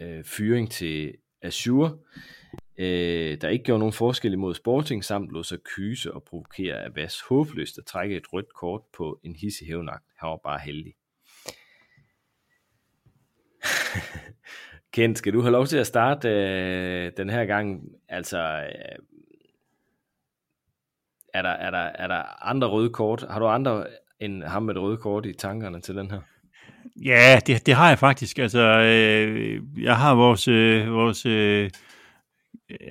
øh, 0.00 0.24
fyring 0.24 0.70
til 0.70 1.14
Azure 1.42 1.98
øh, 2.78 3.40
der 3.40 3.48
ikke 3.48 3.64
gjorde 3.64 3.78
nogen 3.78 3.92
forskel 3.92 4.32
imod 4.32 4.54
Sporting, 4.54 5.04
samt 5.04 5.30
lå 5.30 5.42
sig 5.42 5.58
kyse 5.76 6.14
og 6.14 6.22
provokere 6.22 6.84
Abbas 6.84 7.02
Vas 7.02 7.20
håbløst 7.20 7.78
at 7.78 7.84
trække 7.84 8.16
et 8.16 8.32
rødt 8.32 8.54
kort 8.54 8.82
på 8.96 9.20
en 9.24 9.36
hissig 9.36 9.66
hævnagt. 9.66 10.04
Han 10.16 10.28
var 10.28 10.40
bare 10.44 10.60
heldig. 10.64 10.94
Kent, 14.94 15.18
skal 15.18 15.32
du 15.32 15.40
have 15.40 15.52
lov 15.52 15.66
til 15.66 15.76
at 15.76 15.86
starte 15.86 16.28
øh, 16.28 17.12
den 17.16 17.30
her 17.30 17.44
gang? 17.44 17.82
Altså, 18.08 18.38
øh, 18.38 18.98
er, 21.34 21.42
der, 21.42 21.50
er, 21.50 21.70
der, 21.70 21.78
er 21.78 22.06
der 22.06 22.46
andre 22.46 22.68
røde 22.68 22.90
kort? 22.90 23.24
Har 23.30 23.38
du 23.38 23.46
andre 23.46 23.86
end 24.20 24.42
ham 24.42 24.62
med 24.62 24.74
det 24.74 24.82
røde 24.82 24.96
kort 24.96 25.26
i 25.26 25.32
tankerne 25.32 25.80
til 25.80 25.96
den 25.96 26.10
her? 26.10 26.20
Ja, 27.04 27.40
det, 27.46 27.66
det 27.66 27.74
har 27.74 27.88
jeg 27.88 27.98
faktisk. 27.98 28.38
Altså, 28.38 28.60
øh, 28.60 29.60
jeg 29.82 29.96
har 29.96 30.14
vores, 30.14 30.48
øh, 30.48 30.92
vores 30.92 31.26
øh, 31.26 31.70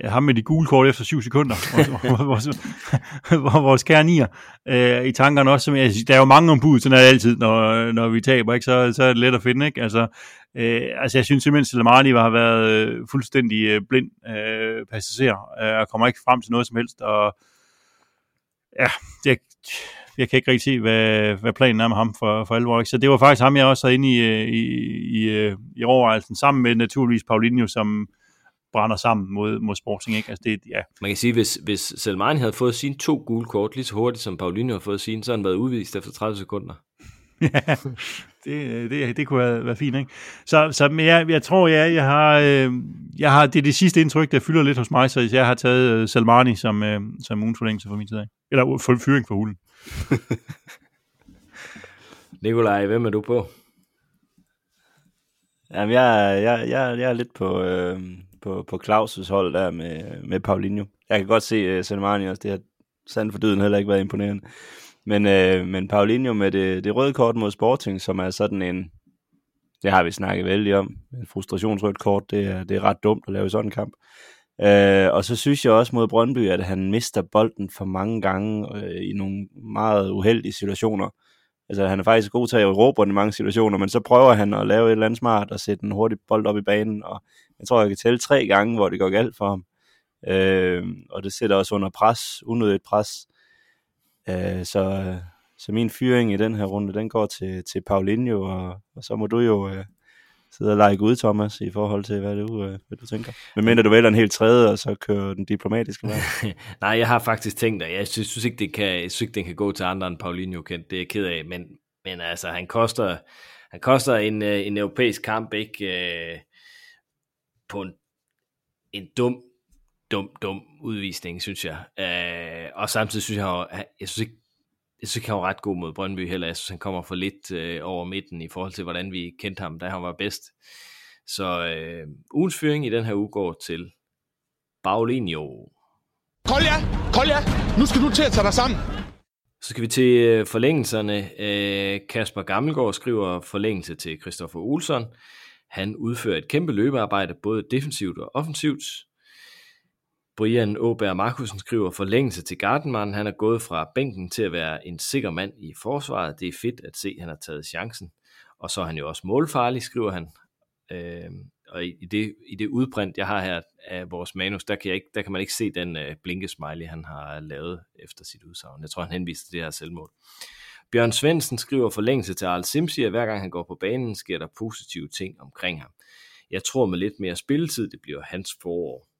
ham 0.04 0.22
med 0.22 0.34
de 0.34 0.42
gule 0.42 0.66
kort 0.66 0.88
efter 0.88 1.04
7 1.04 1.22
sekunder, 1.22 1.54
vores, 2.24 2.48
vores, 3.30 3.62
vores 3.62 3.82
kære 3.82 4.04
nier, 4.04 4.26
øh, 4.68 5.04
i 5.04 5.12
tankerne 5.12 5.50
også. 5.50 5.64
Som 5.64 5.76
jeg, 5.76 5.92
der 6.08 6.14
er 6.14 6.18
jo 6.18 6.24
mange 6.24 6.52
ombud, 6.52 6.80
sådan 6.80 6.98
er 6.98 7.02
det 7.02 7.08
altid, 7.08 7.36
når, 7.36 7.92
når 7.92 8.08
vi 8.08 8.20
taber, 8.20 8.54
ikke? 8.54 8.64
Så, 8.64 8.92
så 8.92 9.02
er 9.02 9.08
det 9.08 9.16
let 9.16 9.34
at 9.34 9.42
finde. 9.42 9.66
Ikke? 9.66 9.82
Altså, 9.82 10.06
øh, 10.56 10.82
altså 11.02 11.18
jeg 11.18 11.24
synes 11.24 11.42
simpelthen, 11.42 11.62
at 11.62 11.66
Salamani 11.66 12.10
har 12.10 12.30
været 12.30 12.68
øh, 12.70 13.06
fuldstændig 13.10 13.64
øh, 13.64 13.80
blind 13.88 14.10
øh, 14.28 14.86
passager, 14.92 15.62
øh, 15.62 15.80
og 15.80 15.88
kommer 15.88 16.06
ikke 16.06 16.20
frem 16.24 16.42
til 16.42 16.52
noget 16.52 16.66
som 16.66 16.76
helst, 16.76 17.00
og 17.00 17.36
ja, 18.80 18.86
det, 19.24 19.38
jeg 20.18 20.30
kan 20.30 20.36
ikke 20.36 20.50
rigtig 20.50 20.64
se, 20.64 20.80
hvad, 20.80 21.34
hvad 21.34 21.52
planen 21.52 21.80
er 21.80 21.88
med 21.88 21.96
ham 21.96 22.14
for, 22.18 22.44
for 22.44 22.54
alvor. 22.54 22.80
Ikke? 22.80 22.90
Så 22.90 22.98
det 22.98 23.10
var 23.10 23.16
faktisk 23.16 23.42
ham, 23.42 23.56
jeg 23.56 23.66
også 23.66 23.86
havde 23.86 23.94
inde 23.94 24.14
i, 24.14 24.18
øh, 24.18 24.48
i, 24.48 24.62
i, 25.20 25.54
i 25.76 25.84
overvejelsen, 25.84 26.36
sammen 26.36 26.62
med 26.62 26.74
naturligvis 26.74 27.24
Paulinho, 27.24 27.66
som, 27.66 28.08
brænder 28.72 28.96
sammen 28.96 29.34
mod, 29.34 29.58
mod 29.58 29.76
Sporting. 29.76 30.16
Ikke? 30.16 30.28
Altså 30.28 30.42
det, 30.44 30.60
ja. 30.70 30.80
Man 31.00 31.08
kan 31.08 31.16
sige, 31.16 31.32
hvis, 31.32 31.58
hvis 31.62 31.92
Selmani 31.96 32.38
havde 32.38 32.52
fået 32.52 32.74
sine 32.74 32.94
to 32.94 33.24
gule 33.26 33.46
kort 33.46 33.74
lige 33.74 33.84
så 33.84 33.94
hurtigt, 33.94 34.22
som 34.22 34.36
Paulinho 34.36 34.74
har 34.74 34.80
fået 34.80 35.00
sine, 35.00 35.24
så 35.24 35.32
har 35.32 35.36
han 35.36 35.44
været 35.44 35.54
udvist 35.54 35.96
efter 35.96 36.12
30 36.12 36.36
sekunder. 36.36 36.74
ja, 37.42 37.76
det, 38.44 38.90
det, 38.90 39.16
det 39.16 39.26
kunne 39.26 39.42
have 39.42 39.64
været 39.64 39.78
fint, 39.78 39.96
ikke? 39.96 40.10
Så, 40.46 40.68
så 40.72 40.88
men 40.88 41.06
jeg, 41.06 41.30
jeg 41.30 41.42
tror, 41.42 41.68
jeg, 41.68 41.94
jeg 41.94 42.04
har, 42.04 42.38
øh, 42.38 42.72
jeg 43.18 43.32
har, 43.32 43.46
det 43.46 43.58
er 43.58 43.62
det 43.62 43.74
sidste 43.74 44.00
indtryk, 44.00 44.32
der 44.32 44.40
fylder 44.40 44.62
lidt 44.62 44.78
hos 44.78 44.90
mig, 44.90 45.10
så 45.10 45.28
jeg 45.32 45.46
har 45.46 45.54
taget 45.54 45.90
øh, 45.90 46.08
Salmani 46.08 46.56
som, 46.56 46.82
øh, 46.82 47.00
som 47.24 47.42
ugens 47.42 47.58
forlængelse 47.58 47.88
for 47.88 47.96
min 47.96 48.06
tid 48.06 48.18
af. 48.18 48.26
Eller 48.50 48.78
for, 48.78 48.96
fyring 49.04 49.28
for 49.28 49.34
hulen. 49.34 49.56
Nikolaj, 52.42 52.86
hvem 52.86 53.06
er 53.06 53.10
du 53.10 53.20
på? 53.20 53.46
Jamen, 55.70 55.94
jeg, 55.94 56.42
jeg, 56.42 56.68
jeg, 56.68 56.98
jeg 56.98 57.08
er 57.08 57.12
lidt 57.12 57.34
på, 57.34 57.62
øh, 57.62 58.00
på, 58.46 58.64
på 58.68 58.80
Claus' 58.84 59.28
hold 59.32 59.52
der 59.52 59.70
med, 59.70 60.22
med 60.22 60.40
Paulinho. 60.40 60.84
Jeg 61.08 61.18
kan 61.18 61.26
godt 61.26 61.42
se 61.42 61.56
øh, 61.56 61.78
uh, 61.78 61.84
Sanemani 61.84 62.28
også, 62.28 62.40
det 62.42 62.50
har 62.50 62.58
sandt 63.06 63.32
for 63.32 63.38
døden 63.38 63.60
heller 63.60 63.78
ikke 63.78 63.88
været 63.88 64.00
imponerende. 64.00 64.42
Men, 65.06 65.26
uh, 65.26 65.66
men 65.66 65.88
Paulinho 65.88 66.32
med 66.32 66.50
det, 66.50 66.84
det 66.84 66.96
røde 66.96 67.12
kort 67.12 67.36
mod 67.36 67.50
Sporting, 67.50 68.00
som 68.00 68.18
er 68.18 68.30
sådan 68.30 68.62
en, 68.62 68.84
det 69.82 69.90
har 69.90 70.02
vi 70.02 70.10
snakket 70.10 70.44
vældig 70.44 70.76
om, 70.76 70.96
en 71.12 71.26
frustrationsrødt 71.26 71.98
kort, 71.98 72.30
det 72.30 72.46
er, 72.46 72.64
det 72.64 72.76
er 72.76 72.80
ret 72.80 73.02
dumt 73.02 73.24
at 73.26 73.32
lave 73.32 73.50
sådan 73.50 73.66
en 73.66 73.70
kamp. 73.70 73.92
Uh, 74.62 75.14
og 75.16 75.24
så 75.24 75.36
synes 75.36 75.64
jeg 75.64 75.72
også 75.72 75.96
mod 75.96 76.08
Brøndby, 76.08 76.48
at 76.48 76.64
han 76.64 76.90
mister 76.90 77.22
bolden 77.32 77.70
for 77.76 77.84
mange 77.84 78.22
gange 78.22 78.68
uh, 78.74 79.10
i 79.10 79.12
nogle 79.14 79.48
meget 79.74 80.10
uheldige 80.10 80.52
situationer. 80.52 81.14
Altså, 81.68 81.86
han 81.86 81.98
er 82.00 82.04
faktisk 82.04 82.32
god 82.32 82.48
til 82.48 82.56
at 82.56 82.76
råbe 82.76 83.02
i 83.02 83.06
mange 83.06 83.32
situationer, 83.32 83.78
men 83.78 83.88
så 83.88 84.00
prøver 84.00 84.32
han 84.32 84.54
at 84.54 84.66
lave 84.66 84.86
et 84.86 84.92
eller 84.92 85.06
andet 85.06 85.18
smart 85.18 85.50
og 85.50 85.60
sætte 85.60 85.84
en 85.84 85.92
hurtig 85.92 86.18
bold 86.28 86.46
op 86.46 86.56
i 86.56 86.62
banen, 86.62 87.04
og 87.04 87.22
jeg 87.58 87.68
tror, 87.68 87.80
jeg 87.80 87.88
kan 87.88 87.96
tælle 87.96 88.18
tre 88.18 88.46
gange, 88.46 88.76
hvor 88.76 88.88
det 88.88 88.98
går 88.98 89.10
galt 89.10 89.36
for 89.36 89.48
ham. 89.48 89.64
Øh, 90.28 90.84
og 91.10 91.22
det 91.22 91.32
sætter 91.32 91.56
også 91.56 91.74
under 91.74 91.90
pres, 91.90 92.20
unødigt 92.46 92.82
pres. 92.82 93.26
Øh, 94.28 94.64
så, 94.64 95.16
så 95.58 95.72
min 95.72 95.90
fyring 95.90 96.32
i 96.32 96.36
den 96.36 96.54
her 96.54 96.64
runde, 96.64 96.92
den 96.92 97.08
går 97.08 97.26
til, 97.26 97.64
til 97.72 97.82
Paulinho, 97.86 98.42
og, 98.42 98.80
og 98.96 99.04
så 99.04 99.16
må 99.16 99.26
du 99.26 99.38
jo 99.38 99.68
øh, 99.68 99.84
sidde 100.58 100.70
og 100.70 100.76
lege 100.76 101.00
ud, 101.00 101.16
Thomas, 101.16 101.60
i 101.60 101.70
forhold 101.70 102.04
til, 102.04 102.20
hvad 102.20 102.36
du, 102.36 102.64
øh, 102.64 102.78
hvad 102.88 102.98
du 102.98 103.06
tænker. 103.06 103.32
Men 103.56 103.64
mindre 103.64 103.82
du 103.82 103.90
vælger 103.90 104.08
en 104.08 104.14
helt 104.14 104.32
tredje, 104.32 104.68
og 104.68 104.78
så 104.78 104.94
kører 104.94 105.34
den 105.34 105.44
diplomatiske 105.44 106.06
vej. 106.06 106.18
Nej, 106.80 106.90
jeg 106.90 107.08
har 107.08 107.18
faktisk 107.18 107.56
tænkt, 107.56 107.82
at 107.82 107.92
jeg 107.92 108.08
synes, 108.08 108.28
synes 108.28 108.44
ikke, 108.44 108.56
det 108.56 108.72
kan, 108.72 108.86
jeg 108.86 109.10
synes 109.12 109.20
ikke, 109.20 109.34
den 109.34 109.44
kan 109.44 109.54
gå 109.54 109.72
til 109.72 109.84
andre 109.84 110.06
end 110.06 110.18
Paulinho, 110.18 110.62
kendt. 110.62 110.90
Det 110.90 110.96
er 110.96 111.00
jeg 111.00 111.08
ked 111.08 111.24
af, 111.24 111.44
men, 111.44 111.66
men 112.04 112.20
altså, 112.20 112.48
han 112.48 112.66
koster, 112.66 113.16
han 113.70 113.80
koster 113.80 114.16
en, 114.16 114.42
øh, 114.42 114.66
en 114.66 114.76
europæisk 114.76 115.22
kamp, 115.22 115.54
ikke? 115.54 116.32
Øh, 116.32 116.38
på 117.68 117.82
en, 117.82 117.92
en 118.92 119.08
dum, 119.16 119.42
dum, 120.10 120.30
dum 120.42 120.62
udvisning, 120.82 121.42
synes 121.42 121.64
jeg. 121.64 121.78
Øh, 122.00 122.70
og 122.74 122.90
samtidig 122.90 123.22
synes 123.22 123.38
jeg, 123.38 123.66
jeg 124.00 124.08
synes 124.08 124.28
ikke, 124.28 124.45
jeg 125.00 125.08
synes 125.08 125.26
han 125.26 125.34
var 125.34 125.40
ret 125.40 125.62
god 125.62 125.76
mod 125.76 125.92
Brøndby 125.92 126.28
heller. 126.28 126.46
Jeg 126.46 126.56
synes, 126.56 126.68
han 126.68 126.78
kommer 126.78 127.02
for 127.02 127.14
lidt 127.14 127.50
øh, 127.50 127.80
over 127.82 128.04
midten 128.04 128.42
i 128.42 128.48
forhold 128.48 128.72
til, 128.72 128.84
hvordan 128.84 129.12
vi 129.12 129.32
kendte 129.38 129.60
ham, 129.60 129.78
da 129.78 129.88
han 129.88 130.02
var 130.02 130.14
bedst. 130.18 130.42
Så 131.26 131.66
øh, 131.66 132.06
ugens 132.34 132.58
fyring 132.58 132.86
i 132.86 132.90
den 132.90 133.04
her 133.04 133.14
uge 133.14 133.28
går 133.28 133.56
til 133.66 133.92
Baglinho. 134.82 135.68
Kolja! 136.48 136.76
Kolja! 137.12 137.38
Nu 137.78 137.86
skal 137.86 138.02
du 138.02 138.10
til 138.10 138.22
at 138.22 138.32
tage 138.32 138.44
dig 138.44 138.54
sammen. 138.54 138.78
Så 139.62 139.68
skal 139.70 139.82
vi 139.82 139.88
til 139.88 140.16
øh, 140.16 140.46
forlængelserne. 140.46 141.40
Øh, 141.40 142.00
Kasper 142.08 142.42
Gammelgaard 142.42 142.92
skriver 142.92 143.40
forlængelse 143.40 143.94
til 143.94 144.20
Christoffer 144.20 144.60
Olsson. 144.60 145.04
Han 145.70 145.96
udfører 145.96 146.38
et 146.38 146.48
kæmpe 146.48 146.72
løbearbejde, 146.72 147.34
både 147.42 147.62
defensivt 147.70 148.18
og 148.18 148.30
offensivt. 148.34 148.82
Brian 150.36 150.76
Åberg 150.78 151.16
Markusen 151.16 151.58
skriver 151.58 151.90
forlængelse 151.90 152.42
til 152.42 152.58
Gardenman. 152.58 153.14
Han 153.14 153.26
er 153.26 153.32
gået 153.38 153.62
fra 153.62 153.90
bænken 153.94 154.30
til 154.30 154.42
at 154.42 154.52
være 154.52 154.86
en 154.86 154.98
sikker 154.98 155.30
mand 155.30 155.52
i 155.58 155.72
forsvaret. 155.82 156.40
Det 156.40 156.48
er 156.48 156.52
fedt 156.62 156.80
at 156.84 156.96
se, 156.96 157.08
at 157.08 157.20
han 157.20 157.28
har 157.28 157.38
taget 157.46 157.66
chancen. 157.66 158.12
Og 158.58 158.70
så 158.70 158.80
er 158.80 158.84
han 158.84 158.96
jo 158.96 159.08
også 159.08 159.22
målfarlig, 159.24 159.82
skriver 159.82 160.10
han. 160.10 160.28
Øh, 160.92 161.30
og 161.68 161.84
i 161.84 162.06
det, 162.10 162.34
i 162.48 162.56
det 162.56 162.68
udprint, 162.68 163.16
jeg 163.16 163.26
har 163.26 163.40
her 163.40 163.60
af 163.88 164.10
vores 164.10 164.34
manus, 164.34 164.64
der 164.64 164.76
kan, 164.76 164.88
jeg 164.88 164.94
ikke, 164.94 165.06
der 165.14 165.22
kan 165.22 165.32
man 165.32 165.40
ikke 165.40 165.54
se 165.54 165.70
den 165.70 165.96
øh, 165.96 166.16
blinkesmiley, 166.22 166.86
han 166.86 167.04
har 167.04 167.40
lavet 167.40 167.80
efter 168.04 168.24
sit 168.24 168.44
udsagn. 168.44 168.82
Jeg 168.82 168.90
tror, 168.90 169.02
han 169.02 169.12
henviser 169.12 169.44
til 169.44 169.52
det 169.52 169.62
her 169.62 169.70
selvmål. 169.70 170.10
Bjørn 170.92 171.12
Svendsen 171.12 171.58
skriver 171.58 171.90
forlængelse 171.90 172.34
til 172.34 172.46
Arl 172.46 172.64
Simsi, 172.64 173.02
at 173.02 173.10
hver 173.10 173.26
gang 173.26 173.40
han 173.40 173.50
går 173.50 173.64
på 173.68 173.76
banen, 173.80 174.16
sker 174.16 174.38
der 174.38 174.46
positive 174.58 175.08
ting 175.08 175.40
omkring 175.40 175.82
ham. 175.82 175.90
Jeg 176.50 176.64
tror 176.64 176.86
med 176.86 176.98
lidt 176.98 177.20
mere 177.20 177.36
spilletid, 177.36 177.90
det 177.90 178.00
bliver 178.02 178.22
hans 178.22 178.50
forår. 178.62 179.15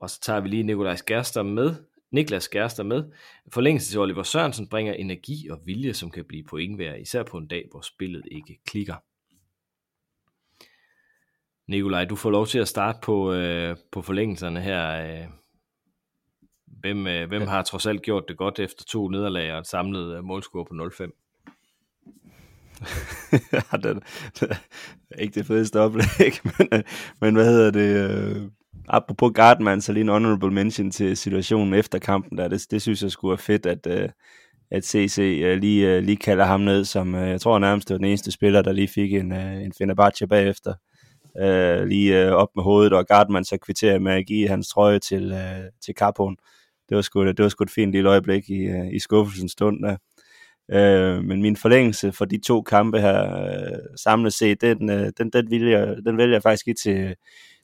Og 0.00 0.10
så 0.10 0.20
tager 0.20 0.40
vi 0.40 0.48
lige 0.48 0.62
Nikolaj 0.62 0.96
Skærster 0.96 1.42
med. 1.42 1.74
Niklas 2.10 2.42
Skærster 2.42 2.82
med. 2.82 3.04
Forlængelse 3.52 3.90
til 3.90 4.00
Oliver 4.00 4.22
Sørensen 4.22 4.68
bringer 4.68 4.92
energi 4.92 5.48
og 5.48 5.60
vilje, 5.64 5.94
som 5.94 6.10
kan 6.10 6.24
blive 6.24 6.44
pointværd, 6.44 7.00
især 7.00 7.22
på 7.22 7.38
en 7.38 7.46
dag, 7.46 7.68
hvor 7.70 7.80
spillet 7.80 8.22
ikke 8.30 8.58
klikker. 8.66 8.94
Nikolaj, 11.70 12.04
du 12.04 12.16
får 12.16 12.30
lov 12.30 12.46
til 12.46 12.58
at 12.58 12.68
starte 12.68 12.98
på, 13.02 13.32
øh, 13.32 13.76
på 13.92 14.02
forlængelserne 14.02 14.60
her. 14.60 15.06
Øh. 15.06 15.28
Hvem, 16.66 17.06
øh, 17.06 17.28
hvem 17.28 17.42
ja. 17.42 17.48
har 17.48 17.62
trods 17.62 17.86
alt 17.86 18.02
gjort 18.02 18.24
det 18.28 18.36
godt 18.36 18.58
efter 18.58 18.84
to 18.84 19.08
nederlag 19.08 19.52
og 19.52 19.58
et 19.58 19.66
samlet 19.66 20.16
øh, 20.16 20.24
målscore 20.24 20.64
på 20.64 20.74
0-5? 20.74 21.20
ja, 23.52 23.60
er 23.72 25.18
ikke 25.22 25.34
det 25.34 25.46
fedeste 25.46 25.80
oplæg, 25.80 26.32
men, 26.58 26.68
øh, 26.72 26.82
men 27.20 27.34
hvad 27.34 27.44
hedder 27.44 27.70
det? 27.70 28.10
Øh, 28.10 28.42
apropos 28.88 29.32
Gardman, 29.34 29.80
så 29.80 29.92
lige 29.92 30.00
en 30.00 30.08
honorable 30.08 30.50
mention 30.50 30.90
til 30.90 31.16
situationen 31.16 31.74
efter 31.74 31.98
kampen, 31.98 32.38
der, 32.38 32.48
det, 32.48 32.66
det 32.70 32.82
synes 32.82 33.02
jeg 33.02 33.10
skulle 33.10 33.30
være 33.30 33.38
fedt, 33.38 33.66
at, 33.66 33.86
øh, 33.86 34.08
at 34.70 34.84
CC 34.86 35.18
uh, 35.18 35.48
øh, 35.48 35.58
lige, 35.58 35.98
uh, 35.98 36.04
lige 36.04 36.16
kalder 36.16 36.44
ham 36.44 36.60
ned, 36.60 36.84
som 36.84 37.14
uh, 37.14 37.20
jeg 37.20 37.40
tror 37.40 37.58
nærmest 37.58 37.88
det 37.88 37.94
var 37.94 37.98
den 37.98 38.06
eneste 38.06 38.30
spiller, 38.30 38.62
der 38.62 38.72
lige 38.72 38.88
fik 38.88 39.14
en, 39.14 39.32
uh, 39.32 39.62
en 39.62 39.72
Fenerbahce 39.78 40.26
bagefter. 40.26 40.74
Uh, 41.42 41.84
lige 41.88 42.26
uh, 42.26 42.32
op 42.32 42.48
med 42.56 42.64
hovedet, 42.64 42.92
og 42.92 43.06
Gardman 43.06 43.44
så 43.44 43.58
kvitterer 43.58 43.98
med 43.98 44.12
at 44.12 44.26
give 44.26 44.48
hans 44.48 44.68
trøje 44.68 44.98
til, 44.98 45.32
uh, 45.32 45.64
til 45.84 45.94
Capon. 45.94 46.36
Det 46.88 46.96
var, 46.96 47.02
sgu, 47.02 47.26
det 47.26 47.42
var 47.42 47.48
sgu 47.48 47.64
et 47.64 47.70
fint 47.70 47.92
lille 47.92 48.10
øjeblik 48.10 48.50
i, 48.50 48.70
uh, 48.70 48.94
i 48.94 48.98
skuffelsens 48.98 49.52
stund 49.52 49.82
der. 49.82 49.96
Uh, 50.68 51.24
men 51.24 51.42
min 51.42 51.56
forlængelse 51.56 52.12
for 52.12 52.24
de 52.24 52.40
to 52.46 52.62
kampe 52.62 53.00
her 53.00 53.44
uh, 53.44 53.78
samlet 53.96 54.32
set, 54.32 54.60
den, 54.60 54.88
den, 54.88 55.30
den, 55.30 55.50
vil 55.50 55.62
jeg, 55.62 55.96
den 56.06 56.18
vælger 56.18 56.34
jeg 56.34 56.42
faktisk 56.42 56.68
ikke 56.68 56.80
til, 56.80 57.14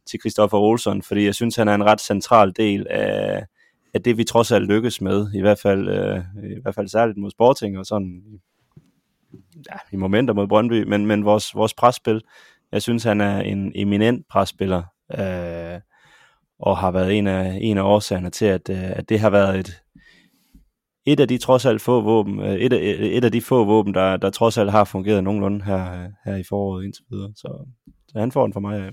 til 0.06 0.20
Christoffer 0.20 0.58
Olsson, 0.58 1.02
fordi 1.02 1.24
jeg 1.24 1.34
synes, 1.34 1.56
han 1.56 1.68
er 1.68 1.74
en 1.74 1.84
ret 1.84 2.00
central 2.00 2.52
del 2.56 2.86
af, 2.90 3.46
af 3.94 4.02
det, 4.02 4.18
vi 4.18 4.24
trods 4.24 4.52
alt 4.52 4.66
lykkes 4.66 5.00
med, 5.00 5.34
i 5.34 5.40
hvert 5.40 5.58
fald, 5.58 5.88
øh, 5.88 6.18
i 6.58 6.62
hvert 6.62 6.74
fald 6.74 6.88
særligt 6.88 7.18
mod 7.18 7.30
Sporting 7.30 7.78
og 7.78 7.86
sådan 7.86 8.22
ja, 9.70 9.78
i 9.92 9.96
momenter 9.96 10.34
mod 10.34 10.48
Brøndby, 10.48 10.82
men, 10.82 11.06
men 11.06 11.24
vores, 11.24 11.54
vores 11.54 11.74
presspil, 11.74 12.22
jeg 12.72 12.82
synes, 12.82 13.04
han 13.04 13.20
er 13.20 13.40
en 13.40 13.72
eminent 13.74 14.26
presspiller, 14.30 14.82
øh, 15.18 15.80
og 16.58 16.78
har 16.78 16.90
været 16.90 17.18
en 17.18 17.26
af, 17.26 17.58
en 17.60 17.78
af 17.78 17.82
årsagerne 17.82 18.30
til, 18.30 18.44
at, 18.44 18.70
øh, 18.70 18.90
at 18.90 19.08
det 19.08 19.20
har 19.20 19.30
været 19.30 19.58
et, 19.58 19.82
et 21.06 21.20
af 21.20 21.28
de 21.28 21.38
trods 21.38 21.66
alt 21.66 21.80
få 21.80 22.00
våben, 22.00 22.40
øh, 22.40 22.54
et 22.54 22.72
af, 22.72 22.78
et 23.00 23.24
af 23.24 23.32
de 23.32 23.40
få 23.40 23.64
våben, 23.64 23.94
der, 23.94 24.16
der 24.16 24.30
trods 24.30 24.58
alt 24.58 24.70
har 24.70 24.84
fungeret 24.84 25.24
nogenlunde 25.24 25.64
her, 25.64 26.08
her 26.24 26.36
i 26.36 26.44
foråret 26.48 26.84
indtil 26.84 27.04
videre. 27.10 27.32
Så, 27.36 27.66
så 28.08 28.18
han 28.18 28.32
får 28.32 28.46
den 28.46 28.52
for 28.52 28.60
mig. 28.60 28.92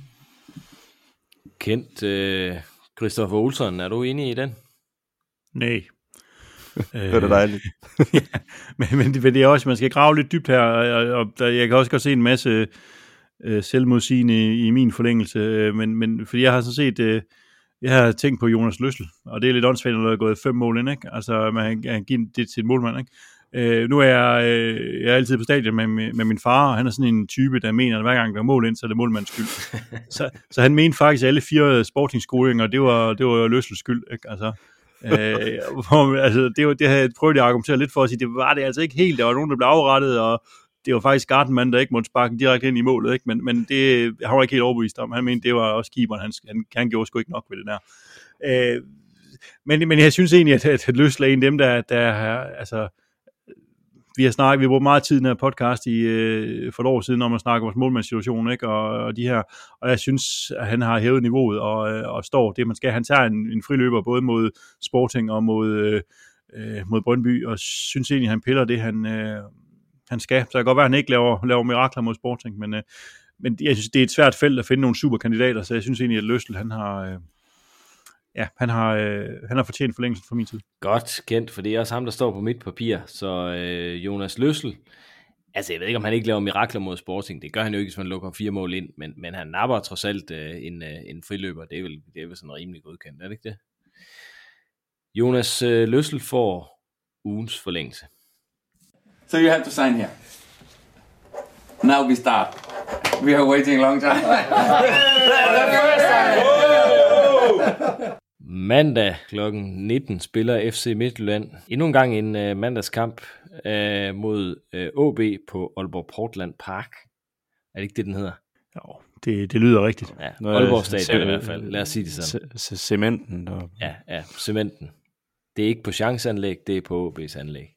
Kendt 1.59 2.03
øh, 2.03 2.55
Christoffer 2.97 3.37
Olsson, 3.37 3.79
er 3.79 3.87
du 3.87 4.03
enig 4.03 4.29
i 4.29 4.33
den? 4.33 4.55
Nej. 5.53 5.83
det 6.93 7.23
er 7.23 7.27
dejligt. 7.27 7.63
ja, 8.13 8.19
men, 8.77 8.87
men, 8.97 9.13
det, 9.13 9.23
det 9.23 9.43
er 9.43 9.47
også, 9.47 9.69
man 9.69 9.77
skal 9.77 9.89
grave 9.89 10.15
lidt 10.15 10.31
dybt 10.31 10.47
her, 10.47 10.59
og, 10.59 11.19
og 11.19 11.25
der, 11.39 11.47
jeg 11.47 11.67
kan 11.67 11.77
også 11.77 11.91
godt 11.91 12.01
se 12.01 12.13
en 12.13 12.23
masse 12.23 12.67
øh, 13.43 13.63
selvmodsigende 13.63 14.33
i, 14.33 14.67
i 14.67 14.71
min 14.71 14.91
forlængelse, 14.91 15.39
øh, 15.39 15.75
men, 15.75 15.95
men 15.95 16.25
fordi 16.25 16.43
jeg 16.43 16.53
har 16.53 16.61
sådan 16.61 16.73
set, 16.73 16.99
øh, 16.99 17.21
jeg 17.81 17.95
har 17.95 18.11
tænkt 18.11 18.39
på 18.39 18.47
Jonas 18.47 18.79
Løssel, 18.79 19.05
og 19.25 19.41
det 19.41 19.49
er 19.49 19.53
lidt 19.53 19.65
åndssvagt, 19.65 19.95
når 19.95 20.03
der 20.03 20.11
er 20.11 20.17
gået 20.17 20.37
fem 20.43 20.55
mål 20.55 20.79
ind, 20.79 20.89
ikke? 20.89 21.13
Altså, 21.13 21.51
man 21.51 21.81
kan 21.81 22.03
give 22.03 22.27
det 22.35 22.49
til 22.49 22.61
en 22.61 22.67
målmand, 22.67 22.99
ikke? 22.99 23.11
Øh, 23.55 23.89
nu 23.89 23.99
er 23.99 24.05
jeg, 24.05 24.45
øh, 24.45 25.03
jeg 25.03 25.11
er 25.11 25.15
altid 25.15 25.37
på 25.37 25.43
stadion 25.43 25.75
med, 25.75 25.87
med, 25.87 26.13
med 26.13 26.25
min 26.25 26.39
far, 26.39 26.69
og 26.69 26.77
han 26.77 26.87
er 26.87 26.91
sådan 26.91 27.15
en 27.15 27.27
type, 27.27 27.59
der 27.59 27.71
mener, 27.71 27.97
at 27.97 28.03
hver 28.03 28.15
gang 28.15 28.33
der 28.33 28.39
er 28.39 28.43
mål 28.43 28.67
ind, 28.67 28.75
så 28.75 28.85
er 28.85 28.87
det 28.87 28.97
målmands 28.97 29.33
skyld. 29.33 29.79
så, 30.17 30.29
så 30.51 30.61
han 30.61 30.75
mente 30.75 30.97
faktisk, 30.97 31.23
at 31.23 31.27
alle 31.27 31.41
fire 31.41 31.83
sportingscoringer, 31.83 32.67
det 32.67 32.81
var, 32.81 33.13
det 33.13 33.25
var 33.25 33.47
Løssels 33.47 33.79
skyld, 33.79 34.03
ikke? 34.11 34.29
Altså, 34.29 34.51
øh, 35.05 35.11
hvor, 35.73 36.17
altså, 36.17 36.51
det, 36.55 36.67
var, 36.67 36.73
det 36.73 36.87
havde 36.87 37.01
jeg 37.01 37.09
prøvet 37.19 37.37
at 37.37 37.43
argumentere 37.43 37.77
lidt 37.77 37.91
for 37.91 38.03
at 38.03 38.09
sige, 38.09 38.19
det 38.19 38.27
var 38.35 38.53
det 38.53 38.61
altså 38.61 38.81
ikke 38.81 38.95
helt. 38.95 39.17
Der 39.17 39.25
var 39.25 39.33
nogen, 39.33 39.49
der 39.49 39.55
blev 39.55 39.67
afrettet, 39.67 40.19
og 40.19 40.43
det 40.85 40.93
var 40.93 40.99
faktisk 40.99 41.27
Gartenmann, 41.27 41.73
der 41.73 41.79
ikke 41.79 41.93
måtte 41.93 42.07
sparke 42.07 42.37
direkte 42.39 42.67
ind 42.67 42.77
i 42.77 42.81
målet, 42.81 43.13
ikke? 43.13 43.23
Men, 43.27 43.45
men 43.45 43.65
det 43.69 44.03
han 44.25 44.35
var 44.35 44.41
ikke 44.41 44.51
helt 44.51 44.63
overbevist 44.63 44.99
om. 44.99 45.11
Han 45.11 45.23
mente, 45.23 45.47
det 45.47 45.55
var 45.55 45.71
også 45.71 45.91
keeperen, 45.91 46.21
han, 46.21 46.31
han, 46.47 46.65
han 46.75 46.89
gjorde 46.89 47.07
sgu 47.07 47.19
ikke 47.19 47.31
nok 47.31 47.45
ved 47.49 47.57
det 47.57 47.65
der. 47.65 47.77
Øh, 48.45 48.81
men, 49.65 49.87
men 49.87 49.99
jeg 49.99 50.13
synes 50.13 50.33
egentlig, 50.33 50.55
at, 50.55 50.65
at, 50.65 50.89
at 50.89 50.97
Løsel 50.97 51.23
er 51.23 51.27
en 51.27 51.43
af 51.43 51.51
dem, 51.51 51.57
der, 51.57 51.81
der 51.81 52.13
altså, 52.59 52.87
vi 54.17 54.23
har 54.23 54.31
snakket, 54.31 54.61
vi 54.61 54.67
brugt 54.67 54.83
meget 54.83 55.03
tid 55.03 55.15
i 55.15 55.19
den 55.19 55.25
her 55.25 55.33
podcast 55.33 55.85
i, 55.85 55.99
øh, 55.99 56.73
for 56.73 56.83
et 56.83 56.87
år 56.87 57.01
siden 57.01 57.21
om 57.21 57.33
at 57.33 57.41
snakke 57.41 57.63
om 57.63 57.65
vores 57.65 57.75
målmandssituation, 57.75 58.51
ikke? 58.51 58.67
Og, 58.67 59.05
og, 59.05 59.15
de 59.15 59.21
her, 59.21 59.43
og 59.81 59.89
jeg 59.89 59.99
synes, 59.99 60.51
at 60.57 60.67
han 60.67 60.81
har 60.81 60.99
hævet 60.99 61.23
niveauet 61.23 61.59
og, 61.59 61.91
øh, 61.91 62.13
og 62.13 62.25
står 62.25 62.51
det, 62.51 62.67
man 62.67 62.75
skal. 62.75 62.91
Han 62.91 63.03
tager 63.03 63.21
en, 63.21 63.51
en 63.51 63.63
friløber 63.63 64.01
både 64.01 64.21
mod 64.21 64.49
Sporting 64.81 65.31
og 65.31 65.43
mod, 65.43 65.69
øh, 65.69 66.01
øh 66.53 66.81
mod 66.87 67.01
Brøndby, 67.01 67.45
og 67.45 67.59
synes 67.59 68.11
egentlig, 68.11 68.27
at 68.27 68.29
han 68.29 68.41
piller 68.41 68.65
det, 68.65 68.79
han, 68.81 69.05
øh, 69.05 69.43
han 70.09 70.19
skal. 70.19 70.41
Så 70.41 70.45
det 70.45 70.53
kan 70.53 70.65
godt 70.65 70.77
være, 70.77 70.85
at 70.85 70.91
han 70.91 70.97
ikke 70.97 71.09
laver, 71.09 71.45
laver 71.45 71.63
mirakler 71.63 72.03
mod 72.03 72.15
Sporting, 72.15 72.57
men, 72.57 72.73
øh, 72.73 72.81
men 73.39 73.57
jeg 73.61 73.75
synes, 73.75 73.89
det 73.89 73.99
er 73.99 74.03
et 74.03 74.11
svært 74.11 74.35
felt 74.35 74.59
at 74.59 74.65
finde 74.65 74.81
nogle 74.81 74.99
superkandidater, 74.99 75.61
så 75.61 75.73
jeg 75.73 75.83
synes 75.83 75.99
egentlig, 75.99 76.17
at 76.17 76.23
Løstel, 76.23 76.55
han 76.55 76.71
har... 76.71 77.01
Øh, 77.01 77.17
ja, 78.37 78.47
han 78.57 78.69
har, 78.69 78.93
øh, 78.93 79.29
han 79.47 79.57
har 79.57 79.63
fortjent 79.63 79.95
forlængelsen 79.95 80.25
for 80.27 80.35
min 80.35 80.45
tid. 80.45 80.59
Godt 80.79 81.21
kendt, 81.27 81.51
for 81.51 81.61
det 81.61 81.75
er 81.75 81.79
også 81.79 81.93
ham, 81.93 82.05
der 82.05 82.11
står 82.11 82.31
på 82.31 82.41
mit 82.41 82.59
papir. 82.59 82.97
Så 83.05 83.27
øh, 83.27 84.05
Jonas 84.05 84.37
Løssel, 84.37 84.77
altså 85.53 85.73
jeg 85.73 85.79
ved 85.79 85.87
ikke, 85.87 85.97
om 85.97 86.03
han 86.03 86.13
ikke 86.13 86.27
laver 86.27 86.39
mirakler 86.39 86.81
mod 86.81 86.97
Sporting. 86.97 87.41
Det 87.41 87.53
gør 87.53 87.63
han 87.63 87.73
jo 87.73 87.79
ikke, 87.79 87.89
hvis 87.89 87.97
man 87.97 88.07
lukker 88.07 88.31
fire 88.31 88.51
mål 88.51 88.73
ind, 88.73 88.89
men, 88.97 89.13
men 89.17 89.33
han 89.33 89.47
napper 89.47 89.79
trods 89.79 90.05
alt 90.05 90.31
øh, 90.31 90.55
en, 90.55 90.83
øh, 90.83 90.97
en 91.05 91.23
friløber. 91.23 91.65
Det 91.65 91.77
er, 91.77 91.83
vel, 91.83 92.01
det 92.13 92.21
er 92.21 92.27
vel 92.27 92.37
sådan 92.37 92.53
rimelig 92.53 92.83
godkendt, 92.83 93.21
er 93.21 93.27
det 93.27 93.31
ikke 93.31 93.49
det? 93.49 93.57
Jonas 95.15 95.61
øh, 95.61 95.87
Løssel 95.87 96.19
får 96.19 96.81
ugens 97.25 97.59
forlængelse. 97.59 98.05
So 99.27 99.37
you 99.37 99.49
have 99.49 99.63
to 99.63 99.69
sign 99.69 99.93
here. 99.93 100.09
Now 101.83 102.07
we 102.07 102.15
start. 102.15 102.47
We 103.23 103.35
are 103.35 103.45
waiting 103.45 103.79
a 103.79 103.81
long 103.81 104.01
time. 104.01 104.13
the 104.21 105.71
first 105.71 106.05
time. 106.05 106.66
Mandag 108.49 109.15
kl. 109.29 109.39
19 109.53 110.19
spiller 110.19 110.71
FC 110.71 110.93
Midtjylland 110.95 111.51
endnu 111.67 111.85
en 111.85 111.93
gang 111.93 112.15
en 112.17 112.35
uh, 112.35 112.57
mandagskamp. 112.57 113.21
øh, 113.65 114.15
mod 114.15 114.55
øh, 114.73 114.89
OB 114.95 115.19
på 115.51 115.73
Aalborg 115.77 116.09
Portland 116.15 116.53
Park. 116.59 116.91
Er 117.75 117.79
det 117.79 117.83
ikke 117.83 117.93
det, 117.95 118.05
den 118.05 118.13
hedder? 118.13 118.31
Jo, 118.75 118.93
det, 119.25 119.51
det 119.51 119.61
lyder 119.61 119.85
rigtigt. 119.87 120.13
Ja, 120.19 120.25
Aalborg 120.49 120.85
Stadion 120.85 121.21
i 121.21 121.25
hvert 121.25 121.43
fald. 121.43 121.71
Lad 121.71 121.81
os 121.81 121.89
sige 121.89 122.03
det 122.05 122.11
sådan. 122.13 122.49
C- 122.49 122.59
c- 122.73 122.75
cementen. 122.75 123.47
Der. 123.47 123.69
Ja, 123.81 123.95
ja, 124.07 124.23
cementen. 124.23 124.91
Det 125.55 125.63
er 125.63 125.67
ikke 125.67 125.83
på 125.83 125.91
chanceanlæg, 125.91 126.57
det 126.67 126.77
er 126.77 126.81
på 126.81 127.13
OB's 127.19 127.39
anlæg. 127.39 127.67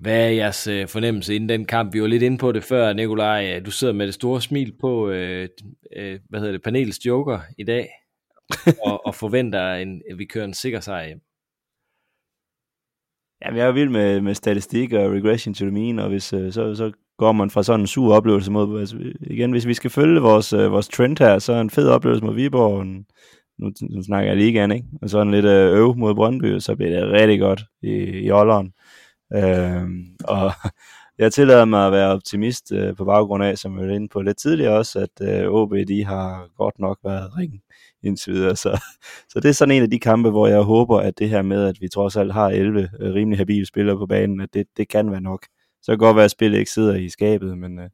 Hvad 0.00 0.24
er 0.26 0.28
jeres 0.30 0.66
øh, 0.66 0.88
fornemmelse 0.88 1.34
inden 1.34 1.48
den 1.48 1.64
kamp? 1.64 1.94
Vi 1.94 2.00
var 2.00 2.06
lidt 2.06 2.22
inde 2.22 2.38
på 2.38 2.52
det 2.52 2.64
før, 2.64 2.92
Nikolaj. 2.92 3.60
Du 3.66 3.70
sidder 3.70 3.92
med 3.94 4.06
det 4.06 4.14
store 4.14 4.42
smil 4.42 4.72
på, 4.80 5.10
øh, 5.10 5.48
øh, 5.96 6.20
hvad 6.28 6.40
hedder 6.40 6.52
det, 6.52 6.62
panelets 6.62 7.06
joker 7.06 7.40
i 7.58 7.64
dag, 7.64 7.88
og, 8.86 9.06
og 9.06 9.14
forventer, 9.14 9.74
en, 9.74 10.02
at 10.10 10.18
vi 10.18 10.24
kører 10.24 10.44
en 10.44 10.54
sikker 10.54 10.80
sejr 10.80 11.06
hjem. 11.06 11.20
Jamen, 13.44 13.58
jeg 13.58 13.66
er 13.68 13.72
vild 13.72 13.88
med, 13.88 14.20
med 14.20 14.34
statistik 14.34 14.92
og 14.92 15.12
regression 15.12 15.54
to 15.54 15.64
the 15.64 15.70
mean, 15.70 15.98
og 15.98 16.08
hvis, 16.08 16.32
øh, 16.32 16.52
så, 16.52 16.74
så 16.74 16.92
går 17.18 17.32
man 17.32 17.50
fra 17.50 17.62
sådan 17.62 17.80
en 17.80 17.86
sur 17.86 18.14
oplevelse 18.14 18.52
mod, 18.52 18.80
altså, 18.80 18.96
igen, 19.20 19.50
hvis 19.50 19.66
vi 19.66 19.74
skal 19.74 19.90
følge 19.90 20.20
vores, 20.20 20.52
øh, 20.52 20.72
vores 20.72 20.88
trend 20.88 21.18
her, 21.18 21.38
så 21.38 21.52
er 21.52 21.60
en 21.60 21.70
fed 21.70 21.88
oplevelse 21.88 22.24
mod 22.24 22.34
Viborg, 22.34 22.82
en, 22.82 23.06
nu, 23.58 23.72
nu 23.90 24.02
snakker 24.02 24.30
jeg 24.30 24.36
ligaen, 24.36 24.72
ikke? 24.72 24.86
Og 25.02 25.10
så 25.10 25.20
en 25.20 25.30
lidt 25.30 25.44
øh, 25.44 25.78
øv 25.78 25.96
mod 25.96 26.14
Brøndby, 26.14 26.54
og 26.54 26.62
så 26.62 26.76
bliver 26.76 26.90
det 26.90 27.12
rigtig 27.12 27.40
godt 27.40 27.62
i, 27.82 27.94
i 27.98 28.30
ålderen. 28.30 28.72
Øhm, 29.34 30.16
og 30.24 30.52
jeg 31.18 31.32
tillader 31.32 31.64
mig 31.64 31.86
at 31.86 31.92
være 31.92 32.12
optimist 32.12 32.72
øh, 32.72 32.96
på 32.96 33.04
baggrund 33.04 33.44
af, 33.44 33.58
som 33.58 33.78
jeg 33.78 33.88
var 33.88 33.94
inde 33.94 34.08
på 34.08 34.22
lidt 34.22 34.38
tidligere 34.38 34.78
også, 34.78 34.98
at 34.98 35.44
øh, 35.44 35.50
OB, 35.50 35.74
de 35.88 36.04
har 36.04 36.48
godt 36.56 36.78
nok 36.78 36.98
været 37.04 37.36
ring 37.38 37.52
indtil 38.02 38.32
videre. 38.32 38.56
Så, 38.56 38.80
så 39.28 39.40
det 39.40 39.48
er 39.48 39.52
sådan 39.52 39.74
en 39.74 39.82
af 39.82 39.90
de 39.90 39.98
kampe, 39.98 40.30
hvor 40.30 40.46
jeg 40.46 40.60
håber, 40.60 41.00
at 41.00 41.18
det 41.18 41.28
her 41.28 41.42
med, 41.42 41.64
at 41.64 41.76
vi 41.80 41.88
trods 41.88 42.16
alt 42.16 42.32
har 42.32 42.48
11 42.48 42.88
øh, 43.00 43.14
rimelig 43.14 43.38
habile 43.38 43.66
spillere 43.66 43.96
på 43.96 44.06
banen, 44.06 44.40
at 44.40 44.54
det, 44.54 44.66
det 44.76 44.88
kan 44.88 45.10
være 45.10 45.20
nok. 45.20 45.46
Så 45.82 45.92
kan 45.92 45.98
godt 45.98 46.16
være, 46.16 46.24
at 46.24 46.30
spillet 46.30 46.58
ikke 46.58 46.70
sidder 46.70 46.94
i 46.94 47.08
skabet, 47.08 47.58
men, 47.58 47.78
øh, 47.78 47.90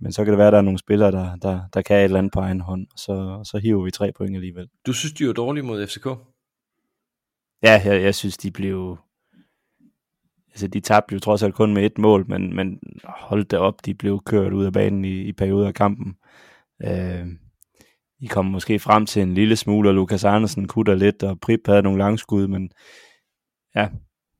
men 0.00 0.12
så 0.12 0.24
kan 0.24 0.32
det 0.32 0.38
være, 0.38 0.46
at 0.46 0.52
der 0.52 0.58
er 0.58 0.62
nogle 0.62 0.78
spillere, 0.78 1.12
der, 1.12 1.36
der, 1.36 1.60
der 1.74 1.82
kan 1.82 1.96
et 1.96 2.04
eller 2.04 2.18
andet 2.18 2.32
på 2.32 2.40
egen 2.40 2.60
hånd, 2.60 2.86
og 2.92 2.98
så, 2.98 3.40
så 3.44 3.58
hiver 3.58 3.84
vi 3.84 3.90
tre 3.90 4.12
point 4.12 4.36
alligevel. 4.36 4.68
Du 4.86 4.92
synes, 4.92 5.12
de 5.12 5.26
var 5.26 5.32
dårlige 5.32 5.64
mod 5.64 5.86
FCK? 5.86 6.06
Ja, 7.62 7.82
jeg, 7.84 8.02
jeg 8.02 8.14
synes, 8.14 8.36
de 8.36 8.50
blev... 8.50 8.96
Altså, 10.50 10.68
de 10.68 10.80
tabte 10.80 11.14
jo 11.14 11.20
trods 11.20 11.42
alt 11.42 11.54
kun 11.54 11.74
med 11.74 11.84
et 11.84 11.98
mål, 11.98 12.24
men, 12.28 12.56
men 12.56 12.80
hold 13.04 13.44
det 13.44 13.58
op, 13.58 13.86
de 13.86 13.94
blev 13.94 14.22
kørt 14.26 14.52
ud 14.52 14.64
af 14.64 14.72
banen 14.72 15.04
i, 15.04 15.22
i 15.22 15.32
perioder 15.32 15.66
af 15.66 15.74
kampen. 15.74 16.16
Øh, 16.84 17.26
de 18.20 18.28
kom 18.28 18.44
måske 18.44 18.78
frem 18.78 19.06
til 19.06 19.22
en 19.22 19.34
lille 19.34 19.56
smule, 19.56 19.88
og 19.88 19.94
Lukas 19.94 20.24
Andersen 20.24 20.68
kutter 20.68 20.94
lidt, 20.94 21.22
og 21.22 21.40
Prip 21.40 21.60
havde 21.66 21.82
nogle 21.82 21.98
langskud, 21.98 22.46
men 22.46 22.70
ja, 23.74 23.88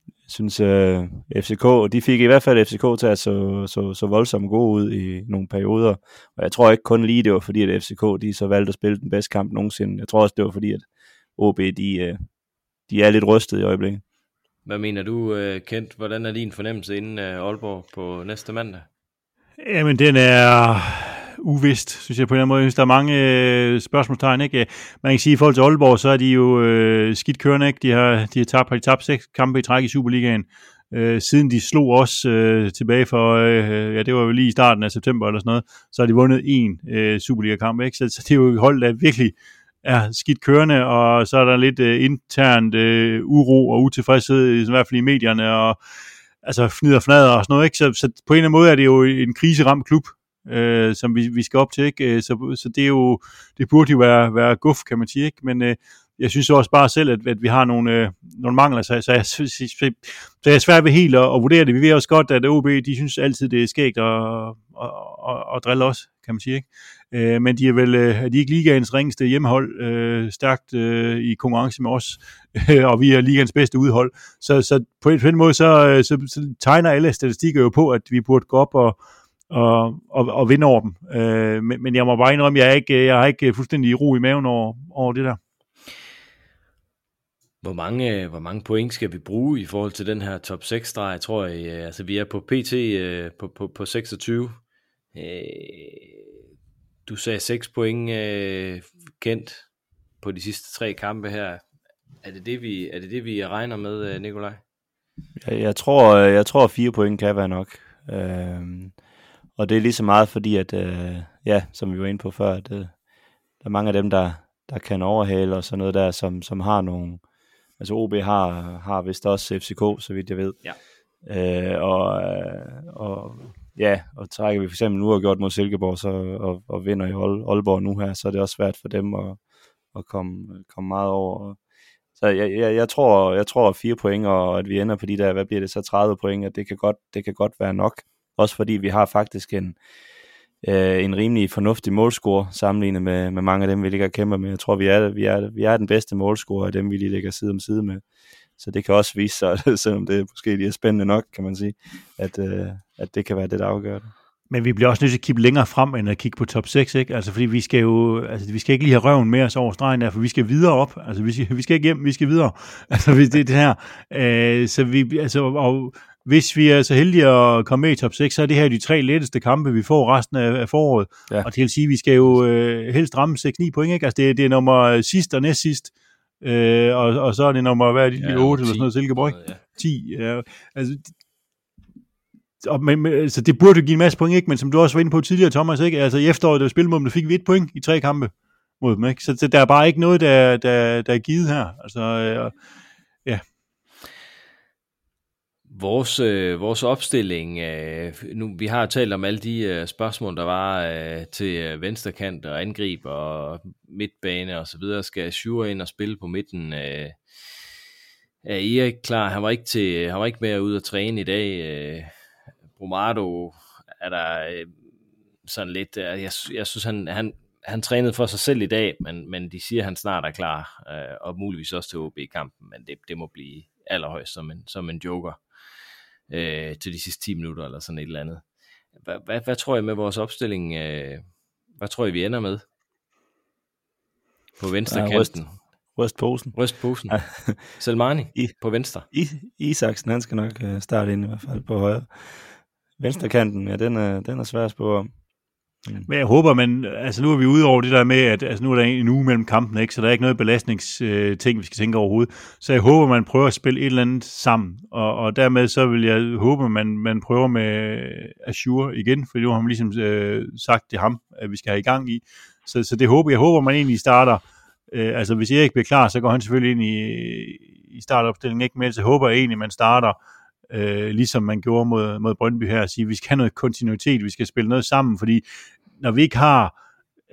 jeg 0.07 0.31
synes, 0.31 0.61
øh, 0.61 1.05
FCK, 1.37 1.93
de 1.93 2.03
fik 2.03 2.21
i 2.21 2.27
hvert 2.27 2.43
fald 2.43 2.65
FCK 2.65 3.01
til 3.01 3.07
at 3.07 3.19
så, 3.19 3.67
så, 3.67 3.95
så 3.95 4.07
voldsomt 4.07 4.51
gode 4.51 4.73
ud 4.73 4.93
i 4.93 5.21
nogle 5.29 5.49
perioder, 5.49 5.95
og 6.37 6.43
jeg 6.43 6.53
tror 6.53 6.71
ikke 6.71 6.83
kun 6.83 7.05
lige, 7.05 7.23
det 7.23 7.33
var 7.33 7.41
fordi, 7.41 7.63
at 7.63 7.83
FCK, 7.83 8.23
de 8.23 8.35
så 8.35 8.47
valgte 8.47 8.71
at 8.71 8.75
spille 8.75 9.01
den 9.01 9.11
bedste 9.11 9.33
kamp 9.33 9.53
nogensinde. 9.53 9.99
Jeg 9.99 10.09
tror 10.09 10.23
også, 10.23 10.35
det 10.37 10.45
var 10.45 10.51
fordi, 10.51 10.73
at 10.73 10.81
OB, 11.39 11.59
de, 11.59 11.97
øh, 11.97 12.19
de 12.91 13.03
er 13.03 13.11
lidt 13.11 13.27
rystet 13.27 13.61
i 13.61 13.63
øjeblikket. 13.63 14.01
Hvad 14.65 14.79
mener 14.79 15.03
du, 15.03 15.35
øh, 15.35 15.61
Kent? 15.61 15.95
Hvordan 15.97 16.27
er 16.27 16.33
din 16.33 16.53
fornemmelse 16.53 16.97
inden 16.97 17.19
øh, 17.19 17.43
Aalborg 17.43 17.87
på 17.95 18.23
næste 18.27 18.53
mandag? 18.53 18.81
Jamen, 19.67 19.99
den 19.99 20.17
er 20.17 20.75
uvist, 21.47 22.03
synes 22.03 22.19
jeg 22.19 22.29
på 22.29 22.35
en 22.35 22.37
eller 22.37 22.43
anden 22.43 22.49
måde. 22.49 22.63
Jeg 22.63 22.65
synes, 22.65 22.75
der 22.75 22.83
er 22.83 22.87
mange 22.87 23.15
øh, 23.15 23.81
spørgsmålstegn. 23.81 24.41
Ikke? 24.41 24.67
Man 25.03 25.13
kan 25.13 25.19
sige, 25.19 25.33
at 25.33 25.37
i 25.37 25.39
forhold 25.39 25.55
til 25.55 25.61
Aalborg, 25.61 25.99
så 25.99 26.09
er 26.09 26.17
de 26.17 26.33
jo 26.33 26.63
øh, 26.63 27.17
skidt 27.17 27.39
kørende. 27.39 27.67
Ikke? 27.67 27.79
De 27.83 27.91
har, 27.91 28.27
de 28.35 28.39
har 28.39 28.45
tabt, 28.45 28.69
har 28.69 28.77
de 28.77 28.83
tabt 28.83 29.05
seks 29.05 29.27
kampe 29.27 29.59
i 29.59 29.63
træk 29.63 29.85
i 29.85 29.89
Superligaen. 29.89 30.45
Øh, 30.95 31.21
siden 31.21 31.51
de 31.51 31.61
slog 31.61 31.91
os 31.91 32.25
øh, 32.25 32.73
tilbage 32.73 33.07
for, 33.07 33.35
øh, 33.35 33.95
ja, 33.95 34.03
det 34.03 34.15
var 34.15 34.21
jo 34.21 34.31
lige 34.31 34.49
i 34.49 34.51
starten 34.51 34.83
af 34.83 34.91
september 34.91 35.27
eller 35.27 35.41
sådan 35.41 35.51
noget, 35.51 35.65
så 35.93 36.03
har 36.03 36.07
de 36.07 36.15
vundet 36.15 36.41
en 36.45 36.81
øh, 36.91 37.21
Superliga-kamp. 37.21 37.81
Ikke? 37.81 37.97
Så, 37.97 38.09
så 38.09 38.23
det 38.23 38.31
er 38.31 38.35
jo 38.35 38.49
et 38.49 38.61
hold, 38.61 38.81
der 38.81 38.93
virkelig 38.93 39.33
er 39.85 40.09
skidt 40.13 40.41
kørende, 40.41 40.85
og 40.87 41.27
så 41.27 41.39
er 41.39 41.45
der 41.45 41.57
lidt 41.57 41.81
øh, 41.81 42.05
internt 42.05 42.75
øh, 42.75 43.21
uro 43.25 43.71
og 43.71 43.83
utilfredshed, 43.83 44.69
i 44.69 44.71
hvert 44.71 44.87
fald 44.89 44.99
i 44.99 45.05
medierne, 45.05 45.53
og 45.53 45.81
altså 46.43 46.69
fnider 46.69 46.97
og 46.97 47.03
fnader 47.03 47.31
og 47.31 47.45
sådan 47.45 47.55
noget, 47.55 47.65
ikke? 47.65 47.77
Så, 47.77 47.93
så 47.93 48.09
på 48.27 48.35
en 48.35 48.37
eller 48.37 48.49
anden 48.49 48.59
måde 48.59 48.71
er 48.71 48.75
det 48.75 48.85
jo 48.85 49.03
en 49.03 49.35
kriseramt 49.35 49.87
klub, 49.87 50.03
øh, 50.51 50.95
som 50.95 51.15
vi, 51.15 51.29
vi 51.29 51.43
skal 51.43 51.59
op 51.59 51.73
til, 51.73 51.85
ikke? 51.85 52.15
Øh, 52.15 52.23
så, 52.23 52.57
så 52.57 52.69
det 52.69 52.83
er 52.83 52.89
jo, 52.89 53.19
det 53.59 53.69
burde 53.69 53.93
jo 53.93 53.99
være, 53.99 54.35
være 54.35 54.57
guf, 54.57 54.79
kan 54.89 54.99
man 54.99 55.09
sige, 55.09 55.25
ikke? 55.25 55.39
Men 55.43 55.63
øh, 55.63 55.77
jeg 56.19 56.31
synes 56.31 56.51
også 56.51 56.71
bare 56.71 56.89
selv, 56.89 57.11
at, 57.11 57.27
at 57.27 57.43
vi 57.43 57.49
har 57.49 57.65
nogle, 57.65 57.93
øh, 57.93 58.11
nogle 58.39 58.55
mangler, 58.55 58.83
så, 58.83 59.01
så, 59.01 59.13
jeg, 59.13 59.27
så, 59.27 59.47
så, 59.47 59.93
jeg 60.47 60.55
er 60.55 60.59
svært 60.59 60.85
ved 60.85 60.93
helt 60.93 61.15
at, 61.15 61.23
at 61.23 61.43
vurdere 61.43 61.65
det. 61.65 61.75
Vi 61.75 61.81
ved 61.81 61.93
også 61.93 62.09
godt, 62.09 62.31
at 62.31 62.47
OB, 62.47 62.67
de 62.67 62.97
synes 62.97 63.19
altid, 63.19 63.49
det 63.49 63.63
er 63.63 63.67
skægt 63.67 63.99
at, 63.99 64.23
at, 64.83 64.91
at, 65.29 65.43
at 65.57 65.65
drille 65.65 65.85
os, 65.85 66.09
kan 66.25 66.35
man 66.35 66.41
sige, 66.41 66.57
ikke? 66.57 66.69
Øh, 67.15 67.43
men 67.43 67.59
de 67.59 67.69
er 67.69 67.73
vel 67.73 67.95
øh, 67.95 68.23
er 68.23 68.29
de 68.29 68.39
ikke 68.39 68.51
ligaens 68.51 68.95
ringeste 68.95 69.27
hjemmehold, 69.27 69.81
øh, 69.81 70.33
stærkt 70.33 70.75
øh, 70.75 71.19
i 71.19 71.35
konkurrence 71.35 71.83
med 71.83 71.91
os, 71.91 72.19
og 72.91 73.01
vi 73.01 73.13
er 73.13 73.21
ligaens 73.21 73.53
bedste 73.53 73.79
udhold. 73.79 74.13
Så, 74.41 74.63
så 74.63 74.85
på, 75.03 75.11
en, 75.11 75.21
på 75.21 75.29
en 75.29 75.37
måde, 75.37 75.55
så, 75.55 75.89
øh, 75.89 76.05
så, 76.05 76.27
så 76.27 76.55
tegner 76.61 76.91
alle 76.91 77.13
statistikker 77.13 77.61
jo 77.61 77.69
på, 77.69 77.91
at 77.91 78.03
vi 78.11 78.21
burde 78.21 78.47
gå 78.49 78.57
op 78.57 78.75
og, 78.75 79.01
og, 79.51 79.95
og, 80.11 80.27
og 80.29 80.49
vinde 80.49 80.67
over 80.67 80.81
dem. 80.81 80.95
Øh, 81.21 81.63
men, 81.63 81.83
men 81.83 81.95
jeg 81.95 82.07
må 82.07 82.17
bare 82.17 82.33
indrømme, 82.33 82.59
jeg, 82.59 82.69
er 82.69 82.73
ikke, 82.73 83.05
jeg 83.05 83.17
har 83.17 83.27
ikke 83.27 83.55
fuldstændig 83.55 84.01
ro 84.01 84.15
i 84.15 84.19
maven 84.19 84.47
over, 84.47 84.75
over 84.91 85.13
det 85.13 85.25
der. 85.25 85.37
Hvor 87.63 87.73
mange, 87.73 88.27
hvor 88.27 88.39
mange 88.39 88.63
point 88.63 88.95
skal 88.95 89.13
vi 89.13 89.19
bruge 89.19 89.61
i 89.61 89.65
forhold 89.65 89.93
til 89.93 90.07
den 90.07 90.23
her 90.23 90.39
top 90.39 90.65
6 90.65 90.89
streg? 90.89 91.13
Jeg 91.13 91.21
tror, 91.21 91.47
jeg, 91.47 91.73
altså 91.73 92.05
vi 92.05 92.19
er 92.19 92.25
på 92.25 92.41
PT 92.41 92.73
øh, 92.73 93.31
på, 93.39 93.49
på, 93.49 93.67
på 93.75 93.85
26. 93.87 94.51
Øh, 95.17 95.23
du 97.09 97.17
sagde 97.17 97.41
6 97.41 97.69
point 97.69 98.11
øh, 98.11 98.83
kendt 99.21 99.55
på 100.23 100.33
de 100.33 100.41
sidste 100.41 100.79
tre 100.79 100.93
kampe 100.93 101.31
her. 101.31 101.59
Er 102.25 102.31
det 102.31 102.47
det, 102.47 102.63
vi, 102.63 102.91
er 102.91 103.01
det, 103.01 103.11
det, 103.11 103.25
vi 103.25 103.47
regner 103.47 103.77
med, 103.77 104.15
øh, 104.15 104.23
Nikolaj? 104.23 104.55
Jeg, 105.47 105.61
jeg, 105.61 105.77
tror, 105.77 106.17
jeg 106.17 106.47
tror, 106.47 106.65
at 106.65 106.71
fire 106.71 106.93
point 106.93 107.21
kan 107.21 107.37
være 107.37 107.49
nok. 107.49 107.69
Øhm, 108.11 108.93
og 109.59 109.69
det 109.69 109.77
er 109.77 109.81
lige 109.81 109.93
så 109.93 110.05
meget 110.05 110.29
fordi, 110.29 110.57
at, 110.57 110.73
øh, 110.75 111.17
ja, 111.47 111.65
som 111.73 111.93
vi 111.93 112.01
var 112.01 112.07
inde 112.07 112.23
på 112.23 112.31
før, 112.31 112.53
at 112.53 112.73
øh, 112.73 112.79
der 112.79 113.65
er 113.65 113.69
mange 113.69 113.89
af 113.89 113.93
dem, 113.93 114.11
der, 114.11 114.33
der 114.71 114.79
kan 114.79 115.03
overhale 115.03 115.57
og 115.57 115.65
sådan 115.65 115.79
noget 115.79 115.95
der, 115.95 116.11
som, 116.11 116.43
som 116.43 116.61
har 116.61 116.81
nogle, 116.81 117.19
altså 117.81 117.95
OB 117.95 118.15
har, 118.15 118.79
har 118.79 119.03
vist 119.03 119.27
også 119.27 119.59
FCK, 119.59 120.05
så 120.05 120.15
vidt 120.15 120.31
jeg 120.31 120.39
ved. 120.39 120.53
Ja. 120.65 120.73
Øh, 121.31 121.83
og, 121.83 122.23
øh, 122.23 122.83
og 122.87 123.35
ja, 123.79 124.01
og 124.17 124.31
trækker 124.31 124.61
vi 124.63 124.69
for 124.69 124.73
eksempel 124.73 125.01
nu 125.01 125.13
og 125.13 125.21
gjort 125.21 125.39
mod 125.39 125.51
Silkeborg, 125.51 125.99
så, 125.99 126.09
og, 126.41 126.63
og 126.69 126.85
vinder 126.85 127.07
i 127.07 127.11
Aalborg 127.51 127.83
nu 127.83 127.99
her, 127.99 128.13
så 128.13 128.29
er 128.29 128.33
det 128.33 128.41
også 128.41 128.55
svært 128.55 128.77
for 128.81 128.89
dem 128.89 129.15
at, 129.15 129.37
at 129.97 130.07
komme, 130.07 130.65
komme 130.75 130.89
meget 130.89 131.11
over. 131.11 131.55
Så 132.15 132.27
jeg, 132.27 132.53
jeg, 132.53 132.75
jeg, 132.75 132.89
tror, 132.89 133.35
jeg 133.35 133.47
tror 133.47 133.69
at 133.69 133.77
fire 133.77 133.97
point, 133.97 134.27
og 134.27 134.59
at 134.59 134.69
vi 134.69 134.81
ender 134.81 134.97
på 134.97 135.07
de 135.07 135.19
der, 135.19 135.33
hvad 135.33 135.45
bliver 135.45 135.61
det 135.61 135.71
så, 135.71 135.83
30 135.83 136.17
point, 136.17 136.45
at 136.45 136.57
det 136.57 136.69
kan 136.69 136.77
godt, 136.77 136.97
det 137.15 137.25
kan 137.25 137.35
godt 137.35 137.53
være 137.61 137.75
nok. 137.75 138.03
Også 138.37 138.57
fordi 138.57 138.73
vi 138.73 138.89
har 138.89 139.07
faktisk 139.07 139.53
en, 139.53 139.77
øh, 140.69 141.05
en 141.05 141.17
rimelig 141.17 141.51
fornuftig 141.51 141.93
målscore 141.93 142.49
sammenlignet 142.51 143.03
med, 143.03 143.31
med 143.31 143.43
mange 143.43 143.65
af 143.65 143.69
dem, 143.69 143.83
vi 143.83 143.89
ligger 143.89 144.07
og 144.07 144.13
kæmper 144.13 144.37
med. 144.37 144.49
Jeg 144.49 144.59
tror, 144.59 144.77
vi 144.77 144.87
er, 144.87 145.09
vi 145.09 145.25
er, 145.25 145.51
vi 145.51 145.65
er 145.65 145.77
den 145.77 145.87
bedste 145.87 146.17
målscore 146.17 146.67
af 146.67 146.73
dem, 146.73 146.91
vi 146.91 146.97
lige 146.97 147.11
ligger 147.11 147.31
side 147.31 147.51
om 147.51 147.61
side 147.61 147.83
med. 147.83 148.01
Så 148.59 148.71
det 148.71 148.85
kan 148.85 148.95
også 148.95 149.13
vise 149.15 149.37
sig, 149.37 149.59
selvom 149.79 150.07
det 150.07 150.27
måske 150.33 150.57
lige 150.57 150.69
er 150.69 150.73
spændende 150.73 151.05
nok, 151.05 151.25
kan 151.35 151.45
man 151.45 151.57
sige, 151.57 151.75
at, 152.19 152.39
øh, 152.39 152.67
at 152.99 153.15
det 153.15 153.25
kan 153.25 153.37
være 153.37 153.47
det, 153.47 153.59
der 153.59 153.67
afgør 153.67 153.99
det. 153.99 154.09
Men 154.51 154.65
vi 154.65 154.73
bliver 154.73 154.89
også 154.89 155.05
nødt 155.05 155.11
til 155.11 155.19
at 155.19 155.23
kigge 155.23 155.43
længere 155.43 155.67
frem, 155.67 155.95
end 155.95 156.09
at 156.09 156.19
kigge 156.19 156.37
på 156.37 156.45
top 156.45 156.69
6, 156.69 156.95
ikke? 156.95 157.15
Altså, 157.15 157.33
fordi 157.33 157.47
vi 157.47 157.61
skal 157.61 157.81
jo, 157.81 158.25
altså, 158.25 158.53
vi 158.53 158.59
skal 158.59 158.73
ikke 158.73 158.85
lige 158.85 158.93
have 158.93 159.05
røven 159.05 159.31
med 159.31 159.43
os 159.43 159.57
over 159.57 159.73
stregen 159.73 160.01
der, 160.01 160.11
for 160.11 160.21
vi 160.21 160.29
skal 160.29 160.49
videre 160.49 160.73
op. 160.73 160.99
Altså, 161.07 161.23
vi 161.23 161.33
skal, 161.33 161.57
vi 161.57 161.63
skal 161.63 161.75
ikke 161.75 161.85
hjem, 161.85 162.05
vi 162.05 162.13
skal 162.13 162.29
videre. 162.29 162.51
Altså, 162.91 163.11
det 163.15 163.35
er 163.35 163.45
det 163.45 163.49
her. 163.49 163.75
Øh, 164.13 164.69
så 164.69 164.85
vi, 164.85 165.19
altså, 165.19 165.43
og 165.45 165.95
hvis 166.27 166.57
vi 166.57 166.69
er 166.69 166.83
så 166.83 166.95
heldige 166.95 167.27
at 167.27 167.67
komme 167.67 167.81
med 167.81 167.93
i 167.93 167.97
top 167.97 168.15
6, 168.15 168.35
så 168.35 168.43
er 168.43 168.47
det 168.47 168.57
her 168.57 168.69
de 168.69 168.79
tre 168.79 169.03
letteste 169.03 169.41
kampe, 169.41 169.73
vi 169.73 169.83
får 169.83 170.17
resten 170.17 170.37
af, 170.37 170.61
af 170.61 170.69
foråret. 170.69 171.07
Ja. 171.31 171.43
Og 171.43 171.55
det 171.55 171.61
vil 171.61 171.71
sige, 171.71 171.85
at 171.85 171.89
vi 171.89 171.97
skal 171.97 172.15
jo 172.15 172.47
øh, 172.47 172.95
helst 172.95 173.17
ramme 173.17 173.37
6-9 173.39 173.71
point, 173.75 173.93
ikke? 173.93 174.07
Altså, 174.07 174.23
det, 174.23 174.37
det 174.37 174.45
er 174.45 174.49
nummer 174.49 175.01
sidst 175.01 175.35
og 175.35 175.43
næst 175.43 175.61
sidst. 175.61 175.91
Øh, 176.45 176.97
og, 176.97 177.21
og 177.21 177.35
så 177.35 177.45
er 177.45 177.53
det 177.53 177.65
nummer, 177.65 177.93
hvad 177.93 178.07
er 178.07 178.11
det, 178.11 178.21
ja, 178.21 178.37
8 178.37 178.61
eller 178.61 178.67
sådan 178.67 178.79
noget, 178.79 178.93
Silkeborg? 178.93 179.33
Ja. 179.49 179.55
10. 179.79 180.15
Ja. 180.19 180.41
Altså, 180.75 180.99
og, 182.69 182.85
men, 182.85 183.01
men, 183.03 183.13
altså, 183.13 183.41
det 183.41 183.59
burde 183.59 183.83
give 183.83 183.93
en 183.93 183.99
masse 183.99 184.19
point, 184.19 184.37
ikke? 184.37 184.49
men 184.49 184.59
som 184.59 184.71
du 184.71 184.81
også 184.81 184.97
var 184.97 185.01
inde 185.01 185.11
på 185.11 185.21
tidligere, 185.21 185.51
Thomas, 185.51 185.81
ikke? 185.81 186.03
Altså, 186.03 186.19
i 186.19 186.29
efteråret, 186.29 186.61
da 186.61 186.65
vi 186.65 186.69
spillede 186.69 186.91
mod 186.91 186.99
dem, 186.99 187.05
der 187.05 187.11
fik 187.11 187.29
vi 187.29 187.35
et 187.35 187.45
point 187.47 187.71
i 187.75 187.81
tre 187.81 188.01
kampe 188.01 188.31
mod 188.83 188.97
dem. 188.97 189.05
Ikke? 189.05 189.25
Så, 189.25 189.37
så 189.37 189.47
der 189.47 189.61
er 189.61 189.65
bare 189.65 189.87
ikke 189.87 190.01
noget, 190.01 190.21
der, 190.21 190.57
der, 190.57 191.03
der 191.03 191.15
er 191.15 191.19
givet 191.19 191.49
her. 191.49 191.67
Altså, 191.85 192.01
øh. 192.01 192.51
Vores, 195.81 196.21
øh, 196.21 196.61
vores 196.61 196.83
opstilling, 196.83 197.59
øh, 197.59 198.15
nu, 198.35 198.55
vi 198.59 198.67
har 198.67 198.87
talt 198.87 199.13
om 199.13 199.25
alle 199.25 199.39
de 199.39 199.61
øh, 199.61 199.87
spørgsmål, 199.87 200.37
der 200.37 200.43
var 200.43 200.87
øh, 200.87 201.27
til 201.27 201.57
øh, 201.57 201.81
venstrekant 201.81 202.47
og 202.47 202.61
angreb 202.63 203.01
og 203.05 203.61
midtbane 203.89 204.59
og 204.59 204.67
så 204.67 204.79
videre. 204.79 205.03
Skal 205.03 205.33
Sjure 205.33 205.71
ind 205.71 205.83
og 205.83 205.89
spille 205.89 206.17
på 206.17 206.27
midten? 206.27 206.73
Øh, 206.73 207.11
er 208.45 208.81
Erik 208.81 208.95
klar? 209.05 209.29
Han 209.29 209.43
var 209.43 209.51
ikke, 209.51 209.65
til, 209.65 210.11
han 210.11 210.21
var 210.21 210.27
ikke 210.27 210.39
med 210.41 210.61
ud 210.61 210.77
at 210.77 210.85
træne 210.85 211.21
i 211.21 211.25
dag. 211.25 211.61
Øh, 211.61 212.03
Bromado 212.79 213.55
er 214.01 214.09
der 214.09 214.49
øh, 214.49 214.67
sådan 215.47 215.73
lidt... 215.73 215.97
Øh, 215.97 216.05
jeg, 216.05 216.33
jeg 216.55 216.67
synes, 216.67 216.85
han, 216.85 217.09
han, 217.09 217.33
han 217.65 217.83
trænede 217.83 218.13
for 218.13 218.27
sig 218.27 218.39
selv 218.39 218.63
i 218.63 218.67
dag, 218.67 218.97
men, 219.01 219.31
men 219.31 219.51
de 219.51 219.61
siger, 219.61 219.83
at 219.83 219.85
han 219.85 219.97
snart 219.97 220.25
er 220.25 220.31
klar, 220.31 220.83
øh, 220.91 221.17
og 221.21 221.39
muligvis 221.39 221.73
også 221.73 221.91
til 221.91 221.99
OB-kampen, 221.99 222.71
men 222.71 222.87
det, 222.87 222.99
det 223.09 223.19
må 223.19 223.27
blive 223.35 223.63
allerhøjst 223.87 224.33
som 224.33 224.51
en, 224.51 224.69
som 224.69 224.91
en 224.91 225.01
joker 225.05 225.41
øh, 226.33 226.77
til 226.79 226.93
de 226.93 227.03
sidste 227.03 227.25
10 227.25 227.35
minutter, 227.35 227.65
eller 227.65 227.79
sådan 227.79 227.99
et 227.99 228.03
eller 228.03 228.21
andet. 228.21 228.41
Hvad, 229.03 229.17
hvad, 229.25 229.41
hvad 229.45 229.57
tror 229.57 229.75
jeg 229.75 229.85
med 229.85 229.95
vores 229.95 230.19
opstilling? 230.19 230.75
Øh, 230.75 231.19
hvad 231.77 231.89
tror 231.89 232.05
jeg, 232.05 232.15
vi 232.15 232.25
ender 232.25 232.41
med? 232.41 232.59
På 234.61 234.69
venstre 234.69 235.01
ja, 235.01 235.09
kanten. 235.09 235.49
Ryst 235.99 236.17
posen. 236.17 236.55
Ryst 236.59 236.81
posen. 236.81 237.11
Selmani 237.79 238.25
I, 238.35 238.49
på 238.63 238.71
venstre. 238.71 239.03
I, 239.13 239.27
Isaksen, 239.59 240.11
han 240.11 240.21
skal 240.21 240.37
nok 240.37 240.63
øh, 240.63 240.81
starte 240.81 241.13
ind 241.13 241.25
i 241.25 241.29
hvert 241.29 241.41
fald 241.41 241.63
på 241.63 241.79
højre. 241.79 242.05
Venstre 242.99 243.29
kanten, 243.29 243.69
ja, 243.69 243.77
den 243.77 243.97
er, 243.97 244.21
den 244.21 244.39
er 244.39 244.45
svær 244.45 244.65
at 244.65 244.71
spå 244.71 244.97
om. 244.97 245.13
Mm. 245.89 246.05
Men 246.09 246.19
jeg 246.19 246.27
håber, 246.27 246.55
man, 246.55 246.85
altså 246.85 247.23
nu 247.23 247.33
er 247.33 247.37
vi 247.37 247.47
ude 247.47 247.65
over 247.65 247.81
det 247.81 247.91
der 247.91 248.05
med, 248.05 248.21
at 248.21 248.43
altså 248.43 248.65
nu 248.65 248.73
er 248.73 248.77
der 248.77 248.83
en 248.83 249.09
uge 249.09 249.25
mellem 249.25 249.45
kampen, 249.45 249.79
ikke? 249.79 249.95
så 249.95 250.01
der 250.01 250.09
er 250.09 250.13
ikke 250.13 250.23
noget 250.23 250.37
belastningsting, 250.37 251.57
øh, 251.57 251.61
vi 251.61 251.67
skal 251.67 251.77
tænke 251.77 251.99
overhovedet. 251.99 252.35
Så 252.61 252.73
jeg 252.73 252.83
håber, 252.83 253.07
man 253.07 253.25
prøver 253.25 253.47
at 253.47 253.55
spille 253.55 253.81
et 253.81 253.87
eller 253.87 254.03
andet 254.03 254.25
sammen, 254.25 254.79
og, 254.93 255.15
og 255.15 255.37
dermed 255.37 255.69
så 255.69 255.87
vil 255.87 256.05
jeg 256.05 256.37
håbe, 256.39 256.69
man, 256.69 256.87
man 256.87 257.21
prøver 257.21 257.47
med 257.47 257.99
Azure 258.47 258.97
igen, 258.97 259.27
for 259.31 259.39
nu 259.39 259.51
har 259.51 259.61
man 259.61 259.69
ligesom 259.69 259.99
øh, 259.99 260.45
sagt, 260.67 260.91
det 260.91 260.99
ham, 260.99 261.21
at 261.43 261.51
vi 261.51 261.57
skal 261.57 261.71
have 261.71 261.81
i 261.81 261.83
gang 261.83 262.11
i. 262.11 262.21
Så, 262.67 262.83
så 262.83 262.97
det 262.97 263.09
håber 263.09 263.31
jeg 263.31 263.39
håber, 263.39 263.61
man 263.61 263.75
egentlig 263.75 264.01
starter, 264.01 264.39
øh, 264.93 265.19
altså 265.19 265.35
hvis 265.35 265.51
Erik 265.51 265.73
bliver 265.73 265.85
klar, 265.85 266.09
så 266.09 266.21
går 266.21 266.31
han 266.31 266.41
selvfølgelig 266.41 266.71
ind 266.71 266.83
i, 266.83 267.13
i 267.97 268.01
startopstillingen, 268.01 268.63
ikke? 268.63 268.79
men 268.79 268.93
så 268.93 269.03
håber 269.03 269.29
jeg 269.29 269.39
egentlig, 269.39 269.59
man 269.59 269.71
starter 269.71 270.13
øh, 270.73 271.11
ligesom 271.11 271.43
man 271.43 271.61
gjorde 271.61 271.89
mod, 271.89 272.19
mod 272.19 272.35
Brøndby 272.35 272.69
her, 272.69 272.83
at 272.83 272.91
sige, 272.91 273.03
at 273.03 273.09
vi 273.09 273.15
skal 273.15 273.29
have 273.29 273.37
noget 273.37 273.55
kontinuitet, 273.55 274.25
vi 274.25 274.31
skal 274.31 274.47
spille 274.47 274.69
noget 274.69 274.85
sammen, 274.85 275.19
fordi 275.19 275.41
når 276.01 276.11
vi 276.11 276.23
ikke 276.23 276.37
har 276.37 276.87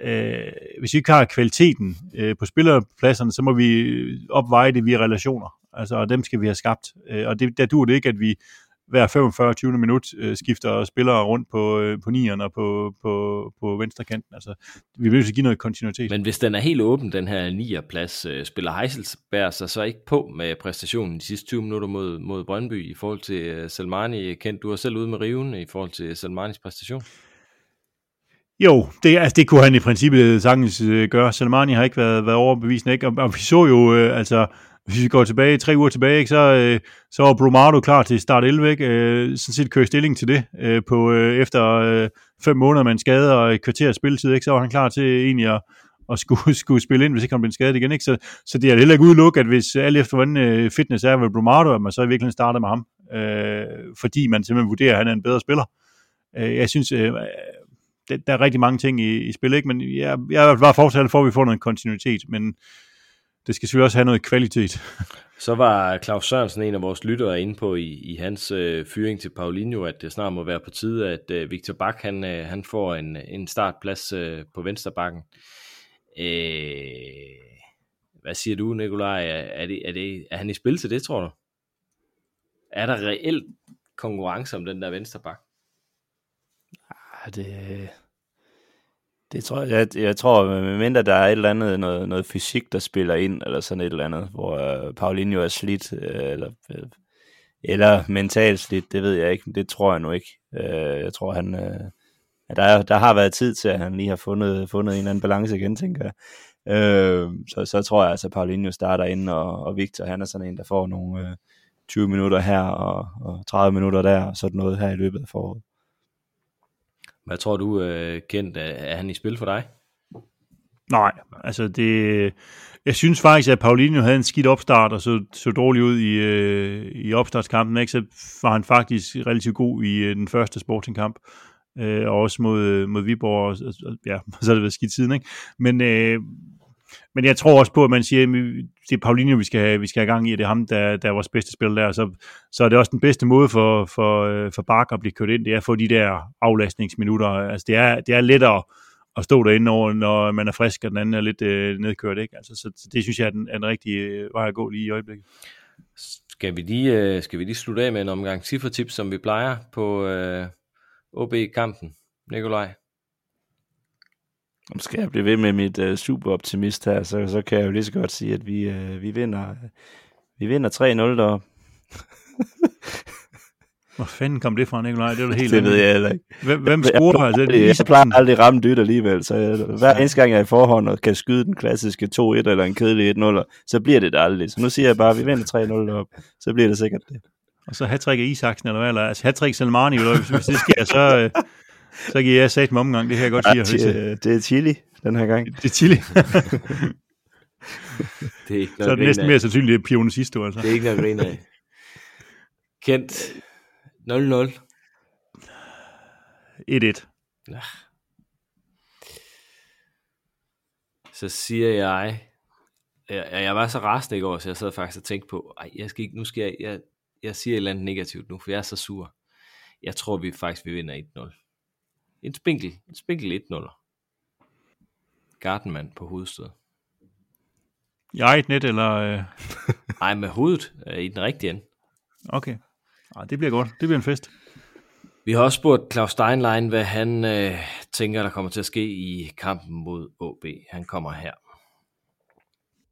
øh, 0.03 0.51
hvis 0.79 0.93
vi 0.93 0.97
ikke 0.97 1.11
har 1.11 1.25
kvaliteten 1.25 1.97
øh, 2.15 2.35
på 2.39 2.45
spillerpladserne, 2.45 3.31
så 3.31 3.41
må 3.41 3.53
vi 3.53 3.97
opveje 4.29 4.71
det 4.71 4.85
via 4.85 4.97
relationer. 4.97 5.53
Altså, 5.73 5.95
og 5.95 6.09
dem 6.09 6.23
skal 6.23 6.41
vi 6.41 6.45
have 6.45 6.55
skabt. 6.55 6.87
Øh, 7.09 7.27
og 7.27 7.39
det, 7.39 7.57
der 7.57 7.65
dur 7.65 7.85
det 7.85 7.93
ikke, 7.93 8.09
at 8.09 8.19
vi 8.19 8.35
hver 8.87 9.07
45. 9.07 9.53
20. 9.53 9.77
minut 9.77 10.07
øh, 10.17 10.37
skifter 10.37 10.83
spillere 10.83 11.23
rundt 11.23 11.49
på, 11.51 11.79
øh, 11.79 11.97
på 12.03 12.09
nieren 12.09 12.41
og 12.41 12.53
på, 12.53 12.95
på, 13.01 13.53
på 13.59 13.77
venstre 13.77 14.03
kanten. 14.03 14.35
Altså, 14.35 14.53
vi 14.97 15.09
vil 15.09 15.33
give 15.33 15.43
noget 15.43 15.57
kontinuitet. 15.57 16.11
Men 16.11 16.21
hvis 16.21 16.39
den 16.39 16.55
er 16.55 16.59
helt 16.59 16.81
åben, 16.81 17.11
den 17.11 17.27
her 17.27 17.49
nierplads, 17.49 18.25
øh, 18.25 18.45
spiller 18.45 18.71
Heiselsberg 18.71 19.53
sig 19.53 19.69
så 19.69 19.81
ikke 19.83 20.05
på 20.05 20.31
med 20.35 20.55
præstationen 20.55 21.19
de 21.19 21.25
sidste 21.25 21.47
20 21.47 21.61
minutter 21.61 21.87
mod, 21.87 22.19
mod 22.19 22.43
Brøndby 22.43 22.91
i 22.91 22.93
forhold 22.93 23.19
til 23.19 23.41
øh, 23.41 23.69
Salmani? 23.69 24.33
Kendt, 24.33 24.61
du 24.61 24.71
er 24.71 24.75
selv 24.75 24.97
ude 24.97 25.07
med 25.07 25.21
riven 25.21 25.53
i 25.53 25.65
forhold 25.65 25.91
til 25.91 26.15
Salmanis 26.15 26.59
præstation. 26.59 27.01
Jo, 28.59 28.87
det, 29.03 29.17
altså, 29.17 29.33
det 29.35 29.47
kunne 29.47 29.63
han 29.63 29.75
i 29.75 29.79
princippet 29.79 30.41
sagtens 30.41 30.81
øh, 30.81 31.09
gøre. 31.09 31.33
Salmani 31.33 31.73
har 31.73 31.83
ikke 31.83 31.97
været, 31.97 32.25
været 32.25 32.37
overbevisende, 32.37 32.93
ikke? 32.93 33.07
Og, 33.07 33.13
og 33.17 33.33
vi 33.35 33.39
så 33.39 33.65
jo, 33.65 33.95
øh, 33.95 34.17
altså, 34.17 34.47
hvis 34.85 35.03
vi 35.03 35.07
går 35.07 35.23
tilbage, 35.23 35.57
tre 35.57 35.77
uger 35.77 35.89
tilbage, 35.89 36.19
ikke, 36.19 36.29
så, 36.29 36.53
øh, 36.53 36.79
så 37.11 37.23
var 37.23 37.33
Brumado 37.33 37.79
klar 37.79 38.03
til 38.03 38.19
start 38.19 38.45
11, 38.45 38.71
ikke? 38.71 38.85
Øh, 38.87 39.37
sådan 39.37 39.53
set 39.53 39.71
kører 39.71 39.85
stilling 39.85 40.17
til 40.17 40.27
det, 40.27 40.43
øh, 40.61 40.81
på, 40.87 41.11
øh, 41.11 41.37
efter 41.37 41.65
øh, 41.65 42.09
fem 42.43 42.57
måneder 42.57 42.83
med 42.83 42.91
en 42.91 42.99
skade 42.99 43.37
og 43.37 43.53
et 43.53 43.63
kvarter 43.63 43.87
af 43.87 43.95
spilletid, 43.95 44.33
ikke? 44.33 44.43
så 44.43 44.51
var 44.51 44.59
han 44.59 44.69
klar 44.69 44.89
til 44.89 45.25
egentlig 45.25 45.55
at, 45.55 45.61
at 46.11 46.19
skulle, 46.19 46.55
skulle 46.63 46.83
spille 46.83 47.05
ind, 47.05 47.13
hvis 47.13 47.23
ikke 47.23 47.33
han 47.33 47.41
blev 47.41 47.51
skadet 47.51 47.75
igen. 47.75 47.91
Ikke? 47.91 48.03
Så, 48.03 48.17
så 48.45 48.57
det 48.57 48.71
er 48.71 48.77
heller 48.77 48.93
ikke 48.93 49.05
udelukket, 49.05 49.41
at 49.41 49.47
hvis 49.47 49.75
alt 49.75 49.97
efter 49.97 50.17
hvordan 50.17 50.37
øh, 50.37 50.71
fitness 50.71 51.03
er 51.03 51.17
ved 51.17 51.29
Brumado, 51.29 51.75
at 51.75 51.81
man 51.81 51.91
så 51.91 52.01
i 52.01 52.07
virkeligheden 52.07 52.31
starter 52.31 52.59
med 52.59 52.69
ham, 52.69 52.85
øh, 53.13 53.65
fordi 53.99 54.27
man 54.27 54.43
simpelthen 54.43 54.69
vurderer, 54.69 54.91
at 54.91 54.97
han 54.97 55.07
er 55.07 55.13
en 55.13 55.23
bedre 55.23 55.39
spiller. 55.39 55.65
Øh, 56.37 56.55
jeg 56.55 56.69
synes, 56.69 56.91
øh, 56.91 57.11
det, 58.09 58.27
der 58.27 58.33
er 58.33 58.41
rigtig 58.41 58.59
mange 58.59 58.77
ting 58.77 58.99
i, 58.99 59.17
i 59.17 59.31
spil, 59.31 59.53
ikke? 59.53 59.67
men 59.67 59.81
jeg, 59.81 60.17
jeg 60.29 60.51
er 60.51 60.57
bare 60.57 60.73
fortsat 60.73 61.11
for, 61.11 61.19
at 61.19 61.25
vi 61.25 61.31
får 61.31 61.45
noget 61.45 61.61
kontinuitet, 61.61 62.21
men 62.29 62.53
det 63.47 63.55
skal 63.55 63.67
selvfølgelig 63.67 63.85
også 63.85 63.97
have 63.97 64.05
noget 64.05 64.23
kvalitet. 64.23 64.81
Så 65.39 65.55
var 65.55 65.97
Claus 65.97 66.27
Sørensen 66.27 66.63
en 66.63 66.75
af 66.75 66.81
vores 66.81 67.03
lyttere 67.03 67.41
inde 67.41 67.55
på 67.55 67.75
i, 67.75 67.83
i 67.83 68.15
hans 68.15 68.51
øh, 68.51 68.85
fyring 68.85 69.19
til 69.19 69.29
Paulinho, 69.29 69.83
at 69.83 70.01
det 70.01 70.11
snart 70.11 70.33
må 70.33 70.43
være 70.43 70.59
på 70.59 70.69
tide, 70.69 71.09
at 71.09 71.31
øh, 71.31 71.51
Victor 71.51 71.73
Bak 71.73 72.01
han, 72.01 72.23
øh, 72.23 72.45
han 72.45 72.63
får 72.63 72.95
en, 72.95 73.15
en 73.15 73.47
startplads 73.47 74.13
øh, 74.13 74.45
på 74.53 74.61
vensterbakken. 74.61 75.21
Øh, 76.19 76.63
hvad 78.21 78.33
siger 78.33 78.55
du, 78.55 78.73
Nikolaj? 78.73 79.25
Er, 79.25 79.33
er, 79.33 79.65
det, 79.65 79.89
er, 79.89 79.91
det, 79.91 80.27
er 80.31 80.37
han 80.37 80.49
i 80.49 80.53
spil 80.53 80.77
til 80.77 80.89
det, 80.89 81.03
tror 81.03 81.21
du? 81.21 81.29
Er 82.71 82.85
der 82.85 83.07
reelt 83.07 83.43
konkurrence 83.97 84.57
om 84.57 84.65
den 84.65 84.81
der 84.81 84.89
vensterbak? 84.89 85.39
Det, 87.25 87.89
det 89.31 89.43
tror 89.43 89.61
jeg, 89.61 89.71
jeg, 89.71 90.03
jeg 90.03 90.17
tror, 90.17 90.61
mindre 90.77 91.01
der 91.01 91.13
er 91.13 91.27
et 91.27 91.31
eller 91.31 91.49
andet, 91.49 91.79
noget, 91.79 92.09
noget 92.09 92.25
fysik, 92.25 92.71
der 92.71 92.79
spiller 92.79 93.15
ind, 93.15 93.41
eller 93.45 93.59
sådan 93.59 93.81
et 93.81 93.91
eller 93.91 94.05
andet, 94.05 94.29
hvor 94.31 94.57
øh, 94.57 94.93
Paulinho 94.93 95.41
er 95.41 95.47
slidt, 95.47 95.93
øh, 95.93 96.31
eller, 96.31 96.51
øh, 96.71 96.83
eller 97.63 98.03
mentalt 98.07 98.59
slidt, 98.59 98.91
det 98.91 99.03
ved 99.03 99.13
jeg 99.13 99.31
ikke, 99.31 99.43
men 99.45 99.55
det 99.55 99.69
tror 99.69 99.91
jeg 99.91 99.99
nu 99.99 100.11
ikke. 100.11 100.39
Uh, 100.51 100.99
jeg 101.03 101.13
tror, 101.13 101.33
han, 101.33 101.53
uh, 101.53 102.55
der, 102.55 102.81
der 102.81 102.97
har 102.97 103.13
været 103.13 103.33
tid 103.33 103.55
til, 103.55 103.69
at 103.69 103.79
han 103.79 103.95
lige 103.97 104.09
har 104.09 104.15
fundet, 104.15 104.69
fundet 104.69 104.93
en 104.93 104.97
eller 104.97 105.09
anden 105.09 105.21
balance 105.21 105.57
igen, 105.57 105.75
tænker 105.75 106.03
jeg. 106.03 106.13
Uh, 106.65 107.33
så, 107.49 107.65
så 107.65 107.81
tror 107.81 108.03
jeg 108.03 108.11
altså, 108.11 108.27
at 108.27 108.33
Paulinho 108.33 108.71
starter 108.71 109.03
ind, 109.03 109.29
og, 109.29 109.63
og 109.63 109.77
Victor, 109.77 110.05
han 110.05 110.21
er 110.21 110.25
sådan 110.25 110.47
en, 110.47 110.57
der 110.57 110.63
får 110.63 110.87
nogle 110.87 111.37
20 111.89 112.07
minutter 112.07 112.39
her, 112.39 112.61
og, 112.61 113.07
og 113.21 113.47
30 113.47 113.71
minutter 113.73 114.01
der, 114.01 114.23
og 114.23 114.37
sådan 114.37 114.57
noget 114.57 114.79
her 114.79 114.89
i 114.89 114.95
løbet 114.95 115.19
af 115.19 115.27
foråret. 115.27 115.61
Hvad 117.25 117.37
tror 117.37 117.57
du, 117.57 117.81
øh, 117.81 118.21
Kent, 118.29 118.57
er 118.57 118.95
han 118.95 119.09
i 119.09 119.13
spil 119.13 119.37
for 119.37 119.45
dig? 119.45 119.63
Nej, 120.91 121.11
altså 121.43 121.67
det... 121.67 122.33
Jeg 122.85 122.95
synes 122.95 123.21
faktisk, 123.21 123.49
at 123.49 123.59
Paulinho 123.59 124.01
havde 124.01 124.15
en 124.15 124.23
skidt 124.23 124.47
opstart, 124.47 124.93
og 124.93 125.01
så, 125.01 125.25
så 125.33 125.51
dårligt 125.51 125.83
ud 125.83 125.99
i, 125.99 126.13
øh, 126.13 126.91
i 126.95 127.13
opstartskampen. 127.13 127.77
Ikke? 127.77 127.91
Så 127.91 128.03
var 128.41 128.51
han 128.51 128.63
faktisk 128.63 129.15
relativt 129.15 129.55
god 129.55 129.83
i 129.83 129.97
øh, 129.97 130.15
den 130.15 130.27
første 130.27 130.59
sportingkamp, 130.59 131.19
øh, 131.79 132.07
og 132.07 132.21
også 132.21 132.41
mod, 132.41 132.61
øh, 132.61 132.89
mod 132.89 133.03
Viborg, 133.03 133.47
og, 133.47 133.57
og, 133.85 133.97
ja, 134.05 134.17
så 134.41 134.49
har 134.49 134.53
det 134.53 134.61
været 134.61 134.73
skidt 134.73 134.93
siden. 134.93 135.11
Ikke? 135.11 135.25
Men, 135.59 135.81
øh, 135.81 136.19
men 137.15 137.25
jeg 137.25 137.37
tror 137.37 137.59
også 137.59 137.73
på, 137.73 137.83
at 137.83 137.89
man 137.89 138.03
siger, 138.03 138.23
at 138.23 138.29
det 138.89 138.95
er 138.95 138.99
Paulinho, 138.99 139.37
vi 139.37 139.43
skal 139.43 139.59
have, 139.59 139.79
vi 139.79 139.87
skal 139.87 139.99
have 139.99 140.13
gang 140.13 140.29
i, 140.29 140.31
det 140.31 140.43
er 140.43 140.47
ham, 140.47 140.67
der, 140.67 140.97
der 140.97 141.09
er 141.09 141.13
vores 141.13 141.29
bedste 141.29 141.51
spiller 141.51 141.81
der, 141.81 141.91
så, 141.91 142.11
så 142.51 142.63
er 142.63 142.69
det 142.69 142.77
også 142.77 142.89
den 142.91 142.99
bedste 142.99 143.25
måde 143.25 143.49
for, 143.49 143.85
for, 143.85 144.23
øh, 144.23 144.51
for 144.51 144.61
Bark 144.61 144.87
at 144.91 144.99
blive 144.99 145.11
kørt 145.11 145.29
ind, 145.29 145.45
det 145.45 145.53
er 145.53 145.57
at 145.57 145.63
få 145.63 145.75
de 145.75 145.87
der 145.87 146.33
aflastningsminutter. 146.41 147.27
Altså 147.27 147.65
det 147.67 147.75
er, 147.75 148.01
det 148.01 148.15
er 148.15 148.21
lettere 148.21 148.63
at 149.17 149.23
stå 149.23 149.43
derinde 149.43 149.71
over, 149.71 149.93
når 149.93 150.31
man 150.31 150.47
er 150.47 150.51
frisk, 150.51 150.83
og 150.83 150.89
den 150.89 150.97
anden 150.97 151.13
er 151.13 151.21
lidt 151.21 151.41
øh, 151.41 151.79
nedkørt. 151.79 152.17
Ikke? 152.17 152.37
Altså, 152.37 152.55
så, 152.55 152.71
så 152.75 152.89
det 152.93 153.03
synes 153.03 153.19
jeg 153.19 153.25
er 153.25 153.29
den, 153.29 153.47
er 153.49 153.53
den 153.53 153.65
rigtige 153.65 153.99
øh, 153.99 154.29
vej 154.33 154.47
at 154.47 154.53
gå 154.53 154.69
lige 154.69 154.85
i 154.85 154.89
øjeblikket. 154.89 155.25
Skal 156.29 156.55
vi 156.55 156.61
lige, 156.61 156.99
øh, 156.99 157.23
skal 157.23 157.39
vi 157.39 157.43
lige 157.43 157.55
slutte 157.55 157.83
af 157.83 157.93
med 157.93 158.01
en 158.01 158.09
omgang 158.09 158.45
cifretips, 158.45 158.93
som 158.93 159.11
vi 159.11 159.17
plejer 159.17 159.57
på 159.71 160.07
øh, 160.07 160.47
OB-kampen, 161.13 161.95
Nikolaj? 162.31 162.73
Om 164.71 164.79
skal 164.79 164.99
jeg 164.99 165.11
blive 165.11 165.25
ved 165.25 165.37
med 165.37 165.53
mit 165.53 165.79
uh, 165.79 165.95
superoptimist 165.95 166.85
her, 166.85 167.03
så, 167.03 167.27
så 167.27 167.41
kan 167.41 167.59
jeg 167.59 167.65
jo 167.65 167.71
lige 167.71 167.83
så 167.83 167.91
godt 167.91 168.11
sige, 168.11 168.33
at 168.33 168.45
vi, 168.45 168.69
uh, 168.69 169.01
vi 169.01 169.11
vinder, 169.11 169.55
vi 170.39 170.45
vinder 170.45 170.69
3-0 170.69 170.83
deroppe. 170.83 171.45
Hvor 173.95 174.05
fanden 174.05 174.39
kom 174.39 174.55
det 174.55 174.67
fra, 174.67 174.81
Nikolaj? 174.81 175.13
Det 175.13 175.23
er 175.23 175.27
det 175.27 175.35
helt 175.35 175.51
Det 175.51 175.63
ved 175.63 175.75
jeg 175.75 175.91
heller 175.91 176.11
ikke. 176.11 176.25
Hvem, 176.43 176.61
hvem 176.61 176.83
scorer 176.83 177.17
her? 177.17 177.25
Altså, 177.25 177.47
jeg, 177.49 177.77
jeg 177.79 177.85
plejer 177.85 178.05
aldrig 178.15 178.33
at 178.33 178.39
ramme 178.39 178.61
dyt 178.61 178.79
alligevel, 178.79 179.23
så 179.23 179.35
jeg, 179.35 179.57
hver 179.57 179.93
eneste 179.93 180.21
gang 180.21 180.31
jeg 180.31 180.37
er 180.37 180.43
i 180.43 180.45
forhånd 180.45 180.89
og 180.89 181.01
kan 181.01 181.15
skyde 181.15 181.45
den 181.45 181.55
klassiske 181.55 182.09
2-1 182.19 182.21
eller 182.21 182.63
en 182.63 182.75
kedelig 182.75 183.17
1-0, 183.17 183.63
så 183.67 183.79
bliver 183.79 183.99
det 183.99 184.13
det 184.13 184.19
aldrig. 184.19 184.51
Så 184.51 184.61
nu 184.61 184.69
siger 184.69 184.89
jeg 184.89 184.97
bare, 184.97 185.09
at 185.09 185.17
vi 185.17 185.23
vinder 185.25 185.43
3-0 185.43 185.91
deroppe, 185.91 186.15
så 186.39 186.53
bliver 186.53 186.67
det 186.67 186.77
sikkert 186.77 187.01
det. 187.09 187.21
Og 187.67 187.75
så 187.75 187.85
hat-trick 187.85 188.19
af 188.19 188.25
Isaksen, 188.25 188.69
eller 188.69 188.79
hvad? 188.79 188.89
Eller, 188.89 189.01
altså 189.01 189.27
hat-trick 189.27 189.53
Salmani, 189.53 189.95
eller 189.95 190.15
hvis, 190.15 190.29
hvis 190.29 190.45
det 190.45 190.59
sker, 190.59 190.85
så, 190.85 191.17
øh, 191.17 191.43
så 192.11 192.21
giver 192.21 192.39
jeg 192.41 192.51
sat 192.51 192.71
med 192.71 192.81
omgang, 192.81 193.09
det 193.09 193.17
kan 193.17 193.23
jeg 193.23 193.31
godt 193.31 193.67
sige. 193.67 193.87
Ja, 193.87 194.09
det, 194.09 194.23
det 194.23 194.35
er 194.35 194.39
chili 194.39 194.75
den 195.03 195.15
her 195.15 195.25
gang. 195.25 195.45
Det 195.45 195.65
er 195.65 195.69
chili. 195.69 195.95
det 198.47 198.55
er 198.55 198.59
ikke 198.59 198.73
så 198.79 198.91
er 198.91 198.95
det 198.95 199.05
næsten 199.05 199.27
mere 199.27 199.39
sandsynligt, 199.39 199.77
at 199.79 199.83
Pione 199.83 200.11
sidste 200.11 200.39
år. 200.39 200.45
Altså. 200.45 200.61
Det 200.61 200.69
er 200.69 200.73
ikke 200.73 200.95
noget 200.95 201.19
af. 201.19 201.39
Kent 202.85 203.33
0-0. 204.09 204.59
1-1. 206.71 207.05
Ja. 207.51 207.59
Så 211.13 211.29
siger 211.29 211.69
jeg, 211.69 212.19
jeg, 213.09 213.27
jeg 213.31 213.55
var 213.55 213.67
så 213.67 213.79
rasende 213.79 214.17
i 214.17 214.21
går, 214.21 214.37
så 214.37 214.49
jeg 214.49 214.57
sad 214.57 214.71
faktisk 214.71 214.97
og 214.97 215.03
tænkte 215.03 215.27
på, 215.27 215.53
ej, 215.57 215.71
jeg 215.75 215.89
skal 215.89 216.05
ikke, 216.05 216.17
nu 216.17 216.25
skal 216.25 216.41
jeg, 216.41 216.55
jeg, 216.59 216.79
jeg 217.23 217.35
siger 217.35 217.55
et 217.55 217.57
eller 217.57 217.71
andet 217.71 217.85
negativt 217.85 218.29
nu, 218.29 218.39
for 218.39 218.51
jeg 218.51 218.57
er 218.57 218.61
så 218.61 218.75
sur. 218.75 219.15
Jeg 219.83 219.95
tror, 219.95 220.17
vi 220.17 220.31
faktisk 220.31 220.65
vi 220.65 220.73
vinder 220.73 221.01
1-0. 221.17 221.42
En 222.23 222.33
spinkel, 222.33 222.73
en 222.89 222.95
spinkel 222.95 223.41
1-0. 223.51 225.37
Gardenman 225.39 225.91
på 225.95 226.07
hovedstød. 226.07 226.45
I 228.13 228.19
eget 228.19 228.49
net, 228.49 228.63
eller... 228.63 228.91
Øh... 228.91 229.19
Nej, 230.01 230.13
med 230.13 230.29
hovedet 230.29 230.73
øh, 230.87 230.99
i 230.99 231.07
den 231.07 231.21
rigtige 231.21 231.49
ende. 231.49 231.61
Okay. 232.29 232.57
Ah, 233.15 233.29
det 233.29 233.37
bliver 233.37 233.51
godt. 233.51 233.67
Det 233.67 233.87
bliver 233.87 233.95
en 233.95 234.03
fest. 234.03 234.29
Vi 235.25 235.31
har 235.31 235.39
også 235.39 235.55
spurgt 235.55 235.93
Claus 235.93 236.11
Steinlein, 236.11 236.67
hvad 236.67 236.83
han 236.83 237.25
øh, 237.25 237.59
tænker, 237.91 238.23
der 238.23 238.29
kommer 238.29 238.51
til 238.51 238.59
at 238.59 238.65
ske 238.65 238.85
i 238.85 239.31
kampen 239.37 239.73
mod 239.73 240.09
OB. 240.19 240.45
Han 240.69 240.83
kommer 240.83 241.11
her. 241.11 241.31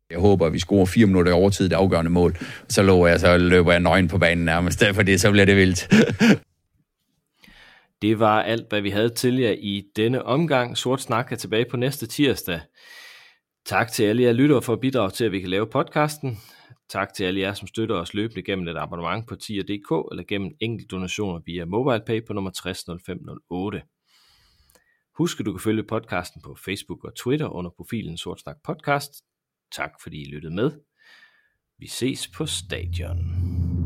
Jeg 0.10 0.20
håber, 0.20 0.46
at 0.46 0.54
vi 0.54 0.60
scorer 0.60 0.86
fire 0.86 1.06
minutter 1.06 1.32
i 1.32 1.36
overtid 1.36 1.70
det 1.70 1.76
afgørende 1.76 2.12
mål. 2.12 2.38
Så 2.70 2.84
lover 2.84 3.08
jeg, 3.08 3.20
så 3.20 3.38
løber 3.38 3.72
jeg 3.72 3.82
nøgen 3.82 4.08
på 4.08 4.18
banen 4.18 4.46
nærmest, 4.46 4.84
fordi 4.96 5.18
så 5.18 5.32
bliver 5.32 5.46
det 5.46 5.56
vildt. 5.56 5.88
Det 8.02 8.20
var 8.20 8.42
alt, 8.42 8.70
hvad 8.70 8.82
vi 8.82 8.90
havde 8.90 9.10
til 9.10 9.38
jer 9.38 9.52
i 9.52 9.84
denne 9.96 10.24
omgang. 10.24 10.78
Sort 10.78 11.02
Snak 11.02 11.32
er 11.32 11.36
tilbage 11.36 11.66
på 11.72 11.78
næste 11.78 12.08
tirsdag. 12.08 12.62
Tak 13.66 13.92
til 13.92 14.04
alle 14.04 14.24
jer 14.24 14.32
lyttere 14.32 14.62
for 14.62 14.74
at 14.74 14.80
bidrage 14.80 15.12
til, 15.12 15.26
at 15.26 15.32
vi 15.32 15.40
kan 15.40 15.50
lave 15.50 15.68
podcasten. 15.68 16.38
Tak 16.90 17.14
til 17.14 17.24
alle 17.24 17.40
jer, 17.40 17.54
som 17.54 17.68
støtter 17.68 17.96
os 17.96 18.14
løbende 18.14 18.44
gennem 18.44 18.68
et 18.68 18.78
abonnement 18.78 19.28
på 19.28 19.36
tier.dk 19.36 20.12
eller 20.12 20.24
gennem 20.28 20.52
enkelt 20.62 20.92
donationer 20.92 21.42
via 21.46 21.66
MobilePay 21.66 22.26
på 22.28 22.34
nummer 22.34 22.52
600508. 22.52 23.82
Husk, 25.18 25.40
at 25.40 25.46
du 25.46 25.52
kan 25.52 25.62
følge 25.62 25.84
podcasten 25.84 26.42
på 26.42 26.56
Facebook 26.66 27.04
og 27.04 27.16
Twitter 27.16 27.48
under 27.48 27.72
profilen 27.78 28.18
Sort 28.18 28.40
Snak 28.40 28.58
Podcast. 28.64 29.12
Tak 29.72 29.92
fordi 30.04 30.22
I 30.22 30.32
lyttede 30.32 30.56
med. 30.56 30.72
Vi 31.80 31.88
ses 31.88 32.28
på 32.28 32.46
stadion. 32.46 33.81